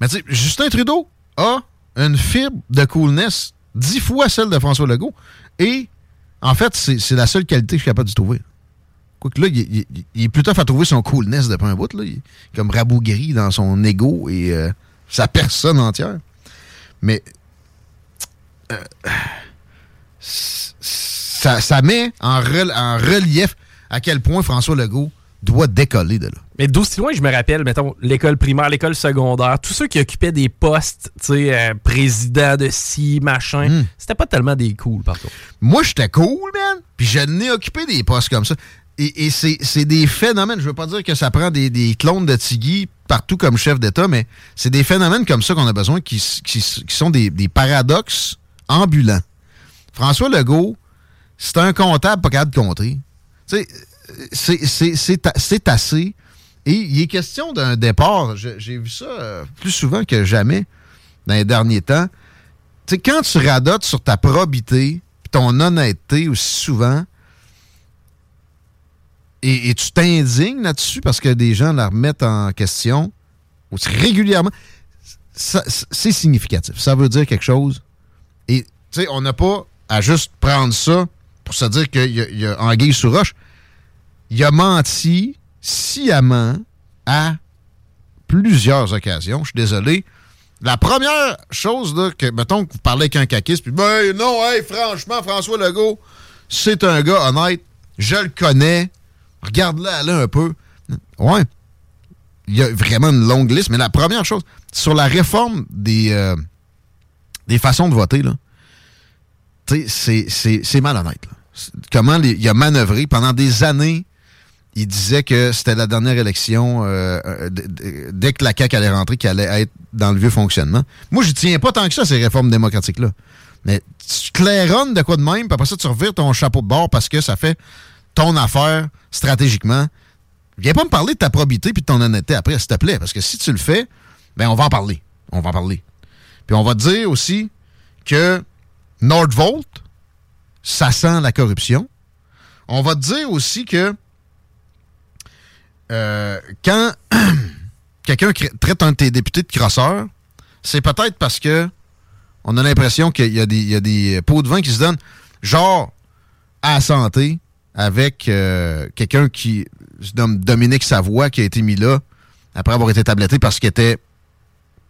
Mais 0.00 0.06
Justin 0.28 0.68
Trudeau 0.68 1.08
a 1.36 1.58
une 1.96 2.16
fibre 2.16 2.56
de 2.70 2.84
coolness 2.84 3.52
dix 3.74 4.00
fois 4.00 4.28
celle 4.28 4.48
de 4.50 4.58
François 4.58 4.86
Legault. 4.86 5.14
Et 5.58 5.88
en 6.40 6.54
fait, 6.54 6.74
c'est 6.74 7.10
la 7.16 7.26
seule 7.26 7.44
qualité 7.44 7.76
que 7.76 7.78
je 7.78 7.82
suis 7.82 7.90
capable 7.90 8.08
de 8.08 8.14
trouver. 8.14 8.40
Quoique 9.20 9.40
là, 9.40 9.48
il- 9.48 9.84
il 10.14 10.22
est 10.24 10.28
plutôt 10.28 10.50
à 10.58 10.64
trouver 10.64 10.84
son 10.84 11.02
coolness 11.02 11.48
depuis 11.48 11.66
un 11.66 11.74
bout. 11.74 11.92
Là. 11.92 12.04
Il 12.04 12.14
est 12.14 12.20
comme 12.56 12.70
rabougri 12.70 13.32
dans 13.32 13.50
son 13.50 13.82
ego 13.84 14.28
et 14.28 14.52
euh, 14.52 14.70
sa 15.08 15.28
personne 15.28 15.78
entière. 15.78 16.18
Mais 17.02 17.22
euh, 18.72 18.78
ça, 20.22 21.60
ça 21.60 21.82
met 21.82 22.12
en, 22.20 22.40
rel- 22.40 22.72
en 22.74 22.96
relief 22.96 23.56
à 23.90 24.00
quel 24.00 24.20
point 24.20 24.42
François 24.42 24.76
Legault 24.76 25.10
doit 25.42 25.66
décoller 25.66 26.18
de 26.20 26.26
là. 26.26 26.38
Mais 26.58 26.68
d'aussi 26.68 27.00
loin, 27.00 27.10
je 27.12 27.20
me 27.20 27.32
rappelle, 27.32 27.64
mettons, 27.64 27.94
l'école 28.00 28.36
primaire, 28.36 28.68
l'école 28.68 28.94
secondaire, 28.94 29.58
tous 29.60 29.72
ceux 29.72 29.88
qui 29.88 29.98
occupaient 29.98 30.30
des 30.30 30.48
postes, 30.48 31.10
tu 31.20 31.26
sais, 31.26 31.52
euh, 31.54 31.74
président 31.82 32.56
de 32.56 32.68
ci, 32.70 33.18
machin, 33.20 33.68
Hmm. 33.68 33.84
c'était 33.98 34.14
pas 34.14 34.26
tellement 34.26 34.54
des 34.54 34.74
cools, 34.74 35.02
par 35.02 35.18
contre. 35.18 35.34
Moi, 35.60 35.82
j'étais 35.82 36.08
cool, 36.08 36.50
man. 36.54 36.80
Puis 36.96 37.06
je 37.06 37.18
n'ai 37.20 37.50
occupé 37.50 37.86
des 37.86 38.04
postes 38.04 38.28
comme 38.28 38.44
ça. 38.44 38.54
Et, 38.98 39.26
et 39.26 39.30
c'est 39.30 39.84
des 39.84 40.06
phénomènes. 40.06 40.60
Je 40.60 40.66
veux 40.66 40.74
pas 40.74 40.86
dire 40.86 41.02
que 41.02 41.14
ça 41.16 41.30
prend 41.32 41.50
des, 41.50 41.70
des 41.70 41.96
clones 41.96 42.26
de 42.26 42.36
Tigui 42.36 42.88
partout 43.08 43.36
comme 43.36 43.56
chef 43.56 43.80
d'État, 43.80 44.06
mais 44.06 44.26
c'est 44.54 44.70
des 44.70 44.84
phénomènes 44.84 45.24
comme 45.26 45.42
ça 45.42 45.54
qu'on 45.54 45.66
a 45.66 45.72
besoin 45.72 46.00
qui, 46.00 46.20
sont 46.20 47.10
des, 47.10 47.30
des 47.30 47.48
paradoxes 47.48 48.36
ambulants. 48.68 49.20
François 49.92 50.28
Legault, 50.28 50.76
c'est 51.36 51.58
un 51.58 51.72
comptable 51.72 52.22
pas 52.22 52.30
capable 52.30 52.50
de 52.52 52.56
compter. 52.56 52.98
C'est- 53.46 53.68
assez. 55.68 56.14
Et 56.64 56.72
il 56.72 57.00
est 57.02 57.06
question 57.06 57.52
d'un 57.52 57.76
départ. 57.76 58.36
J'ai 58.36 58.78
vu 58.78 58.88
ça 58.88 59.04
euh, 59.06 59.44
plus 59.60 59.72
souvent 59.72 60.04
que 60.04 60.24
jamais 60.24 60.64
dans 61.26 61.34
les 61.34 61.44
derniers 61.44 61.82
temps. 61.82 62.06
Tu 62.86 62.94
sais, 62.94 62.98
quand 62.98 63.22
tu 63.22 63.38
radotes 63.38 63.84
sur 63.84 64.00
ta 64.00 64.16
probité 64.16 65.00
ton 65.32 65.58
honnêteté 65.60 66.28
aussi 66.28 66.60
souvent, 66.60 67.04
et, 69.40 69.70
et 69.70 69.74
tu 69.74 69.90
t'indignes 69.90 70.62
là-dessus 70.62 71.00
parce 71.00 71.20
que 71.20 71.30
des 71.30 71.54
gens 71.54 71.72
la 71.72 71.88
remettent 71.88 72.22
en 72.22 72.52
question 72.52 73.12
aussi 73.72 73.88
régulièrement, 73.88 74.50
c'est 75.34 76.12
significatif. 76.12 76.78
Ça 76.78 76.94
veut 76.94 77.08
dire 77.08 77.26
quelque 77.26 77.42
chose. 77.42 77.82
Et, 78.46 78.62
tu 78.90 79.00
sais, 79.00 79.06
on 79.10 79.22
n'a 79.22 79.32
pas 79.32 79.66
à 79.92 80.00
juste 80.00 80.32
prendre 80.40 80.72
ça 80.72 81.04
pour 81.44 81.54
se 81.54 81.66
dire 81.66 81.90
qu'il 81.90 82.06
y 82.06 82.40
y 82.40 82.46
a 82.46 82.58
anguille 82.58 82.94
sous 82.94 83.10
roche. 83.10 83.34
Il 84.30 84.42
a 84.42 84.50
menti 84.50 85.36
sciemment 85.60 86.56
à 87.04 87.34
plusieurs 88.26 88.94
occasions. 88.94 89.40
Je 89.44 89.50
suis 89.50 89.56
désolé. 89.56 90.06
La 90.62 90.78
première 90.78 91.36
chose, 91.50 91.94
que, 92.16 92.30
mettons 92.30 92.64
que 92.64 92.72
vous 92.72 92.78
parlez 92.78 93.02
avec 93.02 93.16
un 93.16 93.26
caquiste, 93.26 93.64
puis 93.64 93.72
ben 93.72 94.16
non, 94.16 94.38
hey, 94.44 94.62
franchement, 94.62 95.22
François 95.22 95.58
Legault, 95.58 96.00
c'est 96.48 96.84
un 96.84 97.02
gars 97.02 97.28
honnête, 97.28 97.60
je 97.98 98.16
le 98.16 98.30
connais, 98.30 98.90
regarde-le 99.42 99.88
aller 99.88 100.12
un 100.12 100.28
peu. 100.28 100.54
Ouais, 101.18 101.42
il 102.48 102.56
y 102.56 102.62
a 102.62 102.72
vraiment 102.72 103.10
une 103.10 103.28
longue 103.28 103.50
liste, 103.50 103.68
mais 103.68 103.76
la 103.76 103.90
première 103.90 104.24
chose, 104.24 104.42
sur 104.72 104.94
la 104.94 105.04
réforme 105.04 105.66
des, 105.68 106.12
euh, 106.12 106.34
des 107.46 107.58
façons 107.58 107.90
de 107.90 107.94
voter, 107.94 108.22
là, 108.22 108.32
c'est- 109.66 110.80
malhonnête. 110.80 111.22
Comment 111.90 112.20
il 112.20 112.48
a 112.48 112.54
manœuvré 112.54 113.06
pendant 113.06 113.32
des 113.32 113.62
années 113.62 114.04
il 114.74 114.86
disait 114.86 115.22
que 115.22 115.52
c'était 115.52 115.74
la 115.74 115.86
dernière 115.86 116.16
élection, 116.16 116.84
euh, 116.84 117.20
euh, 117.26 117.50
dès 118.12 118.32
que 118.32 118.42
la 118.42 118.52
CAQ 118.56 118.76
allait 118.76 118.90
rentrer, 118.90 119.16
qui 119.16 119.28
allait 119.28 119.62
être 119.62 119.72
dans 119.92 120.12
le 120.12 120.18
vieux 120.18 120.30
fonctionnement. 120.30 120.82
Moi, 121.10 121.22
je 121.24 121.32
tiens 121.32 121.58
pas 121.58 121.72
tant 121.72 121.86
que 121.86 121.94
ça, 121.94 122.04
ces 122.06 122.16
réformes 122.22 122.50
démocratiques-là. 122.50 123.10
Mais 123.64 123.82
tu 123.98 124.30
claironnes 124.32 124.94
de 124.94 125.02
quoi 125.02 125.16
de 125.16 125.22
même, 125.22 125.46
puis 125.46 125.52
après 125.52 125.66
ça, 125.66 125.76
tu 125.76 125.86
revires 125.86 126.14
ton 126.14 126.32
chapeau 126.32 126.62
de 126.62 126.66
bord 126.66 126.88
parce 126.88 127.08
que 127.08 127.20
ça 127.20 127.36
fait 127.36 127.58
ton 128.14 128.34
affaire 128.36 128.88
stratégiquement. 129.10 129.86
Viens 130.58 130.72
pas 130.72 130.84
me 130.84 130.88
parler 130.90 131.12
de 131.14 131.18
ta 131.18 131.30
probité 131.30 131.72
puis 131.72 131.82
de 131.82 131.86
ton 131.86 132.00
honnêteté 132.00 132.34
après, 132.34 132.58
s'il 132.58 132.68
te 132.68 132.74
plaît, 132.76 132.98
parce 132.98 133.12
que 133.12 133.20
si 133.20 133.36
tu 133.38 133.52
le 133.52 133.58
fais, 133.58 133.86
ben 134.36 134.48
on 134.48 134.54
va 134.54 134.64
en 134.64 134.68
parler. 134.70 135.02
On 135.32 135.40
va 135.40 135.50
en 135.50 135.52
parler. 135.52 135.82
Puis 136.46 136.56
on 136.56 136.64
va 136.64 136.74
te 136.74 136.80
dire 136.80 137.10
aussi 137.10 137.50
que 138.04 138.42
Nordvolt, 139.02 139.66
ça 140.62 140.92
sent 140.92 141.20
la 141.20 141.32
corruption. 141.32 141.88
On 142.68 142.82
va 142.82 142.94
te 142.94 143.00
dire 143.00 143.30
aussi 143.30 143.64
que 143.64 143.94
euh, 145.90 146.40
quand 146.64 146.92
quelqu'un 148.04 148.32
traite 148.60 148.82
un 148.82 148.92
de 148.92 148.96
tes 148.96 149.10
députés 149.10 149.42
de 149.42 149.48
crosseur, 149.48 150.06
c'est 150.62 150.80
peut-être 150.80 151.16
parce 151.18 151.40
que 151.40 151.68
on 152.44 152.56
a 152.56 152.62
l'impression 152.62 153.10
qu'il 153.10 153.32
y, 153.32 153.40
a 153.40 153.46
des- 153.46 154.22
pots 154.22 154.42
de 154.42 154.48
vin 154.48 154.60
qui 154.62 154.70
se 154.70 154.78
donnent, 154.78 154.96
genre 155.42 155.92
à 156.62 156.80
santé, 156.80 157.38
avec 157.74 158.28
euh, 158.28 158.88
quelqu'un 158.94 159.28
qui 159.28 159.66
se 160.00 160.12
nomme 160.16 160.38
Dominique 160.38 160.82
Savoie, 160.82 161.30
qui 161.30 161.40
a 161.40 161.44
été 161.44 161.62
mis 161.62 161.76
là 161.76 162.00
après 162.54 162.74
avoir 162.74 162.90
été 162.90 163.02
tabletté 163.04 163.38
parce 163.38 163.58
qu'elle 163.58 163.70
était 163.70 163.98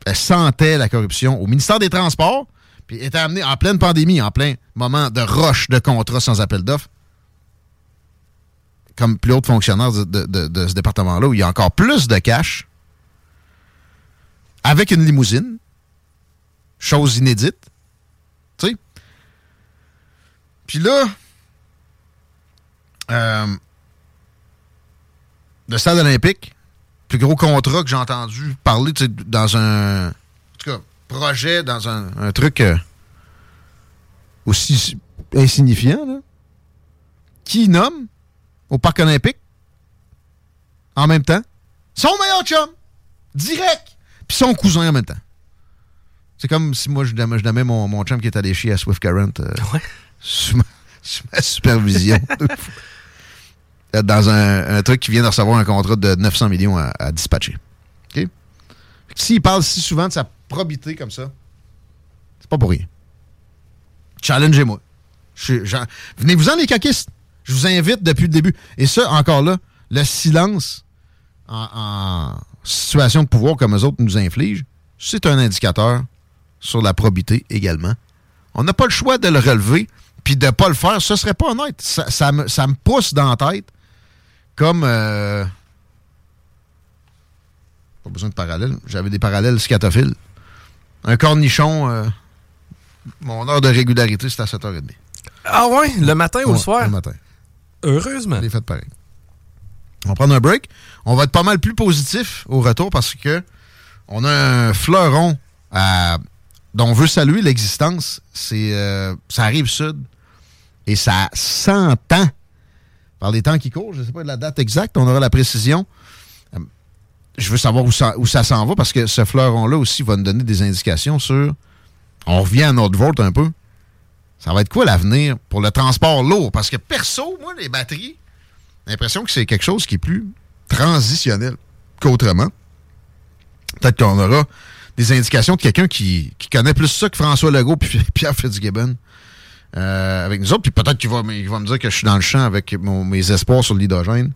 elle 0.04 0.16
sentait 0.16 0.78
la 0.78 0.88
corruption 0.88 1.40
au 1.40 1.46
ministère 1.46 1.78
des 1.78 1.88
Transports, 1.90 2.46
puis 2.86 2.98
était 2.98 3.18
amené 3.18 3.42
en 3.44 3.56
pleine 3.56 3.78
pandémie, 3.78 4.20
en 4.20 4.30
plein 4.30 4.54
moment 4.74 5.10
de 5.10 5.20
roche 5.20 5.68
de 5.68 5.78
contrat 5.78 6.20
sans 6.20 6.40
appel 6.40 6.62
d'offres 6.62 6.88
comme 8.96 9.18
plus 9.18 9.32
haut 9.32 9.40
fonctionnaire 9.44 9.90
de, 9.90 10.04
de- 10.26 10.66
ce 10.66 10.74
département-là, 10.74 11.26
où 11.26 11.32
il 11.34 11.40
y 11.40 11.42
a 11.42 11.48
encore 11.48 11.72
plus 11.72 12.08
de 12.08 12.18
cash, 12.18 12.68
avec 14.62 14.90
une 14.90 15.04
limousine, 15.04 15.56
chose 16.78 17.16
inédite, 17.16 17.56
tu 18.58 18.66
sais. 18.68 18.76
Puis 20.66 20.78
là, 20.78 21.04
euh, 23.10 23.46
le 25.68 25.78
stade 25.78 25.98
olympique, 25.98 26.54
plus 27.08 27.18
gros 27.18 27.34
contrat 27.34 27.82
que 27.82 27.88
j'ai 27.88 27.96
entendu 27.96 28.54
parler, 28.62 28.92
dans 29.26 29.56
un, 29.56 30.12
projet, 31.12 31.62
dans 31.62 31.88
un, 31.88 32.08
un 32.18 32.32
truc 32.32 32.60
euh, 32.60 32.76
aussi 34.46 34.98
insignifiant, 35.34 36.04
là, 36.06 36.18
qui 37.44 37.68
nomme 37.68 38.06
au 38.70 38.78
Parc 38.78 38.98
olympique 39.00 39.36
en 40.96 41.06
même 41.06 41.22
temps 41.24 41.42
son 41.94 42.08
meilleur 42.20 42.42
chum, 42.44 42.68
direct, 43.34 43.96
puis 44.26 44.36
son 44.36 44.54
cousin 44.54 44.88
en 44.88 44.92
même 44.92 45.04
temps. 45.04 45.14
C'est 46.38 46.48
comme 46.48 46.74
si 46.74 46.88
moi, 46.88 47.04
je 47.04 47.14
nommais, 47.14 47.38
je 47.38 47.44
nommais 47.44 47.64
mon, 47.64 47.86
mon 47.86 48.02
chum 48.04 48.20
qui 48.20 48.26
est 48.26 48.36
allé 48.36 48.54
chier 48.54 48.72
à 48.72 48.76
Swift 48.78 49.00
Current 49.00 49.30
euh, 49.40 49.52
sous, 50.20 50.56
ma, 50.56 50.64
sous 51.02 51.22
ma 51.32 51.40
supervision. 51.42 52.18
Euh, 53.94 54.00
Dans 54.00 54.30
un, 54.30 54.76
un 54.78 54.82
truc 54.82 55.00
qui 55.00 55.10
vient 55.10 55.20
de 55.20 55.26
recevoir 55.26 55.58
un 55.58 55.64
contrat 55.66 55.96
de 55.96 56.14
900 56.14 56.48
millions 56.48 56.78
à, 56.78 56.92
à 56.98 57.12
dispatcher. 57.12 57.58
S'il 59.14 59.42
parle 59.42 59.62
si 59.62 59.82
souvent 59.82 60.08
de 60.08 60.12
sa 60.14 60.24
probité 60.52 60.94
comme 60.94 61.10
ça, 61.10 61.32
c'est 62.40 62.48
pas 62.48 62.58
pour 62.58 62.70
rien. 62.70 62.86
Challengez-moi. 64.20 64.80
Venez-vous-en, 66.18 66.56
les 66.56 66.66
caquistes. 66.66 67.08
Je 67.44 67.52
vous 67.52 67.66
invite 67.66 68.02
depuis 68.02 68.22
le 68.24 68.28
début. 68.28 68.54
Et 68.78 68.86
ça, 68.86 69.10
encore 69.10 69.42
là, 69.42 69.56
le 69.90 70.04
silence 70.04 70.84
en, 71.48 72.34
situation 72.64 73.24
de 73.24 73.28
pouvoir 73.28 73.56
comme 73.56 73.74
eux 73.74 73.82
autres 73.84 73.96
nous 73.98 74.16
infligent, 74.16 74.64
c'est 74.98 75.26
un 75.26 75.38
indicateur 75.38 76.04
sur 76.60 76.80
la 76.80 76.94
probité 76.94 77.44
également. 77.50 77.94
On 78.54 78.62
n'a 78.62 78.72
pas 78.72 78.84
le 78.84 78.90
choix 78.90 79.18
de 79.18 79.28
le 79.28 79.40
relever, 79.40 79.88
puis 80.22 80.36
de 80.36 80.46
ne 80.46 80.50
pas 80.52 80.68
le 80.68 80.74
faire. 80.74 81.02
Ce 81.02 81.16
serait 81.16 81.34
pas 81.34 81.50
honnête. 81.50 81.80
Ça, 81.82 82.08
ça 82.08 82.30
me, 82.30 82.74
pousse 82.74 83.12
dans 83.14 83.28
la 83.28 83.36
tête 83.36 83.66
comme... 84.54 84.84
euh, 84.84 85.44
pas 88.04 88.10
besoin 88.10 88.28
de 88.28 88.34
parallèles. 88.34 88.76
J'avais 88.86 89.10
des 89.10 89.18
parallèles 89.18 89.58
scatophiles. 89.58 90.14
Un 91.04 91.16
cornichon, 91.16 91.88
euh, 91.90 92.04
mon 93.20 93.48
heure 93.48 93.60
de 93.60 93.68
régularité, 93.68 94.28
c'est 94.28 94.42
à 94.42 94.46
7h30. 94.46 94.82
Ah 95.44 95.66
ouais, 95.66 95.92
le 95.98 96.14
matin 96.14 96.40
ou 96.46 96.52
le 96.52 96.58
soir? 96.58 96.84
Le 96.84 96.90
matin. 96.90 97.12
Heureusement. 97.82 98.38
L'ai 98.40 98.48
fait 98.50 98.60
pareil. 98.60 98.84
On 100.04 100.10
va 100.10 100.14
prendre 100.14 100.34
un 100.34 100.40
break. 100.40 100.68
On 101.04 101.16
va 101.16 101.24
être 101.24 101.32
pas 101.32 101.42
mal 101.42 101.58
plus 101.58 101.74
positif 101.74 102.44
au 102.48 102.60
retour 102.60 102.90
parce 102.90 103.14
que 103.14 103.42
on 104.08 104.24
a 104.24 104.30
un 104.30 104.72
fleuron 104.74 105.36
à- 105.72 106.18
dont 106.74 106.86
on 106.88 106.92
veut 106.92 107.06
saluer 107.08 107.42
l'existence. 107.42 108.20
C'est 108.32 108.72
euh, 108.72 109.14
ça 109.28 109.44
arrive 109.44 109.66
sud 109.66 109.96
et 110.86 110.94
ça 110.96 111.28
s'entend 111.32 112.28
par 113.18 113.30
les 113.32 113.42
temps 113.42 113.58
qui 113.58 113.70
courent. 113.70 113.94
Je 113.94 114.00
ne 114.00 114.06
sais 114.06 114.12
pas 114.12 114.22
de 114.22 114.28
la 114.28 114.36
date 114.36 114.58
exacte. 114.60 114.96
On 114.96 115.06
aura 115.08 115.18
la 115.20 115.30
précision. 115.30 115.86
Je 117.38 117.50
veux 117.50 117.56
savoir 117.56 117.84
où 117.84 117.90
ça, 118.26 118.44
s'en 118.44 118.66
va 118.66 118.74
parce 118.74 118.92
que 118.92 119.06
ce 119.06 119.24
fleuron-là 119.24 119.78
aussi 119.78 120.02
va 120.02 120.16
nous 120.16 120.22
donner 120.22 120.44
des 120.44 120.62
indications 120.62 121.18
sur. 121.18 121.54
On 122.26 122.42
revient 122.42 122.64
à 122.64 122.72
notre 122.72 122.98
vote 122.98 123.20
un 123.20 123.32
peu. 123.32 123.50
Ça 124.38 124.52
va 124.52 124.60
être 124.60 124.68
quoi 124.68 124.84
l'avenir 124.84 125.36
pour 125.48 125.60
le 125.60 125.70
transport 125.70 126.22
lourd? 126.22 126.52
Parce 126.52 126.68
que 126.68 126.76
perso, 126.76 127.38
moi, 127.40 127.54
les 127.58 127.68
batteries, 127.68 128.16
j'ai 128.86 128.92
l'impression 128.92 129.24
que 129.24 129.30
c'est 129.30 129.46
quelque 129.46 129.62
chose 129.62 129.86
qui 129.86 129.94
est 129.94 129.98
plus 129.98 130.26
transitionnel 130.68 131.54
qu'autrement. 132.00 132.48
Peut-être 133.80 133.98
qu'on 133.98 134.18
aura 134.18 134.44
des 134.96 135.12
indications 135.12 135.56
de 135.56 135.60
quelqu'un 135.60 135.86
qui, 135.86 136.32
connaît 136.50 136.74
plus 136.74 136.88
ça 136.88 137.08
que 137.08 137.16
François 137.16 137.50
Legault 137.50 137.76
puis 137.76 137.98
Pierre 138.14 138.34
Fitzgibbon 138.34 138.96
euh, 139.76 140.26
avec 140.26 140.40
nous 140.40 140.52
autres. 140.52 140.62
Puis 140.62 140.70
peut-être 140.70 140.98
qu'il 140.98 141.10
va, 141.10 141.22
me 141.22 141.66
dire 141.66 141.78
que 141.78 141.88
je 141.88 141.96
suis 141.96 142.04
dans 142.04 142.16
le 142.16 142.20
champ 142.20 142.42
avec 142.42 142.74
mes 142.78 143.30
espoirs 143.30 143.64
sur 143.64 143.74
l'hydrogène. 143.74 144.32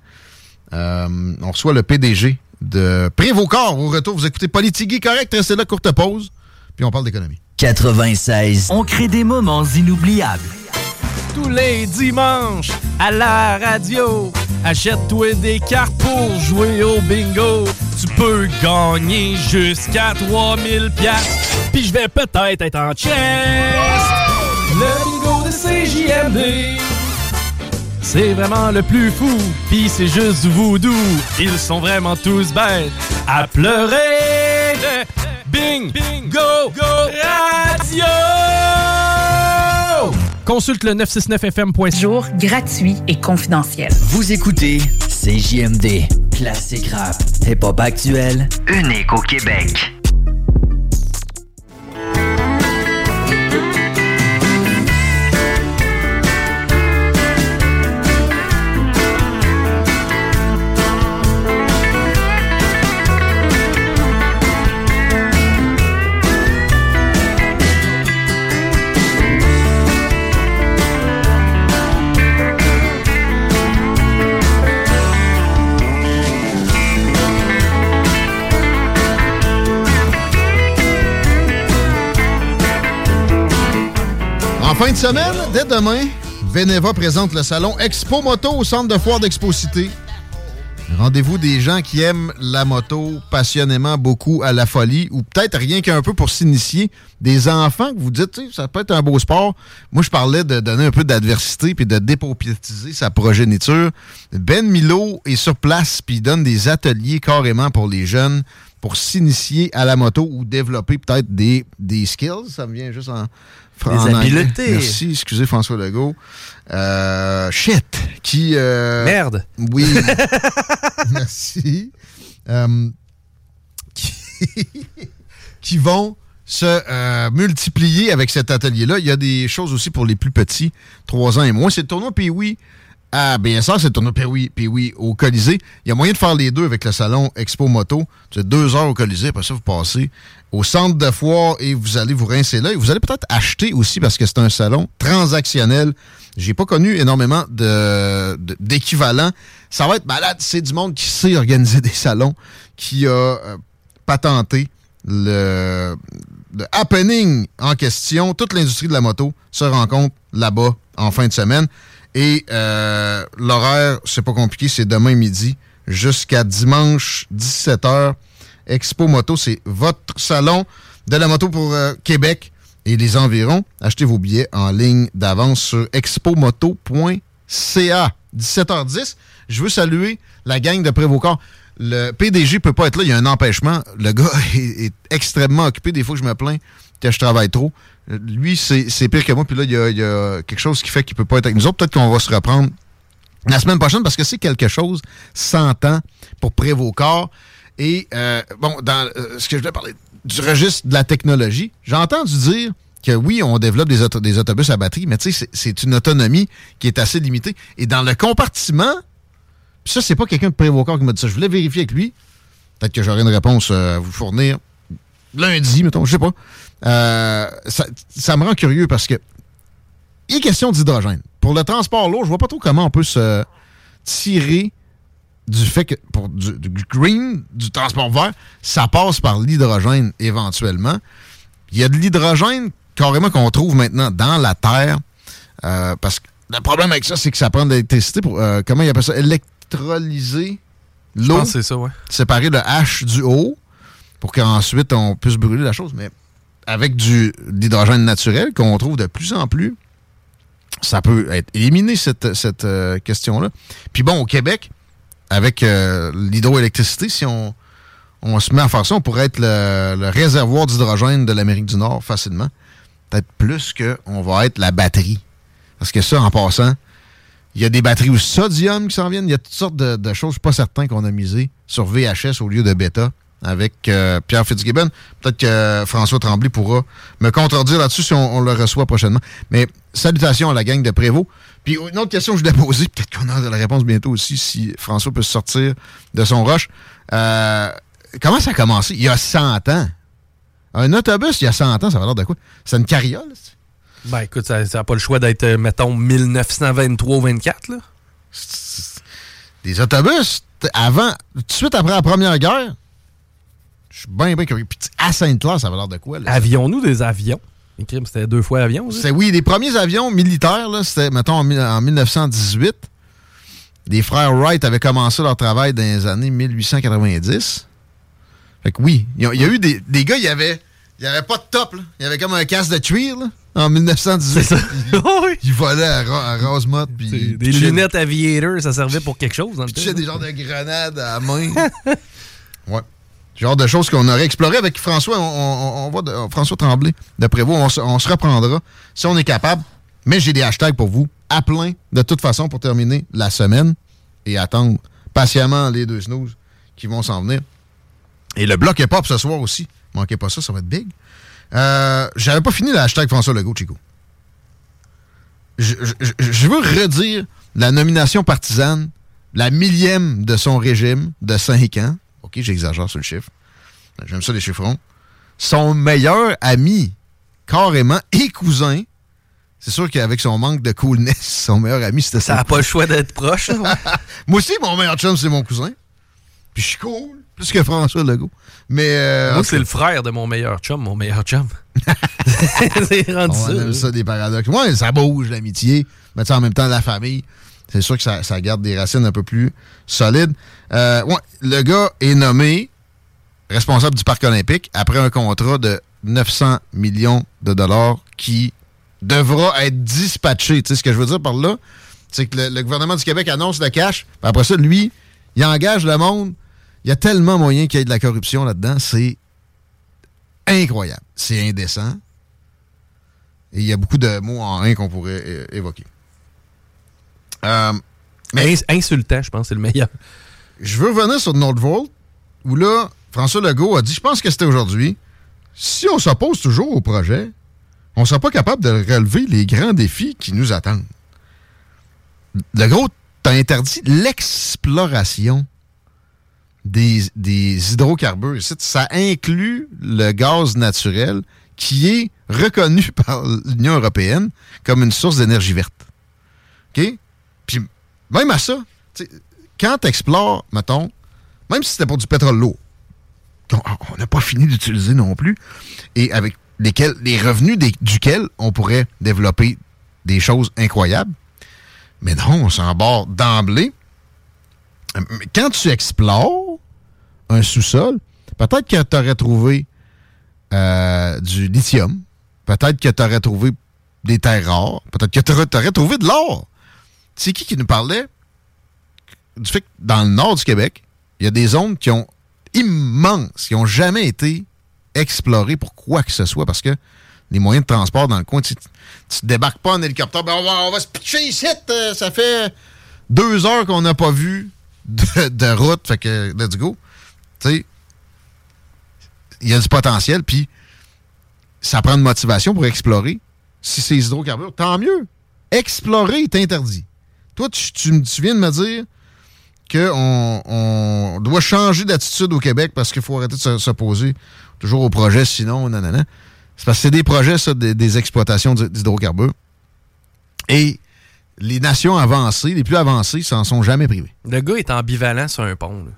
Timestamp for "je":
21.84-21.92, 100.02-100.10, 179.50-179.62, 186.16-186.22, 187.10-187.18, 199.56-199.62, 211.28-211.34, 216.06-216.12, 222.24-222.28, 270.30-270.34, 282.38-282.44, 303.96-304.00, 355.58-355.74, 356.00-356.12, 356.18-356.48, 376.62-376.68, 400.92-400.98, 419.22-419.30, 420.60-420.76, 423.94-424.00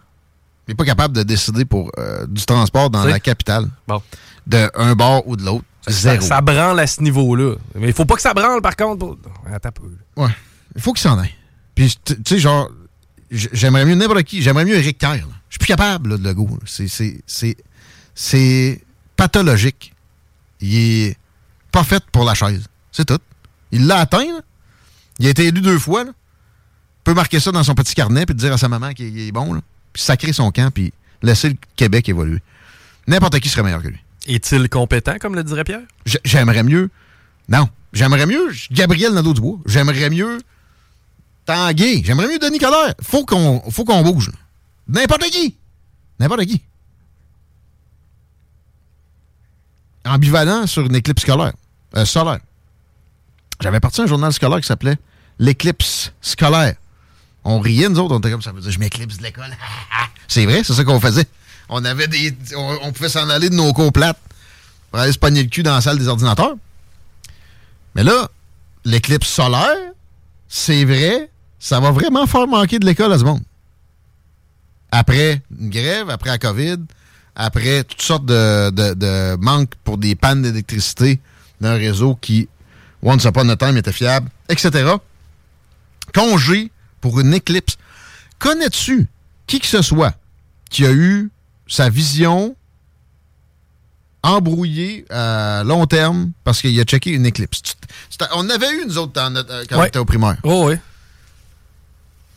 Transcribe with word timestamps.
Il 0.66 0.72
n'est 0.72 0.74
pas 0.74 0.84
capable 0.84 1.14
de 1.14 1.22
décider 1.22 1.64
pour 1.64 1.90
euh, 1.98 2.26
du 2.26 2.44
transport 2.44 2.90
dans 2.90 3.04
la 3.04 3.20
capitale. 3.20 3.68
Bon. 3.86 4.02
De 4.46 4.68
un 4.74 4.94
bord 4.94 5.26
ou 5.28 5.36
de 5.36 5.44
l'autre. 5.44 5.64
Ça, 5.86 5.92
Zéro. 5.92 6.20
ça 6.22 6.40
branle 6.40 6.80
à 6.80 6.86
ce 6.86 7.02
niveau-là. 7.02 7.54
Mais 7.76 7.86
il 7.88 7.92
faut 7.94 8.04
pas 8.04 8.16
que 8.16 8.20
ça 8.20 8.34
branle, 8.34 8.60
par 8.60 8.76
contre. 8.76 8.98
pour- 8.98 9.16
Attends 9.50 9.68
un 9.68 9.72
peu. 9.72 9.82
là. 10.16 10.24
Ouais. 10.24 10.30
Il 10.78 10.82
faut 10.82 10.92
qu'il 10.92 11.02
s'en 11.02 11.18
aille. 11.18 11.34
Puis, 11.74 11.96
tu 12.04 12.14
sais, 12.24 12.38
genre, 12.38 12.70
j'aimerais 13.30 13.84
mieux 13.84 13.96
n'importe 13.96 14.22
qui. 14.22 14.42
J'aimerais 14.42 14.64
mieux 14.64 14.76
Eric 14.76 14.96
Kerr. 14.96 15.26
Je 15.48 15.54
suis 15.54 15.58
plus 15.58 15.66
capable, 15.66 16.10
là, 16.10 16.18
de 16.18 16.24
Legault. 16.24 16.58
C'est- 16.64 17.56
pathologique. 19.16 19.92
Il 20.60 20.76
est 20.76 21.16
pas 21.72 21.82
fait 21.82 22.02
pour 22.12 22.24
la 22.24 22.34
chaise. 22.34 22.64
C'est 22.92 23.04
tout. 23.04 23.18
Il 23.72 23.88
l'a 23.88 23.98
atteint. 23.98 24.24
là. 24.24 24.40
Il 25.18 25.26
a 25.26 25.30
été 25.30 25.46
élu 25.46 25.60
deux 25.60 25.80
fois. 25.80 26.04
Là. 26.04 26.12
Il 26.12 27.04
peut 27.04 27.14
marquer 27.14 27.40
ça 27.40 27.50
dans 27.50 27.64
son 27.64 27.74
petit 27.74 27.94
carnet 27.94 28.24
puis 28.24 28.36
dire 28.36 28.52
à 28.52 28.58
sa 28.58 28.68
maman 28.68 28.92
qu'il 28.92 29.18
est 29.18 29.32
bon. 29.32 29.54
Là. 29.54 29.60
Puis 29.92 30.02
sacrer 30.02 30.32
son 30.32 30.52
camp 30.52 30.70
puis 30.72 30.92
laisser 31.22 31.48
le 31.48 31.56
Québec 31.74 32.08
évoluer. 32.08 32.40
N'importe 33.08 33.40
qui 33.40 33.48
serait 33.48 33.64
meilleur 33.64 33.82
que 33.82 33.88
lui. 33.88 33.98
Est-il 34.26 34.68
compétent, 34.68 35.16
comme 35.20 35.34
le 35.34 35.42
dirait 35.42 35.64
Pierre? 35.64 35.82
J'aimerais 36.24 36.62
mieux. 36.62 36.88
Non. 37.48 37.68
J'aimerais 37.92 38.26
mieux 38.26 38.52
Gabriel 38.70 39.12
Nadeau-Dubois. 39.12 39.58
J'aimerais 39.66 40.10
mieux 40.10 40.38
Tanguay. 41.48 42.02
J'aimerais 42.04 42.28
mieux 42.28 42.38
Denis 42.38 42.58
Coderre. 42.58 42.94
Faut 43.02 43.24
qu'on 43.24 43.62
faut 43.70 43.86
qu'on 43.86 44.02
bouge. 44.02 44.30
N'importe 44.86 45.22
qui. 45.30 45.56
N'importe 46.20 46.44
qui. 46.44 46.60
Ambivalent 50.04 50.66
sur 50.66 50.84
une 50.84 50.94
éclipse 50.94 51.22
scolaire. 51.22 51.54
euh, 51.96 52.04
solaire. 52.04 52.40
J'avais 53.60 53.80
parti 53.80 54.02
un 54.02 54.06
journal 54.06 54.30
scolaire 54.32 54.60
qui 54.60 54.66
s'appelait 54.66 54.98
L'éclipse 55.38 56.12
scolaire. 56.20 56.74
On 57.44 57.60
riait, 57.60 57.88
nous 57.88 57.98
autres, 57.98 58.14
on 58.14 58.18
était 58.18 58.30
comme 58.30 58.42
ça. 58.42 58.52
veut 58.52 58.60
dire, 58.60 58.70
Je 58.70 58.78
m'éclipse 58.78 59.16
de 59.16 59.22
l'école. 59.22 59.56
c'est 60.28 60.44
vrai, 60.44 60.62
c'est 60.64 60.74
ça 60.74 60.84
qu'on 60.84 61.00
faisait. 61.00 61.26
On 61.70 61.82
avait 61.86 62.08
des. 62.08 62.36
On 62.56 62.92
pouvait 62.92 63.08
s'en 63.08 63.28
aller 63.30 63.48
de 63.48 63.54
nos 63.54 63.72
cours 63.72 63.92
plates 63.92 64.20
pour 64.90 65.00
aller 65.00 65.12
se 65.12 65.18
pogner 65.18 65.42
le 65.42 65.48
cul 65.48 65.62
dans 65.62 65.74
la 65.74 65.80
salle 65.80 65.98
des 65.98 66.08
ordinateurs. 66.08 66.56
Mais 67.94 68.04
là, 68.04 68.28
l'éclipse 68.84 69.28
solaire, 69.28 69.92
c'est 70.48 70.84
vrai, 70.84 71.30
ça 71.58 71.80
va 71.80 71.90
vraiment 71.90 72.26
faire 72.26 72.46
manquer 72.46 72.78
de 72.78 72.86
l'école 72.86 73.12
à 73.12 73.18
ce 73.18 73.24
monde. 73.24 73.42
après 74.90 75.42
une 75.58 75.70
grève, 75.70 76.08
après 76.10 76.30
la 76.30 76.38
COVID, 76.38 76.78
après 77.36 77.84
toutes 77.84 78.02
sortes 78.02 78.24
de, 78.26 78.70
de, 78.70 78.94
de 78.94 79.36
manques 79.36 79.72
pour 79.84 79.98
des 79.98 80.14
pannes 80.14 80.42
d'électricité 80.42 81.20
d'un 81.60 81.74
réseau 81.74 82.14
qui, 82.20 82.48
once 83.02 83.24
upon 83.24 83.48
a 83.48 83.56
time, 83.56 83.76
était 83.76 83.92
fiable, 83.92 84.28
etc. 84.48 84.94
Congé 86.14 86.70
pour 87.00 87.20
une 87.20 87.34
éclipse. 87.34 87.76
Connais-tu 88.38 89.06
qui 89.46 89.60
que 89.60 89.66
ce 89.66 89.82
soit 89.82 90.14
qui 90.70 90.86
a 90.86 90.92
eu 90.92 91.30
sa 91.66 91.88
vision 91.90 92.54
embrouillée 94.22 95.04
à 95.10 95.62
long 95.64 95.86
terme 95.86 96.32
parce 96.44 96.60
qu'il 96.60 96.78
a 96.80 96.84
checké 96.84 97.10
une 97.10 97.26
éclipse? 97.26 97.62
On 98.34 98.48
avait 98.50 98.70
eu, 98.74 98.84
nous 98.86 98.98
autres, 98.98 99.12
dans 99.12 99.30
notre- 99.30 99.52
euh, 99.52 99.64
quand 99.68 99.78
on 99.78 99.84
était 99.84 99.98
au 99.98 100.04
primaire. 100.04 100.36
Oh, 100.42 100.66
oui. 100.68 100.76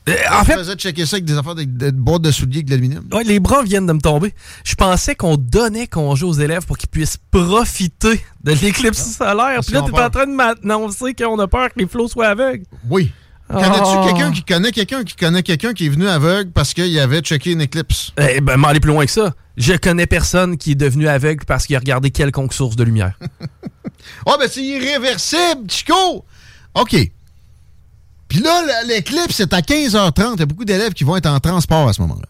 En 0.08 0.44
fait, 0.44 0.56
on 0.56 0.58
faisait 0.58 0.76
checker 0.76 1.06
ça 1.06 1.18
avec 1.18 1.26
des 1.26 1.38
affaires 1.38 1.54
de, 1.54 1.64
de 1.64 1.92
boîtes 1.92 2.24
de 2.24 2.32
souliers 2.32 2.58
avec 2.58 2.66
de 2.66 2.72
l'aluminium. 2.72 3.06
Ouais, 3.14 3.24
les 3.24 3.40
bras 3.40 3.62
viennent 3.62 3.86
de 3.86 3.94
me 3.94 4.00
tomber. 4.00 4.34
Je 4.64 4.74
pensais 4.76 5.16
qu'on 5.16 5.38
donnait 5.38 5.88
congé 5.88 6.26
aux 6.26 6.34
élèves 6.34 6.66
pour 6.66 6.78
qu'ils 6.78 6.90
puissent 6.90 7.18
profiter 7.30 8.20
de 8.44 8.52
l'éclipse 8.54 9.18
solaire. 9.18 9.60
Puis 9.64 9.74
là, 9.74 9.84
tu 9.86 9.94
ont 9.94 9.98
en 9.98 10.10
train 10.10 10.26
de 10.26 10.34
m'annoncer 10.34 11.14
qu'on 11.14 11.38
a 11.40 11.48
peur 11.48 11.70
que 11.70 11.80
les 11.80 11.88
flots 11.88 12.08
soient 12.08 12.30
aveugles. 12.30 12.66
Oui. 12.90 13.12
Oh. 13.54 13.60
Connais-tu 13.60 14.08
quelqu'un 14.08 14.32
qui 14.32 14.44
connaît 14.44 14.72
quelqu'un 14.72 15.04
qui 15.04 15.16
connaît 15.16 15.44
quelqu'un 15.44 15.74
qui 15.74 15.86
est 15.86 15.90
venu 15.90 16.08
aveugle 16.08 16.52
parce 16.52 16.74
qu'il 16.74 16.98
avait 17.00 17.20
checké 17.20 17.52
une 17.52 17.62
éclipse? 17.62 18.14
Eh 18.18 18.40
ben, 18.42 18.58
m'en 18.58 18.70
aller 18.70 18.80
plus 18.80 18.92
loin 18.92 19.06
que 19.06 19.12
ça. 19.12 19.34
Je 19.58 19.74
connais 19.74 20.08
personne 20.08 20.58
qui 20.58 20.72
est 20.72 20.76
devenu 20.76 21.08
aveugle 21.08 21.46
parce 21.46 21.68
qu'il 21.68 21.76
a 21.76 21.80
regardé 21.80 22.12
quelconque 22.12 22.54
source 22.54 22.76
de 22.76 22.84
lumière. 22.84 23.20
Oh, 24.26 24.36
ben 24.40 24.48
c'est 24.50 24.64
irréversible, 24.64 25.70
Chico! 25.70 26.26
OK. 26.74 26.96
Puis 28.32 28.40
là, 28.40 28.84
l'éclipse 28.88 29.42
est 29.42 29.54
à 29.54 29.60
15h30. 29.60 30.36
Il 30.36 30.40
y 30.40 30.44
a 30.44 30.46
beaucoup 30.46 30.64
d'élèves 30.64 30.94
qui 30.94 31.04
vont 31.04 31.18
être 31.18 31.26
en 31.26 31.42
transport 31.42 31.90
à 31.90 31.92
ce 31.92 32.00
moment-là. 32.04 32.30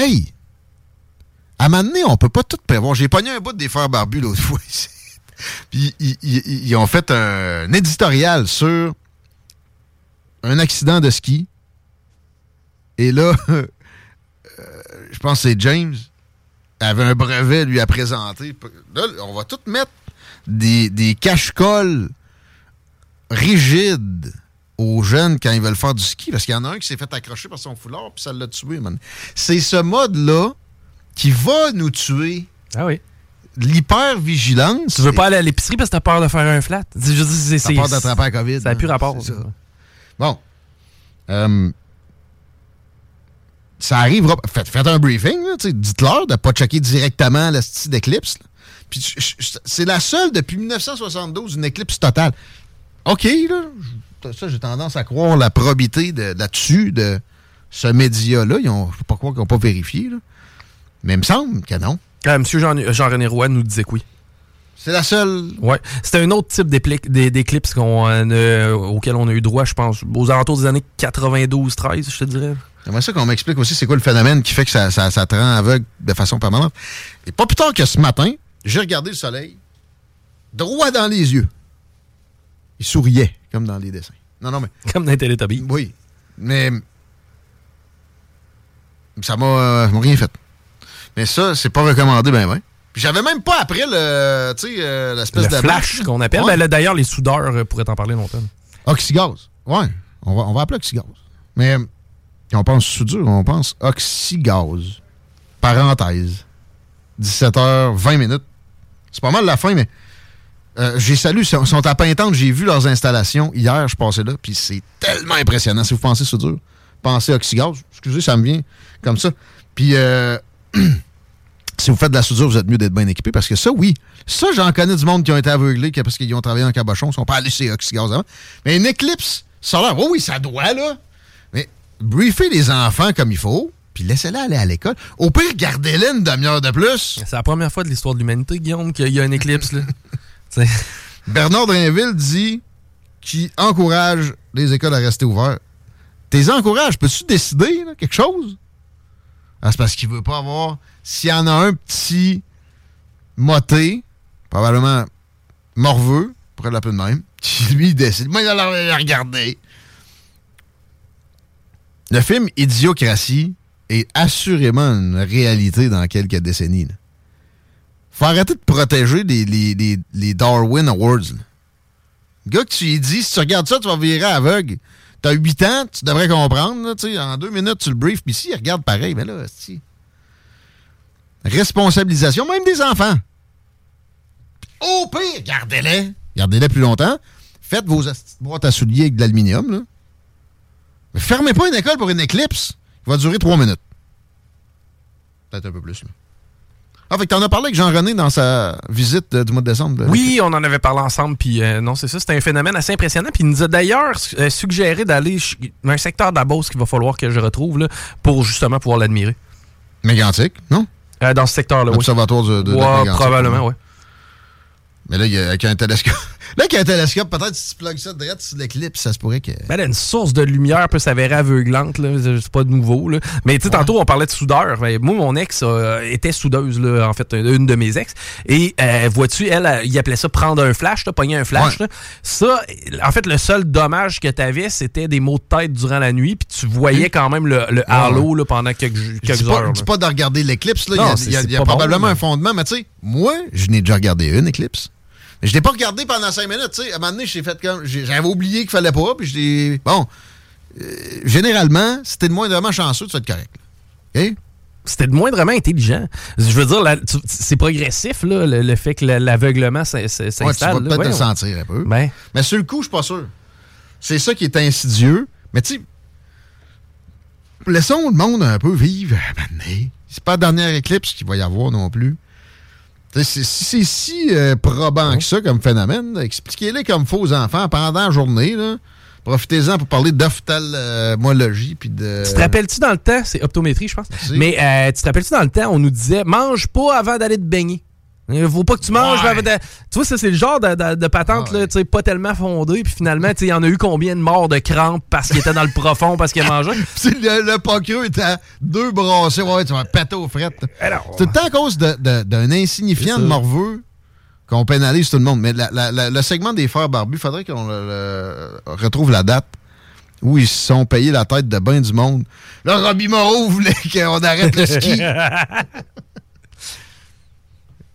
Hey! 0.00 0.32
À 1.58 1.64
un 1.64 1.68
moment 1.70 1.82
donné, 1.82 2.04
on 2.04 2.16
peut 2.16 2.28
pas 2.28 2.44
tout 2.44 2.56
prévoir. 2.64 2.94
J'ai 2.94 3.08
pogné 3.08 3.30
un 3.30 3.40
bout 3.40 3.52
des 3.52 3.68
frères 3.68 3.88
barbus 3.88 4.20
l'autre 4.20 4.40
fois 4.40 4.60
ici. 4.68 4.88
Puis 5.72 5.92
ils, 5.98 6.76
ont 6.76 6.86
fait 6.86 7.10
un, 7.10 7.64
un 7.68 7.72
éditorial 7.72 8.46
sur 8.46 8.94
un 10.44 10.60
accident 10.60 11.00
de 11.00 11.10
ski. 11.10 11.48
Et 12.96 13.10
là, 13.10 13.34
euh, 13.48 13.66
je 15.10 15.18
pense 15.18 15.42
que 15.42 15.48
c'est 15.48 15.60
James 15.60 15.96
avait 16.78 17.02
un 17.02 17.16
brevet 17.16 17.64
lui 17.64 17.80
à 17.80 17.88
présenter. 17.88 18.54
Là, 18.94 19.02
on 19.24 19.34
va 19.34 19.42
tout 19.42 19.58
mettre 19.66 19.90
des, 20.46 20.90
des 20.90 21.16
cache-colles 21.16 22.08
rigides 23.32 24.32
aux 24.78 25.02
jeunes 25.02 25.38
quand 25.38 25.52
ils 25.52 25.60
veulent 25.60 25.76
faire 25.76 25.94
du 25.94 26.02
ski, 26.02 26.30
parce 26.30 26.44
qu'il 26.44 26.52
y 26.52 26.56
en 26.56 26.64
a 26.64 26.70
un 26.70 26.78
qui 26.78 26.86
s'est 26.86 26.96
fait 26.96 27.12
accrocher 27.12 27.48
par 27.48 27.58
son 27.58 27.76
foulard, 27.76 28.12
puis 28.14 28.22
ça 28.22 28.32
l'a 28.32 28.48
tué, 28.48 28.80
man. 28.80 28.98
C'est 29.34 29.60
ce 29.60 29.76
mode-là 29.76 30.52
qui 31.14 31.30
va 31.30 31.72
nous 31.72 31.90
tuer. 31.90 32.46
Ah 32.74 32.86
oui. 32.86 33.00
L'hyper-vigilance. 33.56 34.94
Tu 34.94 35.02
veux 35.02 35.12
pas 35.12 35.26
aller 35.26 35.36
à 35.36 35.42
l'épicerie 35.42 35.76
parce 35.76 35.90
que 35.90 35.96
t'as 35.96 36.00
peur 36.00 36.20
de 36.22 36.28
faire 36.28 36.46
un 36.46 36.60
flat? 36.62 36.84
T'as 36.84 37.74
peur 37.74 37.88
d'attraper 37.88 38.22
la 38.22 38.30
COVID. 38.30 38.60
Ça 38.60 38.64
n'a 38.64 38.70
hein. 38.70 38.74
plus 38.76 38.86
rapport. 38.86 39.22
Ça. 39.22 39.34
Bon. 40.18 40.38
Euh, 41.28 41.70
ça 43.78 43.98
arrivera. 43.98 44.36
Faites, 44.50 44.68
faites 44.68 44.86
un 44.86 44.98
briefing, 44.98 45.38
dites-leur 45.58 46.26
de 46.26 46.32
ne 46.32 46.36
pas 46.36 46.52
checker 46.52 46.80
directement 46.80 47.50
le 47.50 47.60
style 47.60 47.90
d'éclipse. 47.90 48.38
Puis 48.88 49.14
c'est 49.64 49.84
la 49.84 50.00
seule 50.00 50.32
depuis 50.32 50.56
1972, 50.56 51.56
une 51.56 51.64
éclipse 51.64 51.98
totale. 51.98 52.32
OK, 53.04 53.24
là. 53.24 53.62
Ça, 54.38 54.48
j'ai 54.48 54.58
tendance 54.58 54.96
à 54.96 55.04
croire 55.04 55.36
la 55.36 55.50
probité 55.50 56.12
de- 56.12 56.34
là-dessus 56.38 56.92
de 56.92 57.18
ce 57.70 57.88
média-là. 57.88 58.58
Ils 58.62 58.68
ont, 58.68 58.90
je 58.92 58.98
sais 58.98 59.04
pas 59.04 59.16
quoi 59.16 59.30
qu'ils 59.30 59.40
n'ont 59.40 59.46
pas 59.46 59.56
vérifié, 59.58 60.08
là. 60.10 60.16
Mais 61.04 61.14
il 61.14 61.18
me 61.18 61.22
semble 61.24 61.62
que 61.62 61.74
non. 61.76 61.98
Ah, 62.24 62.38
Monsieur 62.38 62.60
Jean- 62.60 62.92
Jean-René 62.92 63.26
Roy 63.26 63.48
nous 63.48 63.62
disait 63.64 63.82
que 63.84 63.90
oui. 63.92 64.04
C'est 64.76 64.92
la 64.92 65.02
seule. 65.02 65.50
Ouais. 65.60 65.80
C'était 66.02 66.20
un 66.20 66.30
autre 66.32 66.48
type 66.48 66.68
d'éclipse 66.68 67.74
qu'on, 67.74 68.08
euh, 68.08 68.72
auquel 68.72 69.14
on 69.16 69.28
a 69.28 69.32
eu 69.32 69.40
droit, 69.40 69.64
je 69.64 69.74
pense, 69.74 70.00
aux 70.14 70.30
alentours 70.30 70.58
des 70.58 70.66
années 70.66 70.82
92-13, 70.98 72.10
je 72.10 72.18
te 72.18 72.24
dirais. 72.24 72.54
J'aimerais 72.84 73.02
ça 73.02 73.12
qu'on 73.12 73.26
m'explique 73.26 73.58
aussi 73.58 73.76
c'est 73.76 73.86
quoi 73.86 73.94
le 73.94 74.02
phénomène 74.02 74.42
qui 74.42 74.52
fait 74.54 74.64
que 74.64 74.70
ça, 74.72 74.90
ça, 74.90 75.10
ça 75.12 75.24
te 75.26 75.36
rend 75.36 75.54
aveugle 75.56 75.84
de 76.00 76.14
façon 76.14 76.38
permanente. 76.40 76.72
Et 77.26 77.32
pas 77.32 77.46
plus 77.46 77.54
tard 77.54 77.72
que 77.74 77.84
ce 77.84 78.00
matin, 78.00 78.32
j'ai 78.64 78.80
regardé 78.80 79.10
le 79.10 79.16
soleil 79.16 79.56
droit 80.52 80.90
dans 80.90 81.06
les 81.08 81.32
yeux. 81.34 81.46
Il 82.80 82.84
souriait, 82.86 83.34
comme 83.52 83.66
dans 83.66 83.78
les 83.78 83.90
dessins. 83.90 84.14
Non, 84.40 84.50
non, 84.50 84.60
mais. 84.60 84.68
Comme 84.92 85.04
dans 85.04 85.12
les 85.12 85.16
Teletubbies. 85.18 85.64
Oui. 85.68 85.94
Mais. 86.38 86.70
Ça 89.22 89.36
m'a 89.36 89.46
euh, 89.46 89.86
rien 90.00 90.16
fait. 90.16 90.30
Mais 91.16 91.26
ça, 91.26 91.54
c'est 91.54 91.70
pas 91.70 91.82
recommandé, 91.82 92.30
ben, 92.32 92.48
ben. 92.48 92.60
J'avais 92.94 93.22
même 93.22 93.42
pas 93.42 93.60
après 93.60 93.84
le. 93.86 94.52
Tu 94.54 94.66
sais, 94.66 94.74
euh, 94.78 95.14
l'espèce 95.14 95.44
Le 95.44 95.50
de. 95.50 95.56
flash 95.56 96.02
qu'on 96.02 96.20
appelle. 96.20 96.40
Ouais. 96.40 96.52
Ben 96.52 96.58
là, 96.58 96.68
D'ailleurs, 96.68 96.94
les 96.94 97.04
soudeurs 97.04 97.54
euh, 97.54 97.64
pourraient 97.64 97.84
t'en 97.84 97.94
parler 97.94 98.14
longtemps. 98.14 98.42
Oxygaz. 98.86 99.48
Ouais. 99.66 99.86
On 100.24 100.34
va, 100.34 100.42
on 100.42 100.52
va 100.52 100.62
appeler 100.62 100.76
oxygaz. 100.76 101.04
Mais 101.56 101.76
quand 102.50 102.60
on 102.60 102.64
pense 102.64 102.84
soudure, 102.84 103.26
on 103.26 103.44
pense 103.44 103.76
oxygaz. 103.80 105.00
Parenthèse. 105.60 106.44
17h20 107.20 108.18
minutes. 108.18 108.42
C'est 109.10 109.20
pas 109.22 109.30
mal 109.30 109.44
la 109.44 109.56
fin, 109.56 109.74
mais 109.74 109.88
euh, 110.78 110.98
j'ai 110.98 111.16
salué. 111.16 111.42
Ils 111.42 111.46
sont, 111.46 111.64
sont 111.64 111.86
à 111.86 111.94
Pintante. 111.94 112.34
J'ai 112.34 112.50
vu 112.50 112.64
leurs 112.64 112.86
installations 112.86 113.52
hier. 113.54 113.86
Je 113.88 113.96
passais 113.96 114.24
là. 114.24 114.32
Puis 114.40 114.54
c'est 114.54 114.82
tellement 115.00 115.34
impressionnant. 115.34 115.84
Si 115.84 115.94
vous 115.94 116.00
pensez 116.00 116.24
soudure, 116.24 116.58
pensez 117.02 117.32
oxygaz. 117.32 117.76
Excusez, 117.90 118.20
ça 118.20 118.36
me 118.36 118.44
vient 118.44 118.60
comme 119.02 119.18
ça. 119.18 119.30
Puis 119.74 119.94
euh, 119.94 120.38
si 121.78 121.90
vous 121.90 121.96
faites 121.96 122.10
de 122.10 122.16
la 122.16 122.22
soudure, 122.22 122.48
vous 122.48 122.56
êtes 122.56 122.68
mieux 122.68 122.78
d'être 122.78 122.94
bien 122.94 123.06
équipé 123.06 123.32
parce 123.32 123.48
que 123.48 123.56
ça, 123.56 123.70
oui. 123.70 123.94
Ça, 124.26 124.48
j'en 124.54 124.72
connais 124.72 124.96
du 124.96 125.04
monde 125.04 125.24
qui 125.24 125.32
ont 125.32 125.36
été 125.36 125.50
aveuglés 125.50 125.90
parce 125.90 126.16
qu'ils 126.16 126.34
ont 126.34 126.40
travaillé 126.40 126.64
en 126.64 126.72
cabochon. 126.72 127.10
Ils 127.10 127.14
sont 127.14 127.24
pas 127.24 127.36
allés 127.36 127.50
chez 127.50 127.70
Oxygaz 127.70 128.12
avant. 128.12 128.24
Mais 128.64 128.76
une 128.76 128.86
éclipse 128.86 129.44
solaire, 129.60 129.96
oh 129.98 130.08
oui, 130.10 130.20
ça 130.20 130.38
doit, 130.38 130.72
là. 130.72 130.96
Mais 131.52 131.68
briefez 132.00 132.48
les 132.48 132.70
enfants 132.70 133.10
comme 133.14 133.32
il 133.32 133.38
faut, 133.38 133.72
puis 133.94 134.04
laissez-les 134.04 134.38
aller 134.38 134.56
à 134.56 134.64
l'école. 134.64 134.94
Au 135.18 135.30
pire, 135.30 135.54
gardez-les 135.54 136.08
une 136.14 136.22
demi-heure 136.22 136.60
de 136.60 136.70
plus. 136.70 137.20
C'est 137.26 137.32
la 137.32 137.42
première 137.42 137.70
fois 137.70 137.84
de 137.84 137.88
l'histoire 137.88 138.14
de 138.14 138.20
l'humanité, 138.20 138.58
Guillaume, 138.58 138.92
qu'il 138.92 139.08
y 139.08 139.20
a 139.20 139.24
une 139.24 139.34
éclipse. 139.34 139.72
Là. 139.72 139.82
Bernard 141.26 141.66
Drinville 141.66 142.14
dit 142.14 142.62
qu'il 143.20 143.50
encourage 143.56 144.34
les 144.54 144.72
écoles 144.72 144.94
à 144.94 144.98
rester 144.98 145.24
ouvertes. 145.24 145.62
T'es 146.30 146.50
encourages, 146.50 146.98
peux-tu 146.98 147.24
décider 147.24 147.84
quelque 147.98 148.14
chose? 148.14 148.56
Ah, 149.60 149.70
c'est 149.70 149.78
parce 149.78 149.94
qu'il 149.94 150.08
veut 150.08 150.22
pas 150.22 150.38
avoir. 150.38 150.78
S'il 151.02 151.30
y 151.30 151.32
en 151.32 151.46
a 151.46 151.52
un 151.52 151.72
petit 151.72 152.42
moté, 153.36 154.02
probablement 154.50 155.04
morveux, 155.76 156.32
pour 156.56 156.70
l'appeler 156.70 156.96
de 156.96 157.02
même, 157.02 157.22
qui 157.40 157.74
lui 157.74 157.94
décide. 157.94 158.28
Moi, 158.28 158.42
il 158.42 158.48
a 158.48 158.96
regarder. 158.96 159.58
Le 162.10 162.20
film 162.20 162.48
Idiocratie 162.56 163.54
est 163.88 164.08
assurément 164.14 164.90
une 164.92 165.16
réalité 165.16 165.88
dans 165.88 166.06
quelques 166.06 166.36
décennies. 166.36 166.88
Faut 168.12 168.26
arrêter 168.26 168.54
de 168.54 168.60
protéger 168.60 169.24
les, 169.24 170.34
Darwin 170.34 170.86
Awards. 170.88 171.32
Le 172.44 172.50
gars 172.50 172.64
que 172.64 172.70
tu 172.70 172.84
lui 172.84 173.00
dis, 173.00 173.22
si 173.22 173.32
tu 173.32 173.40
regardes 173.40 173.66
ça, 173.66 173.80
tu 173.80 173.88
vas 173.88 173.96
virer 173.96 174.24
aveugle. 174.24 174.76
T'as 175.22 175.32
8 175.32 175.62
ans, 175.62 175.86
tu 175.90 176.04
devrais 176.04 176.28
comprendre. 176.28 176.94
là, 177.08 177.26
en 177.26 177.36
deux 177.38 177.50
minutes, 177.50 177.78
tu 177.78 177.88
le 177.88 177.94
briefes. 177.94 178.22
Puis 178.22 178.34
si, 178.34 178.50
il 178.50 178.54
regarde 178.54 178.82
pareil. 178.82 179.14
Mais 179.14 179.24
là, 179.24 179.44
si. 179.48 179.80
Responsabilisation, 181.44 182.46
même 182.46 182.64
des 182.64 182.82
enfants. 182.82 183.14
Au 184.80 185.08
pire, 185.08 185.42
gardez-les. 185.44 186.12
Gardez-les 186.36 186.68
plus 186.68 186.80
longtemps. 186.80 187.18
Faites 187.60 187.86
vos 187.86 188.02
boîtes 188.40 188.64
à 188.64 188.70
souliers 188.70 189.02
avec 189.02 189.16
de 189.16 189.20
l'aluminium. 189.20 189.86
Mais 191.14 191.20
fermez 191.20 191.54
pas 191.54 191.68
une 191.68 191.74
école 191.74 191.96
pour 191.96 192.10
une 192.10 192.20
éclipse. 192.20 192.74
Il 193.06 193.10
va 193.10 193.16
durer 193.16 193.38
trois 193.38 193.56
minutes. 193.56 193.80
Peut-être 195.50 195.66
un 195.66 195.72
peu 195.72 195.80
plus. 195.80 196.02
là. 196.02 196.08
Ah, 197.14 197.18
fait 197.18 197.24
que 197.26 197.34
t'en 197.34 197.42
as 197.42 197.48
parlé 197.50 197.66
avec 197.66 197.74
Jean-René 197.74 198.14
dans 198.14 198.30
sa 198.30 198.78
visite 198.88 199.34
euh, 199.34 199.44
du 199.44 199.52
mois 199.52 199.60
de 199.60 199.70
décembre. 199.70 200.06
Oui, 200.08 200.40
on 200.42 200.46
en 200.46 200.64
avait 200.64 200.78
parlé 200.78 201.00
ensemble, 201.00 201.36
puis 201.36 201.62
euh, 201.62 201.82
non, 201.82 201.94
c'est 201.94 202.08
ça, 202.08 202.18
c'était 202.18 202.34
un 202.34 202.40
phénomène 202.40 202.74
assez 202.74 202.94
impressionnant. 202.94 203.28
Puis 203.34 203.42
il 203.44 203.50
nous 203.50 203.62
a 203.62 203.68
d'ailleurs 203.68 204.14
euh, 204.38 204.48
suggéré 204.48 205.04
d'aller 205.04 205.32
ch- 205.38 205.58
un 205.84 205.98
secteur 205.98 206.30
de 206.32 206.36
la 206.38 206.46
Beauce 206.46 206.70
qu'il 206.70 206.80
va 206.80 206.86
falloir 206.86 207.18
que 207.18 207.28
je 207.28 207.38
retrouve 207.38 207.78
là, 207.80 207.88
pour 208.22 208.42
justement 208.44 208.78
pouvoir 208.78 208.98
l'admirer. 208.98 209.36
Mégantic, 210.04 210.54
non? 210.70 210.86
Euh, 211.22 211.34
dans 211.34 211.44
ce 211.44 211.52
secteur-là, 211.52 211.90
oui. 211.90 211.96
L'observatoire 211.96 212.44
de, 212.44 212.62
de, 212.62 212.70
de 212.72 212.76
Ouais, 212.76 212.80
Mégantic, 213.00 213.12
probablement, 213.12 213.66
oui. 213.66 213.74
Mais 215.10 215.18
là, 215.18 215.26
il 215.26 215.32
y 215.32 215.38
a, 215.38 215.48
avec 215.48 215.64
un 215.66 215.74
télescope, 215.76 216.14
Là, 216.56 216.66
qu'il 216.66 216.74
y 216.74 216.78
a 216.78 216.80
un 216.82 216.84
télescope, 216.84 217.30
peut-être 217.30 217.54
si 217.54 217.70
tu 217.70 217.84
plugues 217.84 217.98
ça 217.98 218.12
direct 218.12 218.40
sur 218.42 218.58
l'éclipse, 218.58 219.00
ça 219.00 219.12
se 219.12 219.18
pourrait 219.18 219.40
que. 219.40 219.52
Ben 219.68 219.76
là, 219.76 219.84
une 219.84 219.92
source 219.94 220.32
de 220.32 220.42
lumière 220.42 220.88
peut 220.88 220.98
s'avérer 220.98 221.34
aveuglante, 221.34 221.98
là. 221.98 222.10
C'est 222.40 222.48
pas 222.50 222.64
de 222.64 222.70
nouveau, 222.70 223.08
là. 223.08 223.20
Mais 223.44 223.56
tu 223.58 223.64
sais, 223.64 223.70
tantôt, 223.70 224.00
on 224.00 224.04
parlait 224.04 224.26
de 224.26 224.30
soudeur. 224.30 224.78
Ben, 224.80 224.98
moi, 225.00 225.14
mon 225.14 225.36
ex 225.36 225.60
euh, 225.62 226.00
était 226.10 226.32
soudeuse, 226.32 226.78
là, 226.80 227.08
en 227.08 227.12
fait, 227.12 227.32
une 227.32 227.66
de 227.66 227.74
mes 227.74 227.96
ex. 227.98 228.12
Et, 228.46 228.74
euh, 228.80 229.08
vois-tu, 229.12 229.48
elle, 229.48 229.80
il 229.84 229.98
appelait 229.98 230.16
ça 230.16 230.28
prendre 230.28 230.62
un 230.62 230.74
flash, 230.74 231.04
là, 231.06 231.12
pogner 231.12 231.36
un 231.36 231.44
flash, 231.44 231.78
là. 231.78 231.88
Ça, 232.22 232.60
en 233.04 233.12
fait, 233.12 233.26
le 233.26 233.38
seul 233.38 233.64
dommage 233.64 234.20
que 234.20 234.28
t'avais, 234.28 234.68
c'était 234.70 235.08
des 235.08 235.20
maux 235.20 235.38
de 235.38 235.56
tête 235.56 235.72
durant 235.72 235.98
la 235.98 236.12
nuit, 236.12 236.36
puis 236.36 236.46
tu 236.60 236.66
voyais 236.66 237.10
quand 237.10 237.28
même 237.30 237.46
le, 237.46 237.64
le 237.70 237.82
halo, 237.90 238.34
là, 238.34 238.44
pendant 238.44 238.72
quelques, 238.74 238.96
Je 238.96 239.18
quelques 239.20 239.38
dis 239.38 239.44
pas, 239.44 239.60
heures. 239.62 239.72
dis 239.72 239.82
pas 239.84 239.96
de 239.96 240.04
regarder 240.04 240.42
l'éclipse. 240.44 240.88
là. 240.88 240.96
Il 241.26 241.32
y 241.32 241.36
a- 241.36 241.40
y 241.42 241.46
a, 241.46 241.48
y 241.50 241.56
bon, 241.58 241.64
probablement 241.64 242.06
mais- 242.06 242.12
un 242.12 242.16
fondement. 242.16 242.52
Mais 242.54 242.64
tu 242.64 242.76
sais, 242.76 242.86
moi, 243.02 243.32
je 243.52 243.66
n'ai 243.68 243.80
déjà 243.80 243.94
regardé 243.94 244.26
une 244.26 244.48
éclipse. 244.48 244.90
Mais 245.42 245.48
je 245.48 245.54
l'ai 245.54 245.60
pas 245.60 245.70
regardé 245.70 246.06
pendant 246.06 246.30
cinq 246.30 246.48
minutes. 246.48 246.70
tu 246.72 246.82
sais. 246.82 246.92
À 246.92 246.96
un 246.96 246.98
moment 247.00 247.12
donné, 247.12 247.26
j'ai 247.26 247.42
fait 247.42 247.60
comme. 247.60 247.84
j'ai- 247.84 248.06
J'avais 248.06 248.26
oublié 248.28 248.60
qu'il 248.60 248.70
fallait 248.70 248.92
pas. 248.92 249.14
Puis 249.18 249.26
je 249.26 249.34
l'ai. 249.36 249.80
Bon. 249.84 250.06
Euh, 250.80 250.84
généralement, 251.24 251.98
si 252.04 252.16
t'es 252.16 252.28
de 252.28 252.32
moindrement 252.32 252.72
chanceux, 252.72 253.06
tu 253.06 253.12
vas 253.12 253.18
être 253.18 253.26
correct. 253.26 253.50
là. 254.14 254.22
OK? 254.22 254.34
C'était 254.84 255.06
de 255.06 255.12
moindrement 255.12 255.52
intelligent. 255.52 256.08
Je 256.38 256.50
veux 256.50 256.66
dire, 256.66 256.82
c'est 257.26 257.54
progressif, 257.56 258.22
là, 258.24 258.46
le, 258.46 258.62
le 258.62 258.76
fait 258.76 258.94
que 258.96 259.04
la- 259.04 259.20
l'aveuglement 259.20 259.84
s'in- 259.84 260.08
s'in- 260.08 260.24
Ouais, 260.24 260.30
tu 260.30 260.36
s'installe. 260.36 260.72
vas 260.74 260.78
peut-être 260.80 260.90
le 260.90 260.94
Voyons. 260.96 261.12
sentir 261.16 261.58
un 261.58 261.64
peu. 261.64 261.84
Ben. 261.84 262.10
Mais 262.34 262.42
sur 262.42 262.56
le 262.58 262.64
coup, 262.64 262.78
je 262.78 262.84
suis 262.88 262.90
pas 262.90 263.02
sûr. 263.02 263.26
C'est 264.00 264.18
ça 264.18 264.34
qui 264.34 264.42
est 264.44 264.56
insidieux. 264.56 265.28
Mais 265.52 265.62
tu 265.62 265.74
sais, 265.74 265.80
laissons 267.66 268.08
le 268.10 268.16
monde 268.16 268.42
un 268.42 268.58
peu 268.58 268.72
vivre. 268.74 269.16
à 269.16 269.18
un 269.18 269.34
moment 269.34 269.64
donné. 269.64 269.90
C'est 270.08 270.24
pas 270.24 270.32
la 270.32 270.36
dernière 270.38 270.74
éclipse 270.74 271.12
qu'il 271.14 271.26
va 271.26 271.36
y 271.36 271.42
avoir 271.42 271.70
non 271.70 271.88
plus. 271.90 272.16
Si 273.14 273.44
c'est 273.44 273.84
si 273.84 274.28
euh, 274.30 274.56
probant 274.56 275.16
que 275.18 275.24
ça 275.24 275.40
comme 275.40 275.60
phénomène, 275.60 276.14
là, 276.14 276.24
expliquez-le 276.24 276.82
comme 276.82 277.04
faux 277.04 277.20
aux 277.20 277.32
enfants 277.32 277.68
pendant 277.68 278.06
la 278.06 278.10
journée. 278.10 278.56
là. 278.56 278.76
Profitez-en 279.24 279.78
pour 279.78 279.86
parler 279.86 280.10
d'ophtalmologie 280.10 281.76
puis 281.76 281.90
de. 281.90 282.24
Tu 282.26 282.34
te 282.34 282.40
rappelles-tu 282.40 282.80
dans 282.80 282.90
le 282.90 282.98
temps, 282.98 283.22
c'est 283.24 283.42
optométrie, 283.42 283.86
je 283.86 283.94
pense, 283.94 284.08
mais 284.32 284.56
euh, 284.58 284.90
tu 284.90 285.00
te 285.00 285.06
rappelles-tu 285.06 285.30
dans 285.30 285.42
le 285.42 285.50
temps, 285.50 285.70
on 285.70 285.78
nous 285.78 285.90
disait, 285.90 286.24
mange 286.24 286.66
pas 286.66 286.96
avant 286.98 287.18
d'aller 287.18 287.36
te 287.36 287.42
baigner. 287.42 287.84
Il 288.28 288.48
faut 288.48 288.62
pas 288.64 288.76
que 288.76 288.82
tu 288.82 288.92
manges 288.92 289.22
Ouais. 289.22 289.28
avant 289.30 289.42
de... 289.42 289.50
Tu 289.90 289.96
vois, 289.96 290.04
ça, 290.04 290.16
c'est 290.16 290.30
le 290.30 290.36
genre 290.36 290.60
de, 290.60 290.74
de- 290.74 290.94
de 290.94 291.06
patente, 291.08 291.50
là, 291.50 291.66
tu 291.66 291.72
sais, 291.72 291.84
pas 291.84 292.02
tellement 292.02 292.34
fondée. 292.34 292.82
Puis 292.84 292.92
finalement, 292.96 293.28
il 293.40 293.46
y 293.46 293.52
en 293.52 293.62
a 293.62 293.66
eu 293.68 293.76
combien 293.76 294.14
de 294.14 294.20
morts 294.20 294.48
de 294.48 294.58
crampes 294.58 295.02
parce 295.10 295.28
qu'il 295.28 295.38
était 295.38 295.52
dans 295.52 295.64
le 295.64 295.70
profond, 295.74 296.16
parce 296.16 296.32
qu'il 296.32 296.44
mangeait. 296.44 296.70
Puis 297.02 297.10
le, 297.20 297.42
le 297.52 297.58
pocreux 297.58 298.04
est 298.06 298.18
à 298.20 298.38
deux 298.60 298.90
brassées. 298.92 299.42
Ouais, 299.42 299.64
tu 299.64 299.72
vas 299.72 299.84
péter 299.84 300.14
aux 300.14 300.28
frettes. 300.28 300.54
C'est 300.80 301.16
tout 301.18 301.24
le 301.24 301.32
temps 301.32 301.46
à 301.46 301.50
cause 301.50 301.76
d'un 301.76 302.50
insignifiant 302.52 303.18
de 303.18 303.24
morveux 303.26 303.82
qu'on 304.46 304.64
pénalise 304.64 305.10
tout 305.10 305.18
le 305.18 305.24
monde. 305.24 305.40
Mais 305.40 305.52
la- 305.52 305.70
la- 305.72 305.90
la- 305.92 306.08
le 306.10 306.22
segment 306.22 306.52
des 306.52 306.68
frères 306.68 306.88
barbus, 306.88 307.18
faudrait 307.18 307.44
qu'on 307.44 307.66
retrouve 308.66 309.10
la 309.10 309.24
date 309.24 309.46
où 310.22 310.38
ils 310.38 310.46
se 310.46 310.66
sont 310.68 310.86
payés 310.86 311.10
la 311.10 311.24
tête 311.24 311.48
de 311.48 311.58
bain 311.58 311.80
du 311.80 311.92
monde. 311.92 312.22
Là, 312.64 312.78
Robbie 312.78 313.08
Moreau 313.08 313.48
voulait 313.48 313.74
qu'on 313.92 314.22
arrête 314.22 314.54
le 314.54 314.64
ski. 314.66 315.02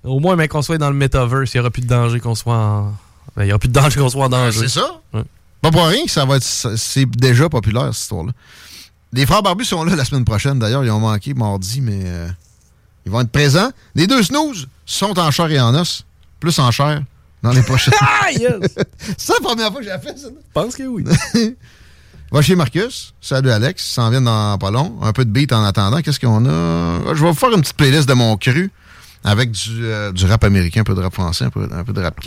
Au 0.07 0.19
moins, 0.19 0.35
mais 0.35 0.47
qu'on 0.47 0.61
soit 0.61 0.77
dans 0.77 0.89
le 0.89 0.95
metaverse, 0.95 1.53
il 1.53 1.57
n'y 1.57 1.61
aura 1.61 1.69
plus 1.69 1.81
de 1.81 1.87
danger 1.87 2.19
qu'on 2.19 2.35
soit 2.35 2.55
en... 2.55 2.93
Ben, 3.35 3.43
il 3.43 3.45
n'y 3.45 3.51
aura 3.51 3.59
plus 3.59 3.67
de 3.69 3.73
danger 3.73 3.99
qu'on 3.99 4.09
soit 4.09 4.25
en 4.25 4.29
danger. 4.29 4.59
C'est 4.59 4.79
ça. 4.79 5.01
Ouais. 5.13 5.23
Pas 5.61 5.71
pour 5.71 5.85
rien 5.85 6.05
que 6.05 6.11
ça 6.11 6.25
va 6.25 6.37
être. 6.37 6.43
C'est 6.43 7.05
déjà 7.05 7.49
populaire, 7.49 7.93
cette 7.93 8.03
histoire-là. 8.03 8.31
Les 9.13 9.25
frères 9.25 9.43
barbus 9.43 9.65
sont 9.65 9.83
là 9.83 9.95
la 9.95 10.05
semaine 10.05 10.25
prochaine. 10.25 10.59
D'ailleurs, 10.59 10.83
ils 10.83 10.91
ont 10.91 10.99
manqué 10.99 11.33
mardi, 11.33 11.81
mais 11.81 12.01
euh, 12.05 12.27
ils 13.05 13.11
vont 13.11 13.21
être 13.21 13.31
présents. 13.31 13.69
Les 13.95 14.07
deux 14.07 14.23
snooze 14.23 14.67
sont 14.85 15.17
en 15.19 15.31
chair 15.31 15.51
et 15.51 15.59
en 15.59 15.73
os. 15.75 16.05
Plus 16.39 16.57
en 16.59 16.71
chair 16.71 17.01
dans 17.41 17.51
les 17.51 17.63
prochaines. 17.63 17.93
Ah, 18.01 18.31
yes! 18.31 18.75
C'est 19.17 19.33
la 19.33 19.39
première 19.41 19.71
fois 19.71 19.81
que 19.81 19.85
j'ai 19.85 19.97
fait 19.99 20.17
ça. 20.17 20.27
Je 20.27 20.51
pense 20.53 20.75
que 20.75 20.83
oui. 20.83 21.03
Va 22.31 22.41
chez 22.41 22.55
Marcus. 22.55 23.13
Salut 23.21 23.51
Alex. 23.51 23.89
Ils 23.89 23.93
s'en 23.93 24.09
viennent 24.09 24.25
dans 24.25 24.57
pas 24.57 24.69
long. 24.69 24.97
Un 25.01 25.13
peu 25.13 25.23
de 25.23 25.29
beat 25.29 25.53
en 25.53 25.63
attendant. 25.63 26.01
Qu'est-ce 26.01 26.19
qu'on 26.19 26.45
a? 26.45 27.13
Je 27.13 27.23
vais 27.23 27.29
vous 27.29 27.33
faire 27.33 27.53
une 27.53 27.61
petite 27.61 27.77
playlist 27.77 28.07
de 28.07 28.13
mon 28.13 28.35
cru 28.35 28.71
avec 29.23 29.51
du, 29.51 29.85
euh, 29.85 30.11
du 30.11 30.25
rap 30.25 30.43
américain, 30.43 30.81
un 30.81 30.83
peu 30.83 30.95
de 30.95 31.01
rap 31.01 31.13
français, 31.13 31.45
un 31.45 31.49
peu, 31.49 31.67
un 31.71 31.83
peu 31.83 31.93
de 31.93 32.01
rap 32.01 32.19